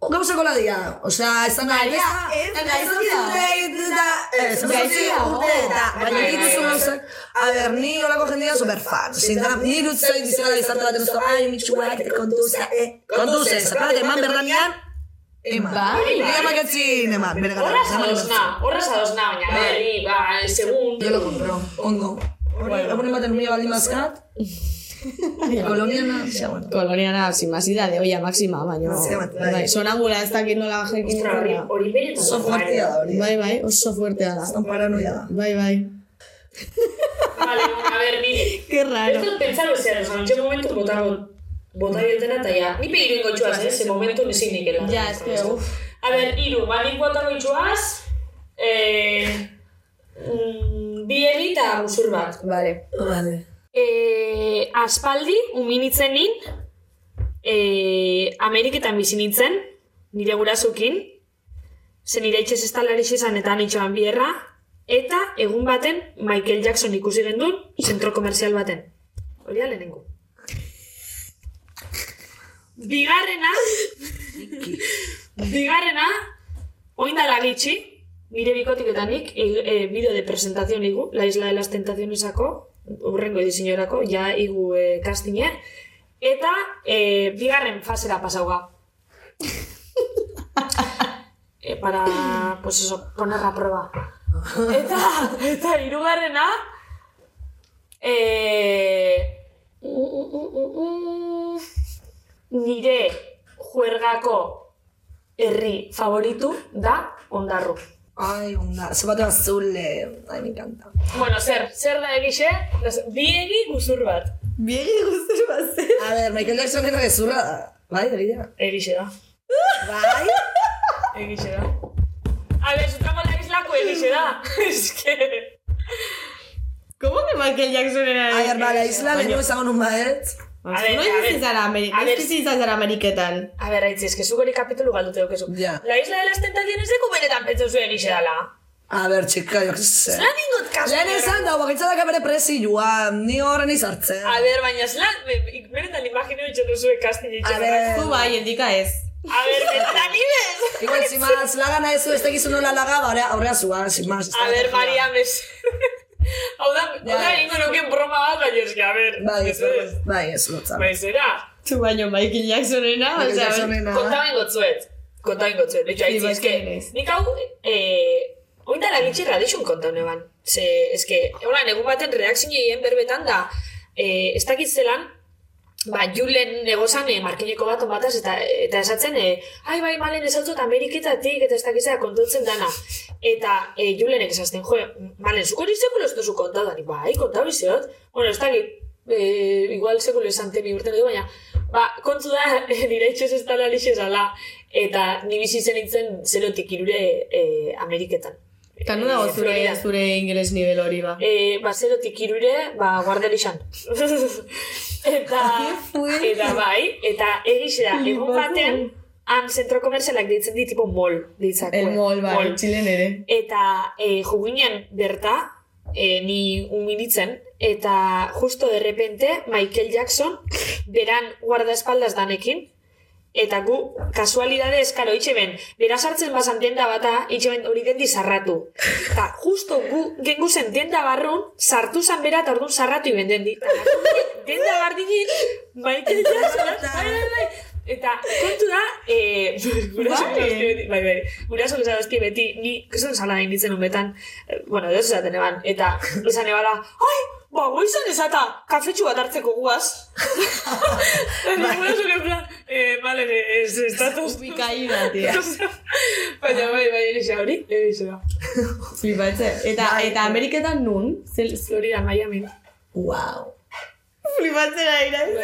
gauzako 0.00 0.42
la 0.42 0.54
dia. 0.54 0.76
Osea, 1.02 1.46
ez 1.46 1.56
da 1.56 1.64
nahi, 1.64 1.90
Baina, 1.90 2.30
ez, 2.34 2.52
da. 2.54 4.06
Ez, 4.36 4.60
da, 4.60 5.24
urte 5.26 5.52
eta, 5.64 5.84
baina 5.96 6.10
Bai, 6.10 6.24
egiten 6.26 6.40
bai, 6.40 6.50
zuen 6.54 6.64
bai. 6.64 6.72
gauzak. 6.72 7.00
A 7.34 7.46
ber, 7.54 7.70
ni 7.80 7.92
olako 8.04 8.26
jendea 8.30 8.56
super 8.56 8.80
fan. 8.80 9.14
Zindara, 9.14 9.56
ni 9.62 9.78
irutzei 9.80 10.22
bizika 10.22 10.50
da 10.50 10.56
gizarte 10.60 10.84
baten 10.84 11.02
usto, 11.06 11.20
ai, 11.30 11.48
mitxuak, 11.52 11.96
te 12.02 12.10
konduze, 12.12 12.68
eh. 12.82 12.88
Konduze, 13.16 13.60
zapatak 13.60 14.02
eman 14.02 14.20
berdanean, 14.20 14.76
eman. 15.56 15.74
Bai, 15.74 16.14
Ni 16.20 16.32
amaketzin 16.44 17.12
eman, 17.18 17.40
bere 17.42 17.54
gara. 17.54 17.66
Horra 17.66 17.84
zadosna, 17.90 18.42
horra 18.62 18.80
zadosna, 18.84 19.32
baina, 19.34 19.52
berri, 19.58 19.98
ba, 20.06 20.22
segun. 20.46 20.96
Yo 21.00 21.10
lo 21.16 21.22
compro, 21.24 21.60
ondo. 21.90 22.16
Egun 22.56 23.08
ematen 23.12 23.36
mila 23.36 23.56
baldin 23.56 23.70
bazkat, 23.70 24.22
koloniana, 25.68 26.24
bueno. 26.50 26.70
Koloniana, 26.70 27.32
sin 27.32 27.50
más 27.50 27.68
idea 27.68 27.88
de 27.88 28.00
olla 28.00 28.20
máxima, 28.20 28.64
baina... 28.64 28.94
Bai. 28.94 29.52
Bai, 29.52 29.68
sonambula 29.68 30.22
ez 30.22 30.32
dakit 30.32 30.58
nola 30.58 30.86
jekin 30.86 31.16
Ostra, 31.16 31.66
hori. 31.68 32.14
Oso 32.18 32.40
fuertea 32.40 32.88
da 32.88 32.98
hori. 33.00 33.18
Bai, 33.18 33.36
bai, 33.36 33.60
oso 33.64 33.94
fuertea 33.94 34.34
da. 34.34 34.52
Tan 34.52 34.64
paranoia 34.64 35.12
da. 35.12 35.26
Bai, 35.30 35.54
bai. 35.54 35.86
Vale, 37.38 37.62
a 37.62 37.98
ver, 37.98 38.20
nire. 38.22 38.44
Qué 38.70 38.84
raro. 38.84 39.24
dut 39.24 39.38
pentsatu 39.38 39.76
zer, 39.76 40.02
oza, 40.02 40.20
ontxe 40.20 40.36
momentu 40.40 40.74
bota 40.74 41.02
bota 41.74 41.98
dietena 41.98 42.40
eta 42.40 42.54
ja. 42.56 42.70
Ni 42.80 43.02
ingo 43.18 43.34
txuaz, 43.34 43.58
eh, 43.64 43.70
ze 43.70 43.88
momentu 43.88 44.24
nezin 44.26 44.54
nikela. 44.54 44.86
Ja, 44.90 45.10
es 45.10 45.22
que, 45.22 45.36
uf. 45.44 45.74
A 46.02 46.14
ver, 46.14 46.38
iru, 46.38 46.64
ba, 46.66 46.82
nik 46.84 46.98
bota 46.98 47.26
txuaz, 47.28 47.82
eh, 48.56 49.28
mm, 50.22 51.04
bi 51.06 51.26
egi 51.26 51.52
eta 51.52 51.82
usur 51.84 52.10
bat. 52.10 52.40
Vale. 52.44 52.80
Vale. 52.98 53.55
Eh, 53.76 54.70
aspaldi, 54.72 55.34
uminitzen 55.52 56.14
nin, 56.16 56.30
eh, 57.42 58.32
Ameriketan 58.40 58.96
bizi 58.96 59.18
nintzen, 59.18 59.52
nire 60.16 60.36
gurasokin, 60.40 60.96
ze 62.02 62.22
nire 62.22 62.40
itxez 62.40 62.62
ez 62.64 63.12
izan 63.12 63.36
eta 63.36 63.54
nitxoan 63.54 63.92
bierra, 63.92 64.28
eta 64.86 65.18
egun 65.36 65.66
baten 65.66 66.00
Michael 66.16 66.62
Jackson 66.64 66.94
ikusi 66.94 67.22
gendun, 67.22 67.52
zentro 67.76 68.14
komerzial 68.14 68.54
baten. 68.54 68.86
Hori 69.44 69.60
lehenengo. 69.60 70.06
Bigarrena, 72.76 73.52
bigarrena, 75.52 76.06
oindala 76.94 77.42
gitxi, 77.42 77.76
nire 78.30 78.54
bikotik 78.54 78.88
eta 78.88 79.04
nik, 79.04 79.32
e, 79.36 79.44
e, 79.60 79.86
bideo 79.88 80.14
de 80.14 80.22
presentazion 80.22 80.82
igu, 80.82 81.10
La 81.12 81.26
Isla 81.26 81.46
de 81.46 81.52
las 81.52 81.70
Tentacionesako, 81.70 82.75
urrengo 82.86 83.40
edizinorako, 83.40 84.02
ja 84.08 84.36
igu 84.36 84.74
e, 84.76 85.00
kastine, 85.04 85.50
eta 86.20 86.52
e, 86.84 87.30
bigarren 87.38 87.82
fasera 87.82 88.20
pasauga. 88.22 88.68
e, 91.60 91.76
para, 91.76 92.60
pues 92.62 92.82
eso, 92.82 93.12
poner 93.16 93.40
a 93.42 93.54
prueba. 93.54 93.90
Eta, 94.76 94.98
eta 95.42 95.80
hirugarrena, 95.80 96.46
e, 98.00 98.14
mm, 99.82 99.88
mm, 99.88 100.76
mm, 100.76 101.58
nire 102.50 103.10
juergako 103.56 104.66
herri 105.36 105.90
favoritu 105.92 106.54
da 106.72 107.16
ondarru. 107.30 107.76
Ai, 108.16 108.54
onda, 108.56 108.94
zapatu 108.94 109.22
azule. 109.22 110.22
Ai, 110.30 110.40
me 110.40 110.48
encanta. 110.48 110.90
Bueno, 111.18 111.38
zer, 111.40 111.68
zer 111.74 112.00
da 112.00 112.16
egixe? 112.16 112.48
Bi 113.12 113.26
egi 113.42 113.60
guzur 113.72 114.00
bat. 114.06 114.30
Biegi 114.56 115.02
guztur 115.04 115.42
bat 115.50 115.74
zen. 115.76 115.90
A 116.06 116.14
ver, 116.14 116.32
Michael 116.32 116.56
Jackson 116.62 116.86
era 116.88 117.00
gezurra 117.00 117.42
da. 117.48 117.58
Bai, 117.90 118.06
egia. 118.08 118.48
Egixe 118.56 118.94
da. 118.96 119.04
Bai? 119.90 120.24
Egixe 121.24 121.50
da. 121.58 121.62
A 122.62 122.74
ver, 122.76 122.88
zutramo 122.90 123.20
la 123.28 123.36
islako 123.40 123.76
egixe 123.82 124.08
da. 124.08 124.24
Es 124.68 124.92
que... 124.92 125.14
¿Cómo 126.98 127.20
que 127.28 127.36
Michael 127.36 127.72
Jackson 127.72 128.08
era? 128.08 128.34
Ai, 128.38 128.48
arba, 128.48 128.72
la 128.72 128.86
isla 128.86 129.14
lehenko 129.14 129.40
ezago 129.44 129.64
nun 129.68 129.78
baet. 129.78 130.24
A 130.66 130.82
ver, 130.82 130.96
Noiz 130.96 131.08
a 131.08 131.40
zara 131.40 131.64
A 131.94 132.00
Ameriketan? 132.74 133.52
A 133.58 133.70
ver, 133.70 133.84
aitzi, 133.84 134.06
es 134.06 134.16
que 134.16 134.24
zuk 134.24 134.40
hori 134.42 134.52
kapitulu 134.52 134.92
galdute 134.92 135.20
dukezu. 135.20 135.46
Ja. 135.56 135.80
La 135.84 135.96
isla 135.98 136.18
de 136.18 136.24
las 136.26 136.40
tentaciones 136.40 136.88
de 136.88 136.94
benetan 137.14 137.44
pentsa 137.46 137.68
zu 137.68 137.78
egixe 137.78 138.08
dala. 138.08 138.36
A 138.88 139.08
ber, 139.08 139.26
txika, 139.26 139.60
jo, 139.66 139.72
que 139.72 139.82
se. 139.82 140.12
Zelan 140.12 140.36
ingot 140.44 140.72
kasu. 140.74 140.94
Lehen 140.94 141.08
esan 141.18 141.44
da, 141.44 141.56
bakitzadak 141.58 142.04
bere 142.06 142.20
presioa, 142.22 143.10
ni 143.12 143.40
horren 143.40 143.70
izartzen. 143.70 144.22
A 144.26 144.40
ver, 144.40 144.60
baina 144.62 144.86
zelan, 144.86 145.16
be- 145.26 145.66
benetan 145.72 146.06
imagino 146.06 146.46
itxen 146.50 146.66
duzu 146.70 146.92
ekastin 146.98 147.32
A 147.34 147.40
itxen. 147.40 147.60
ver, 147.60 148.00
Zu 148.00 148.08
bai, 148.10 148.36
endika 148.36 148.70
ez. 148.76 148.90
A 149.26 149.42
ver, 149.48 149.62
benetan 149.72 150.14
ibez. 150.22 150.82
igual, 150.82 151.04
sin 151.10 151.20
más, 151.20 151.54
lagana 151.56 151.92
ez 151.94 152.06
ez 152.06 152.22
tegizu 152.22 152.50
nola 152.50 152.72
laga, 152.72 153.00
ba, 153.00 153.10
aurrea- 153.10 153.32
zua, 153.54 153.84
más. 154.06 154.30
A 154.40 154.48
ver, 154.50 154.70
Maria, 154.70 155.08
mes... 155.12 155.42
Hau 156.58 156.70
da, 156.74 156.82
hau 156.92 157.00
da, 157.06 157.16
Ja. 157.22 157.32
ingo 157.42 157.56
nuken 157.62 157.90
broma 157.90 158.18
bat, 158.24 158.38
baina 158.42 158.62
eski, 158.64 158.80
a 158.82 158.92
ver. 158.96 159.18
Bai, 159.26 159.42
ez, 159.50 159.60
bai, 160.06 160.24
ez, 160.34 160.44
lotza. 160.50 160.78
Bai, 160.78 160.92
zera. 160.94 161.26
Zu 161.66 161.78
baino 161.82 162.10
Michael 162.10 162.46
Jacksonena, 162.52 163.16
Michael 163.18 163.38
Jacksonena. 163.42 163.94
Konta 163.98 164.22
bengo 164.24 164.44
zuet. 164.50 164.88
Konta 165.22 165.44
bengo 165.48 165.66
zuet. 165.70 165.86
Betxo, 165.86 166.04
Sí, 166.04 166.10
aitzi, 166.10 166.24
bai, 166.26 166.32
eske, 166.32 166.92
nik 166.98 167.08
hau, 167.10 167.22
eh, 167.62 168.20
oin 168.66 168.80
da 168.80 168.90
lagitxe 168.94 169.24
radixun 169.30 169.64
konta 169.64 169.88
honeban. 169.92 170.22
Ze, 170.46 170.64
eske, 170.94 171.20
hola, 171.42 171.62
egun 171.66 171.84
baten 171.86 172.12
redakzioen 172.12 172.82
berbetan 172.82 173.24
da, 173.26 173.48
eh, 173.96 174.32
ez 174.36 174.44
dakit 174.46 174.68
zelan, 174.68 175.08
ba, 175.92 176.06
Julen 176.14 176.64
negozan 176.66 177.08
eh, 177.10 177.20
markineko 177.24 177.66
bat 177.68 177.82
bataz, 177.88 178.14
eta, 178.20 178.36
eta 178.66 178.80
esatzen, 178.84 179.16
eh, 179.20 179.42
ai, 179.64 179.80
bai, 179.84 179.94
malen 180.00 180.24
ezautzot 180.28 180.58
Ameriketatik, 180.62 181.42
eta 181.46 181.58
ez 181.58 181.62
dakitzea 181.64 181.98
kontontzen 182.02 182.46
dana. 182.46 182.68
Eta 183.20 183.58
eh, 183.76 183.92
Julenek 183.98 184.34
esazten, 184.34 184.64
jo, 184.66 184.80
malen, 185.22 185.44
zuko 185.44 185.66
hori 185.66 185.76
sekulo 185.76 186.08
ez 186.08 186.14
duzu 186.16 186.34
kontatu, 186.38 186.74
ni, 186.76 186.86
bai, 186.88 187.14
kontatu 187.18 187.52
izeot. 187.52 187.88
Bueno, 188.12 188.30
ez 188.30 188.38
dakit, 188.40 188.72
eh, 189.08 189.74
igual 189.76 190.00
sekulo 190.00 190.26
esan 190.28 190.52
temi 190.52 190.74
urten 190.74 190.94
edo, 190.94 191.06
baina, 191.10 191.26
ba, 191.72 191.88
kontu 192.06 192.32
da, 192.34 192.62
nire 192.90 193.12
itxez 193.12 193.32
ez 193.38 193.44
dala 193.48 193.68
lixezala, 193.72 194.28
eta 194.86 195.06
ni 195.26 195.40
bizi 195.42 195.62
zen 195.62 195.80
nintzen 195.80 196.20
zerotik 196.24 196.72
irure 196.78 197.00
eh, 197.30 197.74
Ameriketan. 197.86 198.45
Eta 198.76 198.96
nu 198.96 199.08
dago 199.08 199.24
Eh, 199.26 199.32
zure, 199.32 199.54
zure 199.82 200.02
ingeles 200.18 200.52
nivel 200.52 200.80
hori 200.80 201.00
ba. 201.00 201.16
E, 201.20 201.58
ba, 201.64 201.72
zerotik 201.72 202.20
irure, 202.20 202.52
ba, 202.76 203.00
guardelixan. 203.06 203.58
eta, 205.16 205.42
eta 206.30 206.52
bai, 206.54 206.82
eta 207.02 207.30
egixe 207.44 207.88
da, 207.88 207.96
egun 208.04 208.34
batean, 208.36 208.82
han 209.26 209.48
zentro 209.50 209.80
komerzialak 209.80 210.28
deitzen 210.28 210.54
di, 210.54 210.66
tipo 210.68 210.86
mol, 210.86 211.18
deitzako. 211.40 211.74
El 211.74 211.96
mol, 211.96 212.20
bai, 212.22 212.52
txilen 212.54 212.86
ere. 212.92 213.08
Eta 213.26 213.64
e, 213.98 214.20
juginen 214.28 214.84
berta, 214.92 215.38
e, 215.94 216.20
ni 216.20 216.68
uminitzen, 216.70 217.38
eta 217.58 218.28
justo 218.34 218.68
de 218.68 218.80
repente 218.80 219.28
Michael 219.46 219.90
Jackson 219.90 220.38
beran 220.86 221.32
guardaespaldas 221.40 222.14
danekin, 222.14 222.66
eta 223.36 223.60
gu 223.66 223.76
kasualidade 224.16 224.80
eskalo 224.80 225.14
itxe 225.16 225.34
ben, 225.36 225.54
bera 225.78 225.98
sartzen 225.98 226.32
bazan 226.32 226.58
tienda 226.62 226.88
bata, 226.90 227.26
itxe 227.28 227.52
ben 227.52 227.66
hori 227.68 227.84
den 227.86 228.00
dizarratu. 228.00 228.58
Eta 229.12 229.28
justo 229.44 229.80
gu 229.90 230.02
gengu 230.24 230.48
zen 230.48 230.72
tienda 230.72 231.04
barrun, 231.04 231.46
sartu 231.56 232.02
zan 232.02 232.22
bera 232.24 232.42
eta 232.44 232.56
orduan 232.56 232.72
sarratu 232.72 233.12
iben 233.12 233.28
den 233.28 233.44
di. 233.44 233.56
Eta 233.60 234.26
denda 234.46 234.76
bardinin, 234.82 235.32
Michael 235.74 236.22
Jackson, 236.24 236.76
bai, 236.82 237.08
bai, 237.10 237.30
bai, 237.36 237.48
Eta 237.86 238.16
kontu 238.18 238.66
da, 238.66 238.80
eh, 239.06 239.54
guraso 239.94 240.24
Bai. 240.24 240.34
bai. 240.34 240.86
bai, 240.90 241.02
bai, 241.04 241.18
guraso 241.46 241.78
dazki 241.86 242.18
beti, 242.18 242.46
ni, 242.58 242.72
kesan 242.90 243.14
zala 243.14 243.36
nahi 243.36 243.46
nintzen 243.46 243.76
unbetan, 243.76 244.10
eh, 244.48 244.58
bueno, 244.66 244.90
edo 244.90 244.98
esaten 244.98 245.34
eban, 245.38 245.60
eta 245.62 245.92
esan 246.26 246.50
ebala, 246.50 246.72
ai, 246.82 247.20
ba, 247.56 247.66
goizan 247.72 248.06
esata, 248.10 248.42
kafetxu 248.70 249.08
bat 249.08 249.18
hartzeko 249.22 249.54
guaz. 249.56 249.86
Eta 251.52 251.72
guraso 251.78 252.06
en 252.16 252.22
plan, 252.22 252.44
eh, 252.68 252.96
vale, 253.02 253.26
ez, 253.62 253.78
estatus. 253.88 254.36
Ubikaida, 254.38 255.02
tia. 255.14 255.34
Baina, 256.42 256.70
bai, 256.70 256.86
bai, 256.92 257.02
erixe 257.10 257.40
hori, 257.40 257.58
erixe 257.68 258.08
da. 258.12 258.20
Flipatzen. 259.00 259.60
Eta, 259.72 259.90
eta 260.04 260.28
Ameriketan 260.30 260.84
nun? 260.84 261.12
Florida, 261.34 262.00
Miami. 262.04 262.44
wow. 262.94 263.55
Flipatzen 264.36 264.88
ari 264.96 265.10
naiz. 265.10 265.34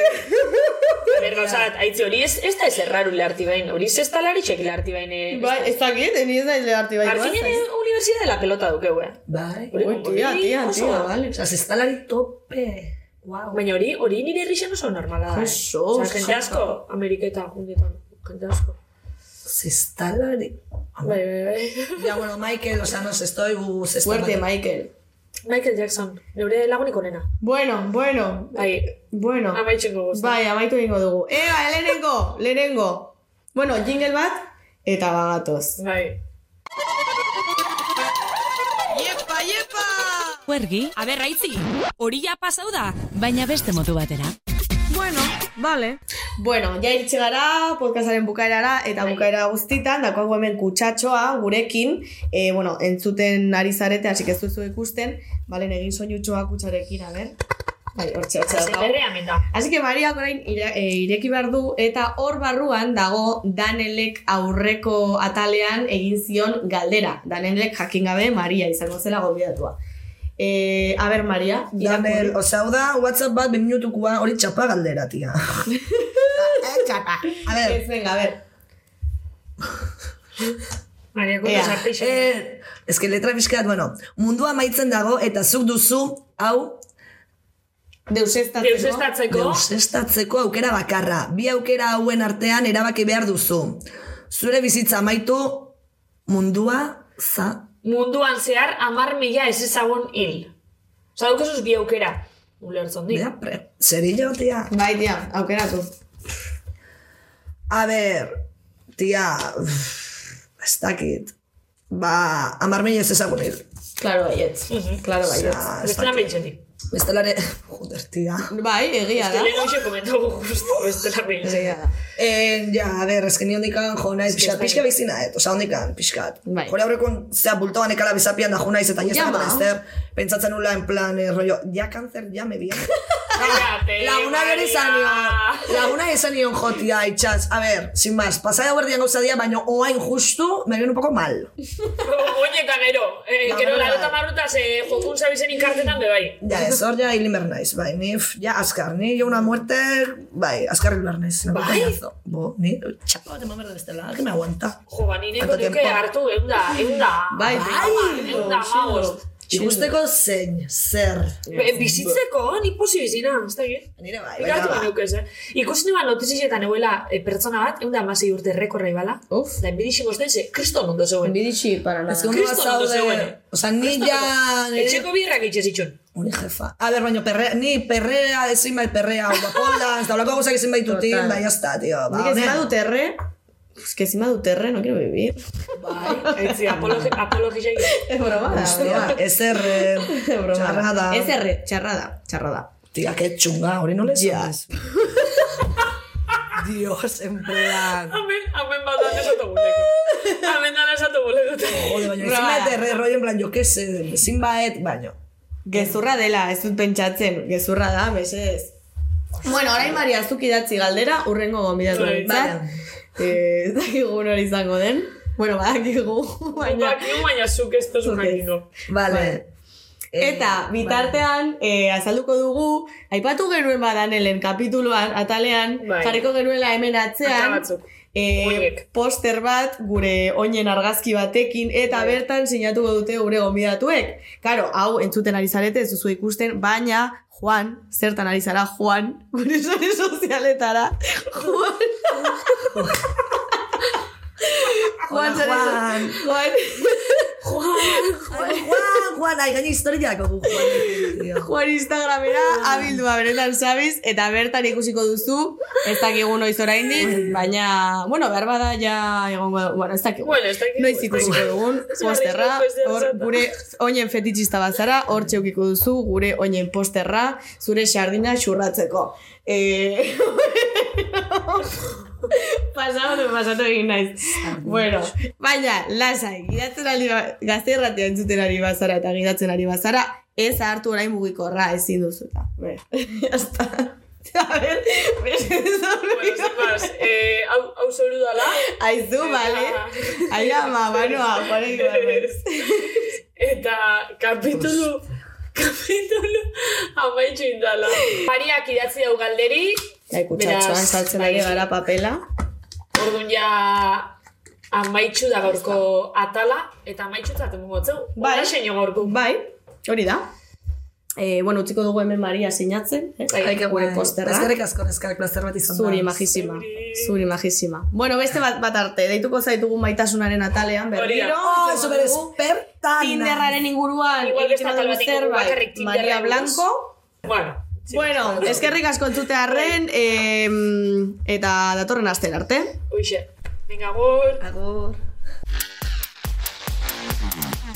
Ber, 1.22 1.34
gauza, 1.38 1.58
bat, 1.62 1.76
aitzi 1.84 2.02
hori 2.06 2.22
ez, 2.26 2.32
ez 2.44 2.54
da 2.60 2.66
ez 2.68 2.78
erraru 2.84 3.12
leharti 3.14 3.46
bain, 3.48 3.70
hori 3.74 3.86
ez 3.86 4.08
da 4.12 4.20
laritxek 4.24 4.60
leharti 4.64 4.92
bain. 4.96 5.12
eh, 5.12 5.38
Bai, 5.42 5.58
ez 5.70 5.76
dakit, 5.80 6.18
ni 6.28 6.38
ez 6.40 6.46
da 6.48 6.56
leharti 6.66 6.98
bai. 7.00 7.06
Markinen 7.06 7.62
Universidad 7.82 8.20
de 8.24 8.26
la 8.32 8.38
Pelota 8.40 8.70
dukeu, 8.74 9.00
eh? 9.04 9.10
Bai. 9.26 9.70
Ui, 9.72 9.96
tia, 10.06 10.32
tia, 10.40 10.66
tia, 10.72 10.98
vale. 11.08 11.28
Osa, 11.34 11.46
zestalari 11.46 11.96
tope. 12.10 12.66
Wow. 13.24 13.52
Baina 13.54 13.74
hori, 13.76 13.92
hori 13.94 14.22
nire 14.26 14.42
errixen 14.46 14.72
oso 14.74 14.90
normala 14.90 15.28
da. 15.36 15.40
eh? 15.40 15.44
Oso, 15.46 15.84
Osea, 16.02 16.18
jende 16.18 16.34
asko, 16.40 16.62
Ameriketa, 16.90 17.44
jungetan, 17.54 17.92
jende 18.28 18.48
asko. 18.50 18.74
Zestalari. 19.52 20.48
Bai, 21.02 21.20
bai, 21.26 21.44
bai. 21.44 21.70
Ya, 22.04 22.16
bueno, 22.16 22.36
Michael, 22.38 22.80
o 22.80 22.86
sea, 22.86 23.00
no 23.02 23.12
sé, 23.12 23.24
estoy. 23.24 23.54
Fuerte, 24.04 24.36
Michael. 24.38 24.90
Michael 25.48 25.76
Jackson, 25.76 26.20
neure 26.34 26.66
lagunik 26.66 26.96
onena. 26.96 27.22
Bueno, 27.40 27.88
bueno, 27.90 28.48
Bai, 28.52 28.82
bueno. 29.10 29.54
amaitxengo 29.56 30.04
guzti. 30.08 30.22
Bai, 30.22 30.46
amaitu 30.46 30.76
egingo 30.76 30.98
dugu. 31.00 31.26
Eba, 31.28 31.70
lehenengo, 31.70 32.36
lehenengo. 32.38 33.16
Bueno, 33.54 33.74
jingle 33.84 34.12
bat, 34.12 34.32
eta 34.84 35.10
bagatoz. 35.12 35.82
Bai. 35.84 36.20
Huergi, 40.46 40.90
aber 40.96 41.18
raitzi, 41.18 41.52
hori 41.96 42.18
ja 42.20 42.34
pasau 42.36 42.66
da, 42.74 42.92
baina 43.22 43.46
beste 43.46 43.72
modu 43.72 43.94
batera. 43.94 44.26
Bueno, 44.92 45.22
vale. 45.56 45.98
Bueno, 46.38 46.74
ja 46.82 46.92
iritsi 46.94 47.16
gara 47.16 47.76
podcastaren 47.78 48.26
bukaerara 48.26 48.80
eta 48.88 49.06
bukaera 49.06 49.46
guztitan, 49.52 50.02
dakoago 50.02 50.36
hemen 50.36 50.56
kutsatxoa 50.56 51.38
gurekin, 51.42 52.00
e, 52.30 52.52
bueno, 52.52 52.78
entzuten 52.80 53.54
ari 53.54 53.72
zarete, 53.72 54.08
hasi 54.08 54.28
ez 54.30 54.40
duzu 54.40 54.64
ikusten, 54.64 55.18
balen 55.48 55.72
egin 55.72 55.92
soinutxoa 55.92 56.46
kutsarekin, 56.48 57.02
a 57.04 57.12
ber. 57.12 57.34
Bai, 57.94 58.08
hortxe, 58.16 58.40
hortxe. 58.40 58.56
Así 59.52 59.68
que 59.68 59.82
Mariak 59.82 60.16
orain 60.16 60.40
e, 60.46 60.84
ireki 61.04 61.28
behar 61.28 61.50
du 61.52 61.74
eta 61.76 62.14
hor 62.16 62.38
barruan 62.40 62.94
dago 62.94 63.42
Danelek 63.44 64.22
aurreko 64.26 65.18
atalean 65.20 65.84
egin 65.90 66.16
zion 66.16 66.54
galdera. 66.72 67.18
Danelek 67.28 67.76
jakin 67.76 68.08
gabe 68.08 68.30
Maria 68.30 68.70
izango 68.72 68.98
zela 68.98 69.20
gonbidatua. 69.20 69.76
E, 70.38 70.96
a 70.98 71.08
ber, 71.08 71.22
Maria, 71.22 71.68
osea, 72.34 72.60
hau 72.62 72.70
da, 72.72 72.96
WhatsApp 72.98 73.34
bat, 73.36 73.50
ben 73.52 73.64
minutukua, 73.66 74.18
hori 74.20 74.36
txapa 74.36 74.66
galdera, 74.66 75.08
tia. 75.08 75.32
Eh, 76.62 76.78
txapa. 76.86 77.18
A 77.50 77.54
ver, 77.54 77.72
Ez, 77.72 77.88
venga, 77.88 78.12
a 78.12 78.16
ber. 78.16 78.32
Maria, 81.14 81.64
sarteixen. 81.64 82.08
eh, 82.08 82.60
ez 82.86 82.98
que 82.98 83.08
letra 83.08 83.34
pixkat, 83.34 83.66
bueno, 83.66 83.92
mundua 84.16 84.50
amaitzen 84.50 84.90
dago, 84.90 85.18
eta 85.20 85.42
zuk 85.44 85.66
duzu, 85.68 86.00
hau, 86.38 86.78
Deusestatzeko. 88.10 88.66
Deusestatzeko. 88.66 89.38
deusestatzeko 89.38 90.38
aukera 90.40 90.72
bakarra. 90.74 91.28
Bi 91.36 91.46
aukera 91.48 91.92
hauen 91.94 92.20
artean 92.22 92.66
erabaki 92.66 93.04
behar 93.06 93.26
duzu. 93.28 93.78
Zure 94.28 94.60
bizitza 94.60 94.98
amaitu, 94.98 95.36
mundua, 96.26 96.80
za, 97.18 97.68
Munduan 97.84 98.38
zehar, 98.40 98.76
amar 98.80 99.16
mila 99.18 99.48
ez 99.50 99.62
ezagun 99.66 100.08
hil. 100.14 100.36
Osa, 101.14 101.26
daukazuz 101.26 101.62
bi 101.66 101.74
aukera. 101.76 102.12
Ulertzen 102.62 103.06
di. 103.08 103.16
Bea, 103.18 103.32
pre, 103.40 103.56
zerillo, 103.82 104.30
tia. 104.38 104.62
Bai, 104.78 104.94
tia, 105.00 105.16
aukeratu. 105.34 105.80
A 107.74 107.86
ber, 107.90 108.28
tia, 108.96 109.24
uff, 109.58 110.46
ez 110.62 110.76
dakit. 110.82 111.34
Ba, 111.90 112.12
amar 112.62 112.82
mila 112.86 113.00
ez. 113.02 113.10
Claro, 114.02 114.28
baietz. 114.28 114.68
Claro, 115.02 115.26
baietz. 115.28 115.56
Ah, 115.56 115.80
ez 115.82 115.90
Bestela 115.90 116.10
dakit. 116.12 116.20
mentxen 116.22 116.42
di. 116.42 116.52
Bestelare, 116.90 117.34
joder, 117.70 118.02
tia. 118.10 118.36
Bai, 118.64 118.88
egia 118.98 119.28
da. 119.32 119.42
Lehen 119.44 119.60
hoxe 119.62 119.80
komentau 119.84 120.18
justo, 120.48 120.78
bestela. 120.84 121.24
Egia 121.38 121.76
da. 121.78 121.88
Eh, 122.18 122.68
ja, 122.74 122.88
a 123.02 123.06
ber, 123.08 123.28
ni 123.46 123.54
hondikan 123.56 123.96
jo 123.96 124.14
naiz, 124.18 124.34
pixkat, 124.36 124.58
pixka 124.60 124.82
bizina, 124.86 125.20
et, 125.24 125.36
oza, 125.38 125.52
hondikan, 125.54 125.94
pixkat. 125.98 126.42
Bai. 126.44 126.66
Jore 126.70 126.84
aurrekoan, 126.86 127.18
zea, 127.32 127.54
bultoan 127.60 127.94
ekala 127.94 128.12
bizapian 128.16 128.52
da 128.52 128.58
jo 128.62 128.70
naiz, 128.74 128.88
eta 128.90 129.04
Jama. 129.06 129.30
nizan 129.38 129.48
ester, 129.48 129.82
pentsatzen 130.16 130.52
nula, 130.54 130.74
en 130.78 130.86
plan, 130.86 131.18
eh, 131.18 131.30
rollo, 131.32 131.60
ja 131.74 131.88
kanzer, 131.92 132.28
ja 132.34 132.44
me 132.44 132.58
bien. 132.60 132.76
Cállate, 133.32 134.02
Laguna 134.08 134.42
gero 134.50 134.66
izan 134.68 134.92
nion, 134.98 135.64
laguna 135.74 136.10
izan 136.12 136.34
nion 136.36 136.54
jotia, 136.54 137.00
itxaz, 137.10 137.48
a 137.50 137.60
ber, 137.64 137.90
sin 137.98 138.14
más, 138.16 138.38
pasai 138.44 138.68
hau 138.70 138.76
erdian 138.82 139.00
gauza 139.02 139.22
dia, 139.24 139.36
baina 139.40 139.64
oain 139.66 139.98
justu, 140.00 140.46
me 140.66 140.76
viene 140.76 140.92
un 140.92 140.98
poco 141.00 141.10
mal. 141.16 141.34
Oineka 142.42 142.76
gero. 142.84 143.02
Eh, 143.26 143.48
La 143.50 143.56
gero 143.58 143.76
larota 143.80 144.10
marrutaz 144.12 144.52
eh, 144.60 144.82
jokun 144.88 145.16
zabizen 145.18 145.50
inkartetan 145.50 145.98
bebai. 146.00 146.22
Ja, 146.50 146.60
ez 146.72 146.80
hor 146.86 146.98
ja 147.00 147.10
hilin 147.14 147.32
behar 147.36 147.48
naiz, 147.50 147.70
bai, 147.78 147.90
ni, 148.00 148.12
ja, 148.42 148.56
azkar, 148.62 148.94
ni 148.98 149.12
jo 149.18 149.26
una 149.30 149.40
muerte, 149.44 149.78
bai, 150.32 150.66
azkar 150.74 150.96
hil 150.96 151.04
behar 151.06 151.18
naiz. 151.22 151.42
Bai? 151.56 151.82
Bo, 152.24 152.54
ni, 152.58 152.76
txapa 153.04 153.34
bat 153.36 153.42
eman 153.46 153.58
behar 153.60 153.68
da 153.72 153.76
bestela, 153.78 154.12
que 154.16 154.22
me 154.26 154.32
aguanta. 154.34 154.72
Jo, 154.90 155.06
ba, 155.10 155.18
ni 155.22 155.32
neko 155.36 155.46
Tanto 155.52 155.60
duke 155.64 155.78
tiempo. 155.80 155.98
hartu, 155.98 156.24
eunda, 156.38 156.62
eunda. 156.86 157.12
Bai, 157.38 157.54
eunda, 158.32 158.62
magost. 158.74 159.28
Ikusteko 159.56 160.00
zein, 160.06 160.60
zer. 160.68 161.18
Be- 161.48 161.74
Bizitzeko, 161.78 162.42
ni 162.62 162.70
posi 162.78 163.00
bizina, 163.04 163.34
ez 163.46 163.54
da 163.58 163.66
git. 163.68 163.88
Nire 164.00 164.20
bai, 164.24 164.38
baina 164.40 164.66
ba. 164.66 164.80
eh? 165.18 165.24
Ikusi 165.62 165.86
niban 165.86 166.06
notizietan 166.06 166.62
euela 166.68 167.06
eh, 167.10 167.20
pertsona 167.24 167.64
bat, 167.64 167.82
eunda 167.82 168.00
amasei 168.00 168.32
urte 168.32 168.52
rekorra 168.56 168.88
ibala. 168.90 169.18
Uf. 169.30 169.58
Da, 169.62 169.68
enbidixin 169.68 170.06
gozten 170.06 170.30
ze, 170.30 170.48
kriston 170.52 170.88
ondo 170.90 171.06
zeuen. 171.06 171.32
Biditxi, 171.32 171.76
para 171.84 172.02
nada. 172.02 172.12
Ez 172.12 172.22
que 172.22 172.28
ondo 172.28 172.42
Kriston 172.42 172.68
ondo 172.76 172.86
zaude, 172.86 172.98
zegoen. 172.98 173.34
oza, 173.52 173.70
ni 173.70 173.98
ja, 174.06 174.20
Etxeko 174.74 175.12
birrak 175.12 175.42
itxe 175.50 175.62
zitxun. 175.68 175.98
uni 176.14 176.30
jefa. 176.32 176.74
A 176.78 176.90
ber, 176.90 177.02
baina 177.02 177.22
perre, 177.24 177.54
ni 177.54 177.78
perrea, 177.88 178.50
ezin 178.52 178.76
bai 178.76 178.88
perrea, 178.92 179.28
guapola, 179.32 179.94
ez 180.00 180.06
da 180.08 180.14
olako 180.14 180.34
gauzak 180.36 180.54
ezin 180.58 180.70
baitutin, 180.70 181.14
Total. 181.16 181.28
bai, 181.28 181.42
jazta, 181.42 181.78
tio, 181.80 182.02
ba, 182.10 182.18
Nik 182.18 182.32
ezin 182.32 182.42
honen. 182.42 182.58
badu 182.58 182.68
es 183.76 183.94
que 183.94 184.04
ezin 184.04 184.20
badu 184.20 184.40
terre, 184.42 184.72
no 184.72 184.82
quiero 184.82 184.98
vivir. 184.98 185.34
Bai, 185.80 186.44
etzi, 186.46 186.66
apologi. 186.66 187.08
Es 188.08 188.18
broma 188.20 188.54
Hostia, 188.62 188.98
broma. 188.98 189.14
eh, 189.64 189.98
txarrada. 190.54 191.16
Ez 191.16 191.28
erre, 191.28 191.62
txarrada, 191.66 192.22
txarrada. 192.26 192.62
Tia, 192.92 193.14
que 193.16 193.30
txunga, 193.36 193.80
hori 193.80 193.94
no 193.94 194.04
les 194.04 194.20
Ja. 194.20 194.40
sabes. 194.52 194.68
Dios, 196.68 197.20
en 197.22 197.42
plan... 197.42 198.10
Amen, 198.12 198.42
amen 198.54 198.84
bat 198.86 199.00
da 199.02 199.08
esatu 199.20 199.48
buleko. 199.48 199.86
Amen 200.56 200.74
da 200.76 200.84
esatu 200.94 201.22
buleko. 201.24 201.56
Jode, 201.58 202.06
baina 202.08 202.22
ezin 202.22 202.28
Broma. 202.28 202.52
baet 202.52 202.72
erre 202.76 202.92
rollo, 202.94 203.14
en 203.16 203.20
plan, 203.24 203.40
jo 203.40 203.50
que 203.50 203.64
se, 203.64 203.86
ezin 204.14 204.38
baet, 204.40 204.78
baina. 204.84 205.10
Gezurra 205.72 206.14
dela, 206.20 206.44
ez 206.52 206.60
dut 206.62 206.76
pentsatzen, 206.78 207.42
gezurra 207.50 207.90
da, 207.94 208.04
mesedez. 208.14 208.68
Bueno, 209.48 209.72
orain 209.72 209.94
Maria, 209.96 210.20
zuk 210.28 210.42
idatzi 210.44 210.76
galdera, 210.78 211.22
urrengo 211.26 211.62
gonbidatu 211.64 212.04
Bai, 212.04 212.20
Eh, 213.18 213.66
ez 213.68 213.74
dakigu 213.74 214.08
hori 214.18 214.42
izango 214.42 214.76
den. 214.78 215.02
Bueno, 215.36 215.56
badakigu, 215.58 216.18
baina... 216.58 216.92
Bakiu 216.92 217.22
baina 217.24 217.46
zuk 217.48 217.74
ez 217.74 217.86
tozu 217.92 218.10
Zuk 218.10 218.20
ez. 218.24 218.30
jakingo. 218.30 218.58
Vale. 218.90 219.24
Eh, 219.28 219.48
Eta, 220.12 220.68
bitartean, 220.72 221.54
eh, 221.64 221.88
azalduko 221.94 222.34
dugu, 222.36 222.66
aipatu 223.10 223.46
genuen 223.48 223.80
badanelen 223.80 224.40
kapituluan, 224.44 225.14
atalean, 225.16 225.78
Bai. 225.88 226.02
jarriko 226.04 226.34
genuela 226.36 226.74
hemen 226.74 226.96
atzean, 227.00 227.62
Oiek. 228.14 228.88
poster 228.92 229.40
bat 229.40 229.78
gure 229.88 230.32
oinen 230.36 230.68
argazki 230.68 231.14
batekin, 231.16 231.70
eta 231.72 232.02
Bai. 232.02 232.12
bertan 232.12 232.46
sinatuko 232.46 232.92
dute 233.00 233.16
gure 233.16 233.40
gonbidatuek. 233.40 234.18
Karo, 234.44 234.68
hau 234.74 235.00
entzuten 235.00 235.34
ari 235.34 235.48
zarete, 235.48 235.80
ez 235.80 235.90
duzu 235.94 236.12
ikusten, 236.12 236.60
baina 236.60 237.10
Juan, 237.40 237.78
zertan 237.90 238.28
ari 238.28 238.40
zara, 238.40 238.66
Juan, 238.76 239.14
gure 239.32 239.62
sare 239.62 239.92
sozialetara, 239.96 240.90
Juan... 241.40 243.28
Juan, 245.12 245.36
sare 245.36 245.52
so- 245.52 246.26
Juan. 246.26 246.50
Juan, 247.42 247.70
Juan, 248.30 248.50
Juan, 248.68 249.16
Juan, 249.18 249.40
ai, 249.40 249.52
gaini 249.52 249.68
historiako 249.74 250.28
gu, 250.30 250.38
Juan. 250.44 251.40
Juan 251.46 251.68
Instagramera 251.72 252.42
abildua 252.72 253.16
benetan 253.18 253.54
sabiz, 253.54 253.98
eta 254.02 254.28
bertan 254.34 254.66
ikusiko 254.70 255.04
duzu, 255.06 255.58
ez 255.90 255.96
dakigu 256.00 256.36
noiz 256.38 256.54
oraindik, 256.60 257.10
baina, 257.34 258.04
bueno, 258.08 258.30
behar 258.30 258.46
bada 258.46 258.70
ja 258.80 258.96
egongo, 259.32 259.64
bueno, 259.76 259.94
ez 259.94 260.02
dakigu. 260.06 260.26
Bueno, 260.26 260.46
ez 260.48 260.58
dakigu. 260.60 260.82
Noiz 260.86 261.02
ikusiko 261.08 261.44
dugun, 261.50 261.82
posterra, 262.00 262.60
hor 262.86 263.08
gure 263.20 263.44
oinen 263.80 264.10
fetitxista 264.12 264.62
bazara, 264.62 265.02
hor 265.12 265.26
txeukiko 265.26 265.72
duzu, 265.74 265.98
gure 266.08 266.34
oinen 266.38 266.70
posterra, 266.74 267.26
zure 267.60 267.86
xardina 267.86 268.36
xurratzeko. 268.38 269.10
Eh, 269.46 270.14
Pasatu, 272.76 273.28
pasatu 273.32 273.64
egin 273.68 273.88
naiz. 273.90 274.10
bueno, 274.64 275.00
baina, 275.38 275.80
lasai, 275.88 276.46
gidatzen 276.50 276.86
ari 276.88 277.08
ba, 277.08 277.22
gazte 277.42 277.76
irratia 277.76 278.06
entzuten 278.10 278.40
ari 278.40 278.60
bazara 278.62 279.00
eta 279.02 279.12
gidatzen 279.16 279.50
ari 279.50 279.66
bazara, 279.68 280.04
ez 280.36 280.60
hartu 280.60 280.94
orain 280.94 281.12
mugikorra 281.12 281.72
ezin 281.76 282.06
duzu 282.06 282.30
eta. 282.30 282.46
Be, 282.58 282.78
Jazta. 283.26 283.68
A 284.34 284.58
ver, 284.60 284.84
Bueno, 285.20 286.48
más, 286.56 286.92
eh, 287.00 287.40
hau, 287.48 287.74
hau 287.76 287.90
zoru 287.90 288.18
dala. 288.18 288.44
Aizu, 288.80 289.18
bale? 289.18 289.66
Ai 290.30 290.50
ama, 290.50 290.90
banoa, 290.90 291.44
jore. 291.48 292.28
Eta 293.36 293.74
kapitulu, 294.20 295.00
kapitulu 295.52 296.42
amaitxu 296.96 297.44
indala. 297.50 297.88
Mariak 298.26 298.68
idatzi 298.68 299.02
dau 299.04 299.16
galderi, 299.18 299.74
Ai, 300.12 300.26
kutsatxoan 300.28 300.86
saltzen 300.86 301.22
ari 301.24 301.40
gara 301.40 301.68
papela. 301.70 302.18
orduan 303.02 303.30
ja 303.30 303.46
amaitxu 304.72 305.30
da 305.32 305.40
gaurko 305.44 306.12
atala, 306.16 306.58
eta 306.86 307.08
amaitxu 307.08 307.34
zaten 307.38 307.66
motzeu. 307.66 307.96
Bai. 308.16 308.36
Bai. 308.36 308.46
seino 308.46 308.74
gaurko. 308.78 309.06
Bai, 309.06 309.34
hori 309.88 310.04
da. 310.04 310.20
E, 311.14 311.42
bueno, 311.42 311.60
utziko 311.60 311.82
dugu 311.84 312.00
hemen 312.00 312.20
Maria 312.20 312.50
sinatzen, 312.50 313.10
eh? 313.18 313.26
Bai, 313.32 313.42
Haike 313.50 313.66
gure 313.68 313.90
Bai, 313.90 313.94
posterra. 313.94 314.32
Eskerrik 314.32 314.62
asko, 314.64 314.86
neskak, 314.88 315.18
plazer 315.18 315.44
bat 315.44 315.56
izan 315.60 315.76
da. 315.76 315.84
Zuri 315.84 316.00
magisima. 316.02 316.56
Zuri 317.06 317.26
magisima. 317.28 317.82
Bueno, 317.92 318.16
beste 318.16 318.40
bat, 318.40 318.56
bat 318.62 318.78
arte, 318.80 319.08
deituko 319.10 319.42
zaitugu 319.42 319.76
maitasunaren 319.82 320.40
atalean, 320.46 320.88
berriro. 320.94 321.36
Oh, 321.36 321.74
super 321.76 322.00
espertana. 322.06 323.02
Tinderraren 323.04 323.68
inguruan 323.68 324.32
egiten 324.32 324.72
dugu 324.72 324.96
zerbait. 325.04 325.84
Maria. 325.84 326.22
Blanco. 326.24 326.70
Bueno, 327.28 327.56
Bueno, 327.90 328.40
eskerrik 328.46 328.86
asko 328.86 329.08
entzutearren, 329.10 329.88
em, 329.92 331.18
eta 331.26 331.74
datorren 331.76 332.06
aster 332.06 332.34
arte. 332.34 332.60
Hoxe, 332.94 333.26
venga, 333.68 333.90
gor. 333.90 334.38
Agur. 334.42 334.94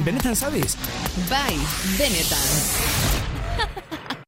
Benetan 0.07 0.37
sabes? 0.37 0.77
Bai, 1.29 1.57
benetan. 1.99 2.47